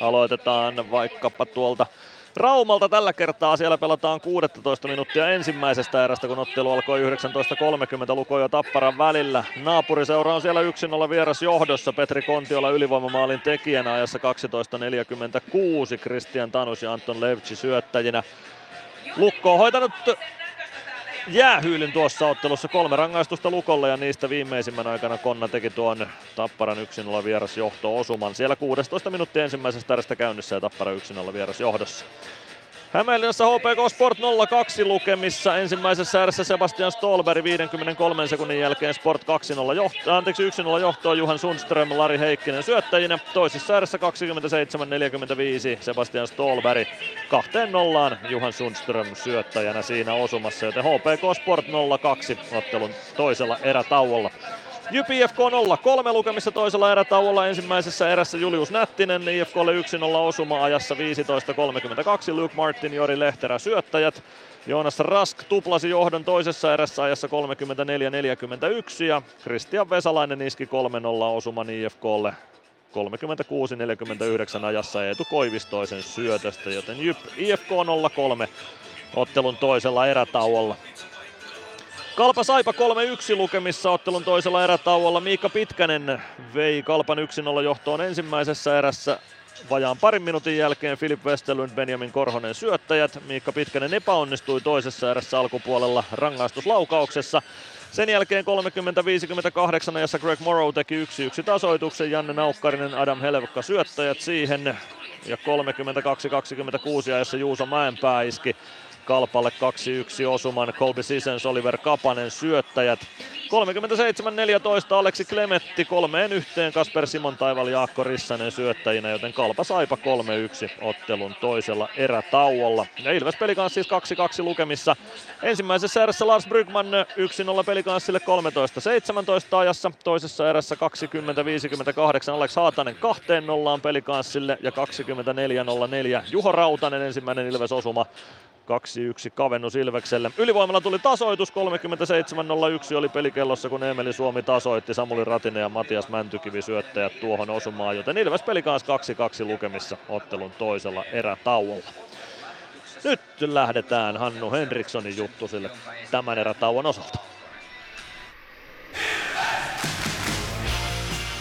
[0.00, 1.86] Aloitetaan vaikkapa tuolta
[2.36, 3.56] Raumalta tällä kertaa.
[3.56, 9.44] Siellä pelataan 16 minuuttia ensimmäisestä erästä, kun ottelu alkoi 19.30 Luko ja Tapparan välillä.
[9.64, 10.60] Naapuriseura on siellä
[11.06, 11.92] 1-0 vieras johdossa.
[11.92, 15.98] Petri Kontiola ylivoimamaalin tekijänä ajassa 12.46.
[15.98, 18.22] Christian Tanus ja Anton Levci syöttäjinä.
[19.16, 19.92] Lukko on hoitanut
[21.30, 26.76] jäähyylin tuossa ottelussa kolme rangaistusta Lukolle ja niistä viimeisimmän aikana Konna teki tuon Tapparan
[27.20, 28.34] 1-0 vieras johto-osuman.
[28.34, 30.92] Siellä 16 minuuttia ensimmäisestä erästä käynnissä ja Tappara
[31.28, 32.04] 1-0 vieras johdossa.
[32.92, 34.18] Hämeenlinnassa HPK Sport
[34.48, 39.22] 02 lukemissa ensimmäisessä erässä Sebastian Stolberg 53 sekunnin jälkeen Sport
[39.72, 43.18] 2-0 johto, anteeksi 1-0 johtoa Juhan Sundström, Lari Heikkinen syöttäjinä.
[43.32, 43.98] Toisessa erässä
[45.80, 46.88] 27-45 Sebastian Stolberg
[47.28, 51.66] kahteen nollaan Juhan Sundström syöttäjänä siinä osumassa, joten HPK Sport
[52.02, 54.30] 02 ottelun toisella erätauolla.
[54.90, 57.46] Jyp IFK 0-3 lukemissa toisella erätauolla.
[57.46, 59.76] Ensimmäisessä erässä Julius Nättinen, IFKlle 1-0
[60.16, 61.00] osuma ajassa 15.32,
[62.32, 64.22] Luke Martin, Jori Lehterä syöttäjät.
[64.66, 70.68] Joonas Rask tuplasi johdon toisessa erässä ajassa 34-41 ja Kristian Vesalainen iski 3-0
[71.36, 72.32] osuman IFKlle
[74.60, 75.04] 36-49 ajassa.
[75.04, 77.68] Eetu Koivistoisen syötöstä, joten Jyp IFK
[78.44, 78.48] 0-3
[79.16, 80.76] ottelun toisella erätauolla.
[82.18, 85.20] Kalpa Saipa 3-1 lukemissa ottelun toisella erätauolla.
[85.20, 86.22] Miikka Pitkänen
[86.54, 89.18] vei Kalpan 1-0 johtoon ensimmäisessä erässä
[89.70, 93.18] vajaan parin minuutin jälkeen Filip Westerlund, Benjamin Korhonen syöttäjät.
[93.26, 97.42] Miikka Pitkänen epäonnistui toisessa erässä alkupuolella rangaistuslaukauksessa.
[97.92, 98.44] Sen jälkeen
[99.92, 101.08] 30-58 ajassa Greg Morrow teki 1-1
[101.44, 104.78] tasoituksen, Janne Naukkarinen, Adam Helvekka syöttäjät siihen.
[105.26, 105.38] Ja 32-26
[107.14, 108.56] ajassa Juuso Mäenpää iski
[109.08, 109.52] Kalpalle
[110.24, 113.00] 2-1 osuman, Colby Sissens, Oliver Kapanen syöttäjät.
[114.90, 119.98] 37-14 Aleksi Klemetti kolmeen yhteen, Kasper Simon Taival, Jaakko Rissanen syöttäjinä, joten Kalpa Saipa 3-1
[120.82, 122.86] ottelun toisella erätauolla.
[123.04, 124.96] Ja Ilves pelikanssa siis 2-2 lukemissa.
[125.42, 126.86] Ensimmäisessä erässä Lars Brygman
[127.60, 128.20] 1-0 pelikanssille
[129.52, 130.78] 13-17 ajassa, toisessa erässä 20-58
[132.32, 134.74] Alex Haatanen kahteen nollaan pelikanssille ja 24-04
[136.30, 138.06] Juho Rautanen ensimmäinen Ilves osuma
[138.68, 138.70] 2-1
[139.34, 140.30] kavennus Ilvekselle.
[140.38, 144.94] Ylivoimalla tuli tasoitus, 37-01 oli pelikellossa, kun Emeli Suomi tasoitti.
[144.94, 148.96] Samuli Ratinen ja Matias Mäntykivi syöttäjät tuohon osumaan, joten Ilves peli kanssa
[149.44, 151.90] 2-2 lukemissa ottelun toisella erätauolla.
[153.04, 155.70] Nyt lähdetään Hannu Henrikssonin juttu sille
[156.10, 157.18] tämän erätauon osalta.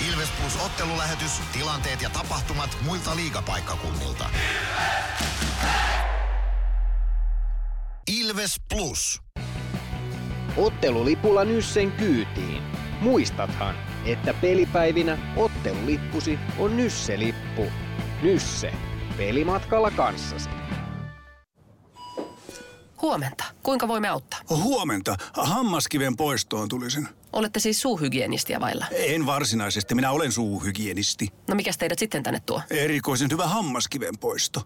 [0.09, 4.25] Ilves Plus ottelulähetys, tilanteet ja tapahtumat muilta liigapaikkakunnilta.
[4.25, 5.96] Ilves
[8.75, 9.21] Plus.
[10.57, 12.63] Ottelulipulla Nyssen kyytiin.
[13.01, 17.65] Muistathan, että pelipäivinä ottelulippusi on Nysse-lippu.
[18.21, 18.73] Nysse.
[19.17, 20.49] Pelimatkalla kanssasi.
[23.01, 23.43] Huomenta.
[23.63, 24.39] Kuinka voimme auttaa?
[24.49, 25.15] Huomenta.
[25.33, 27.07] Hammaskiven poistoon tulisin.
[27.33, 28.85] Olette siis suuhygienistiä vailla?
[28.91, 29.95] En varsinaisesti.
[29.95, 31.27] Minä olen suuhygienisti.
[31.47, 32.61] No mikä teidät sitten tänne tuo?
[32.69, 34.61] Erikoisen hyvä hammaskiven poisto.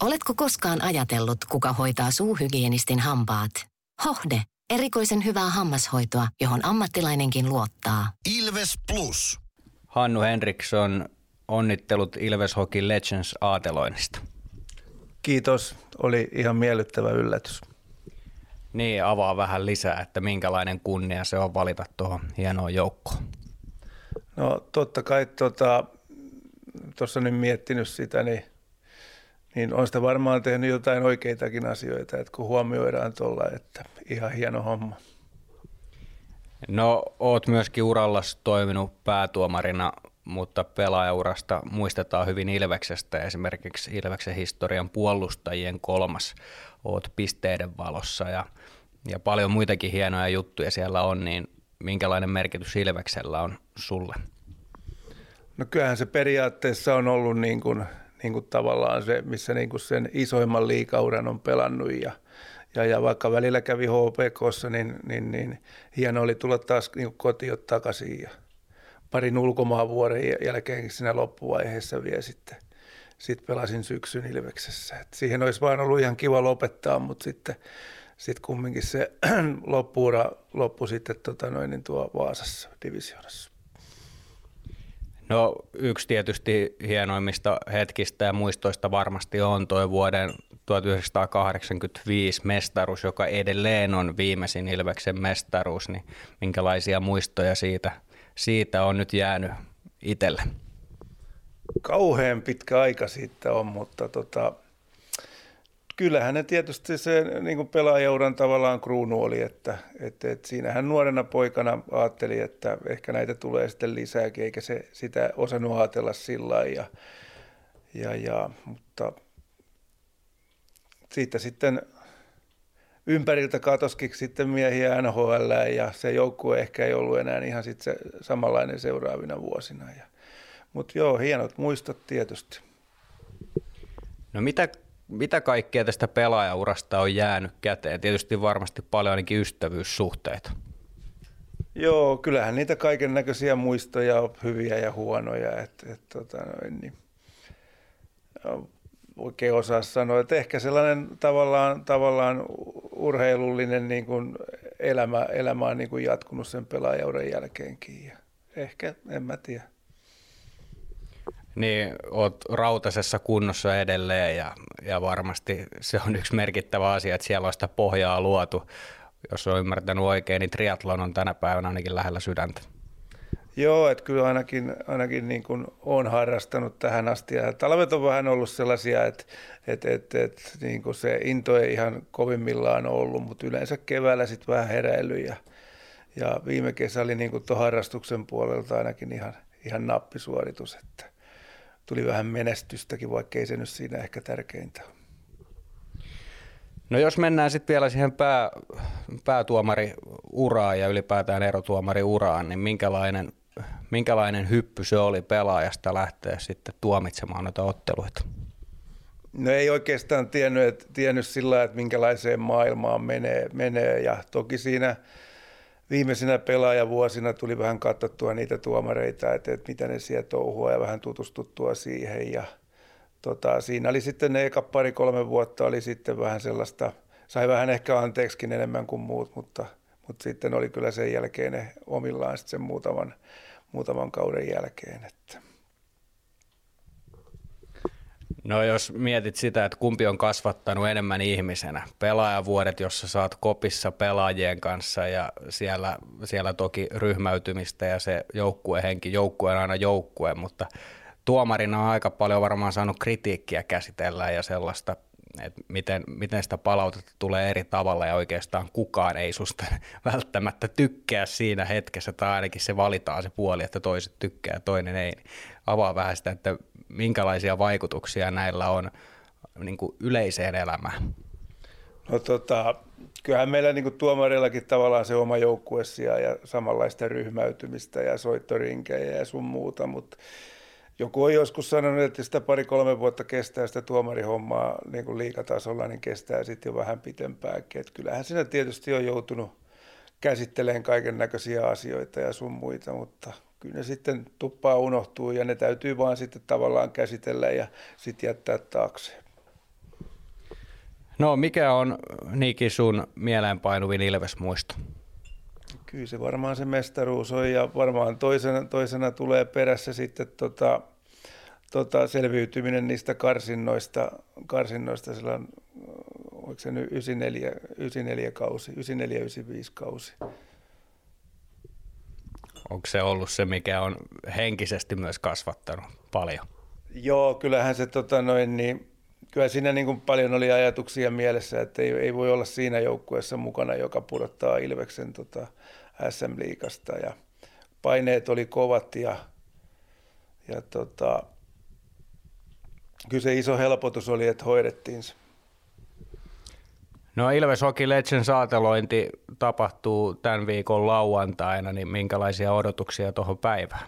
[0.00, 3.50] Oletko koskaan ajatellut, kuka hoitaa suuhygienistin hampaat?
[4.04, 8.12] Hohde, erikoisen hyvää hammashoitoa, johon ammattilainenkin luottaa.
[8.38, 9.40] Ilves Plus.
[9.86, 11.08] Hannu Henriksson,
[11.48, 14.20] onnittelut Ilves Hockey Legends aateloinnista.
[15.22, 17.60] Kiitos, oli ihan miellyttävä yllätys.
[18.72, 23.28] Niin, avaa vähän lisää, että minkälainen kunnia se on valita tuohon hienoon joukkoon.
[24.36, 25.84] No totta kai tuossa
[26.96, 28.44] tota, nyt miettinyt sitä, niin,
[29.54, 34.62] niin on sitä varmaan tehnyt jotain oikeitakin asioita, että kun huomioidaan tuolla, että ihan hieno
[34.62, 34.96] homma.
[36.68, 39.92] No, oot myöskin urallas toiminut päätuomarina,
[40.24, 43.18] mutta pelaajaurasta muistetaan hyvin Ilveksestä.
[43.18, 46.34] Esimerkiksi Ilveksen historian puolustajien kolmas
[46.84, 48.44] oot pisteiden valossa ja,
[49.08, 51.48] ja paljon muitakin hienoja juttuja siellä on, niin
[51.78, 54.14] minkälainen merkitys Ilveksellä on sulle?
[55.56, 57.84] No kyllähän se periaatteessa on ollut niin kuin,
[58.22, 62.12] niin kuin tavallaan se, missä niin kuin sen isoimman liikauran on pelannut ja,
[62.74, 65.58] ja, ja vaikka välillä kävi HPKssa, niin, niin, niin
[65.96, 68.30] hieno oli tulla taas niin kotiin takaisin ja
[69.10, 72.56] parin ulkomaan vuoden jälkeen siinä loppuvaiheessa vielä sitten
[73.18, 74.96] sit pelasin syksyn Ilveksessä.
[74.96, 77.56] Et siihen olisi vaan ollut ihan kiva lopettaa, mutta sitten
[78.16, 79.12] sit kumminkin se
[79.66, 83.51] loppuura loppui sitten tota noin, niin tuo Vaasassa divisioonassa.
[85.32, 90.34] No yksi tietysti hienoimmista hetkistä ja muistoista varmasti on tuo vuoden
[90.66, 96.04] 1985 mestaruus, joka edelleen on viimeisin Ilveksen mestaruus, niin
[96.40, 97.92] minkälaisia muistoja siitä,
[98.34, 99.50] siitä on nyt jäänyt
[100.02, 100.42] itselle?
[101.82, 104.52] Kauhean pitkä aika siitä on, mutta tota,
[106.02, 111.24] kyllähän ne tietysti se niin kuin pelaajauran tavallaan kruunu oli, että, että, että siinähän nuorena
[111.24, 116.84] poikana ajatteli, että ehkä näitä tulee sitten lisääkin, eikä se sitä osannut ajatella sillä ja,
[117.94, 119.12] ja, ja, mutta
[121.12, 121.82] siitä sitten
[123.06, 128.00] ympäriltä katoskin sitten miehiä NHL ja se joukkue ehkä ei ollut enää ihan sitten se
[128.20, 129.84] samanlainen seuraavina vuosina.
[130.72, 132.60] Mutta joo, hienot muistot tietysti.
[134.32, 134.68] No mitä
[135.08, 138.00] mitä kaikkea tästä pelaajaurasta on jäänyt käteen?
[138.00, 140.50] Tietysti varmasti paljon ainakin ystävyyssuhteita.
[141.74, 145.62] Joo, kyllähän niitä kaiken näköisiä muistoja on hyviä ja huonoja.
[145.62, 146.92] Et, et, tota noin, niin,
[149.16, 152.44] oikein osaa sanoa, että ehkä sellainen tavallaan, tavallaan
[152.96, 154.34] urheilullinen niin kuin
[154.80, 158.04] elämä, elämä on niin kuin jatkunut sen pelaajauden jälkeenkin.
[158.04, 158.16] Ja
[158.56, 159.71] ehkä, en mä tiedä
[161.54, 167.46] niin oot rautasessa kunnossa edelleen ja, ja varmasti se on yksi merkittävä asia, että siellä
[167.46, 168.70] on sitä pohjaa luotu.
[169.30, 172.60] Jos on ymmärtänyt oikein, niin triatlon on tänä päivänä ainakin lähellä sydäntä.
[173.56, 177.34] Joo, että kyllä ainakin, ainakin niin kuin olen harrastanut tähän asti.
[177.34, 179.24] Ja talvet on vähän ollut sellaisia, että,
[179.66, 184.54] että, että, että niin kuin se into ei ihan kovimmillaan ollut, mutta yleensä keväällä sitten
[184.54, 185.18] vähän heräily.
[185.18, 185.36] Ja,
[186.16, 189.34] ja viime kesä oli niin kuin harrastuksen puolelta ainakin ihan,
[189.66, 190.74] ihan nappisuoritus.
[190.74, 191.11] Että,
[191.86, 194.82] tuli vähän menestystäkin, vaikka ei se nyt siinä ehkä tärkeintä
[196.92, 198.50] No jos mennään sitten vielä siihen pää,
[199.24, 203.32] päätuomariuraan ja ylipäätään erotuomariuraan, niin minkälainen,
[203.90, 208.24] minkälainen hyppy se oli pelaajasta lähteä sitten tuomitsemaan noita otteluita?
[209.32, 214.96] No ei oikeastaan tiennyt, tiennyt sillä että minkälaiseen maailmaan menee, menee ja toki siinä–
[215.90, 221.00] viimeisinä pelaajavuosina tuli vähän katsottua niitä tuomareita, että, että mitä ne siellä touhua ja vähän
[221.00, 222.32] tutustuttua siihen.
[222.32, 222.44] Ja
[223.22, 226.92] tota, siinä oli sitten ne eka pari-kolme vuotta oli sitten vähän sellaista,
[227.28, 229.66] sai vähän ehkä anteeksikin enemmän kuin muut, mutta,
[230.06, 233.14] mutta sitten oli kyllä sen jälkeen ne omillaan sitten sen muutaman,
[233.72, 235.04] muutaman kauden jälkeen.
[235.04, 235.51] Että.
[238.44, 244.60] No jos mietit sitä, että kumpi on kasvattanut enemmän ihmisenä, pelaajavuodet, jossa saat kopissa pelaajien
[244.60, 250.66] kanssa ja siellä, siellä toki ryhmäytymistä ja se joukkuehenki, joukkue on aina joukkue, mutta
[251.24, 254.96] tuomarina on aika paljon varmaan saanut kritiikkiä käsitellä ja sellaista,
[255.42, 259.64] että miten, miten sitä palautetta tulee eri tavalla ja oikeastaan kukaan ei susta
[260.12, 264.96] välttämättä tykkää siinä hetkessä tai ainakin se valitaan se puoli, että toiset tykkää ja toinen
[264.96, 265.12] ei.
[265.66, 266.56] Avaa vähän sitä, että
[266.88, 268.90] minkälaisia vaikutuksia näillä on
[269.58, 271.14] niin kuin yleiseen elämään?
[272.08, 272.74] No tota,
[273.22, 275.82] kyllähän meillä niin kuin tuomareillakin tavallaan se oma joukkue
[276.22, 280.16] ja samanlaista ryhmäytymistä ja soittorinkejä ja sun muuta, mutta
[280.98, 286.00] joku on joskus sanonut, että sitä pari-kolme vuotta kestää sitä tuomarihommaa niin kuin liikatasolla, niin
[286.00, 287.80] kestää sitten jo vähän pitempääkin.
[287.80, 289.50] Että kyllähän siinä tietysti on joutunut
[290.20, 293.32] käsittelemään kaiken näköisiä asioita ja sun muita, mutta
[293.62, 297.66] kyllä ne sitten tuppaa unohtuu ja ne täytyy vaan sitten tavallaan käsitellä ja
[297.96, 299.12] sitten jättää taakse.
[301.18, 301.98] No mikä on
[302.30, 304.74] Niki sun mieleenpainuvin Ilves-muisto?
[305.86, 310.80] Kyllä se varmaan se mestaruus on ja varmaan toisena, toisena tulee perässä sitten tota,
[311.72, 314.12] tota, selviytyminen niistä karsinnoista,
[314.46, 315.48] karsinnoista silloin,
[316.32, 318.76] oliko se nyt 94, 94 kausi, 94-95
[319.74, 320.12] kausi.
[322.72, 323.96] Onko se ollut se, mikä on
[324.36, 326.46] henkisesti myös kasvattanut paljon?
[326.94, 328.92] Joo, kyllähän se tota noin, niin,
[329.32, 333.36] kyllä siinä niin kuin paljon oli ajatuksia mielessä, että ei, ei voi olla siinä joukkueessa
[333.36, 335.46] mukana, joka pudottaa Ilveksen tota,
[336.10, 337.12] SM-liikasta ja
[337.82, 339.16] paineet oli kovat ja,
[340.48, 341.22] ja tota,
[343.08, 345.14] kyllä se iso helpotus oli, että hoidettiin se.
[347.16, 353.86] No Ilves Hockey Legends saatelointi tapahtuu tämän viikon lauantaina, niin minkälaisia odotuksia tuohon päivään?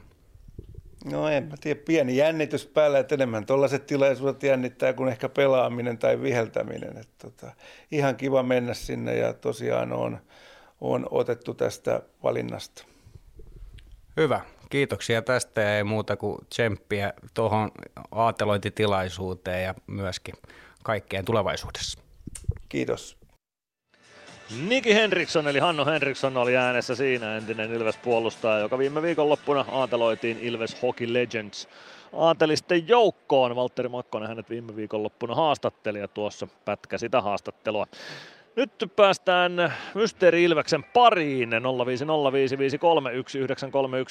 [1.04, 5.98] No en mä tiedä, pieni jännitys päällä, että enemmän tuollaiset tilaisuudet jännittää kuin ehkä pelaaminen
[5.98, 6.96] tai viheltäminen.
[6.96, 7.52] Että tota,
[7.90, 10.18] ihan kiva mennä sinne ja tosiaan on,
[10.80, 12.84] on otettu tästä valinnasta.
[14.16, 14.40] Hyvä.
[14.70, 17.70] Kiitoksia tästä ja ei muuta kuin tsemppiä tuohon
[18.12, 20.34] aatelointitilaisuuteen ja myöskin
[20.82, 22.03] kaikkeen tulevaisuudessa.
[22.68, 23.16] Kiitos.
[24.68, 30.82] Niki Henriksson eli Hanno Henriksson oli äänessä siinä, entinen Ilves-puolustaja, joka viime viikonloppuna aateloitiin Ilves
[30.82, 31.68] Hockey Legends
[32.12, 33.56] aatelisten joukkoon.
[33.56, 37.86] Valtteri Makkonen hänet viime viikonloppuna haastatteli ja tuossa pätkä sitä haastattelua.
[38.56, 41.50] Nyt päästään Mysteeri Ilveksen pariin.
[41.50, 41.54] 0505531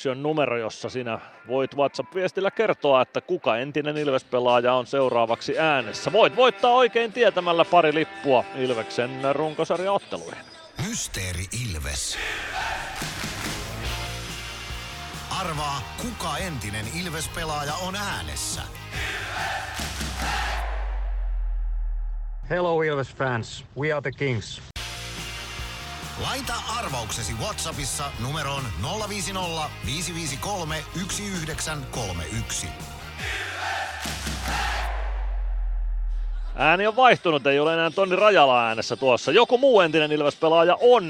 [0.09, 6.11] on numero, jossa sinä voit WhatsApp-viestillä kertoa, että kuka entinen Ilves-pelaaja on seuraavaksi äänessä.
[6.11, 10.43] Voit voittaa oikein tietämällä pari lippua Ilveksen runkosarjaotteluihin.
[10.87, 12.17] Mysteeri Ilves.
[15.41, 18.61] Arvaa, kuka entinen Ilves-pelaaja on äänessä.
[22.53, 24.61] Hello Ilves fans, we are the Kings.
[26.21, 28.63] Laita arvauksesi Whatsappissa numeroon
[29.09, 32.67] 050 553 1931.
[36.55, 39.31] Ääni on vaihtunut, ei ole enää Tonni Rajala äänessä tuossa.
[39.31, 41.09] Joku muu entinen Ilves-pelaaja on,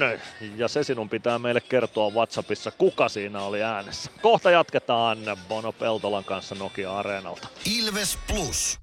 [0.56, 4.12] ja se sinun pitää meille kertoa Whatsappissa, kuka siinä oli äänessä.
[4.22, 7.48] Kohta jatketaan Bono Peltolan kanssa Nokia-areenalta.
[7.78, 8.83] Ilves Plus.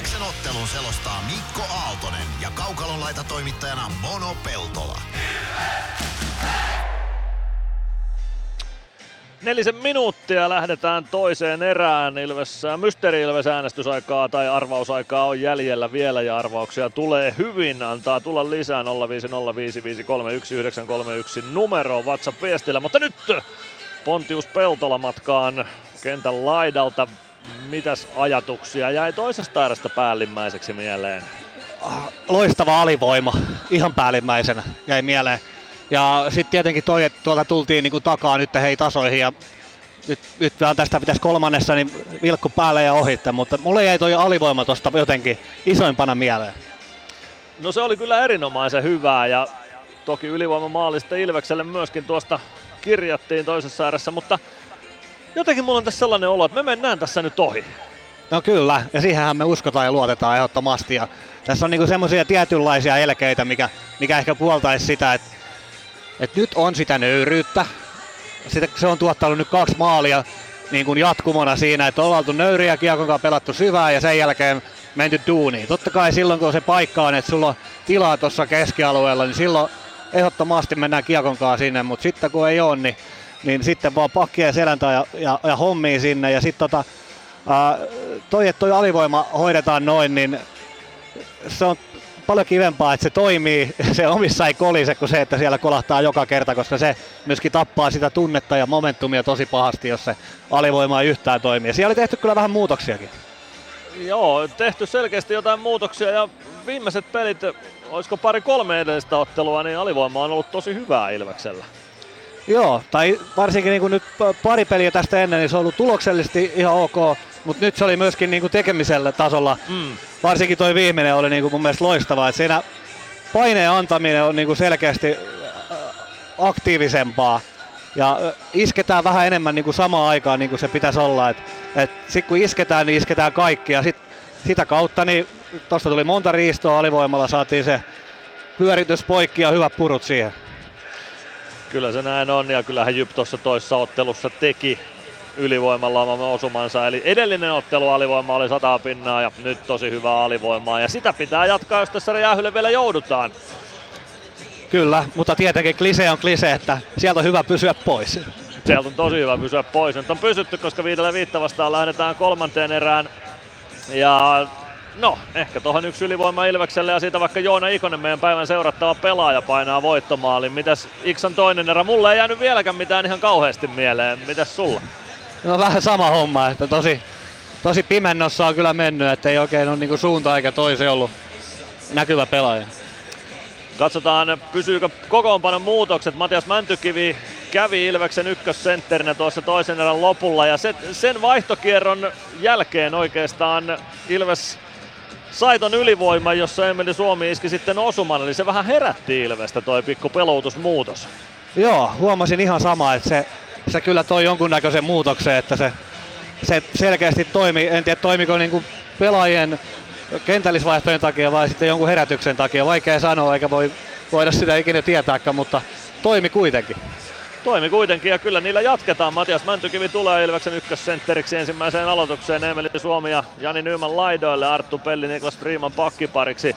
[0.00, 4.98] Ilveksen ottelun selostaa Mikko Aaltonen ja Kaukalon laita toimittajana Mono Peltola.
[9.42, 12.18] Nelisen minuuttia lähdetään toiseen erään.
[12.18, 17.82] Ilves, Mysteeri Ilves äänestysaikaa tai arvausaikaa on jäljellä vielä ja arvauksia tulee hyvin.
[17.82, 22.80] Antaa tulla lisää 0505531 numero WhatsApp-viestillä.
[22.80, 23.14] Mutta nyt
[24.04, 25.64] Pontius Peltola matkaan
[26.02, 27.06] kentän laidalta.
[27.68, 31.22] Mitäs ajatuksia jäi toisesta erästä päällimmäiseksi mieleen?
[32.28, 33.32] Loistava alivoima,
[33.70, 35.40] ihan päällimmäisenä jäi mieleen.
[35.90, 39.32] Ja sitten tietenkin toi, että tuolta tultiin niinku takaa nyt hei tasoihin ja
[40.08, 41.90] nyt, nyt tästä pitäisi kolmannessa niin
[42.22, 46.54] vilkku päälle ja ohittaa, mutta mulle jäi toi alivoima tosta jotenkin isoimpana mieleen.
[47.60, 49.46] No se oli kyllä erinomaisen hyvää ja
[50.04, 52.40] toki ylivoimamaali sitten Ilvekselle myöskin tuosta
[52.80, 54.38] kirjattiin toisessa ääressä, mutta
[55.34, 57.64] jotenkin mulla on tässä sellainen olo, että me mennään tässä nyt ohi.
[58.30, 60.94] No kyllä, ja siihenhän me uskotaan ja luotetaan ehdottomasti.
[60.94, 61.08] Ja
[61.44, 63.68] tässä on niinku semmoisia tietynlaisia elkeitä, mikä,
[64.00, 65.30] mikä ehkä puoltaisi sitä, että,
[66.20, 67.66] että nyt on sitä nöyryyttä.
[68.48, 70.24] Sitä, se on tuottanut nyt kaksi maalia
[70.70, 74.62] niin kuin jatkumona siinä, että ollaan oltu nöyriä, kiekon pelattu syvää ja sen jälkeen
[74.94, 75.66] menty duuniin.
[75.66, 77.54] Totta kai silloin kun se paikka on, että sulla on
[77.86, 79.70] tilaa tuossa keskialueella, niin silloin
[80.12, 82.96] ehdottomasti mennään kiekon sinne, mutta sitten kun ei ole, niin,
[83.42, 86.84] niin sitten vaan pakkia seläntä ja, ja, ja hommia sinne ja sitten tota,
[88.30, 90.38] toi, että toi alivoima hoidetaan noin, niin
[91.48, 91.76] se on
[92.26, 96.26] paljon kivempaa, että se toimii, se omissa ei kolise, kuin se, että siellä kolahtaa joka
[96.26, 96.96] kerta, koska se
[97.26, 100.16] myöskin tappaa sitä tunnetta ja momentumia tosi pahasti, jos se
[100.50, 101.68] alivoima ei yhtään toimi.
[101.68, 103.08] Ja siellä oli tehty kyllä vähän muutoksiakin.
[104.00, 106.28] Joo, tehty selkeästi jotain muutoksia ja
[106.66, 107.38] viimeiset pelit,
[107.90, 111.64] olisiko pari kolme edellistä ottelua, niin alivoima on ollut tosi hyvää Ilveksellä.
[112.46, 114.02] Joo, tai varsinkin niin kuin nyt
[114.42, 116.96] pari peliä tästä ennen, niin se on ollut tuloksellisesti ihan ok,
[117.44, 119.58] mutta nyt se oli myöskin niin kuin tekemisellä tasolla.
[119.68, 119.96] Mm.
[120.22, 122.62] Varsinkin toi viimeinen oli niin kuin mun mielestä loistavaa, että siinä
[123.32, 125.16] paineen antaminen on niin kuin selkeästi
[126.38, 127.40] aktiivisempaa
[127.96, 128.20] ja
[128.54, 131.30] isketään vähän enemmän niin kuin samaan aikaan niin kuin se pitäisi olla.
[131.30, 131.36] Et,
[131.76, 133.96] et sit kun isketään, niin isketään kaikki ja sit,
[134.46, 135.26] sitä kautta niin
[135.68, 137.82] tuosta tuli monta riistoa alivoimalla, saatiin se
[138.58, 140.32] pyöritys poikki ja hyvät purut siihen.
[141.70, 144.78] Kyllä se näin on ja kyllähän Jyp tuossa toissa ottelussa teki
[145.36, 146.86] ylivoimalla oman osumansa.
[146.86, 150.80] Eli edellinen ottelu alivoima oli 100 pinnaa ja nyt tosi hyvää alivoimaa.
[150.80, 153.32] Ja sitä pitää jatkaa, jos tässä räjähylle vielä joudutaan.
[154.70, 158.20] Kyllä, mutta tietenkin klise on klise, että sieltä on hyvä pysyä pois.
[158.64, 159.96] Sieltä on tosi hyvä pysyä pois.
[159.96, 163.08] Nyt on pysytty, koska viidellä viitta vastaan lähdetään kolmanteen erään.
[163.88, 164.46] Ja
[165.00, 169.42] no, ehkä tuohon yksi ylivoima Ilvekselle ja siitä vaikka Joona Ikonen, meidän päivän seurattava pelaaja,
[169.42, 170.52] painaa voittomaalin.
[170.52, 171.84] Mitäs Iksan toinen erä?
[171.84, 174.18] Mulle ei jäänyt vieläkään mitään ihan kauheasti mieleen.
[174.26, 174.80] Mitäs sulla?
[175.44, 177.00] No vähän sama homma, että tosi,
[177.62, 181.10] tosi pimennossa on kyllä mennyt, että ei oikein ole niinku suunta eikä toisi ollut
[181.92, 182.66] näkyvä pelaaja.
[183.78, 186.14] Katsotaan, pysyykö kokoonpanon muutokset.
[186.14, 187.16] Matias Mäntykivi
[187.50, 194.58] kävi Ilveksen ykkössentterinä tuossa toisen erän lopulla ja se, sen vaihtokierron jälkeen oikeastaan Ilves
[195.32, 199.82] sai ton ylivoiman, jossa Emeli Suomi iski sitten osuman, eli se vähän herätti Ilvestä toi
[199.82, 201.08] pikku peloutusmuutos.
[201.56, 203.26] Joo, huomasin ihan sama, että se,
[203.68, 205.72] se kyllä toi jonkunnäköisen muutoksen, että se,
[206.42, 208.64] se selkeästi toimi, en tiedä toimiko niinku
[208.98, 209.60] pelaajien
[210.26, 213.72] kentällisvaihtojen takia vai sitten jonkun herätyksen takia, vaikea sanoa eikä voi,
[214.12, 215.62] voida sitä ikinä tietääkään, mutta
[216.02, 216.76] toimi kuitenkin.
[217.44, 219.14] Toimi kuitenkin ja kyllä niillä jatketaan.
[219.14, 222.44] Matias Mäntykivi tulee Ilveksen ykkössentteriksi ensimmäiseen aloitukseen.
[222.44, 224.46] Emeli Suomi ja Jani Nyman laidoille.
[224.46, 226.56] Arttu Pelli Niklas Freeman pakkipariksi.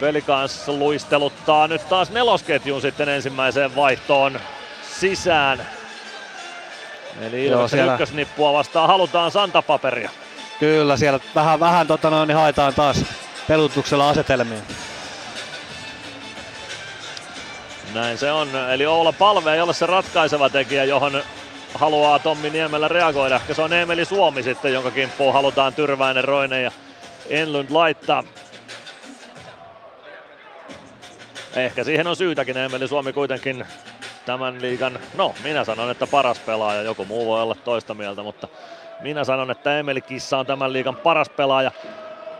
[0.00, 4.40] Peli kanssa luisteluttaa nyt taas nelosketjun sitten ensimmäiseen vaihtoon
[5.00, 5.66] sisään.
[7.20, 7.92] Eli Ilveksen siellä...
[7.92, 10.10] ykkösnippua vastaan halutaan santapaperia.
[10.60, 13.04] Kyllä, siellä vähän, vähän tota noin, niin haetaan taas
[13.48, 14.58] pelutuksella asetelmia.
[17.94, 18.48] Näin se on.
[18.72, 21.22] Eli Oula Palve ei ole se ratkaiseva tekijä, johon
[21.74, 23.36] haluaa Tommi Niemelä reagoida.
[23.36, 26.70] Ehkä se on Emeli Suomi sitten, jonka kimppuun halutaan Tyrväinen, Roine ja
[27.28, 28.24] Enlund laittaa.
[31.56, 32.56] Ehkä siihen on syytäkin.
[32.56, 33.66] Emeli Suomi kuitenkin
[34.26, 36.82] tämän liigan, no minä sanon, että paras pelaaja.
[36.82, 38.48] Joku muu voi olla toista mieltä, mutta
[39.00, 41.70] minä sanon, että Emeli Kissa on tämän liigan paras pelaaja.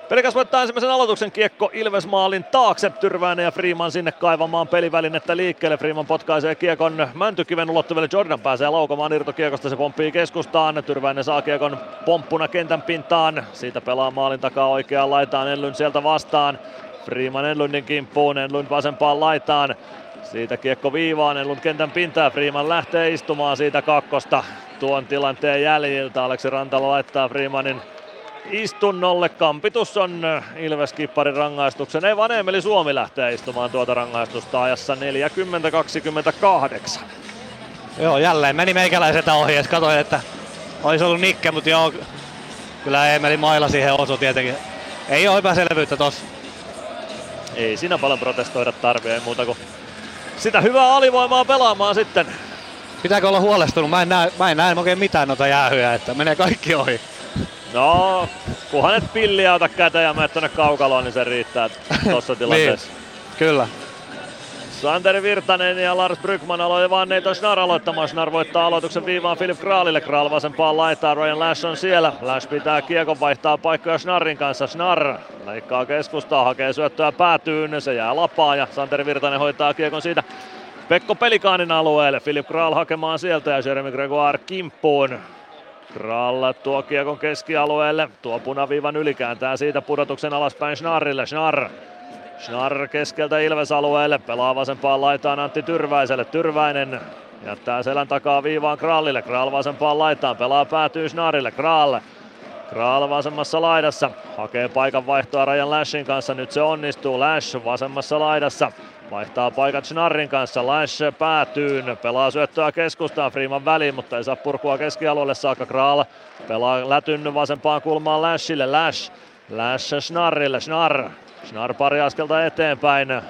[0.08, 2.90] Pelikas voittaa ensimmäisen aloituksen kiekko Ilves maalin taakse.
[2.90, 5.76] Tyrväinen ja Freeman sinne kaivamaan pelivälinettä liikkeelle.
[5.76, 8.08] Freeman potkaisee kiekon Mäntykiven ulottuville.
[8.12, 9.68] Jordan pääsee laukomaan irtokiekosta.
[9.68, 10.84] Se pomppii keskustaan.
[10.86, 13.46] Tyrväinen saa kiekon pomppuna kentän pintaan.
[13.52, 15.48] Siitä pelaa maalin takaa oikeaan laitaan.
[15.48, 16.58] Enlund sieltä vastaan.
[17.04, 18.38] Freeman Enlundin kimppuun.
[18.38, 19.74] Enlund vasempaan laitaan.
[20.22, 24.44] Siitä kiekko viivaan, Enlund kentän pintaa, Freeman lähtee istumaan siitä kakkosta
[24.80, 26.24] tuon tilanteen jäljiltä.
[26.24, 27.80] Aleksi Rantala laittaa Freemanin
[28.50, 29.28] istunnolle.
[29.28, 30.22] Kampitus on
[30.56, 32.04] Ilves-kipparin rangaistuksen.
[32.04, 34.96] Ei vaan Emeli Suomi lähtee istumaan tuota rangaistusta ajassa
[36.98, 37.00] 40-28.
[37.98, 39.54] Joo, jälleen meni meikäläiseltä ohi.
[39.70, 40.20] Katoin, että
[40.82, 41.92] olisi ollut Nikke, mutta joo,
[42.84, 44.54] kyllä Emeli mailla siihen osu tietenkin.
[45.08, 46.22] Ei ole epäselvyyttä tossa.
[47.54, 49.58] Ei siinä paljon protestoida tarvii, ei muuta kuin
[50.36, 52.26] sitä hyvää alivoimaa pelaamaan sitten.
[53.02, 53.90] Pitääkö olla huolestunut?
[53.90, 57.00] Mä en näe, mä en näe oikein mitään noita jäähyjä, että menee kaikki ohi.
[57.74, 58.28] No,
[58.70, 61.68] kunhan et pilliä ota käteen ja menet tonne kaukaloon, niin se riittää
[62.10, 62.88] tuossa niin, tilanteessa.
[62.88, 63.68] niin, kyllä.
[64.70, 68.08] Santeri Virtanen ja Lars Brygman aloitti vaan Neito Schnar aloittamaan.
[68.08, 70.00] Schnar voittaa aloituksen viivaan Filip Kraalille.
[70.00, 72.12] Kraal vasempaan laitaa, Ryan Lash on siellä.
[72.20, 74.66] Lash pitää kiekon vaihtaa paikkoja Schnarin kanssa.
[74.66, 80.22] Schnar leikkaa keskustaa, hakee syöttöä päätyyn, se jää lapaa ja Santeri Virtanen hoitaa kiekon siitä
[80.88, 82.20] Pekko Pelikaanin alueelle.
[82.20, 85.18] Filip Kraal hakemaan sieltä ja Jeremy Gregoire kimppuun.
[85.94, 91.26] Krall tuo kiekon keskialueelle, tuo punaviivan yli kääntää siitä pudotuksen alaspäin Schnarrille.
[91.26, 91.68] Schnarr
[92.38, 96.24] Schnarr keskeltä Ilves-alueelle, pelaa vasempaan laitaan Antti Tyrväiselle.
[96.24, 97.00] Tyrväinen
[97.46, 99.22] jättää selän takaa viivaan Kraalille.
[99.22, 101.50] Kraal vasempaan laitaan, pelaa päätyy Schnarrille.
[101.50, 102.00] Kraal
[102.70, 107.20] Kraal vasemmassa laidassa, hakee paikan vaihtoa Rajan Lashin kanssa, nyt se onnistuu.
[107.20, 108.72] Lash vasemmassa laidassa,
[109.10, 114.78] Vaihtaa paikat Schnarrin kanssa, Lash päätyyn, pelaa syöttöä keskustaan Freeman väliin, mutta ei saa purkua
[114.78, 115.66] keskialueelle saakka.
[115.66, 116.04] Kral
[116.48, 119.12] pelaa lätyn vasempaan kulmaan Lashille, Lash,
[119.50, 121.10] Lash Schnarrille, Schnarr,
[121.44, 123.22] Schnarr pari askelta eteenpäin,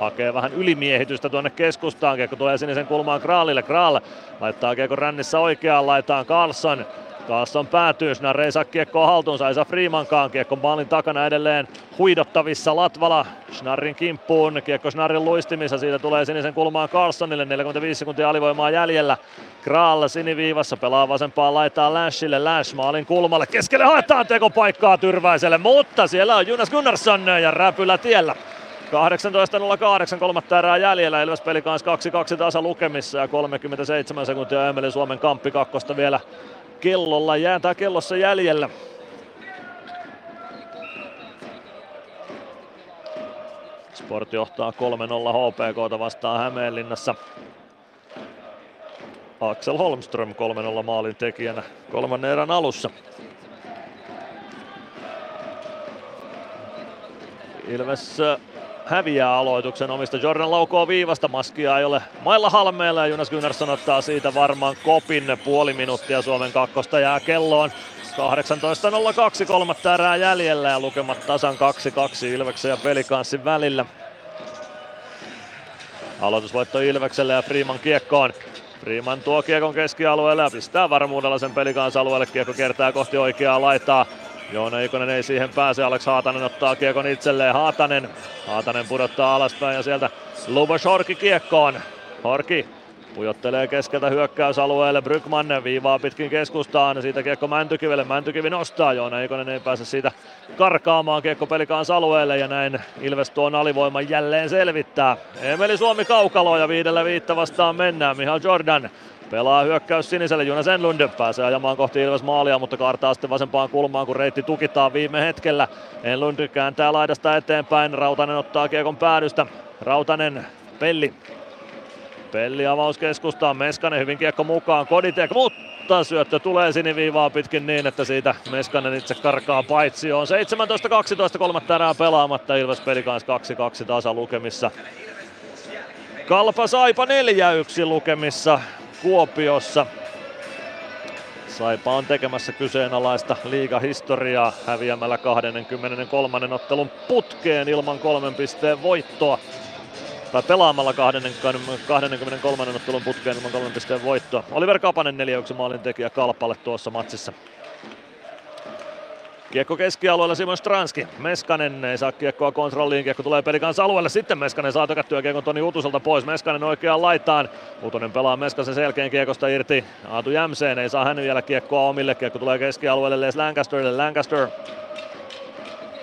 [0.00, 4.00] hakee vähän ylimiehitystä tuonne keskustaan, kiekko tulee sinisen kulmaan Kraalille, Kraal
[4.40, 5.86] laittaa kiekko rännissä oikeaan.
[5.86, 6.86] Laitaan Carlson,
[7.28, 12.76] Carlson päätyy, Schnarr ei saa kiekkoa haltuunsa, ei saa Freemankaan, kiekko maalin takana edelleen huidottavissa
[12.76, 13.26] Latvala.
[13.52, 19.16] Schnarrin kimppuun, kiekko Schnarrin luistimissa, siitä tulee sinisen kulmaan Carlsonille, 45 sekuntia alivoimaa jäljellä,
[19.62, 26.36] Kraal siniviivassa pelaa vasempaan laitaan Lashille, Lash maalin kulmalle, keskelle haetaan tekopaikkaa Tyrväiselle, mutta siellä
[26.36, 28.34] on Jonas Gunnarsson ja räpylä tiellä.
[28.86, 31.96] 18.08, kolmatta erää jäljellä, Ilves peli kanssa
[32.34, 36.20] 2-2 tasa lukemissa ja 37 sekuntia Emeli Suomen kamppi kakkosta vielä
[36.80, 38.68] kellolla, jääntää kellossa jäljellä.
[43.94, 47.14] Sport johtaa 3-0 HPKta vastaan Hämeenlinnassa.
[49.40, 50.34] Axel Holmström
[50.80, 52.90] 3-0 maalin tekijänä kolmannen erän alussa.
[57.68, 58.18] Ilves
[58.86, 60.16] häviää aloituksen omista.
[60.16, 65.38] Jordan laukoo viivasta, maskia ei ole mailla halmeella ja Jonas Gunnarsson ottaa siitä varmaan kopin.
[65.44, 67.70] Puoli minuuttia Suomen kakkosta jää kelloon.
[69.40, 73.84] 18.02 kolmatta erää jäljellä ja lukemat tasan 2-2 Ilveksen ja Pelikanssin välillä.
[76.20, 78.32] Aloitusvoitto Ilvekselle ja Freeman kiekkoon.
[78.80, 82.26] Freeman tuo kiekon keskialueelle ja pistää varmuudella sen pelikansalueelle.
[82.26, 84.06] Kiekko kertaa kohti oikeaa laitaa.
[84.52, 88.08] Joona Ikonen ei siihen pääse, Alex Haatanen ottaa kiekon itselleen, Haatanen,
[88.46, 90.10] Haatanen pudottaa alaspäin ja sieltä
[90.48, 91.80] Lubos Horki kiekkoon,
[92.24, 92.66] Horki
[93.14, 99.60] pujottelee keskeltä hyökkäysalueelle, Brykman viivaa pitkin keskustaan, siitä kiekko Mäntykivelle, Mäntykivi nostaa, Joona Ikonen ei
[99.60, 100.12] pääse siitä
[100.58, 105.16] karkaamaan kiekko pelikaans alueelle ja näin Ilves tuon alivoiman jälleen selvittää.
[105.42, 108.90] Emeli Suomi kaukalo ja viidellä viittä vastaan mennään, Mihal Jordan
[109.30, 114.06] Pelaa hyökkäys siniselle, Jonas Enlund pääsee ajamaan kohti Ilves maalia, mutta kaartaa sitten vasempaan kulmaan,
[114.06, 115.68] kun reitti tukitaan viime hetkellä.
[116.02, 119.46] Enlund kääntää laidasta eteenpäin, Rautanen ottaa kiekon päädystä.
[119.80, 120.46] Rautanen,
[120.78, 121.14] Pelli.
[122.32, 128.04] Pelli avaus keskustaan, Meskanen hyvin kiekko mukaan, Koditek, mutta syöttö tulee siniviivaa pitkin niin, että
[128.04, 130.26] siitä Meskanen itse karkaa paitsi on
[131.34, 133.38] 17-12 kolmatta erää pelaamatta, Ilves peli kanssa
[133.82, 134.70] 2-2 tasa lukemissa.
[136.26, 137.08] Kalpa Saipa 4-1
[137.84, 138.60] lukemissa.
[139.06, 139.86] Kuopiossa.
[141.48, 146.54] Saipa on tekemässä kyseenalaista liigahistoriaa häviämällä 23.
[146.54, 149.38] ottelun putkeen ilman kolmen pisteen voittoa.
[150.32, 152.64] Tai pelaamalla 23.
[152.76, 154.44] ottelun putkeen ilman kolmen pisteen voittoa.
[154.52, 157.32] Oliver Kapanen 4 maalin tekijä Kalpalle tuossa matsissa.
[159.50, 161.06] Kiekko keskialueella Simon Stranski.
[161.18, 163.04] Meskanen ei saa kiekkoa kontrolliin.
[163.04, 164.08] Kiekko tulee pelikanssa alueelle.
[164.08, 166.26] Sitten Meskanen saa tökättyä kiekon Toni Utuselta pois.
[166.26, 167.48] Meskanen oikeaan laitaan.
[167.82, 169.84] Utonen pelaa Meskasen selkeän kiekosta irti.
[170.08, 172.14] Aatu Jämseen ei saa hän vielä kiekkoa omille.
[172.14, 173.96] Kiekko tulee keskialueelle Les Lancasterille.
[173.96, 174.48] Lancaster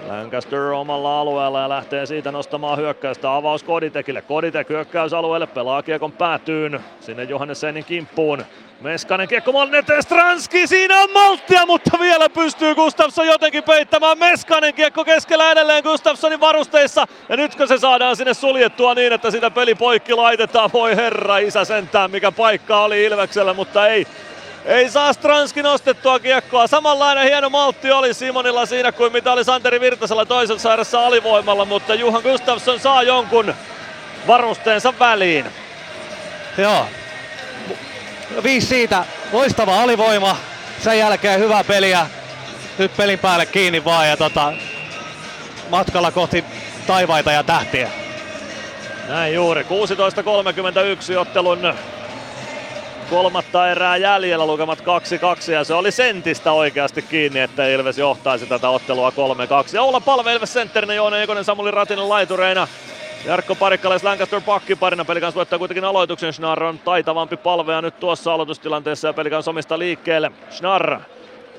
[0.08, 3.36] Lancaster omalla alueella ja lähtee siitä nostamaan hyökkäystä.
[3.36, 4.22] Avaus Koditekille.
[4.22, 6.80] Koditek hyökkäysalueelle pelaa kiekon päätyyn.
[7.00, 8.44] Sinne Johannessenin kimppuun.
[8.82, 14.18] Meskanen kiekko maalin eteen, Stranski, siinä on malttia, mutta vielä pystyy Gustafsson jotenkin peittämään.
[14.18, 17.08] Meskanen kiekko keskellä edelleen Gustafssonin varusteissa.
[17.30, 20.70] Ja nytkö se saadaan sinne suljettua niin, että sitä peli poikki laitetaan.
[20.74, 24.08] Voi herra isä sentään, mikä paikka oli Ilveksellä, mutta ei,
[24.66, 26.68] ei saa Stranski nostettua kiekkoa.
[26.68, 31.96] Samanlainen hieno maltti oli Simonilla siinä kuin mitä oli Santeri Virtasella toisessa sairassa alivoimalla, mutta
[31.96, 33.56] Juhan Gustafsson saa jonkun
[34.28, 35.46] varusteensa väliin.
[36.58, 36.86] Joo,
[38.44, 40.38] viisi siitä, loistava alivoima,
[40.80, 42.08] sen jälkeen hyvä peliä,
[42.78, 44.54] nyt pelin päälle kiinni vaan ja tota,
[45.70, 46.46] matkalla kohti
[46.88, 47.90] taivaita ja tähtiä.
[49.08, 51.74] Näin juuri, 16.31 ottelun
[53.10, 58.70] kolmatta erää jäljellä, lukemat 2-2 ja se oli sentistä oikeasti kiinni, että Ilves johtaisi tätä
[58.70, 59.14] ottelua 3-2.
[59.74, 62.68] Ja olla palve Ilves sentterinä, Joona Ekonen, Samuli Ratinen laitureina.
[63.26, 69.08] Jarkko Parikkales Lancaster pakkiparina, Pelikans voittaa kuitenkin aloituksen, Schnarr on taitavampi palvea nyt tuossa aloitustilanteessa
[69.08, 70.32] ja Pelikans omista liikkeelle.
[70.50, 71.00] Schnarr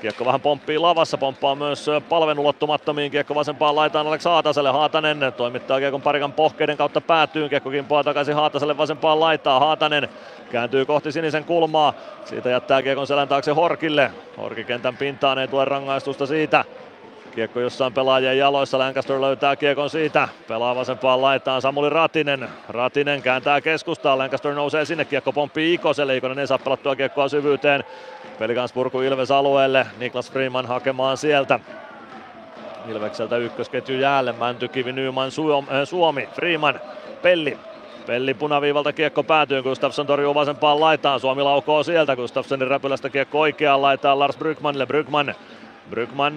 [0.01, 3.11] Kiekko vähän pomppii lavassa, pomppaa myös palven ulottumattomiin.
[3.11, 4.71] Kiekko vasempaan laitaan Alex Haataselle.
[4.71, 7.49] Haatanen toimittaa Kiekon parikan pohkeiden kautta päätyyn.
[7.49, 9.61] Kiekko kimpoaa takaisin Haataselle vasempaan laitaan.
[9.61, 10.09] Haatanen
[10.51, 11.93] kääntyy kohti sinisen kulmaa.
[12.25, 14.11] Siitä jättää Kiekon selän taakse Horkille.
[14.37, 16.65] Horki kentän pintaan ei tule rangaistusta siitä.
[17.35, 22.49] Kiekko jossain pelaajien jaloissa, Lancaster löytää kiekon siitä, pelaa vasempaan laitaan Samuli Ratinen.
[22.69, 27.83] Ratinen kääntää keskustaan, Lancaster nousee sinne, kiekko pomppii Ikoselle, Ikonen ei saa pelattua kiekkoa syvyyteen.
[28.39, 31.59] Pelikans purku Ilves alueelle, Niklas Freeman hakemaan sieltä.
[32.89, 35.31] Ilvekseltä ykkösketju jäälle, Mäntykivi, Nyman,
[35.85, 36.79] Suomi, Freeman,
[37.21, 37.57] Pelli,
[38.05, 43.81] Pelli punaviivalta kiekko päätyy, Gustafsson torjuu vasempaan laitaan, Suomi laukoo sieltä, Gustafssonin räpylästä kiekko oikeaan
[43.81, 45.35] laitaan Lars Brygmanille, Brygman,
[45.89, 46.33] Brygman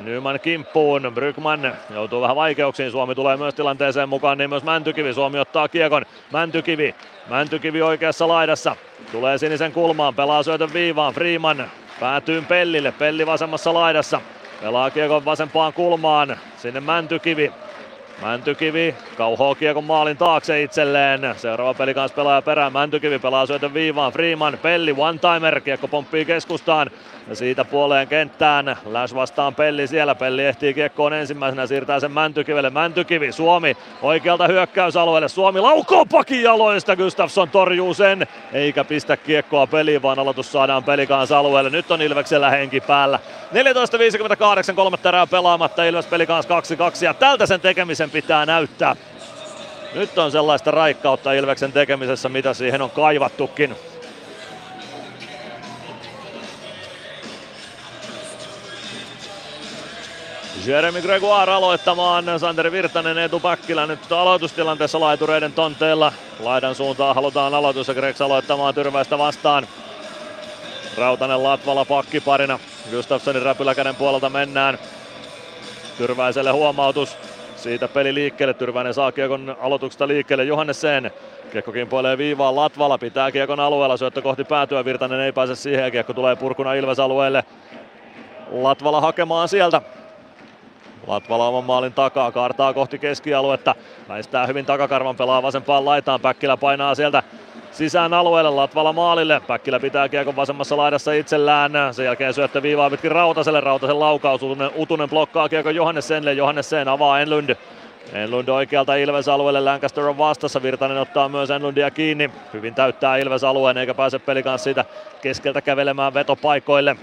[0.00, 5.38] Nyman kimppuun, Brygman joutuu vähän vaikeuksiin, Suomi tulee myös tilanteeseen mukaan, niin myös Mäntykivi, Suomi
[5.38, 6.94] ottaa kiekon, Mäntykivi,
[7.28, 8.76] Mäntykivi oikeassa laidassa,
[9.12, 14.20] tulee sinisen kulmaan, pelaa syötön viivaan, Freeman päätyy Pellille, Pelli vasemmassa laidassa,
[14.60, 17.52] pelaa kiekon vasempaan kulmaan, sinne Mäntykivi,
[18.22, 21.20] Mäntykivi kauhoo kiekon maalin taakse itselleen.
[21.36, 22.72] Seuraava peli kanssa pelaaja perään.
[22.72, 24.12] Mäntykivi pelaa syötön viivaan.
[24.12, 25.60] Freeman, Pelli, one-timer.
[25.60, 26.90] Kiekko pomppii keskustaan.
[27.28, 28.76] Ja siitä puoleen kenttään.
[28.86, 30.14] Läs vastaan Pelli siellä.
[30.14, 31.66] Pelli ehtii kiekkoon ensimmäisenä.
[31.66, 32.70] Siirtää sen Mäntykivelle.
[32.70, 35.28] Mäntykivi, Suomi oikealta hyökkäysalueelle.
[35.28, 36.96] Suomi laukoo pakin jaloista.
[36.96, 38.26] Gustafsson torjuu sen.
[38.52, 41.70] Eikä pistä kiekkoa peliin, vaan aloitus saadaan pelikansa alueelle.
[41.70, 43.18] Nyt on Ilveksellä henki päällä.
[44.70, 45.84] 14.58, kolme erää pelaamatta.
[45.84, 46.48] Ilves pelikans 2-2
[47.04, 48.96] ja tältä sen tekemisen pitää näyttää.
[49.94, 53.76] Nyt on sellaista raikkautta Ilveksen tekemisessä, mitä siihen on kaivattukin.
[60.66, 66.12] Jeremy Gregoire aloittamaan, Sander Virtanen, Etu Päkkilä nyt aloitustilanteessa laitureiden tonteella.
[66.40, 69.66] Laidan suuntaan halutaan aloitus ja Gregs aloittamaan Tyrväistä vastaan.
[70.96, 72.58] Rautanen Latvala pakkiparina.
[72.90, 74.78] Gustafssonin räpyläkäden puolelta mennään.
[75.98, 77.16] Tyrväiselle huomautus.
[77.56, 78.54] Siitä peli liikkeelle.
[78.54, 81.10] Tyrväinen saa kiekon aloituksesta liikkeelle Johannesen.
[81.52, 82.56] Kiekko kimpoilee viivaan.
[82.56, 83.96] Latvala pitää kiekon alueella.
[83.96, 84.84] Syöttö kohti päätyä.
[84.84, 85.92] Virtanen ei pääse siihen.
[85.92, 87.44] Kiekko tulee purkuna Ilves alueelle.
[88.50, 89.82] Latvala hakemaan sieltä.
[91.08, 93.74] Latvala oman maalin takaa, kaartaa kohti keskialuetta.
[94.08, 96.20] Väistää hyvin takakarvan, pelaa vasempaan laitaan.
[96.20, 97.22] Päkkilä painaa sieltä
[97.72, 99.40] sisään alueelle, Latvala maalille.
[99.46, 101.72] Päkkilä pitää kiekon vasemmassa laidassa itsellään.
[101.92, 103.60] Sen jälkeen syöttö viivaa pitkin Rautaselle.
[103.60, 106.32] Rautasen laukaus, Utunen, Utunen blokkaa kiekon Johannessenille.
[106.32, 107.56] Johannesen avaa Enlund.
[108.12, 112.30] Enlund oikealta Ilves alueelle, Lancaster on vastassa, Virtanen ottaa myös Enlundia kiinni.
[112.52, 114.84] Hyvin täyttää Ilves alueen eikä pääse peli kanssa siitä
[115.22, 116.96] keskeltä kävelemään vetopaikoille.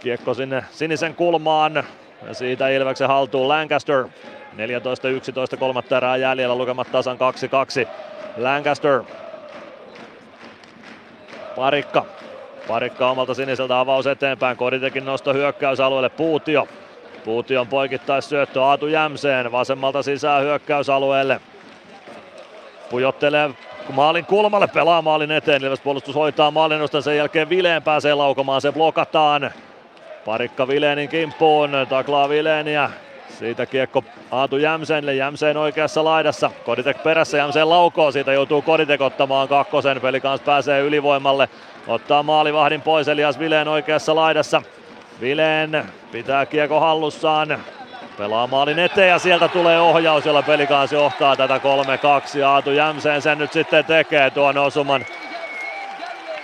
[0.00, 1.84] Kiekko sinne sinisen kulmaan,
[2.26, 4.04] ja siitä Ilveksen haltuun Lancaster.
[4.04, 7.16] 14-11 kolmatta erää jäljellä, lukemat tasan
[7.86, 7.88] 2-2.
[8.36, 9.02] Lancaster.
[11.56, 12.04] Parikka.
[12.68, 14.56] Parikka omalta siniseltä avaus eteenpäin.
[14.56, 16.08] Koditekin nosto hyökkäysalueelle.
[16.08, 16.68] Puutio.
[17.24, 21.40] Puution poikittais syöttö Aatu Jämseen vasemmalta sisään hyökkäysalueelle.
[22.90, 23.50] Pujottelee
[23.92, 25.64] maalin kulmalle, pelaa maalin eteen.
[25.64, 29.50] Ilves puolustus hoitaa maalin sen jälkeen Vileen pääsee laukomaan, se blokataan.
[30.28, 32.90] Parikka Vileenin kimppuun, taklaa Vileeniä.
[33.38, 36.50] Siitä kiekko Aatu Jämsenille, Jämseen oikeassa laidassa.
[36.64, 40.00] Koditek perässä, Jämseen laukoo, siitä joutuu Koditek ottamaan kakkosen.
[40.00, 41.48] Peli kanssa pääsee ylivoimalle,
[41.86, 44.62] ottaa maalivahdin pois, Elias Vileen oikeassa laidassa.
[45.20, 47.58] Vileen pitää kiekko hallussaan,
[48.18, 51.60] pelaa maalin eteen ja sieltä tulee ohjaus, jolla pelikaas johtaa tätä
[52.38, 52.44] 3-2.
[52.44, 55.06] Aatu Jämseen sen nyt sitten tekee tuon osuman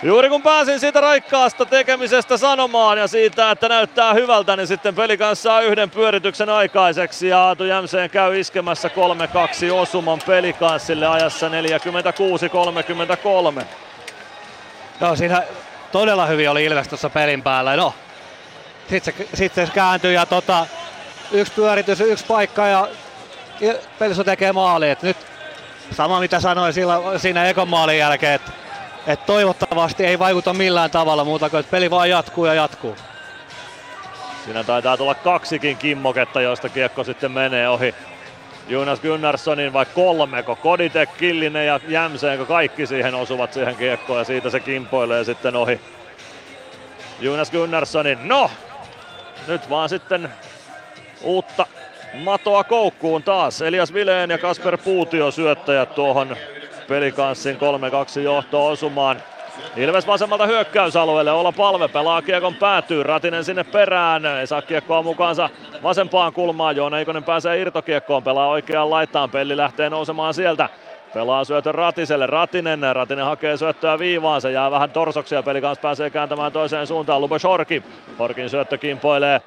[0.03, 5.17] Juuri kun pääsin siitä raikkaasta tekemisestä sanomaan ja siitä, että näyttää hyvältä, niin sitten peli
[5.17, 8.89] kanssa saa yhden pyörityksen aikaiseksi ja Aatu Jämseen käy iskemässä
[9.69, 11.51] 3-2 osuman pelikanssille ajassa 46-33.
[14.99, 15.43] No siinä
[15.91, 17.75] todella hyvin oli Ilves tuossa pelin päällä.
[17.75, 17.93] No,
[18.89, 20.67] sitten se, sit se kääntyy ja tota,
[21.31, 22.87] yksi pyöritys, yksi paikka ja
[23.99, 24.89] Peliso tekee maali.
[24.89, 25.17] Et nyt
[25.91, 28.51] sama mitä sanoin sillä, siinä ekon maalin jälkeen, että
[29.07, 32.95] et toivottavasti ei vaikuta millään tavalla muuta kuin, että peli vaan jatkuu ja jatkuu.
[34.45, 37.95] Siinä taitaa tulla kaksikin kimmoketta, joista kiekko sitten menee ohi
[38.67, 40.55] Jonas Gunnarssonin vai kolmeko?
[40.55, 45.81] Koditek, Killinen ja Jämseenko kaikki siihen osuvat siihen kiekkoon ja siitä se kimpoilee sitten ohi.
[47.19, 48.51] Jonas Gunnarssonin, no!
[49.47, 50.29] Nyt vaan sitten
[51.21, 51.65] uutta
[52.13, 53.61] matoa koukkuun taas.
[53.61, 56.35] Elias Vileen ja Kasper Puutio syöttäjät tuohon
[56.87, 57.57] pelikanssin
[58.17, 59.17] 3-2 johto osumaan.
[59.77, 65.49] Ilves vasemmalta hyökkäysalueelle, olla palve, pelaa kiekon päätyy, Ratinen sinne perään, ei saa kiekkoa mukaansa
[65.83, 70.69] vasempaan kulmaan, Joona Eikonen pääsee irtokiekkoon, pelaa oikeaan laitaan, Pelli lähtee nousemaan sieltä.
[71.13, 75.81] Pelaa syötö Ratiselle, Ratinen, Ratinen hakee syöttöä viivaan, se jää vähän torsoksi ja peli kanssa
[75.81, 77.83] pääsee kääntämään toiseen suuntaan, Lubos Horki.
[78.19, 79.41] Horkin syöttö kimpoilee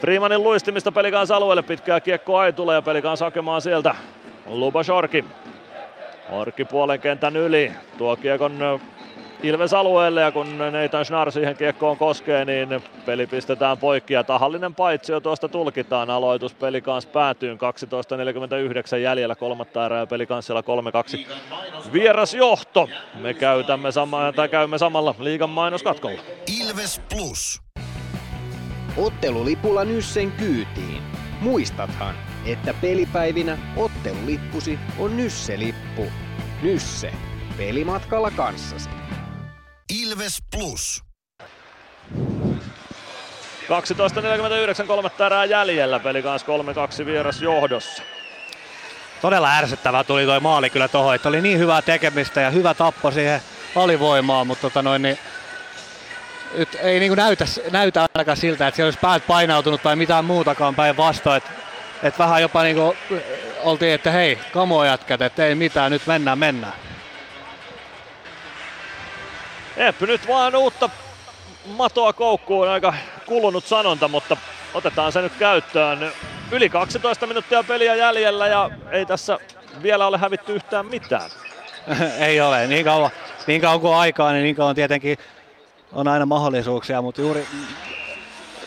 [0.00, 3.94] Freemanin luistimista pelikans alueelle, pitkää kiekkoa ei tule ja pelikans hakemaan sieltä.
[4.46, 5.24] Lubos Horki.
[6.30, 8.80] Orkki puolen kentän yli, tuo kiekon
[9.42, 12.68] Ilves alueelle ja kun Nathan Schnarr siihen kiekkoon koskee, niin
[13.06, 16.10] peli pistetään poikki ja tahallinen paitsio tuosta tulkitaan.
[16.10, 21.92] Aloitus peli kanssa päätyy 12.49 jäljellä kolmatta erää ja peli kanssa 3-2.
[21.92, 22.88] Vieras johto.
[23.14, 26.20] Me käytämme sama, tai käymme samalla liigan mainoskatkolla.
[26.60, 27.62] Ilves Plus.
[28.96, 31.02] Ottelulipulla Nyssen kyytiin.
[31.40, 32.14] Muistathan,
[32.46, 36.12] että pelipäivinä ottelulippusi on Nysse-lippu.
[36.62, 37.12] Nysse.
[37.56, 38.90] Pelimatkalla kanssasi.
[40.02, 41.04] Ilves Plus.
[43.64, 46.46] 12.49, kolmatta erää jäljellä, peli kanssa
[47.02, 48.02] 3-2 vieras johdossa.
[49.22, 53.10] Todella ärsyttävää tuli toi maali kyllä tohon, että oli niin hyvää tekemistä ja hyvä tappo
[53.10, 53.40] siihen
[53.76, 55.18] alivoimaan, mutta tota noin, niin
[56.56, 60.74] nyt ei niin näytä, näytä ainakaan siltä, että siellä olisi päät painautunut tai mitään muutakaan
[60.74, 61.36] päinvastoin.
[61.36, 61.50] Että
[62.02, 62.96] et vähän jopa niin kuin
[63.62, 66.74] oltiin, että hei, kamo jätkät, että ei mitään, nyt mennään, mennään.
[69.76, 70.90] Eppy nyt vaan uutta
[71.66, 72.94] matoa koukkuun, aika
[73.26, 74.36] kulunut sanonta, mutta
[74.74, 76.12] otetaan se nyt käyttöön.
[76.50, 79.38] Yli 12 minuuttia peliä jäljellä ja ei tässä
[79.82, 81.30] vielä ole hävitty yhtään mitään.
[82.18, 83.10] ei ole, niin kauan,
[83.46, 85.18] niin kauan kuin aikaa, niin niin kauan tietenkin
[85.92, 87.46] on aina mahdollisuuksia, mutta juuri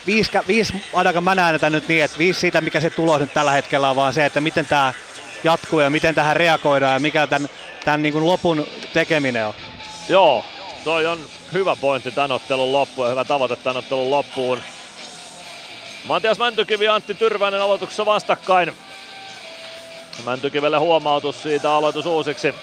[0.08, 3.50] viisi, viisi ainakaan mä näen nyt niin, että viisi siitä, mikä se tulos nyt tällä
[3.50, 4.94] hetkellä on, vaan se, että miten tämä
[5.44, 7.48] jatkuu ja miten tähän reagoidaan ja mikä tämän,
[7.84, 9.54] tämän niin kuin lopun tekeminen on.
[10.08, 10.44] Joo,
[10.84, 11.18] toi on
[11.52, 14.60] hyvä pointti tämän ottelun loppuun ja hyvä tavoite tämän ottelun loppuun.
[16.04, 18.72] Matias Mäntykivi ja Antti Tyrväinen aloituksessa vastakkain.
[20.24, 22.54] Mäntykivelle huomautus siitä aloitus uusiksi.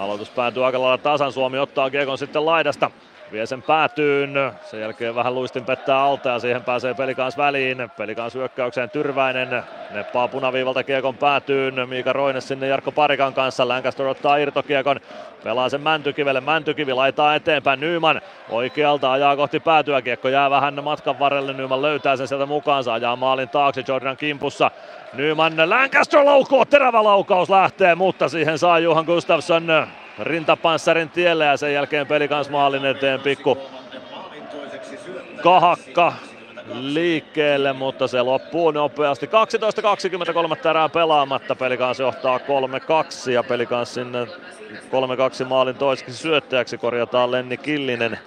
[0.00, 1.32] Aloitus päätyy aika lailla tasan.
[1.32, 2.90] Suomi ottaa Kiekon sitten laidasta.
[3.32, 4.52] Vie sen päätyyn.
[4.62, 7.90] Sen jälkeen vähän luistin pettää alta ja siihen pääsee pelikans väliin.
[7.96, 9.62] Pelikans hyökkäykseen Tyrväinen.
[9.90, 11.88] Neppaa punaviivalta Kiekon päätyyn.
[11.88, 13.68] Miika Roine sinne Jarkko Parikan kanssa.
[13.68, 15.00] Lancaster ottaa irtokiekon.
[15.44, 16.40] Pelaa sen Mäntykivelle.
[16.40, 17.80] Mäntykivi laitaa eteenpäin.
[17.80, 20.02] Nyman oikealta ajaa kohti päätyä.
[20.02, 21.52] Kiekko jää vähän matkan varrelle.
[21.52, 22.92] Nyman löytää sen sieltä mukaansa.
[22.92, 24.70] Ajaa maalin taakse Jordan kimpussa.
[25.12, 26.64] Nyman Lancaster laukoo.
[26.64, 29.86] Terävä laukaus lähtee, mutta siihen saa Johan Gustafsson
[30.18, 33.58] rintapanssarin tielle ja sen jälkeen peli kans maalin eteen pikku
[35.42, 36.12] kahakka
[36.72, 39.26] liikkeelle, mutta se loppuu nopeasti.
[39.26, 44.28] 12.23 erää pelaamatta, pelikans johtaa 3-2 ja pelikans sinne 3-2
[45.48, 48.18] maalin toiseksi syöttäjäksi korjataan Lenni Killinen.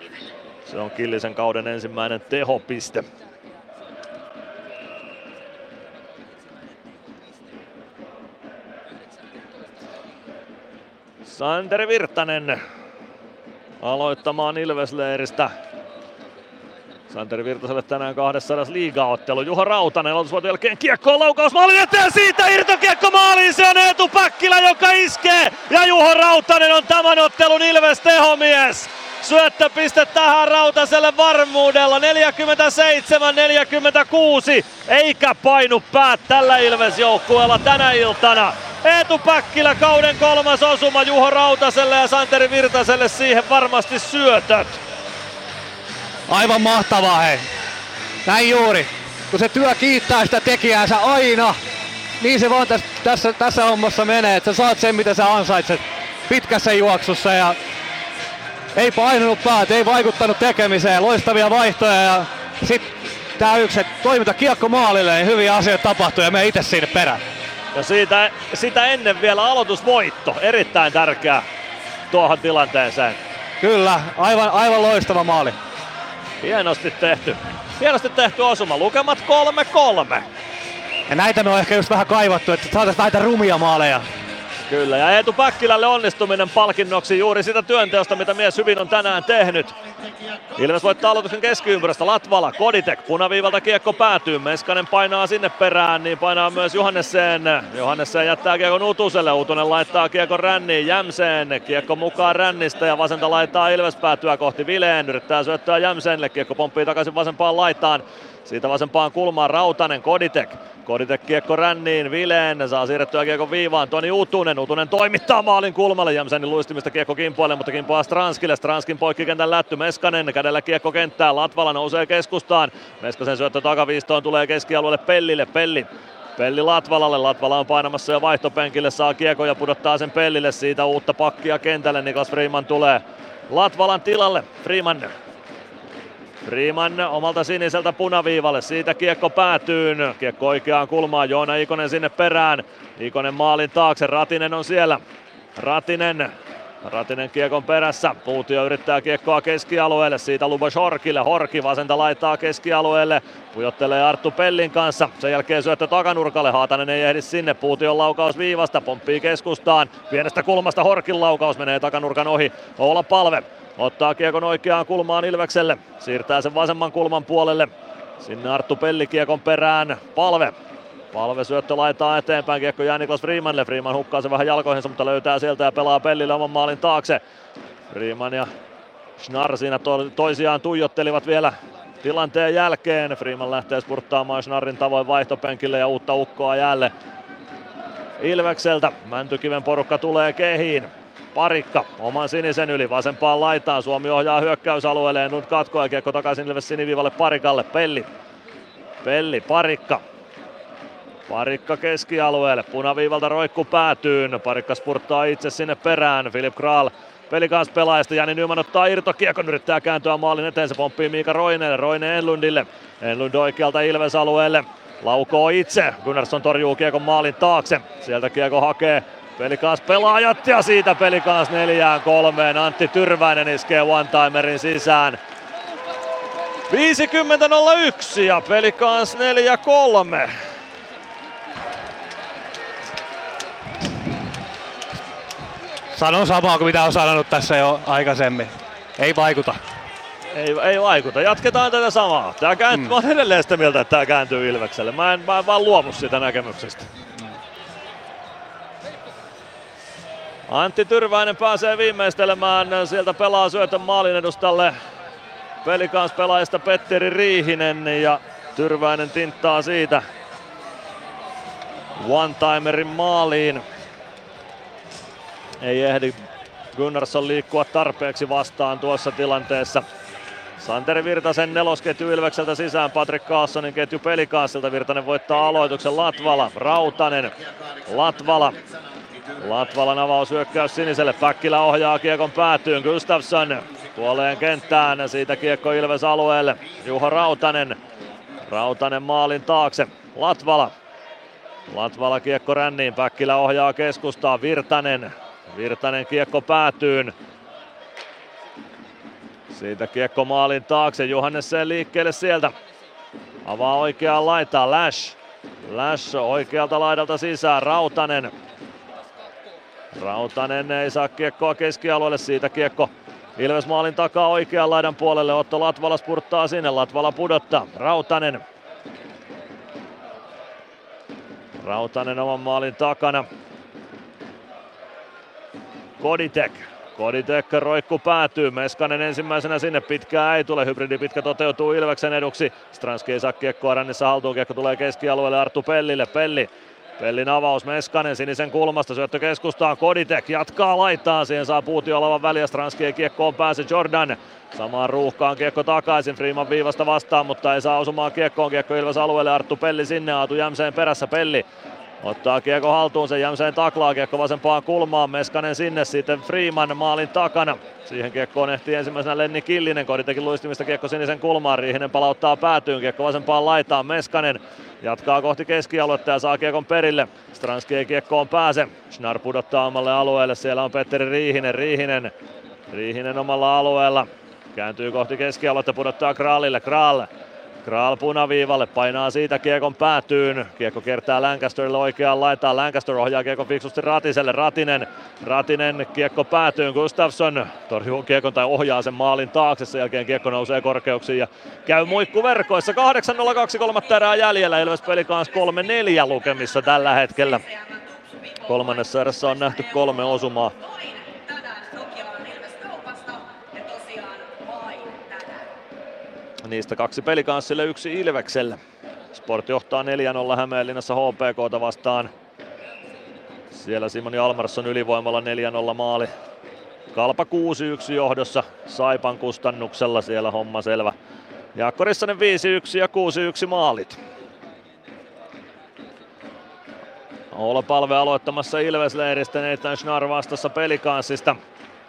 [0.65, 3.03] Se on Killisen kauden ensimmäinen tehopiste.
[11.37, 12.61] Santeri Virtanen
[13.81, 15.49] aloittamaan Ilvesleiristä.
[17.13, 19.41] Santeri Virtaselle tänään 200 liigaottelu.
[19.41, 23.53] Juha Rautanen aloitusvuoton jälkeen kiekko laukaus maalin eteen siitä irtokiekko maaliin.
[23.53, 25.51] Se on Eetu Päkkilä, joka iskee.
[25.69, 28.89] Ja Juha Rautanen on tämän ottelun Ilves tehomies.
[29.21, 32.01] Syöttöpiste tähän Rautaselle varmuudella 47-46.
[34.87, 38.53] Eikä painu päät tällä Ilves joukkueella tänä iltana.
[38.85, 44.67] Eetu Päkkilä kauden kolmas osuma Juho Rautaselle ja Santeri Virtaselle siihen varmasti syötöt.
[46.29, 47.39] Aivan mahtavaa hei.
[48.25, 48.87] Näin juuri.
[49.31, 51.55] Kun se työ kiittää sitä tekijäänsä aina,
[52.21, 55.81] niin se vaan tässä, tässä, tässä hommassa menee, että sä saat sen mitä sä ansaitset
[56.29, 57.55] pitkässä juoksussa ja
[58.75, 62.25] ei painunut päät, ei vaikuttanut tekemiseen, loistavia vaihtoja ja
[62.65, 62.93] sitten
[63.39, 67.19] tää yksi, että toiminta kiekko maalille, niin hyviä asioita tapahtuu ja me itse sinne perään.
[67.75, 71.43] Ja siitä, sitä ennen vielä aloitusvoitto, erittäin tärkeä
[72.11, 73.15] tuohon tilanteeseen.
[73.61, 75.53] Kyllä, aivan, aivan loistava maali.
[76.41, 77.35] Hienosti tehty.
[77.79, 78.77] Hienosti tehty osuma.
[78.77, 79.23] Lukemat
[80.13, 80.21] 3-3.
[81.09, 84.01] Ja näitä me on ehkä just vähän kaivattu, että saataisiin näitä rumia maaleja.
[84.69, 89.75] Kyllä, ja Eetu Päkkilälle onnistuminen palkinnoksi juuri sitä työnteosta, mitä mies hyvin on tänään tehnyt.
[90.57, 92.05] Ilves voittaa aloituksen keskiympyrästä.
[92.05, 97.41] Latvala, Koditek, punaviivalta kiekko päätyy, Meskanen painaa sinne perään, niin painaa myös Johannesseen.
[97.73, 103.69] Johannesseen jättää kiekon Utuselle, Utunen laittaa kiekon ränniin, Jämseen, kiekko mukaan rännistä ja vasenta laittaa
[103.69, 108.03] Ilves päätyä kohti Vileen, yrittää syöttää Jämseenille, kiekko pomppii takaisin vasempaan laitaan.
[108.43, 110.49] Siitä vasempaan kulmaan Rautanen, Koditek.
[110.85, 112.69] Koditek kiekko ränniin, Vileen.
[112.69, 117.71] Saa siirrettyä kiekko viivaan, Toni Utunen, Utunen toimittaa maalin kulmalle, Jämsänin luistimista kiekko kimpoille, mutta
[117.71, 124.23] kimpoaa Stranskille, Stranskin poikkikentän lätty, Meskanen kädellä kiekko kenttään, Latvala nousee keskustaan, Meskasen syöttö takaviistoon
[124.23, 125.85] tulee keskialueelle Pellille, Pelli
[126.37, 131.13] Pelli Latvalalle, Latvala on painamassa jo vaihtopenkille, saa kiekko ja pudottaa sen Pellille, siitä uutta
[131.13, 133.01] pakkia kentälle, Niklas Freeman tulee
[133.49, 135.01] Latvalan tilalle, Freeman
[136.45, 142.63] Freeman omalta siniseltä punaviivalle, siitä kiekko päätyy, kiekko oikeaan kulmaan, Joona Ikonen sinne perään,
[142.99, 144.99] Ikonen maalin taakse, Ratinen on siellä,
[145.57, 146.31] Ratinen
[146.83, 148.15] Ratinen kiekon perässä.
[148.25, 150.17] Puutio yrittää kiekkoa keskialueelle.
[150.17, 151.19] Siitä Lubos Horkille.
[151.19, 153.21] Horki vasenta laittaa keskialueelle.
[153.53, 155.09] Pujottelee Arttu Pellin kanssa.
[155.19, 156.51] Sen jälkeen syöttö takanurkalle.
[156.51, 157.53] Haatanen ei ehdi sinne.
[157.53, 158.81] Puution laukaus viivasta.
[158.81, 159.89] Pomppii keskustaan.
[160.09, 162.51] Pienestä kulmasta Horkin laukaus menee takanurkan ohi.
[162.79, 163.43] Oula Palve
[163.77, 165.77] ottaa kiekon oikeaan kulmaan Ilvekselle.
[165.99, 167.67] Siirtää sen vasemman kulman puolelle.
[168.19, 169.97] Sinne Arttu Pelli kiekon perään.
[170.15, 170.53] Palve
[171.13, 173.65] Palve syöttö laittaa eteenpäin, kiekko jää Niklas Freemanille.
[173.65, 177.21] Freeman hukkaa se vähän jalkoihinsa, mutta löytää sieltä ja pelaa Pellille oman maalin taakse.
[177.93, 178.47] Freeman ja
[179.17, 181.53] Schnarr siinä to- toisiaan tuijottelivat vielä
[182.03, 183.11] tilanteen jälkeen.
[183.11, 186.91] Freeman lähtee spurttaamaan Schnarrin tavoin vaihtopenkille ja uutta ukkoa jälleen.
[188.21, 190.83] Ilvekseltä Mäntykiven porukka tulee kehiin.
[191.35, 193.83] Parikka oman sinisen yli vasempaan laitaan.
[193.83, 195.29] Suomi ohjaa hyökkäysalueelle.
[195.29, 197.63] Nyt katkoa kiekko takaisin Ilves siniviivalle Parikalle.
[197.63, 198.05] Pelli.
[199.03, 199.99] Pelli, Parikka.
[201.29, 206.89] Parikka keskialueelle, punaviivalta roikku päätyyn, Parikka spurttaa itse sinne perään, Filip Kral
[207.29, 211.79] peli kanssa pelaajasta, Jani Nyman ottaa irtokiekon, yrittää kääntyä maalin eteen, se pomppii Miika Roineen,
[211.79, 212.65] Roine Enlundille,
[213.01, 214.63] Enlund oikealta Ilves alueelle,
[215.03, 219.03] laukoo itse, Gunnarsson torjuu kiekon maalin taakse, sieltä kiekko hakee
[219.37, 222.57] Pelikaas pelaajat ja siitä Pelikaas neljään kolmeen.
[222.57, 225.19] Antti Tyrväinen iskee one-timerin sisään.
[226.71, 229.17] 50.01 ja Pelikaas
[230.25, 230.29] 4-3.
[236.03, 238.47] Sanon samaa kuin mitä on sanonut tässä jo aikaisemmin.
[238.99, 239.55] Ei vaikuta.
[240.35, 241.21] Ei, ei vaikuta.
[241.21, 242.33] Jatketaan tätä samaa.
[242.39, 242.81] Tää käänt...
[242.81, 242.87] mm.
[242.87, 244.91] Mä oon edelleen sitä mieltä, että tämä kääntyy Ilvekselle.
[244.91, 246.83] Mä en, mä en vaan luovu sitä näkemyksestä.
[250.51, 252.67] Antti Tyrväinen pääsee viimeistelemään.
[252.85, 254.73] Sieltä pelaa syötön maalin edustalle
[255.65, 258.19] Pelikans pelaajista Petteri Riihinen ja
[258.55, 260.03] Tyrväinen tinttaa siitä
[262.09, 263.63] one-timerin maaliin.
[265.63, 266.13] Ei ehdi
[266.77, 269.83] Gunnarsson liikkua tarpeeksi vastaan tuossa tilanteessa.
[270.57, 274.71] Santeri Virtasen nelosketju Ilvekseltä sisään, Patrik Kaassonin ketju Pelikaasilta.
[274.71, 277.31] Virtanen voittaa aloituksen Latvala, Rautanen,
[277.93, 278.53] Latvala.
[279.47, 283.61] Latvalan avaus hyökkäys siniselle, Päkkilä ohjaa kiekon päätyyn, Gustafsson
[283.95, 287.77] puoleen kenttään, siitä kiekko Ilves alueelle, Juho Rautanen.
[288.49, 290.71] Rautanen maalin taakse, Latvala.
[291.75, 295.11] Latvala kiekko ränniin, Päkkilä ohjaa keskustaa, Virtanen
[295.57, 297.13] Virtanen kiekko päätyyn.
[299.49, 302.51] Siitä kiekko maalin taakse, Johannesen liikkeelle sieltä.
[303.45, 305.17] Avaa oikeaan laitaan, Lash.
[305.69, 308.31] Lash oikealta laidalta sisään, Rautanen.
[310.01, 312.89] Rautanen ei saa kiekkoa keskialueelle, siitä kiekko
[313.37, 318.45] Ilves maalin takaa oikean laidan puolelle, Otto Latvala spurttaa sinne, Latvala pudottaa, Rautanen.
[321.65, 323.23] Rautanen oman maalin takana,
[326.03, 326.51] Koditek.
[326.97, 328.51] Koditek roikku päätyy.
[328.51, 329.81] Meskanen ensimmäisenä sinne.
[329.81, 330.65] Pitkää ei tule.
[330.65, 332.53] Hybridi pitkä toteutuu Ilveksen eduksi.
[332.71, 334.35] Stranski ei saa kiekkoa rännessä haltuun.
[334.35, 336.05] Kiekko tulee keskialueelle Arttu Pellille.
[336.05, 336.49] Pelli.
[336.99, 342.47] Pellin avaus Meskanen sinisen kulmasta, syöttö keskustaan, Koditek jatkaa laittaa, siihen saa Puutio olevan väliä,
[342.47, 344.17] Stranski kiekkoon pääse, Jordan
[344.57, 349.31] samaan ruuhkaan kiekko takaisin, Freeman viivasta vastaan, mutta ei saa osumaan kiekkoon, kiekko Ilves alueelle,
[349.31, 351.45] Arttu Pelli sinne, Aatu Jämseen perässä, Pelli
[352.03, 357.57] Ottaa kiekko haltuun, sen Jämseen taklaa kiekko vasempaan kulmaan, Meskanen sinne, sitten Freeman maalin takana.
[357.85, 363.03] Siihen kiekkoon ehtii ensimmäisenä Lenni Killinen, teki luistimista kiekko sinisen kulmaan, Riihinen palauttaa päätyyn, kiekko
[363.03, 364.39] vasempaan laitaan, Meskanen
[364.81, 367.07] jatkaa kohti keskialuetta ja saa kiekon perille.
[367.33, 372.11] Stranski ei kiekkoon pääse, Schnarr pudottaa omalle alueelle, siellä on Petteri Riihinen, Riihinen,
[372.73, 374.07] Riihinen omalla alueella.
[374.55, 377.05] Kääntyy kohti keskialuetta, pudottaa Kraalille, Kraal
[377.65, 380.45] Kral punaviivalle, painaa siitä kiekon päätyyn.
[380.57, 382.55] Kiekko kertaa Lancasterille oikeaan laitaan.
[382.55, 384.31] Lancaster ohjaa kiekon fiksusti Ratiselle.
[384.31, 384.87] Ratinen,
[385.25, 386.73] Ratinen kiekko päätyyn.
[386.73, 389.65] Gustafsson torjuu kiekon tai ohjaa sen maalin taakse.
[389.65, 391.27] Sen jälkeen kiekko nousee korkeuksiin ja
[391.65, 392.71] käy muikku verkoissa.
[392.71, 392.75] 8-0-2
[393.59, 394.59] kolmatta erää jäljellä.
[394.59, 397.39] Ilves peli kanssa 3-4 lukemissa tällä hetkellä.
[398.47, 400.51] Kolmannessa erässä on nähty kolme osumaa.
[406.47, 408.59] Niistä kaksi pelikanssille, yksi Ilvekselle.
[409.13, 409.85] Sport johtaa 4-0
[410.37, 412.09] Hämeenlinnassa HPKta vastaan.
[413.51, 415.21] Siellä Simoni Almarsson ylivoimalla
[415.71, 416.07] 4-0 maali.
[416.95, 417.23] Kalpa
[417.89, 420.93] 6-1 johdossa Saipan kustannuksella siellä homma selvä.
[421.55, 422.19] Jaakko Rissanen 5-1
[422.77, 422.87] ja
[423.45, 423.99] 6-1 maalit.
[427.31, 431.35] Oula Palve aloittamassa Ilves-leiristä, Nathan Schnarr vastassa pelikanssista.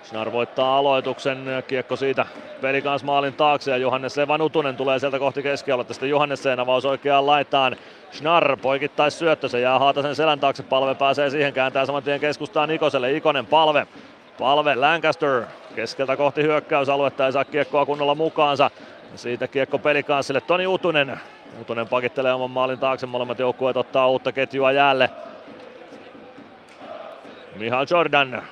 [0.04, 2.26] Schnarr voittaa aloituksen, kiekko siitä
[2.60, 5.94] Pelikans maalin taakse ja Johannes Evan Utunen tulee sieltä kohti keskialuetta.
[5.94, 7.76] Sitten Johannesen avaus oikeaan laitaan.
[8.12, 12.70] Schnarr poikittais syöttö, se jää Haatasen selän taakse, palve pääsee siihen, kääntää saman tien keskustaan
[12.70, 13.12] Ikoselle.
[13.12, 13.86] Ikonen palve.
[14.38, 15.42] Palve Lancaster
[15.74, 18.70] keskeltä kohti hyökkäysaluetta, ei saa kiekkoa kunnolla mukaansa.
[19.14, 21.20] Siitä kiekko pelikanssille Toni Utunen.
[21.60, 25.10] Utunen pakittelee oman maalin taakse, molemmat joukkueet ottaa uutta ketjua jäälle.
[27.56, 28.42] Mihal Jordan.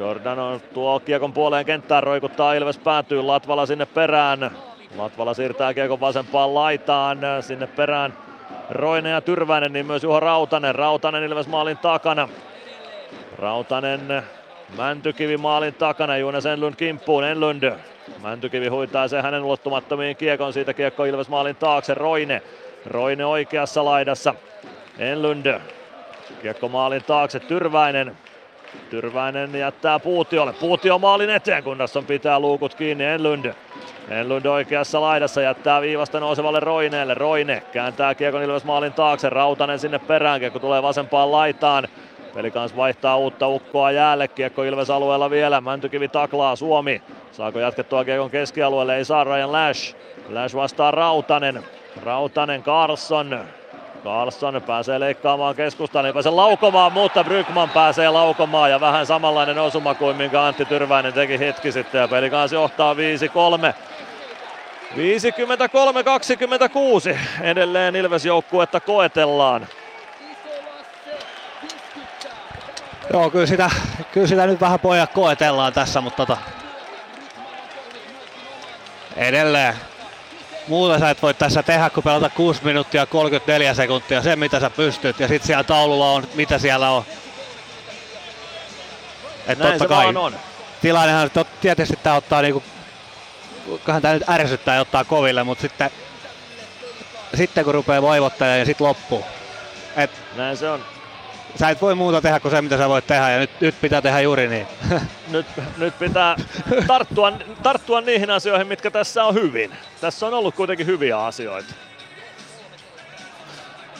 [0.00, 4.50] Jordan on tuo kiekon puoleen kenttään, roikuttaa Ilves päätyy, Latvala sinne perään.
[4.96, 8.14] Latvala siirtää kiekon vasempaan laitaan, sinne perään
[8.70, 10.74] Roine ja Tyrväinen, niin myös Juha Rautanen.
[10.74, 12.28] Rautanen Ilves maalin takana.
[13.38, 14.22] Rautanen
[14.76, 17.72] Mäntykivi maalin takana, Juunes Enlund kimppuun, Enlund.
[18.22, 22.42] Mäntykivi huitaa se hänen ulottumattomiin kiekon, siitä kiekko Ilves maalin taakse, Roine.
[22.86, 24.34] Roine oikeassa laidassa,
[24.98, 25.60] Enlund.
[26.42, 28.16] Kiekko maalin taakse, Tyrväinen.
[28.90, 30.52] Tyrväinen jättää Puutiolle.
[30.52, 31.64] Puutio maalin eteen,
[31.96, 33.04] on pitää luukut kiinni.
[33.04, 33.54] Enlund.
[34.08, 37.14] Enlund oikeassa laidassa jättää viivasta nousevalle Roineelle.
[37.14, 39.30] Roine kääntää kiekon Ilves maalin taakse.
[39.30, 40.40] Rautanen sinne perään.
[40.40, 41.88] Kiekko tulee vasempaan laitaan.
[42.34, 44.28] Pelikans vaihtaa uutta ukkoa jäälle.
[44.28, 45.60] Kiekko Ilves alueella vielä.
[45.60, 47.02] Mäntykivi taklaa Suomi.
[47.32, 48.96] Saako jatkettua kiekon keskialueelle?
[48.96, 49.96] Ei saa Ryan Lash.
[50.28, 51.64] Lash vastaa Rautanen.
[52.02, 53.40] Rautanen Carlson.
[54.04, 59.94] Carlson pääsee leikkaamaan keskustaan, ei pääse laukomaan, mutta Brygman pääsee laukomaan ja vähän samanlainen osuma
[59.94, 62.98] kuin minkä Antti Tyrväinen teki hetki sitten ja pelikaas johtaa 5-3.
[64.96, 64.98] 53-26
[67.40, 69.66] edelleen Ilves joukkuetta koetellaan.
[73.12, 73.70] Joo, kyllä sitä,
[74.12, 76.40] kyllä sitä nyt vähän pojat koetellaan tässä, mutta tota,
[79.16, 79.74] edelleen
[80.70, 84.70] muuta sä et voi tässä tehdä, kun pelata 6 minuuttia 34 sekuntia, se mitä sä
[84.70, 85.20] pystyt.
[85.20, 87.04] Ja sitten siellä taululla on, mitä siellä on.
[89.46, 90.36] Et Näin totta kai, on.
[90.80, 92.62] Tilannehan tot, tietysti tää ottaa niinku,
[93.84, 95.90] kyllähän tää nyt ärsyttää ja ottaa koville, mutta sitten,
[97.34, 99.24] sitten kun rupeaa voivottamaan ja sitten loppuu.
[99.96, 100.84] Et, Näin se on
[101.56, 104.02] sä et voi muuta tehdä kuin se, mitä sä voit tehdä, ja nyt, nyt pitää
[104.02, 104.66] tehdä juuri niin.
[105.32, 105.46] nyt,
[105.76, 106.36] nyt pitää
[106.86, 109.70] tarttua, tarttua niihin asioihin, mitkä tässä on hyvin.
[110.00, 111.74] Tässä on ollut kuitenkin hyviä asioita.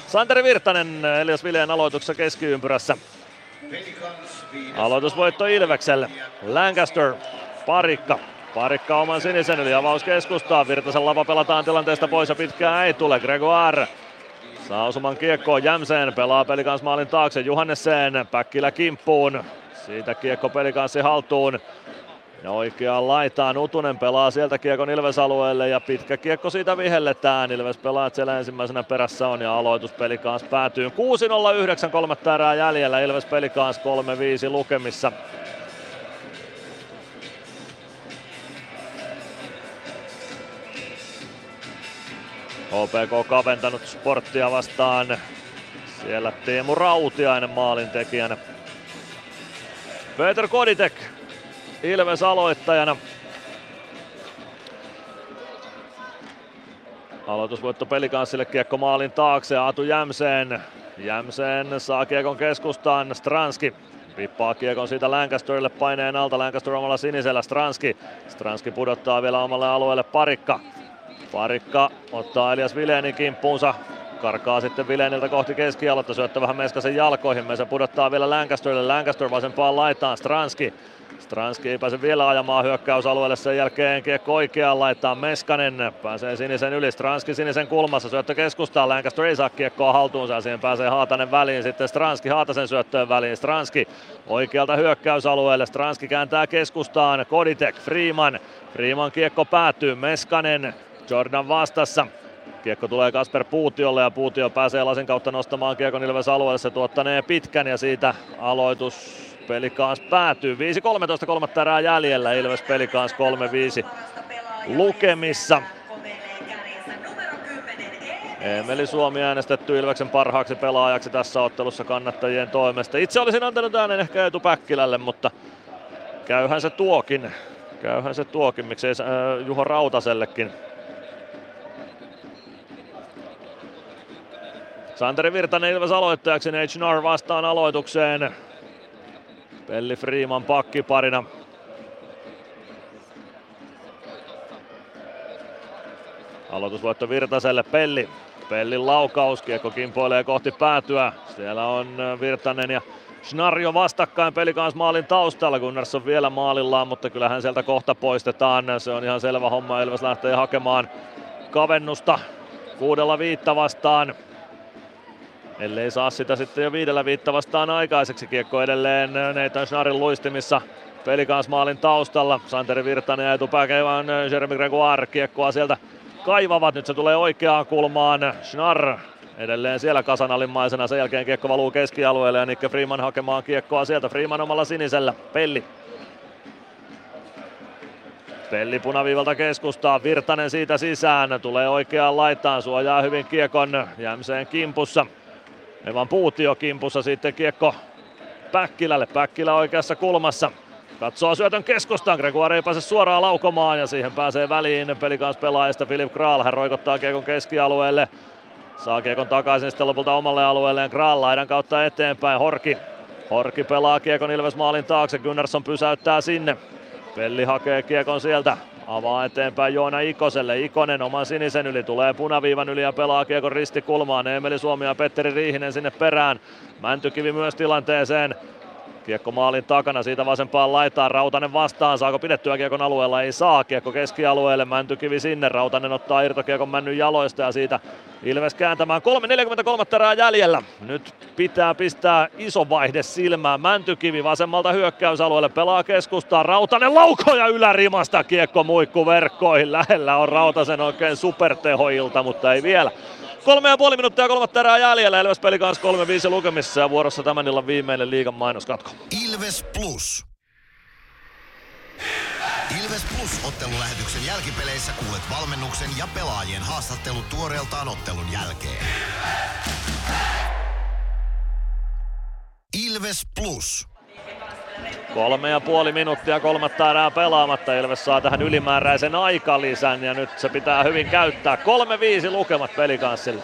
[0.07, 2.97] Santeri Virtanen Elias Vileen aloituksessa keskiympyrässä.
[4.77, 6.11] Aloitusvoitto Ilvekselle.
[6.43, 7.15] Lancaster,
[7.67, 8.19] Parikka.
[8.55, 10.69] Parikka oman sinisen yli avaus keskustaa.
[10.69, 13.21] Virtasen lava pelataan tilanteesta pois ja pitkään ei tule.
[13.21, 13.89] Gregoire
[14.71, 19.45] Saa osuman kiekkoon Jämseen, pelaa pelikans maalin taakse Johannesen, Päkkilä kimppuun.
[19.87, 21.59] Siitä kiekko pelikanssi haltuun.
[22.43, 27.53] Ja oikeaan laitaan Utunen pelaa sieltä kiekon Ilves alueelle ja pitkä kiekko siitä vihelletään.
[27.53, 33.01] Ilves pelaa, siellä ensimmäisenä perässä on ja aloitus pelikaans päätyy 6-0-9, kolmatta erää jäljellä.
[33.01, 35.13] Ilves pelikaans 3-5 lukemissa.
[42.71, 45.19] HPK kaventanut sporttia vastaan.
[46.03, 48.37] Siellä Teemu Rautiainen maalintekijänä.
[50.17, 50.93] Peter Koditek
[51.83, 52.97] Ilves aloittajana.
[57.27, 60.61] Aloitusvoitto pelikanssille kiekko maalin taakse Aatu Jämseen.
[60.99, 63.75] Jämseen saa kiekon keskustaan Stranski.
[64.17, 66.39] Pippaa kiekon siitä Lancasterille paineen alta.
[66.39, 67.97] Lancaster omalla sinisellä Stranski.
[68.29, 70.61] Stranski pudottaa vielä omalle alueelle parikka.
[71.33, 73.75] Parikka ottaa Elias Vilenin kimppuunsa.
[74.23, 77.57] Karkaa sitten Vileniltä kohti keskialoitta, syöttää vähän Meskasen jalkoihin.
[77.57, 78.87] Se pudottaa vielä Lancasterille.
[78.87, 80.17] Lancaster vasempaan laitaan.
[80.17, 80.75] Stranski.
[81.19, 85.93] Stranski ei pääse vielä ajamaan hyökkäysalueelle sen jälkeen kiekko oikeaan laittaa Meskanen.
[86.03, 90.89] Pääsee sinisen yli, Stranski sinisen kulmassa, syöttö keskustaan, Lancaster ei saa kiekkoa haltuunsa, siihen pääsee
[90.89, 93.89] Haatanen väliin, sitten Stranski Haatasen syöttöön väliin, Stranski
[94.27, 98.41] oikealta hyökkäysalueelle, Stranski kääntää keskustaan, Koditek, Freeman,
[98.73, 100.75] Freeman kiekko päätyy, Meskanen
[101.11, 102.07] Jordan vastassa.
[102.63, 106.59] Kiekko tulee Kasper Puutiolle ja Puutio pääsee lasin kautta nostamaan Kiekon Ilves alueelle.
[106.59, 110.55] Se tuottanee pitkän ja siitä aloitus pelikaas päätyy.
[111.23, 112.33] 5-13 kolmatta erää jäljellä.
[112.33, 113.15] Ilves pelikaas
[113.83, 113.87] 3-5
[114.67, 115.63] lukemissa.
[118.41, 122.99] Emeli Suomi äänestetty Ilveksen parhaaksi pelaajaksi tässä ottelussa kannattajien toimesta.
[122.99, 125.31] Itse olisin antanut äänen ehkä Eetu Päkkilälle, mutta
[126.25, 127.31] käyhän se tuokin.
[127.83, 130.51] Käyhän se tuokin, miksei äh, Juho Rautasellekin.
[135.01, 137.03] Santeri Virtanen Ilves aloittajaksi, H.
[137.03, 138.35] vastaan aloitukseen.
[139.67, 141.25] Pelli Freeman pakkiparina.
[146.51, 148.09] Aloitusvoitto Virtaselle, Pelli.
[148.49, 151.13] Pellin laukaus, kiekko kimpoilee kohti päätyä.
[151.37, 152.81] Siellä on Virtanen ja
[153.23, 155.61] Snarjo vastakkain pelikans maalin taustalla.
[155.61, 158.65] Gunnarsson vielä maalillaan, mutta kyllähän sieltä kohta poistetaan.
[158.79, 159.83] Se on ihan selvä homma.
[159.83, 160.89] Ilves lähtee hakemaan
[161.51, 162.19] kavennusta
[162.79, 164.15] kuudella viitta vastaan.
[165.61, 168.27] Ellei saa sitä sitten jo viidellä viitta vastaan aikaiseksi.
[168.27, 170.61] Kiekko edelleen Nathan Schnarin luistimissa
[171.05, 172.41] pelikansmaalin taustalla.
[172.47, 175.77] Santeri Virtanen ja etupääkevään Jeremy Gregoire kiekkoa sieltä
[176.25, 176.75] kaivavat.
[176.75, 178.21] Nyt se tulee oikeaan kulmaan.
[178.43, 178.97] Schnarr
[179.39, 180.87] edelleen siellä kasanalimmaisena.
[180.87, 184.09] Sen jälkeen kiekko valuu keskialueelle ja Nikke Freeman hakemaan kiekkoa sieltä.
[184.09, 185.15] Freeman omalla sinisellä.
[185.33, 185.65] Pelli
[188.51, 195.07] Pelli punaviivalta keskustaa, Virtanen siitä sisään, tulee oikeaan laitaan, suojaa hyvin kiekon Jämseen kimpussa.
[195.87, 197.75] Evan Puutio kimpussa sitten kiekko
[198.53, 200.51] Päkkilälle, Päkkilä oikeassa kulmassa.
[201.01, 206.13] Katsoo syötön keskustaan, Gregoire ei pääse suoraan laukomaan ja siihen pääsee väliin pelikans pelaajista Filip
[206.13, 206.43] Kral.
[206.43, 208.09] Hän roikottaa kiekon keskialueelle.
[208.77, 212.39] Saa kiekon takaisin sitten lopulta omalle alueelleen Kral laidan kautta eteenpäin.
[212.39, 212.77] Horki.
[213.31, 216.57] Horki pelaa kiekon Ilves maalin taakse, Gunnarsson pysäyttää sinne.
[217.17, 218.57] Pelli hakee kiekon sieltä.
[218.91, 220.61] Avaa eteenpäin Joona Ikoselle.
[220.61, 224.27] Ikonen oman sinisen yli tulee punaviivan yli ja pelaa kiekon ristikulmaan.
[224.27, 226.41] Emeli Suomi ja Petteri Riihinen sinne perään.
[226.81, 228.35] Mäntykivi myös tilanteeseen.
[229.11, 233.93] Kiekko maalin takana, siitä vasempaan laitaan, Rautanen vastaan, saako pidettyä kiekon alueella, ei saa, kiekko
[233.93, 237.81] keskialueelle, Mäntykivi sinne, Rautanen ottaa irtokiekon männyn jaloista ja siitä
[238.23, 239.03] Ilves kääntämään.
[239.79, 240.63] 3.43 terää jäljellä.
[240.81, 248.65] Nyt pitää pistää iso vaihde silmään, Mäntykivi vasemmalta hyökkäysalueelle, pelaa keskustaa, Rautanen laukoja ylärimasta, kiekko
[248.65, 252.91] muikku verkkoihin, lähellä on Rautasen oikein supertehoilta, mutta ei vielä.
[253.45, 255.21] Kolme ja puoli minuuttia kolmatta erää jäljellä.
[255.21, 258.91] Ilves peli kanssa 3-5 lukemissa ja vuorossa tämän illan viimeinen liigan mainoskatko.
[259.25, 260.25] Ilves Plus.
[262.83, 268.87] Ilves Plus ottelulähetyksen jälkipeleissä kuulet valmennuksen ja pelaajien haastattelut tuoreeltaan ottelun jälkeen.
[272.87, 273.89] Ilves Plus.
[275.15, 277.75] Kolme ja puoli minuuttia kolmatta erää pelaamatta.
[277.75, 281.59] Ilves saa tähän ylimääräisen aikalisän ja nyt se pitää hyvin käyttää.
[282.27, 283.43] 3-5 lukemat pelikanssille.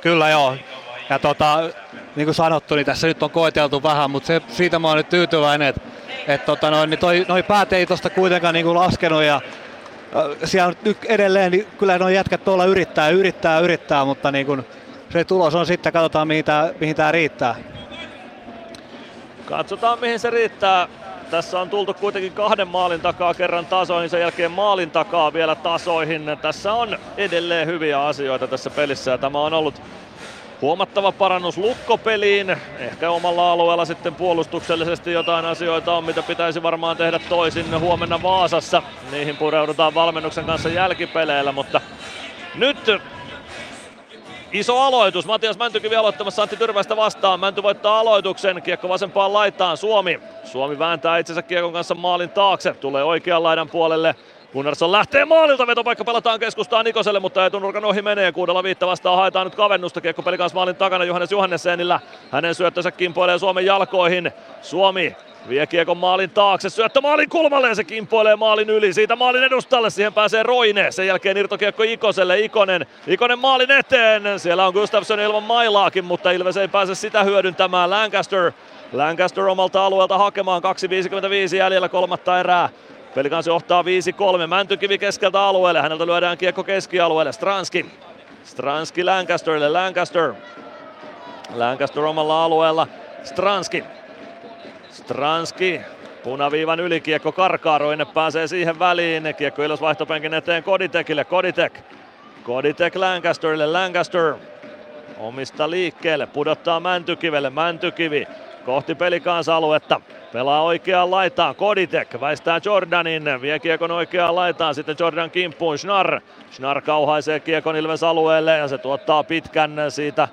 [0.00, 0.56] Kyllä joo.
[1.10, 1.70] Ja tota,
[2.16, 5.08] niin kuin sanottu, niin tässä nyt on koeteltu vähän, mutta se, siitä mä oon nyt
[5.08, 5.80] tyytyväinen, että
[6.26, 9.40] et tota noin, niin toi, noi päät ei tosta kuitenkaan niin kuin laskenut ja
[10.44, 14.66] siellä nyt edelleen, niin kyllä nuo jätkät tuolla yrittää, yrittää, yrittää, mutta niin kuin
[15.10, 16.28] se tulos on sitten, katsotaan
[16.80, 17.54] mihin tämä riittää.
[19.50, 20.88] Katsotaan mihin se riittää.
[21.30, 26.22] Tässä on tultu kuitenkin kahden maalin takaa kerran tasoihin, sen jälkeen maalin takaa vielä tasoihin.
[26.42, 29.82] Tässä on edelleen hyviä asioita tässä pelissä ja tämä on ollut
[30.60, 32.56] huomattava parannus lukkopeliin.
[32.78, 38.82] Ehkä omalla alueella sitten puolustuksellisesti jotain asioita on, mitä pitäisi varmaan tehdä toisin huomenna Vaasassa.
[39.10, 41.80] Niihin pureudutaan valmennuksen kanssa jälkipeleillä, mutta
[42.54, 42.78] nyt
[44.52, 45.26] Iso aloitus.
[45.26, 47.40] Matias Mäntykivi aloittamassa Antti Tyrväistä vastaan.
[47.40, 48.62] Mänty voittaa aloituksen.
[48.62, 49.76] Kiekko vasempaan laitaan.
[49.76, 50.20] Suomi.
[50.44, 52.74] Suomi vääntää itsensä kiekon kanssa maalin taakse.
[52.74, 54.14] Tulee oikean laidan puolelle.
[54.52, 58.32] Gunnarsson lähtee maalilta, vetopaikka pelataan keskustaan Nikoselle, mutta etunurkan ohi menee.
[58.32, 60.00] Kuudella viitta vastaan haetaan nyt kavennusta.
[60.00, 62.00] Kiekko peli maalin takana Johannes Johannessenillä.
[62.30, 64.32] Hänen syöttönsä kimpoilee Suomen jalkoihin.
[64.62, 65.16] Suomi
[65.48, 68.92] Vie kiekon maalin taakse, syöttö maalin kulmalle ja se kimpoilee maalin yli.
[68.92, 70.92] Siitä maalin edustalle, siihen pääsee Roine.
[70.92, 72.86] Sen jälkeen irtokiekko Ikoselle, Ikonen.
[73.06, 74.22] Ikonen maalin eteen.
[74.40, 77.90] Siellä on Gustafsson ilman mailaakin, mutta Ilves ei pääse sitä hyödyntämään.
[77.90, 78.52] Lancaster
[78.92, 80.62] Lancaster omalta alueelta hakemaan
[81.50, 82.68] 2.55 jäljellä kolmatta erää.
[83.14, 83.86] Pelikansi johtaa 5-3.
[84.46, 85.82] Mäntykivi keskeltä alueelle.
[85.82, 87.32] Häneltä lyödään kiekko keskialueelle.
[87.32, 87.86] Stranski.
[88.44, 89.68] Stranski Lancasterille.
[89.68, 90.34] Lancaster.
[91.54, 92.86] Lancaster omalla alueella.
[93.24, 93.84] Stranski.
[94.90, 95.80] Stranski
[96.24, 97.32] punaviivan yli kiekko
[98.14, 99.34] pääsee siihen väliin.
[99.38, 101.24] Kiekko Ilves vaihtopenkin eteen Koditekille.
[101.24, 101.80] Koditek.
[102.42, 103.66] Koditek Lancasterille.
[103.66, 104.34] Lancaster
[105.18, 107.50] omista liikkeelle, pudottaa Mäntykivelle.
[107.50, 108.26] Mäntykivi
[108.64, 110.00] kohti pelikansa-aluetta.
[110.32, 116.20] Pelaa oikeaan laitaan, Koditek väistää Jordanin, vie kiekon oikeaan laitaan, sitten Jordan kimppuun, Schnarr.
[116.50, 120.28] Schnarr kauhaisee kiekon Ilves alueelle ja se tuottaa pitkän siitä.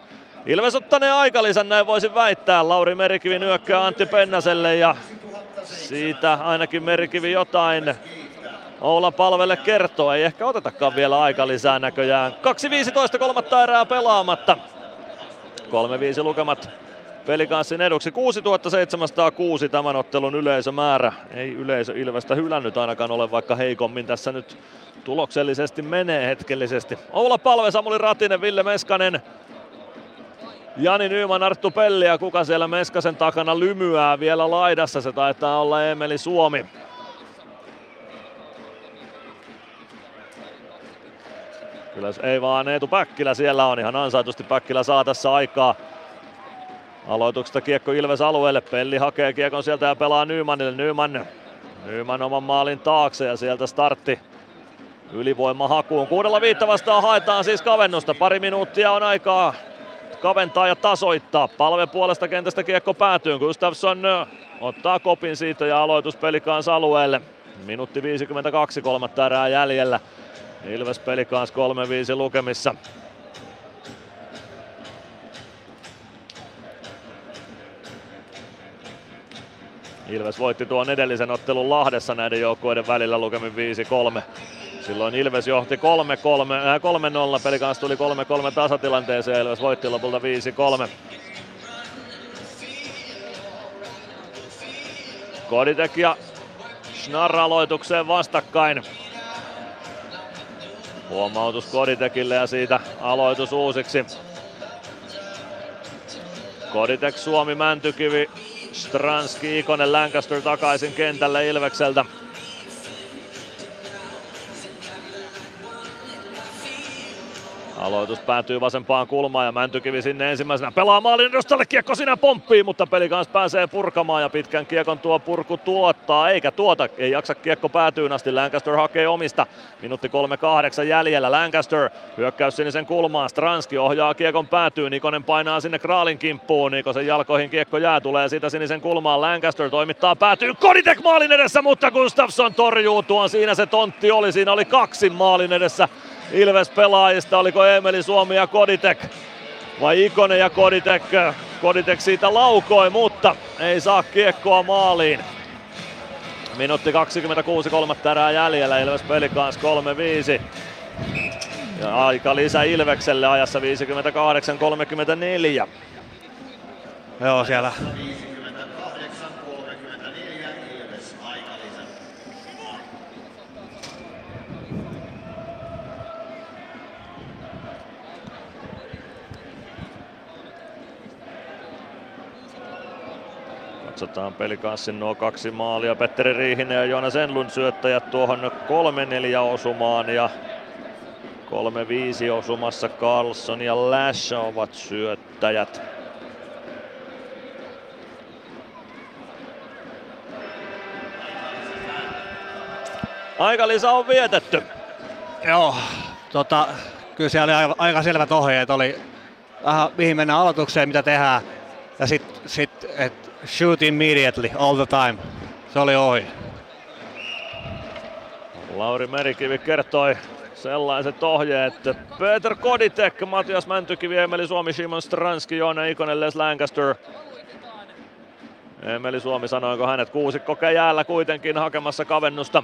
[0.48, 2.70] Ilves ottaneen aikalisän, näin voisin väittää.
[2.70, 4.96] Lauri Merikivi nyökkää Antti Pennaselle ja
[5.64, 7.96] siitä ainakin Merikivi jotain
[8.82, 10.12] Oula palvelle kertoo.
[10.12, 12.32] Ei ehkä otetakaan vielä aikalisää näköjään.
[13.14, 14.58] 2.15 kolmatta erää pelaamatta.
[16.20, 16.70] 3-5 lukemat
[17.26, 18.12] pelikanssin eduksi.
[18.12, 21.14] 6706 tämän ottelun yleisömäärä.
[21.34, 24.58] Ei yleisö Ilvestä hylännyt ainakaan ole, vaikka heikommin tässä nyt
[25.04, 27.00] tuloksellisesti menee hetkellisesti.
[27.12, 29.22] Oula Palve, Samuli Ratinen, Ville Meskanen,
[30.80, 35.02] Jani Nyyman, Arttu Pelli ja kuka siellä Meskasen takana lymyää vielä laidassa.
[35.02, 36.66] Se taitaa olla Emeli Suomi.
[41.94, 44.44] Kyllä ei vaan Eetu Päkkilä siellä on ihan ansaitusti.
[44.44, 45.76] Päkkilä saa tässä aikaa.
[47.08, 48.62] Aloituksesta kiekko Ilves alueelle.
[48.62, 50.72] Pelli hakee kiekon sieltä ja pelaa Nymanille.
[50.72, 51.26] Nyman,
[51.86, 54.20] Nyman oman maalin taakse ja sieltä startti
[55.14, 56.08] ylivoima hakuun.
[56.08, 58.14] Kuudella viitta vastaan haetaan siis kavennusta.
[58.14, 59.54] Pari minuuttia on aikaa
[60.22, 61.48] kaventaa ja tasoittaa.
[61.48, 63.40] Palve puolesta kentästä kiekko päätyy.
[63.40, 64.04] Gustafsson
[64.62, 67.22] ottaa kopin siitä ja aloitus pelikaans alueelle.
[67.66, 70.00] Minuutti 52, kolmatta erää jäljellä.
[70.66, 71.54] Ilves pelikaans
[72.14, 72.76] 3-5 lukemissa.
[80.10, 83.54] Ilves voitti tuon edellisen ottelun Lahdessa näiden joukkueiden välillä lukemin
[84.20, 84.22] 5-3.
[84.88, 86.80] Silloin Ilves johti 3-3, äh,
[87.38, 90.90] 3-0, peli kanssa tuli 3-3 tasatilanteeseen Ilves voitti lopulta 5-3.
[95.50, 96.18] Koditek ja
[96.94, 98.84] Schnarr aloitukseen vastakkain.
[101.10, 104.06] Huomautus Koditekille ja siitä aloitus uusiksi.
[106.74, 108.30] Koditek, Suomi, Mäntykivi,
[108.72, 112.06] Stranski, Ikonen, Lancaster takaisin kentälle Ilvekseltä.
[117.82, 121.66] Aloitus päätyy vasempaan kulmaan ja Mäntykivi sinne ensimmäisenä pelaa maalin edustalle.
[121.66, 126.30] Kiekko sinä pomppii, mutta peli kanssa pääsee purkamaan ja pitkän kiekon tuo purku tuottaa.
[126.30, 128.32] Eikä tuota, ei jaksa kiekko päätyyn asti.
[128.32, 129.46] Lancaster hakee omista.
[129.82, 130.08] Minuutti
[130.82, 131.32] 3-8 jäljellä.
[131.32, 133.30] Lancaster hyökkäys sinisen kulmaan.
[133.30, 134.92] Stranski ohjaa kiekon päätyyn.
[134.92, 136.72] Nikonen painaa sinne Kraalin kimppuun.
[136.72, 138.02] Nikosen jalkoihin kiekko jää.
[138.02, 139.22] Tulee siitä sinisen kulmaan.
[139.22, 140.54] Lancaster toimittaa päätyy.
[140.54, 143.30] Koditek maalin edessä, mutta Gustafsson torjuu tuon.
[143.30, 144.32] Siinä se tontti oli.
[144.32, 145.90] Siinä oli kaksi maalin edessä
[146.32, 148.98] Ilves pelaajista, oliko Emeli Suomi ja Koditek
[149.82, 151.04] vai Ikonen ja Koditek.
[151.62, 155.20] Koditek siitä laukoi, mutta ei saa kiekkoa maaliin.
[156.58, 159.62] Minuutti 26, kolmatta erää jäljellä, Ilves peli kanssa
[160.38, 160.42] 3-5.
[161.82, 163.64] Ja aika lisä Ilvekselle ajassa 58-34.
[167.22, 167.72] Joo, siellä
[183.98, 185.96] Katsotaan pelikanssin nuo kaksi maalia.
[185.96, 188.52] Petteri Riihinen ja Joonas Enlund syöttäjät tuohon
[189.36, 190.30] 3-4 osumaan ja
[192.30, 195.82] 3-5 osumassa Carlson ja Lash ovat syöttäjät.
[203.40, 204.64] Aika lisä on vietetty.
[205.44, 205.76] Joo,
[206.32, 206.68] tota,
[207.16, 208.70] kyllä siellä oli aika selvät ohjeet.
[208.70, 209.02] Oli
[209.66, 211.42] vähän mihin mennään aloitukseen, mitä tehdään.
[212.00, 215.24] Ja sitten sit, et shoot immediately, all the time.
[215.74, 216.26] Se oli ohi.
[218.76, 220.16] Lauri Merikivi kertoi
[220.54, 221.74] sellaiset ohjeet.
[222.20, 226.96] Peter Koditek, Matias Mäntykivi, Emeli Suomi, Simon Stranski, Joona Ikonen, Les Lancaster.
[228.84, 232.64] Emeli Suomi sanoiko hänet kuusikko jäällä kuitenkin hakemassa kavennusta.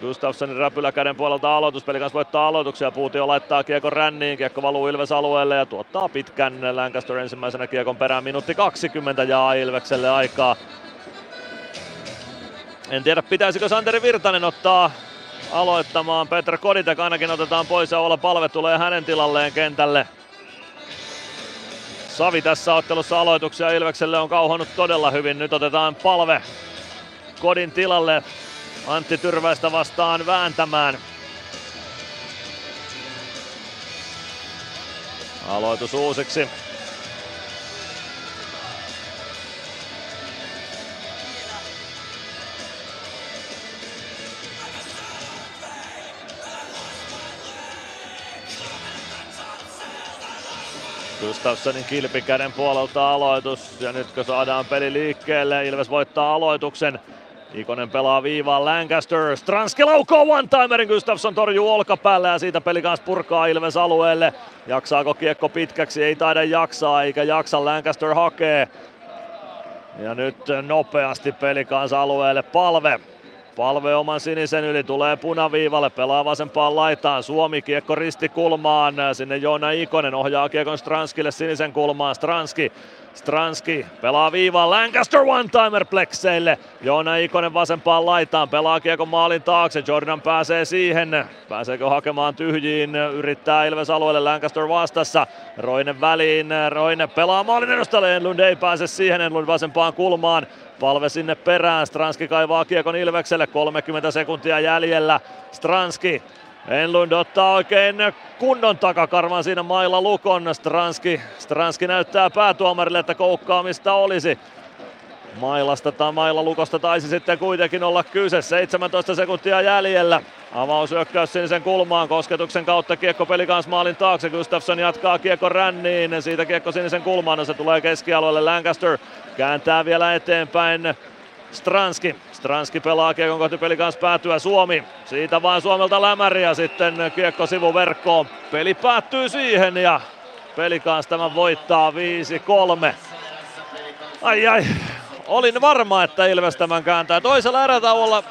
[0.00, 2.90] Gustafssonin räpylä käden puolelta aloituspeli kanssa voittaa aloituksia.
[2.90, 4.38] Puutio laittaa kiekon ränniin.
[4.38, 8.24] Kiekko valuu Ilves alueelle ja tuottaa pitkän Lancaster ensimmäisenä kiekon perään.
[8.24, 10.56] Minuutti 20 jaa Ilvekselle aikaa.
[12.90, 14.90] En tiedä pitäisikö Santeri Virtanen ottaa
[15.52, 16.28] aloittamaan.
[16.28, 20.06] Petra Koditek ainakin otetaan pois ja olla palve tulee hänen tilalleen kentälle.
[22.08, 25.38] Savi tässä ottelussa aloituksia Ilvekselle on kauhannut todella hyvin.
[25.38, 26.42] Nyt otetaan palve
[27.40, 28.22] Kodin tilalle.
[28.86, 30.98] Antti Tyrväistä vastaan vääntämään.
[35.48, 36.48] Aloitus uusiksi.
[51.20, 57.00] Gustafssonin kilpikäden puolelta aloitus ja nyt kun saadaan peli liikkeelle, Ilves voittaa aloituksen.
[57.54, 59.36] Ikonen pelaa viivaan Lancaster.
[59.36, 60.88] Stranski laukoo one-timerin.
[60.88, 64.32] Gustafsson torjuu olkapäälle ja siitä peli kanssa purkaa Ilves alueelle.
[64.66, 66.04] Jaksaako kiekko pitkäksi?
[66.04, 67.64] Ei taida jaksaa eikä jaksa.
[67.64, 68.68] Lancaster hakee.
[69.98, 73.00] Ja nyt nopeasti peli kanssa alueelle palve.
[73.56, 80.14] Palve oman sinisen yli, tulee punaviivalle, pelaa vasempaan laitaan, Suomi kiekko ristikulmaan, sinne Joona Ikonen
[80.14, 82.72] ohjaa kiekon Stranskille sinisen kulmaan, Stranski
[83.16, 86.58] Stranski pelaa viivaan Lancaster one-timer plekseille.
[86.80, 89.82] Joona Ikonen vasempaan laitaan, pelaa kiekon maalin taakse.
[89.86, 91.24] Jordan pääsee siihen.
[91.48, 92.96] Pääseekö hakemaan tyhjiin?
[92.96, 95.26] Yrittää Ilves alueelle Lancaster vastassa.
[95.58, 96.48] Roine väliin.
[96.68, 98.16] Roine pelaa maalin edustalle.
[98.16, 99.20] Enlund ei pääse siihen.
[99.20, 100.46] Enlund vasempaan kulmaan.
[100.80, 101.86] Palve sinne perään.
[101.86, 103.46] Stranski kaivaa kiekon Ilvekselle.
[103.46, 105.20] 30 sekuntia jäljellä.
[105.52, 106.22] Stranski
[106.68, 107.96] Enlund ottaa oikein
[108.38, 110.54] kunnon takakarvan siinä mailla lukon.
[110.54, 114.38] Stranski, Stranski näyttää päätuomarille, että koukkaamista olisi.
[115.40, 118.42] Mailasta tai mailla lukosta taisi sitten kuitenkin olla kyse.
[118.42, 120.22] 17 sekuntia jäljellä.
[120.54, 124.30] Avausyökkäys sinisen kulmaan, kosketuksen kautta kiekko pelikans maalin taakse.
[124.30, 128.40] Gustafsson jatkaa kiekko ränniin, siitä kiekko sinisen kulmaan, se tulee keskialueelle.
[128.40, 128.98] Lancaster
[129.36, 130.94] kääntää vielä eteenpäin.
[131.52, 132.16] Stranski.
[132.46, 134.84] Stranski pelaa kiekon kohti pelikans päätyä Suomi.
[135.04, 138.26] Siitä vain Suomelta lämäri ja sitten kiekko sivuverkkoon.
[138.50, 140.00] Peli päättyy siihen ja
[140.56, 141.94] pelikans tämän voittaa 5-3.
[144.22, 144.64] Ai ai,
[145.26, 147.20] olin varma, että Ilves tämän kääntää.
[147.20, 148.22] Toisella erätauolla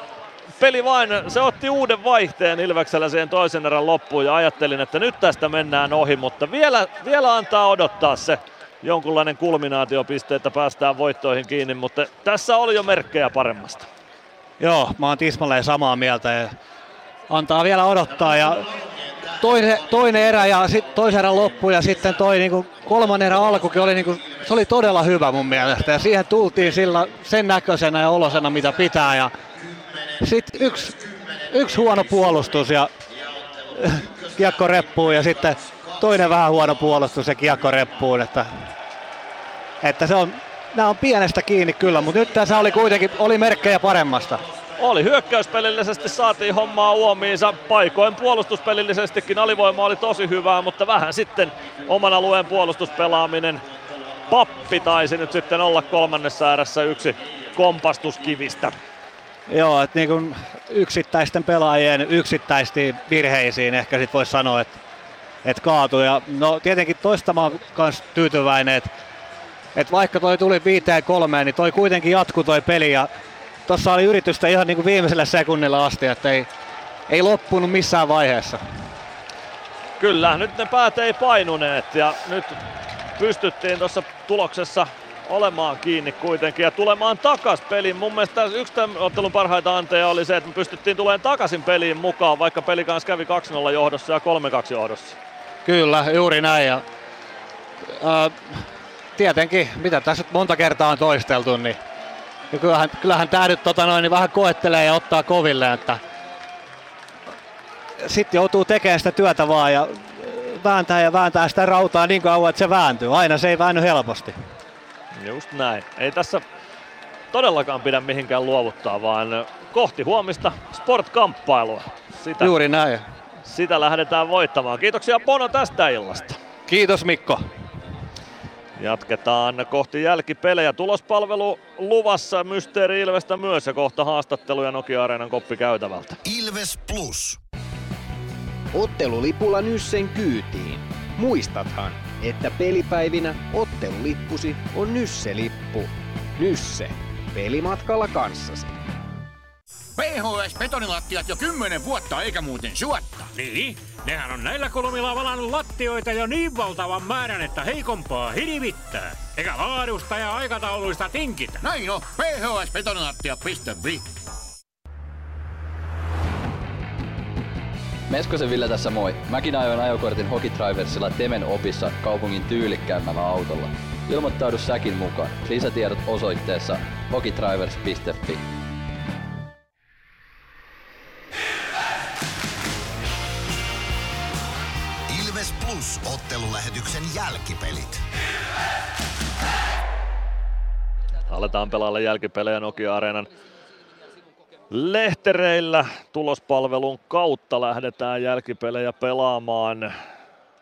[0.60, 5.20] peli vain, se otti uuden vaihteen Ilveksellä siihen toisen erän loppuun ja ajattelin, että nyt
[5.20, 8.38] tästä mennään ohi, mutta vielä, vielä antaa odottaa se
[8.82, 13.95] jonkunlainen kulminaatiopiste, että päästään voittoihin kiinni, mutta tässä oli jo merkkejä paremmasta.
[14.60, 16.48] Joo, mä oon tismalleen samaa mieltä ja
[17.30, 18.56] antaa vielä odottaa ja
[19.40, 23.82] toinen, toinen erä ja sitten toisen erän loppu ja sitten toi niinku kolmannen erän alkukin
[23.82, 28.10] oli, niinku, se oli todella hyvä mun mielestä ja siihen tultiin sillä, sen näköisenä ja
[28.10, 29.30] olosena mitä pitää ja
[30.24, 30.96] sitten yksi,
[31.52, 32.88] yksi huono puolustus ja
[34.36, 35.56] kiekko reppuun ja sitten
[36.00, 38.46] toinen vähän huono puolustus ja kiekko reppuun, että,
[39.82, 40.32] että se on,
[40.76, 44.38] nämä on pienestä kiinni kyllä, mutta nyt tässä oli kuitenkin oli merkkejä paremmasta.
[44.80, 51.52] Oli hyökkäyspelillisesti saatiin hommaa uomiinsa, paikoin puolustuspelillisestikin alivoima oli tosi hyvää, mutta vähän sitten
[51.88, 53.60] oman alueen puolustuspelaaminen.
[54.30, 57.16] Pappi taisi nyt sitten olla kolmannessa äärässä yksi
[57.56, 58.72] kompastuskivistä.
[59.48, 60.36] Joo, että niin kuin
[60.70, 64.78] yksittäisten pelaajien yksittäisiin virheisiin ehkä sit voisi sanoa, että,
[65.44, 66.04] että kaatui.
[66.04, 68.90] Ja no tietenkin toista mä oon kans tyytyväinen, että,
[69.76, 73.08] että vaikka toi tuli viiteen kolmeen, niin toi kuitenkin jatku toi peli ja
[73.66, 76.46] tuossa oli yritystä ihan niin kuin viimeisellä sekunnilla asti, että ei,
[77.10, 78.58] ei loppunut missään vaiheessa.
[79.98, 82.44] Kyllä, nyt ne päät ei painuneet ja nyt
[83.18, 84.86] pystyttiin tuossa tuloksessa
[85.28, 87.96] olemaan kiinni kuitenkin ja tulemaan takas peliin.
[87.96, 91.96] Mun mielestä yksi tämän ottelun parhaita anteja oli se, että me pystyttiin tulemaan takaisin peliin
[91.96, 94.22] mukaan, vaikka peli kanssa kävi 2-0 johdossa ja 3-2
[94.72, 95.16] johdossa.
[95.66, 96.66] Kyllä, juuri näin.
[96.66, 96.80] Ja,
[98.04, 98.30] ää,
[99.16, 101.76] tietenkin, mitä tässä nyt monta kertaa on toisteltu, niin
[102.52, 105.98] ja kyllähän, kyllähän tämä nyt tota noin, niin vähän koettelee ja ottaa koville, että
[108.06, 109.88] sitten joutuu tekemään sitä työtä vaan ja
[110.64, 113.18] vääntää ja vääntää sitä rautaa niin kauan, että se vääntyy.
[113.18, 114.34] Aina se ei väänny helposti.
[115.24, 115.84] Just näin.
[115.98, 116.40] Ei tässä
[117.32, 121.82] todellakaan pidä mihinkään luovuttaa, vaan kohti huomista sportkamppailua.
[122.24, 122.98] Sitä, Juuri näin.
[123.42, 124.78] Sitä lähdetään voittamaan.
[124.78, 126.34] Kiitoksia Bono tästä illasta.
[126.66, 127.40] Kiitos Mikko.
[128.80, 130.72] Jatketaan kohti jälkipelejä.
[130.72, 136.16] Tulospalvelu luvassa Mysteeri Ilvestä myös ja kohta haastatteluja Nokia Areenan koppikäytävältä.
[136.38, 137.40] Ilves Plus.
[138.74, 140.78] Ottelulipulla Nyssen kyytiin.
[141.18, 145.82] Muistathan, että pelipäivinä ottelulippusi on Nysse-lippu.
[146.38, 146.88] Nysse.
[147.34, 148.66] Pelimatkalla kanssasi.
[149.96, 153.24] PHS-betonilattiat jo kymmenen vuotta eikä muuten suotta.
[153.36, 159.16] Niin, nehän on näillä kolmilla valannut lattioita jo niin valtavan määrän, että heikompaa hirvittää.
[159.36, 161.58] Eikä laadusta ja aikatauluista tinkitä.
[161.62, 164.00] Näin on, phsbetonilattia.fi
[168.10, 169.14] Meskosen Ville tässä moi.
[169.30, 173.68] Mäkin ajoin ajokortin Hokitriversilla Temen opissa kaupungin tyylikkäämmällä autolla.
[174.10, 175.30] Ilmoittaudu säkin mukaan.
[175.48, 176.76] Lisätiedot osoitteessa
[177.12, 178.38] hokitrivers.fi.
[185.24, 188.00] Ilves Plus ottelulähetyksen jälkipelit.
[191.30, 193.26] Aletaan pelailla jälkipelejä Nokia-areenan
[194.70, 195.84] lehtereillä.
[196.12, 199.92] Tulospalvelun kautta lähdetään jälkipelejä pelaamaan.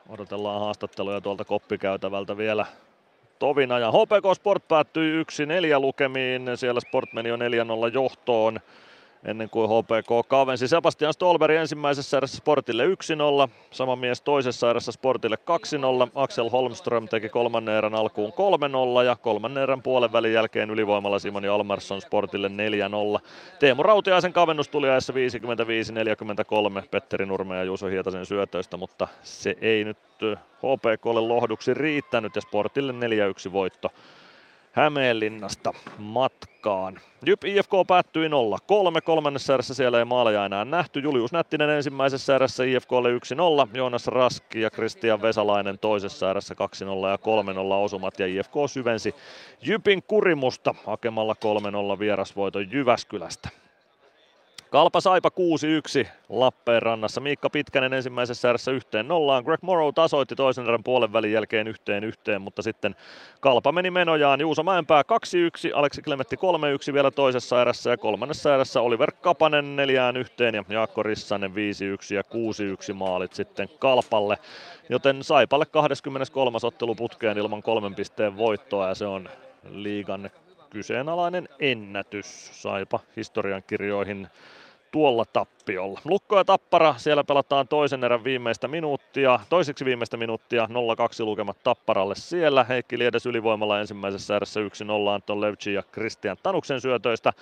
[0.09, 2.67] Odotellaan haastatteluja tuolta koppikäytävältä vielä
[3.39, 3.78] tovina.
[3.78, 6.51] Ja HPK Sport päättyi 1-4 lukemiin.
[6.55, 7.41] Siellä Sport meni jo 4-0
[7.93, 8.60] johtoon
[9.25, 10.69] ennen kuin HPK kavensi.
[10.69, 15.39] Sebastian Stolberg ensimmäisessä erässä Sportille 1-0, sama mies toisessa erässä Sportille
[16.07, 18.33] 2-0, Axel Holmström teki kolmannen erän alkuun
[19.03, 22.51] 3-0 ja kolmannen erän puolen välin jälkeen ylivoimalla Simon Almarsson Sportille
[23.19, 23.20] 4-0.
[23.59, 25.12] Teemu Rautiaisen kavennus tuli ajassa
[26.83, 29.99] 55-43 Petteri Nurme ja Juuso Hietasen syötöistä, mutta se ei nyt
[30.59, 32.93] HPKlle lohduksi riittänyt ja Sportille
[33.49, 33.91] 4-1 voitto
[34.75, 37.01] Hämeenlinnasta matkaan.
[37.27, 38.31] Jyp IFK päättyi 0-3.
[39.05, 41.01] Kolmannessa erässä siellä ei maaleja enää nähty.
[41.01, 43.77] Julius Nättinen ensimmäisessä erässä IFKlle 1-0.
[43.77, 46.57] Joonas Raski ja Kristian Vesalainen toisessa erässä 2-0
[47.09, 48.19] ja 3-0 osumat.
[48.19, 49.15] Ja IFK syvensi
[49.62, 51.35] Jypin kurimusta hakemalla
[51.94, 53.64] 3-0 vierasvoiton Jyväskylästä.
[54.75, 55.31] Kalpa Saipa
[56.05, 57.20] 6-1 Lappeenrannassa.
[57.20, 59.44] Miikka Pitkänen ensimmäisessä erässä yhteen nollaan.
[59.44, 62.97] Greg Morrow tasoitti toisen erän puolen välin jälkeen yhteen yhteen, mutta sitten
[63.41, 64.41] Kalpa meni menojaan.
[64.41, 65.07] Juuso Mäenpää 2-1,
[65.75, 66.36] Aleksi Klemetti
[66.91, 71.55] 3-1 vielä toisessa erässä ja kolmannessa erässä Oliver Kapanen neljään yhteen ja Jaakko Rissanen 5-1
[72.15, 72.23] ja
[72.91, 74.39] 6-1 maalit sitten Kalpalle.
[74.89, 76.59] Joten Saipalle 23.
[76.62, 79.28] ottelu putkeen ilman kolmen pisteen voittoa ja se on
[79.70, 80.31] liigan
[80.70, 84.28] kyseenalainen ennätys Saipa historian kirjoihin
[84.94, 86.00] tuolla tappiolla.
[86.05, 90.68] Lukko ja Tappara, siellä pelataan toisen erän viimeistä minuuttia, toiseksi viimeistä minuuttia,
[91.20, 92.64] 0-2 lukemat Tapparalle siellä.
[92.64, 94.64] Heikki Liedes ylivoimalla ensimmäisessä erässä 1-0
[95.14, 97.32] Anton Levci ja Christian Tanuksen syötöistä.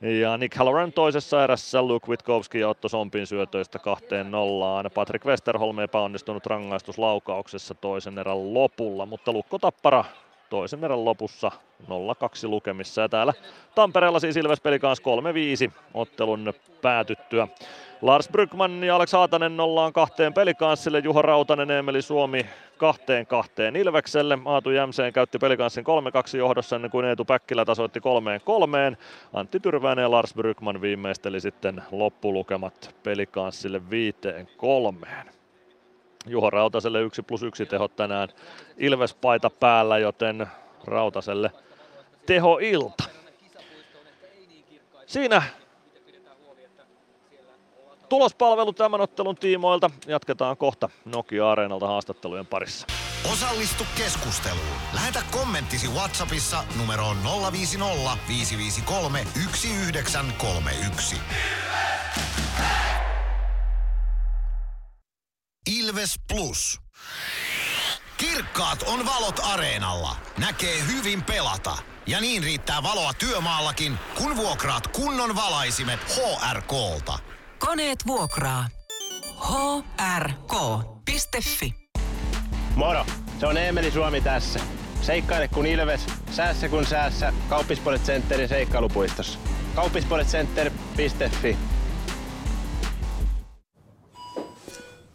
[0.00, 4.90] Ja Nick Halloran toisessa erässä Luke Witkowski ja Otto Sompin syötöistä kahteen nollaan.
[4.94, 10.04] Patrick Westerholm epäonnistunut rangaistuslaukauksessa toisen erän lopulla, mutta Lukko Tappara
[10.50, 11.50] toisen erän lopussa
[11.84, 11.88] 0-2
[12.42, 13.02] lukemissa.
[13.02, 13.32] Ja täällä
[13.74, 15.04] Tampereella siis Ilves peli kanssa
[15.68, 16.52] 3-5 ottelun
[16.82, 17.48] päätyttyä.
[18.02, 22.46] Lars Brygman ja Alex Haatanen nollaan kahteen pelikanssille, Juha Rautanen, Emeli Suomi
[22.76, 24.38] kahteen kahteen Ilvekselle.
[24.44, 25.84] Aatu Jämseen käytti pelikanssin
[26.34, 28.96] 3-2 johdossa ennen kuin Eetu Päkkilä tasoitti kolmeen kolmeen.
[29.32, 35.37] Antti Tyrväinen ja Lars Brygman viimeisteli sitten loppulukemat pelikanssille viiteen kolmeen.
[36.26, 38.28] Juho Rautaselle 1 plus 1 tehot tänään
[38.76, 40.46] Ilves-paita päällä, joten
[40.84, 41.50] Rautaselle
[42.26, 43.04] teho ilta.
[45.06, 45.42] Siinä
[48.08, 49.90] tulospalvelu tämän ottelun tiimoilta.
[50.06, 52.86] Jatketaan kohta Nokia-areenalta haastattelujen parissa.
[53.32, 54.76] Osallistu keskusteluun.
[54.94, 57.16] Lähetä kommenttisi Whatsappissa numeroon
[57.52, 61.16] 050 553 1931.
[65.88, 66.78] Ilves Plus.
[68.16, 70.16] Kirkkaat on valot areenalla.
[70.38, 71.76] Näkee hyvin pelata.
[72.06, 77.18] Ja niin riittää valoa työmaallakin, kun vuokraat kunnon valaisimet HRKlta.
[77.58, 78.68] Koneet vuokraa.
[80.18, 81.74] hrk.fi
[82.74, 83.06] Moro!
[83.40, 84.60] Se on Eemeli Suomi tässä.
[85.02, 87.32] Seikkaile kun Ilves, säässä kun säässä.
[87.48, 89.38] Kauppispoilet Centerin seikkailupuistossa.
[89.74, 91.58] Kauppispoiletcenter.fi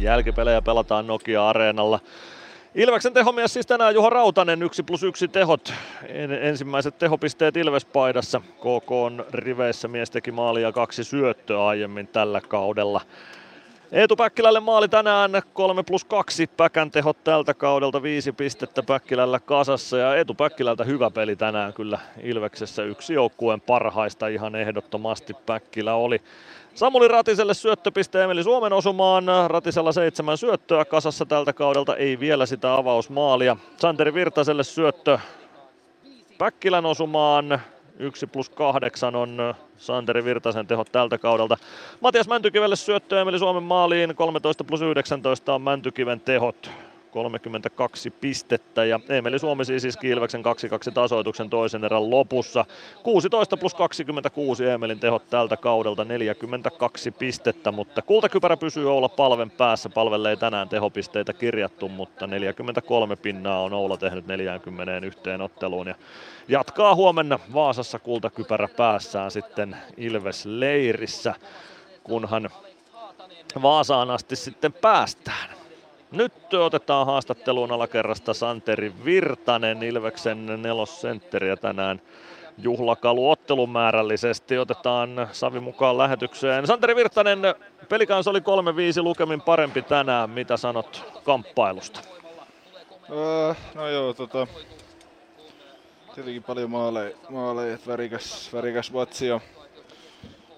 [0.00, 2.00] Jälkipelejä pelataan Nokia-areenalla.
[2.74, 5.72] Ilveksen tehomies siis tänään Juha Rautanen, 1 plus 1 tehot.
[6.40, 8.40] Ensimmäiset tehopisteet Ilves-paidassa.
[8.40, 13.00] KK on riveissä, mies teki maalia kaksi syöttöä aiemmin tällä kaudella.
[13.92, 19.96] Eetu Päkkilälle maali tänään 3 plus 2 Päkän tehot tältä kaudelta, viisi pistettä Päkkilällä kasassa
[19.98, 26.22] ja Eetu Päkkilältä hyvä peli tänään kyllä Ilveksessä yksi joukkueen parhaista ihan ehdottomasti Päkkilä oli.
[26.74, 29.24] Samuli Ratiselle syöttöpiste Emeli Suomen osumaan.
[29.46, 33.56] Ratisella seitsemän syöttöä kasassa tältä kaudelta, ei vielä sitä avausmaalia.
[33.76, 35.18] Santeri Virtaselle syöttö
[36.38, 37.60] Päkkilän osumaan.
[38.00, 41.56] 1 plus 8 on Santeri Virtasen tehot tältä kaudelta.
[42.00, 44.16] Matias Mäntykivelle syöttö Emeli Suomen maaliin.
[44.16, 46.70] 13 plus 19 on Mäntykiven tehot.
[47.10, 50.42] 32 pistettä ja Emeli Suomi siis Ilveksen
[50.90, 52.64] 2-2 tasoituksen toisen erän lopussa.
[53.02, 59.88] 16 plus 26 Emelin tehot tältä kaudelta 42 pistettä, mutta kultakypärä pysyy Oula palven päässä.
[59.88, 65.94] Palvelle ei tänään tehopisteitä kirjattu, mutta 43 pinnaa on Oula tehnyt 41 otteluun ja
[66.48, 71.34] jatkaa huomenna Vaasassa kultakypärä päässään sitten Ilves leirissä,
[72.04, 72.50] kunhan
[73.62, 75.59] Vaasaan asti sitten päästään.
[76.12, 82.00] Nyt otetaan haastatteluun alakerrasta Santeri Virtanen, Ilveksen nelosentteriä tänään
[82.58, 84.58] juhlakalu ottelumäärällisesti.
[84.58, 86.66] Otetaan Savi mukaan lähetykseen.
[86.66, 87.38] Santeri Virtanen,
[87.88, 88.42] pelikans oli 3-5
[89.02, 90.30] lukemin parempi tänään.
[90.30, 92.00] Mitä sanot kamppailusta?
[93.10, 94.46] Öö, no joo, tota,
[96.14, 99.40] tietenkin paljon maaleja, maaleja värikäs, värikäs matsi ja,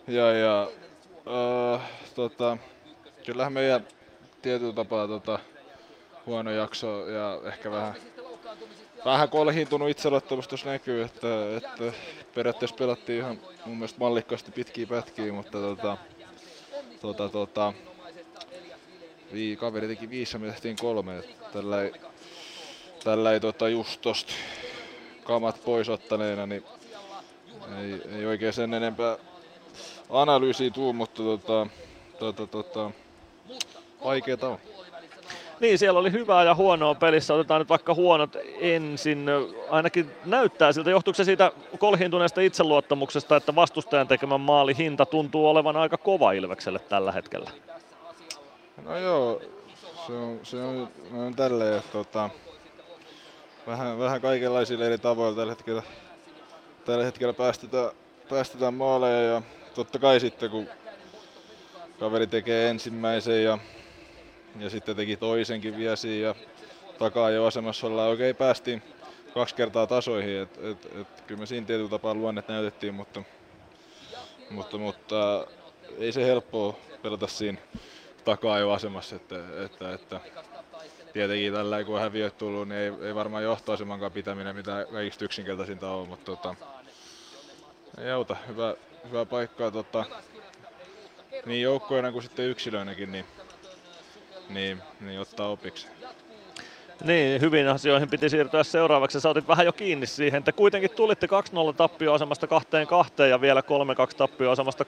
[0.07, 0.69] ja, ja
[1.27, 1.79] öö,
[2.15, 2.57] tota,
[3.27, 3.87] kyllähän meidän
[4.43, 5.39] tietyllä tapaa tota,
[6.27, 7.95] huono jakso ja ehkä vähän,
[9.05, 11.99] vähän kolhiintunut itseluottamus näkyy, että, että
[12.35, 15.97] periaatteessa pelattiin ihan mun mielestä mallikkaasti pitkiä pätkiä, mutta tota,
[17.01, 17.73] tota, tota,
[19.33, 21.23] vii, kaveri teki viisi ja me tehtiin kolme.
[21.53, 21.93] Tällä ei,
[23.05, 24.33] tällä ei tota, just tosta
[25.25, 26.65] kamat pois ottaneena, niin
[27.79, 29.17] ei, ei oikein sen enempää
[30.11, 31.67] analyysiä tuu, mutta tota,
[32.19, 32.91] tota, tota,
[34.05, 34.59] vaikeeta on.
[35.61, 37.35] Niin, siellä oli hyvää ja huonoa pelissä.
[37.35, 39.27] Otetaan nyt vaikka huonot ensin.
[39.71, 45.77] Ainakin näyttää siltä, johtuuko se siitä kolhiintuneesta itseluottamuksesta, että vastustajan tekemän maali hinta tuntuu olevan
[45.77, 47.51] aika kova Ilvekselle tällä hetkellä?
[48.85, 49.41] No joo,
[50.07, 52.31] se on, se on, on tälleen, että tota,
[53.67, 55.83] vähän, vähän kaikenlaisilla eri tavoilla tällä hetkellä,
[56.85, 57.91] tällä hetkellä päästetään,
[58.29, 59.43] päästetään maaleja ja
[59.75, 60.67] totta kai sitten kun
[62.01, 63.59] kaveri tekee ensimmäisen ja,
[64.59, 66.35] ja sitten teki toisenkin viesi ja
[66.99, 68.83] takaa jo asemassa ollaan oikein päästiin
[69.35, 73.23] kaksi kertaa tasoihin, että et, et, kyllä me siinä tietyllä tapaa luonnet näytettiin, mutta,
[74.51, 75.47] mutta, mutta
[75.99, 77.59] ei se helppoa pelata siinä
[78.25, 80.21] takaa jo asemassa, että, että, että
[81.13, 86.09] tietenkin tällä kun häviöt tullut, niin ei, ei varmaan johtoasemankaan pitäminen mitä kaikista yksinkertaisinta on,
[86.09, 86.55] mutta tota,
[87.99, 88.37] ei auta.
[88.49, 88.75] Hyvä,
[89.09, 90.05] hyvä paikkaa tota,
[91.47, 93.25] niin joukkoina kuin sitten yksilöinäkin, niin,
[94.49, 95.87] niin, niin ottaa opiksi.
[97.05, 99.21] Niin, hyvin asioihin piti siirtyä seuraavaksi.
[99.21, 101.31] Sä otit vähän jo kiinni siihen, että kuitenkin tulitte 2-0
[101.77, 102.47] tappioasemasta
[103.21, 103.65] 2-2 ja vielä 3-2
[104.17, 104.85] tappioasemasta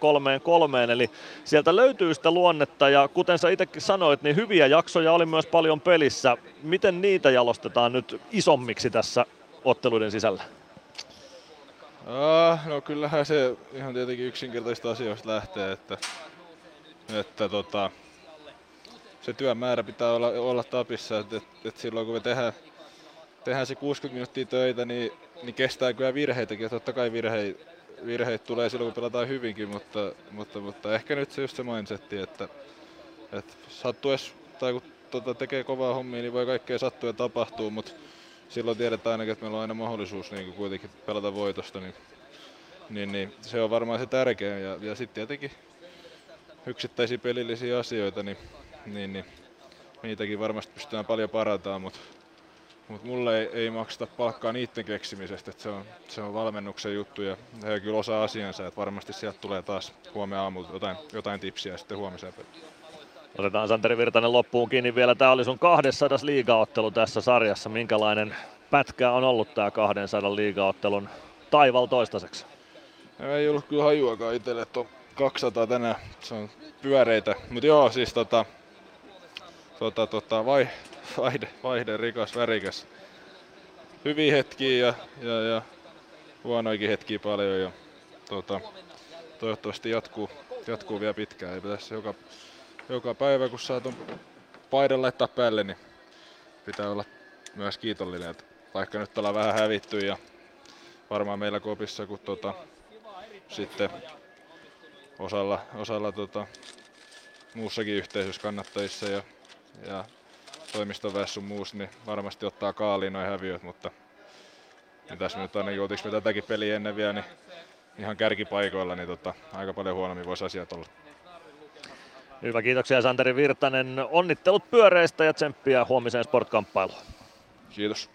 [0.87, 0.91] 3-3.
[0.91, 1.11] Eli
[1.45, 5.81] sieltä löytyy sitä luonnetta ja kuten sä itsekin sanoit, niin hyviä jaksoja oli myös paljon
[5.81, 6.37] pelissä.
[6.63, 9.27] Miten niitä jalostetaan nyt isommiksi tässä
[9.65, 10.43] otteluiden sisällä?
[12.07, 15.99] Ah, no kyllähän se ihan tietenkin yksinkertaisista asioista lähtee, että,
[17.15, 17.91] että tota,
[19.25, 22.53] se työmäärä pitää olla, olla tapissa, että, että, että silloin kun me tehdään,
[23.45, 25.13] tehdään se 60 minuuttia töitä, niin,
[25.43, 26.63] niin kestää kyllä virheitäkin.
[26.63, 27.75] Ja totta kai virheitä
[28.07, 32.19] virheit tulee silloin, kun pelataan hyvinkin, mutta, mutta, mutta ehkä nyt se just se mindsetti,
[32.19, 32.49] että,
[33.33, 37.93] että sattues, tai kun tota, tekee kovaa hommia, niin voi kaikkea sattua ja tapahtuu, mutta
[38.49, 41.95] silloin tiedetään ainakin, että meillä on aina mahdollisuus niin kuin kuitenkin pelata voitosta, niin,
[42.91, 44.59] niin, niin se on varmaan se tärkeä.
[44.59, 45.51] Ja, ja sitten tietenkin
[46.67, 48.37] yksittäisiä pelillisiä asioita, niin
[48.87, 49.25] niin, niin
[50.03, 51.99] niitäkin varmasti pystytään paljon parantamaan, mutta
[52.89, 57.23] mut mulle ei, ei makseta palkkaa niiden keksimisestä, että se on, se on valmennuksen juttu
[57.23, 61.77] ja he kyllä osaa asiansa, että varmasti sieltä tulee taas huomenna aamulla jotain, jotain tipsiä
[61.77, 62.75] sitten huomiseen peliin.
[63.39, 65.15] Otetaan Santeri Virtanen loppuun kiinni vielä.
[65.15, 67.69] Tämä oli sun 200 liigaottelu tässä sarjassa.
[67.69, 68.35] Minkälainen
[68.71, 71.09] pätkä on ollut tämä 200 liigaottelun
[71.51, 72.47] taival toistaiseksi?
[73.21, 75.97] Ei ollut kyllä hajuakaan itselle, että on 200 tänään.
[76.21, 76.51] Se on
[76.83, 77.35] pyöreitä.
[77.51, 78.45] Mutta joo, siis tota,
[79.79, 80.69] tota, tota, vai,
[81.19, 82.87] vaihde, vaihde, rikas, värikäs.
[84.05, 85.63] Hyviä hetkiä ja, ja, ja
[86.45, 87.61] huonoikin hetkiä paljon.
[87.61, 87.71] Ja,
[88.29, 88.61] tota,
[89.39, 90.31] toivottavasti jatkuu,
[90.67, 91.55] jatkuu vielä pitkään.
[91.55, 92.15] Ei pitäisi joka,
[92.89, 93.95] joka päivä, kun saa ton
[94.71, 95.77] paidan laittaa päälle, niin
[96.67, 97.05] pitää olla
[97.55, 98.31] myös kiitollinen.
[98.31, 98.45] Että
[98.75, 100.17] vaikka nyt ollaan vähän hävitty ja
[101.11, 102.55] varmaan meillä kopissa, kun tota,
[103.49, 103.91] sitten
[105.19, 106.47] osalla, osalla tota,
[107.55, 109.23] muussakin yhteisössä kannattajissa ja
[109.87, 110.05] ja
[110.73, 113.91] toimistoväessä sun muus, niin varmasti ottaa kaaliin noin häviöt, mutta
[115.09, 117.25] niin tässä nyt ainakin oltiinko me tätäkin peliä ennen vielä, niin
[117.99, 120.87] ihan kärkipaikoilla, niin tota, aika paljon huonommin voisi asiat olla.
[122.43, 124.07] Hyvä, kiitoksia Santeri Virtanen.
[124.11, 127.03] Onnittelut pyöreistä ja tsemppiä huomiseen sportkamppailuun.
[127.71, 128.11] Kiitos.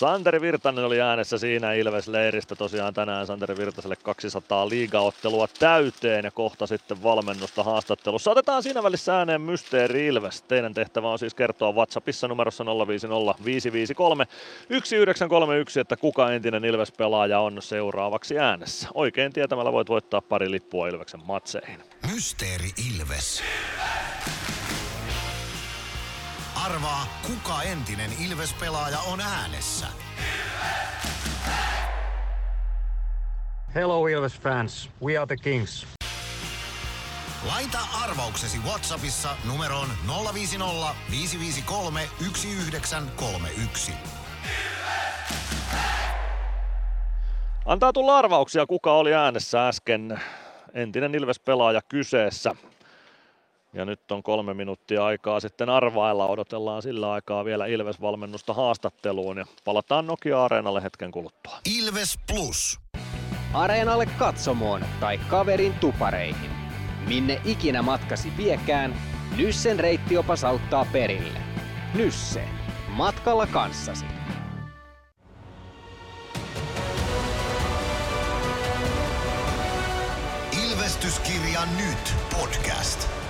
[0.00, 2.56] Santeri Virtanen oli äänessä siinä Ilves-leiristä.
[2.56, 8.30] Tosiaan tänään Santeri Virtaselle 200 liigaottelua täyteen ja kohta sitten valmennusta haastattelussa.
[8.30, 10.42] Otetaan siinä välissä ääneen Mysteeri Ilves.
[10.42, 14.26] Teidän tehtävä on siis kertoa WhatsAppissa numerossa 050 553
[14.68, 18.88] 1931, että kuka entinen Ilves-pelaaja on seuraavaksi äänessä.
[18.94, 21.80] Oikein tietämällä voit voittaa pari lippua Ilveksen matseihin.
[22.12, 23.42] Mysteeri Ilves.
[26.64, 29.86] Arvaa, kuka entinen Ilves-pelaaja on äänessä.
[33.74, 35.86] Hello Ilves fans, we are the Kings.
[37.46, 39.88] Laita arvauksesi Whatsappissa numeroon
[40.34, 43.92] 050 553 1931.
[47.64, 50.20] Antaa tulla arvauksia, kuka oli äänessä äsken.
[50.74, 52.54] Entinen Ilves-pelaaja kyseessä.
[53.72, 56.26] Ja nyt on kolme minuuttia aikaa sitten arvailla.
[56.26, 61.58] Odotellaan sillä aikaa vielä Ilves-valmennusta haastatteluun ja palataan Nokia-areenalle hetken kuluttua.
[61.78, 62.80] Ilves Plus.
[63.54, 66.50] Areenalle katsomoon tai kaverin tupareihin.
[67.08, 68.94] Minne ikinä matkasi viekään,
[69.36, 71.38] Nyssen reittiopas auttaa perille.
[71.94, 72.44] Nysse.
[72.88, 74.04] Matkalla kanssasi.
[80.70, 83.19] Ilvestyskirja nyt podcast.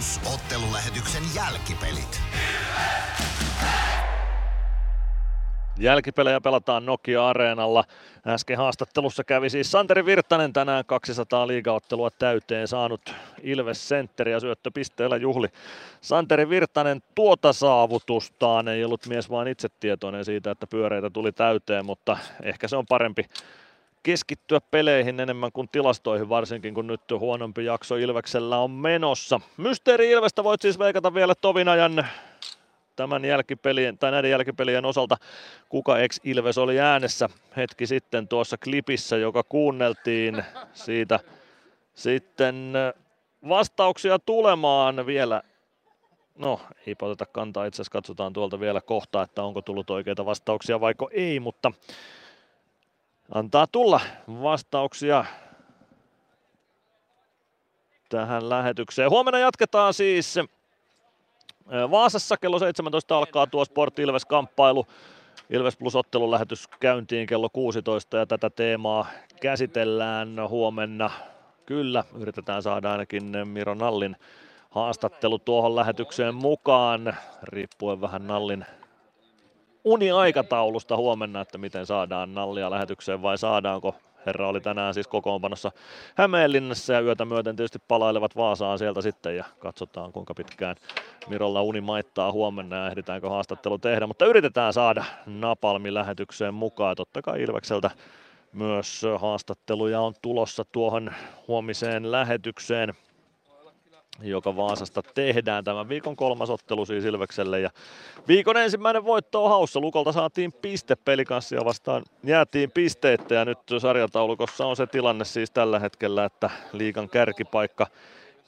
[0.00, 2.20] Plus ottelulähetyksen jälkipelit.
[5.78, 7.84] Jälkipelejä pelataan Nokia-areenalla.
[8.26, 15.48] Äsken haastattelussa kävi siis Santeri Virtanen tänään 200 liigaottelua täyteen saanut Ilves Centeriä syöttöpisteellä juhli.
[16.00, 21.86] Santeri Virtanen tuota saavutustaan ei ollut mies vain itse tietoinen siitä, että pyöreitä tuli täyteen,
[21.86, 23.24] mutta ehkä se on parempi
[24.02, 29.40] keskittyä peleihin enemmän kuin tilastoihin, varsinkin kun nyt huonompi jakso Ilveksellä on menossa.
[29.56, 32.06] Mysteeri Ilvestä voit siis veikata vielä Tovinajan
[32.96, 35.16] tämän jälkipelien, tai näiden jälkipelien osalta,
[35.68, 41.20] kuka ex Ilves oli äänessä hetki sitten tuossa klipissä, joka kuunneltiin siitä
[41.94, 42.72] sitten
[43.48, 45.42] vastauksia tulemaan vielä.
[46.38, 50.80] No, ei oteta kantaa, itse asiassa katsotaan tuolta vielä kohta, että onko tullut oikeita vastauksia
[50.80, 51.72] vaiko ei, mutta
[53.30, 55.24] antaa tulla vastauksia
[58.08, 59.10] tähän lähetykseen.
[59.10, 60.38] Huomenna jatketaan siis
[61.90, 64.86] Vaasassa kello 17 alkaa tuo Sport Ilves-kamppailu.
[65.50, 69.06] Ilves Plus ottelun lähetys käyntiin kello 16 ja tätä teemaa
[69.40, 71.10] käsitellään huomenna.
[71.66, 74.16] Kyllä, yritetään saada ainakin Miro Nallin
[74.70, 78.66] haastattelu tuohon lähetykseen mukaan, riippuen vähän Nallin
[79.84, 83.94] uniaikataulusta huomenna, että miten saadaan Nallia lähetykseen vai saadaanko?
[84.26, 85.72] Herra oli tänään siis kokoonpanossa
[86.14, 90.76] Hämeenlinnassa ja yötä myöten tietysti palailevat Vaasaan sieltä sitten ja katsotaan kuinka pitkään
[91.28, 96.96] Mirolla uni maittaa huomenna ja ehditäänkö haastattelu tehdä, mutta yritetään saada Napalmi lähetykseen mukaan.
[96.96, 97.90] Totta kai Ilvekseltä
[98.52, 101.12] myös haastatteluja on tulossa tuohon
[101.48, 102.94] huomiseen lähetykseen
[104.22, 105.64] joka Vaasasta tehdään.
[105.64, 107.70] Tämän viikon kolmas ottelu siis Ilvekselle ja
[108.28, 109.80] viikon ensimmäinen voitto on haussa.
[109.80, 112.02] Lukolta saatiin piste pelikanssia vastaan.
[112.24, 117.86] Jäätiin pisteitä ja nyt sarjataulukossa on se tilanne siis tällä hetkellä, että liikan kärkipaikka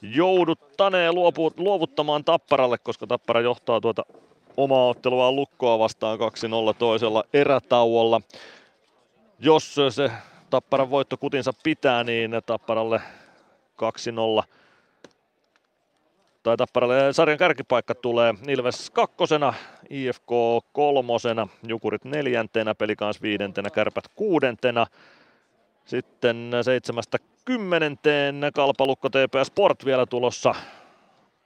[0.01, 4.05] jouduttanee luopu, luovuttamaan Tapparalle, koska Tappara johtaa tuota
[4.57, 6.21] omaa ottelua lukkoa vastaan 2-0
[6.79, 8.21] toisella erätauolla.
[9.39, 10.11] Jos se
[10.49, 13.01] Tapparan voitto kutinsa pitää, niin Tapparalle
[14.41, 14.43] 2-0
[16.43, 19.53] tai Tapparalle sarjan kärkipaikka tulee Ilves kakkosena,
[19.89, 20.29] IFK
[20.73, 24.85] kolmosena, Jukurit neljäntenä, Pelikans viidentenä, Kärpät kuudentena.
[25.85, 30.55] Sitten seitsemästä kymmenenteen Kalpalukko TPS Sport vielä tulossa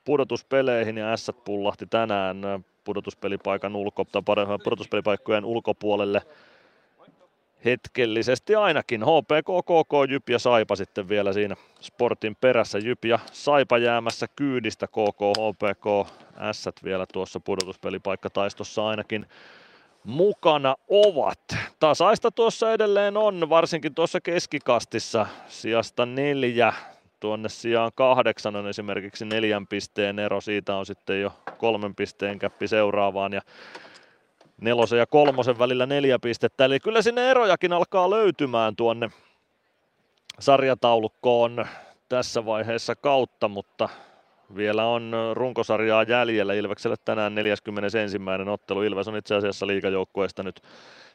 [0.06, 2.42] pudotuspeleihin ja S pullahti tänään
[2.84, 4.22] pudotuspelipaikan ulko, tai
[4.64, 6.22] pudotuspelipaikkojen ulkopuolelle
[7.66, 9.02] hetkellisesti ainakin.
[9.02, 12.77] HPK, KK, Jyp ja Saipa sitten vielä siinä sportin perässä.
[12.77, 16.14] Jyp ja Saipa jäämässä kyydistä KK, HPK,
[16.52, 19.26] S vielä tuossa pudotuspelipaikkataistossa ainakin
[20.03, 21.40] mukana ovat.
[21.80, 26.74] Tasaista tuossa edelleen on, varsinkin tuossa keskikastissa sijasta neljä.
[27.19, 32.68] Tuonne sijaan kahdeksan on esimerkiksi neljän pisteen ero, siitä on sitten jo kolmen pisteen käppi
[32.68, 33.34] seuraavaan.
[33.34, 33.42] Ja
[34.61, 36.66] nelosen ja kolmosen välillä neljä pistettä.
[36.66, 39.10] Eli kyllä sinne erojakin alkaa löytymään tuonne
[40.40, 41.66] sarjataulukkoon
[42.10, 43.90] tässä vaiheessa kautta, mutta
[44.56, 48.19] vielä on runkosarjaa jäljellä Ilvekselle tänään 41.
[48.52, 48.84] ottelu.
[48.84, 50.61] Ilves on itse asiassa liigajoukkueesta nyt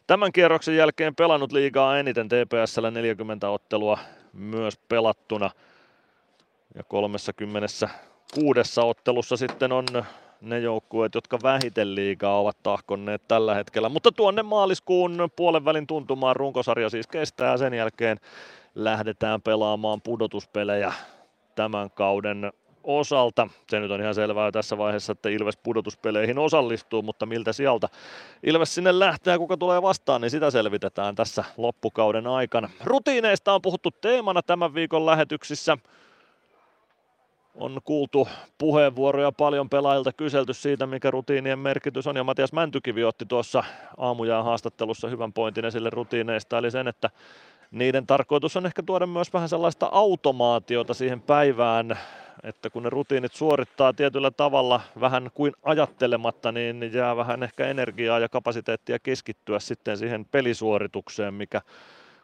[0.07, 3.99] tämän kierroksen jälkeen pelannut liigaa eniten TPSllä 40 ottelua
[4.33, 5.51] myös pelattuna.
[6.75, 9.87] Ja 36 ottelussa sitten on
[10.43, 13.89] ne joukkueet, jotka vähiten liigaa ovat tahkonneet tällä hetkellä.
[13.89, 17.57] Mutta tuonne maaliskuun puolen välin tuntumaan runkosarja siis kestää.
[17.57, 18.21] Sen jälkeen
[18.75, 20.93] lähdetään pelaamaan pudotuspelejä
[21.55, 22.53] tämän kauden
[22.85, 23.49] osalta.
[23.71, 27.89] Se nyt on ihan selvää tässä vaiheessa, että Ilves pudotuspeleihin osallistuu, mutta miltä sieltä
[28.43, 32.71] Ilves sinne lähtee ja kuka tulee vastaan, niin sitä selvitetään tässä loppukauden aikana.
[32.85, 35.79] Rutiineista on puhuttu teemana tämän viikon lähetyksissä
[37.55, 42.17] on kuultu puheenvuoroja paljon pelaajilta kyselty siitä, mikä rutiinien merkitys on.
[42.17, 43.65] Ja Matias Mäntykivi otti tuossa
[43.97, 47.11] aamujaan haastattelussa hyvän pointin esille rutiineista, eli sen, että
[47.71, 51.99] niiden tarkoitus on ehkä tuoda myös vähän sellaista automaatiota siihen päivään,
[52.43, 58.19] että kun ne rutiinit suorittaa tietyllä tavalla vähän kuin ajattelematta, niin jää vähän ehkä energiaa
[58.19, 61.61] ja kapasiteettia keskittyä sitten siihen pelisuoritukseen, mikä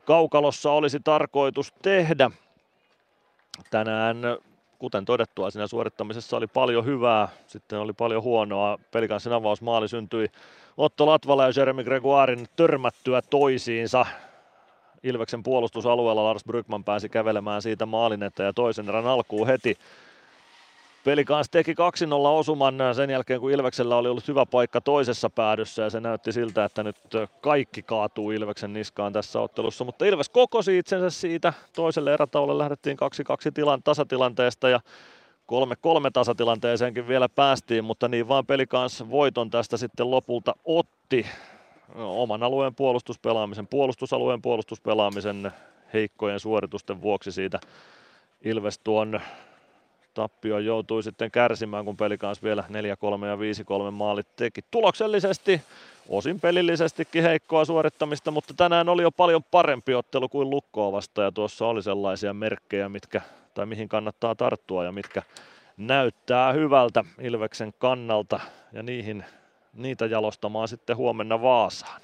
[0.04, 2.30] kaukalossa olisi tarkoitus tehdä.
[3.70, 4.16] Tänään
[4.78, 8.78] kuten todettua, siinä suorittamisessa oli paljon hyvää, sitten oli paljon huonoa.
[8.90, 10.30] Pelikanssin avausmaali syntyi
[10.76, 14.06] Otto Latvala ja Jeremy Gregoirin törmättyä toisiinsa.
[15.02, 19.78] Ilveksen puolustusalueella Lars Brygman pääsi kävelemään siitä maalin ja toisen erän alkuun heti
[21.08, 21.74] Pelikaans teki 2-0
[22.38, 26.64] osuman sen jälkeen, kun Ilveksellä oli ollut hyvä paikka toisessa päädyssä ja se näytti siltä,
[26.64, 26.96] että nyt
[27.40, 31.52] kaikki kaatuu Ilveksen niskaan tässä ottelussa, mutta Ilves kokosi itsensä siitä.
[31.72, 32.96] Toiselle erätaululle lähdettiin
[33.48, 34.80] 2-2 tilan, tasatilanteesta ja
[35.52, 41.26] 3-3 tasatilanteeseenkin vielä päästiin, mutta niin vaan Pelikaans voiton tästä sitten lopulta otti
[41.98, 45.52] oman alueen puolustuspelaamisen, puolustusalueen puolustuspelaamisen
[45.92, 47.60] heikkojen suoritusten vuoksi siitä
[48.44, 49.20] Ilves tuon
[50.14, 54.60] tappio joutui sitten kärsimään, kun peli kanssa vielä 4-3 ja 5-3 maalit teki.
[54.70, 55.60] Tuloksellisesti,
[56.08, 61.32] osin pelillisestikin heikkoa suorittamista, mutta tänään oli jo paljon parempi ottelu kuin Lukkoa vasta ja
[61.32, 63.20] tuossa oli sellaisia merkkejä, mitkä,
[63.54, 65.22] tai mihin kannattaa tarttua ja mitkä
[65.76, 68.40] näyttää hyvältä Ilveksen kannalta
[68.72, 69.24] ja niihin,
[69.72, 72.00] niitä jalostamaan sitten huomenna Vaasaan.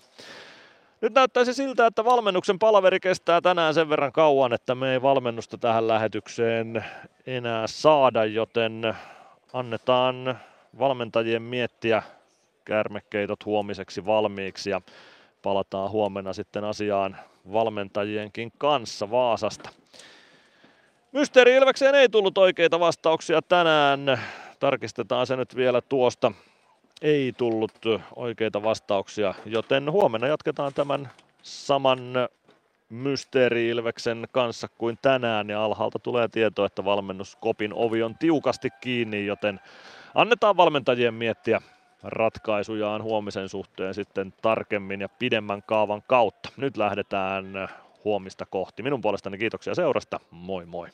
[1.05, 5.59] Nyt näyttäisi siltä, että valmennuksen palaveri kestää tänään sen verran kauan, että me ei valmennusta
[5.59, 6.85] tähän lähetykseen
[7.27, 8.97] enää saada, joten
[9.53, 10.39] annetaan
[10.79, 12.03] valmentajien miettiä
[12.65, 14.81] kärmekeitot huomiseksi valmiiksi ja
[15.43, 17.17] palataan huomenna sitten asiaan
[17.53, 19.71] valmentajienkin kanssa Vaasasta.
[21.13, 24.21] Mysteeri Ilvekseen ei tullut oikeita vastauksia tänään.
[24.61, 26.33] Tarkistetaan se nyt vielä tuosta
[27.03, 27.73] ei tullut
[28.17, 31.11] oikeita vastauksia, joten huomenna jatketaan tämän
[31.43, 31.99] saman
[32.89, 39.61] Mysteeri-Ilveksen kanssa kuin tänään ja alhaalta tulee tieto, että valmennuskopin ovi on tiukasti kiinni, joten
[40.15, 41.63] annetaan valmentajien miettiä
[42.03, 46.49] ratkaisujaan huomisen suhteen sitten tarkemmin ja pidemmän kaavan kautta.
[46.57, 47.69] Nyt lähdetään
[48.05, 48.83] huomista kohti.
[48.83, 50.21] Minun puolestani kiitoksia seurasta.
[50.31, 50.89] Moi moi!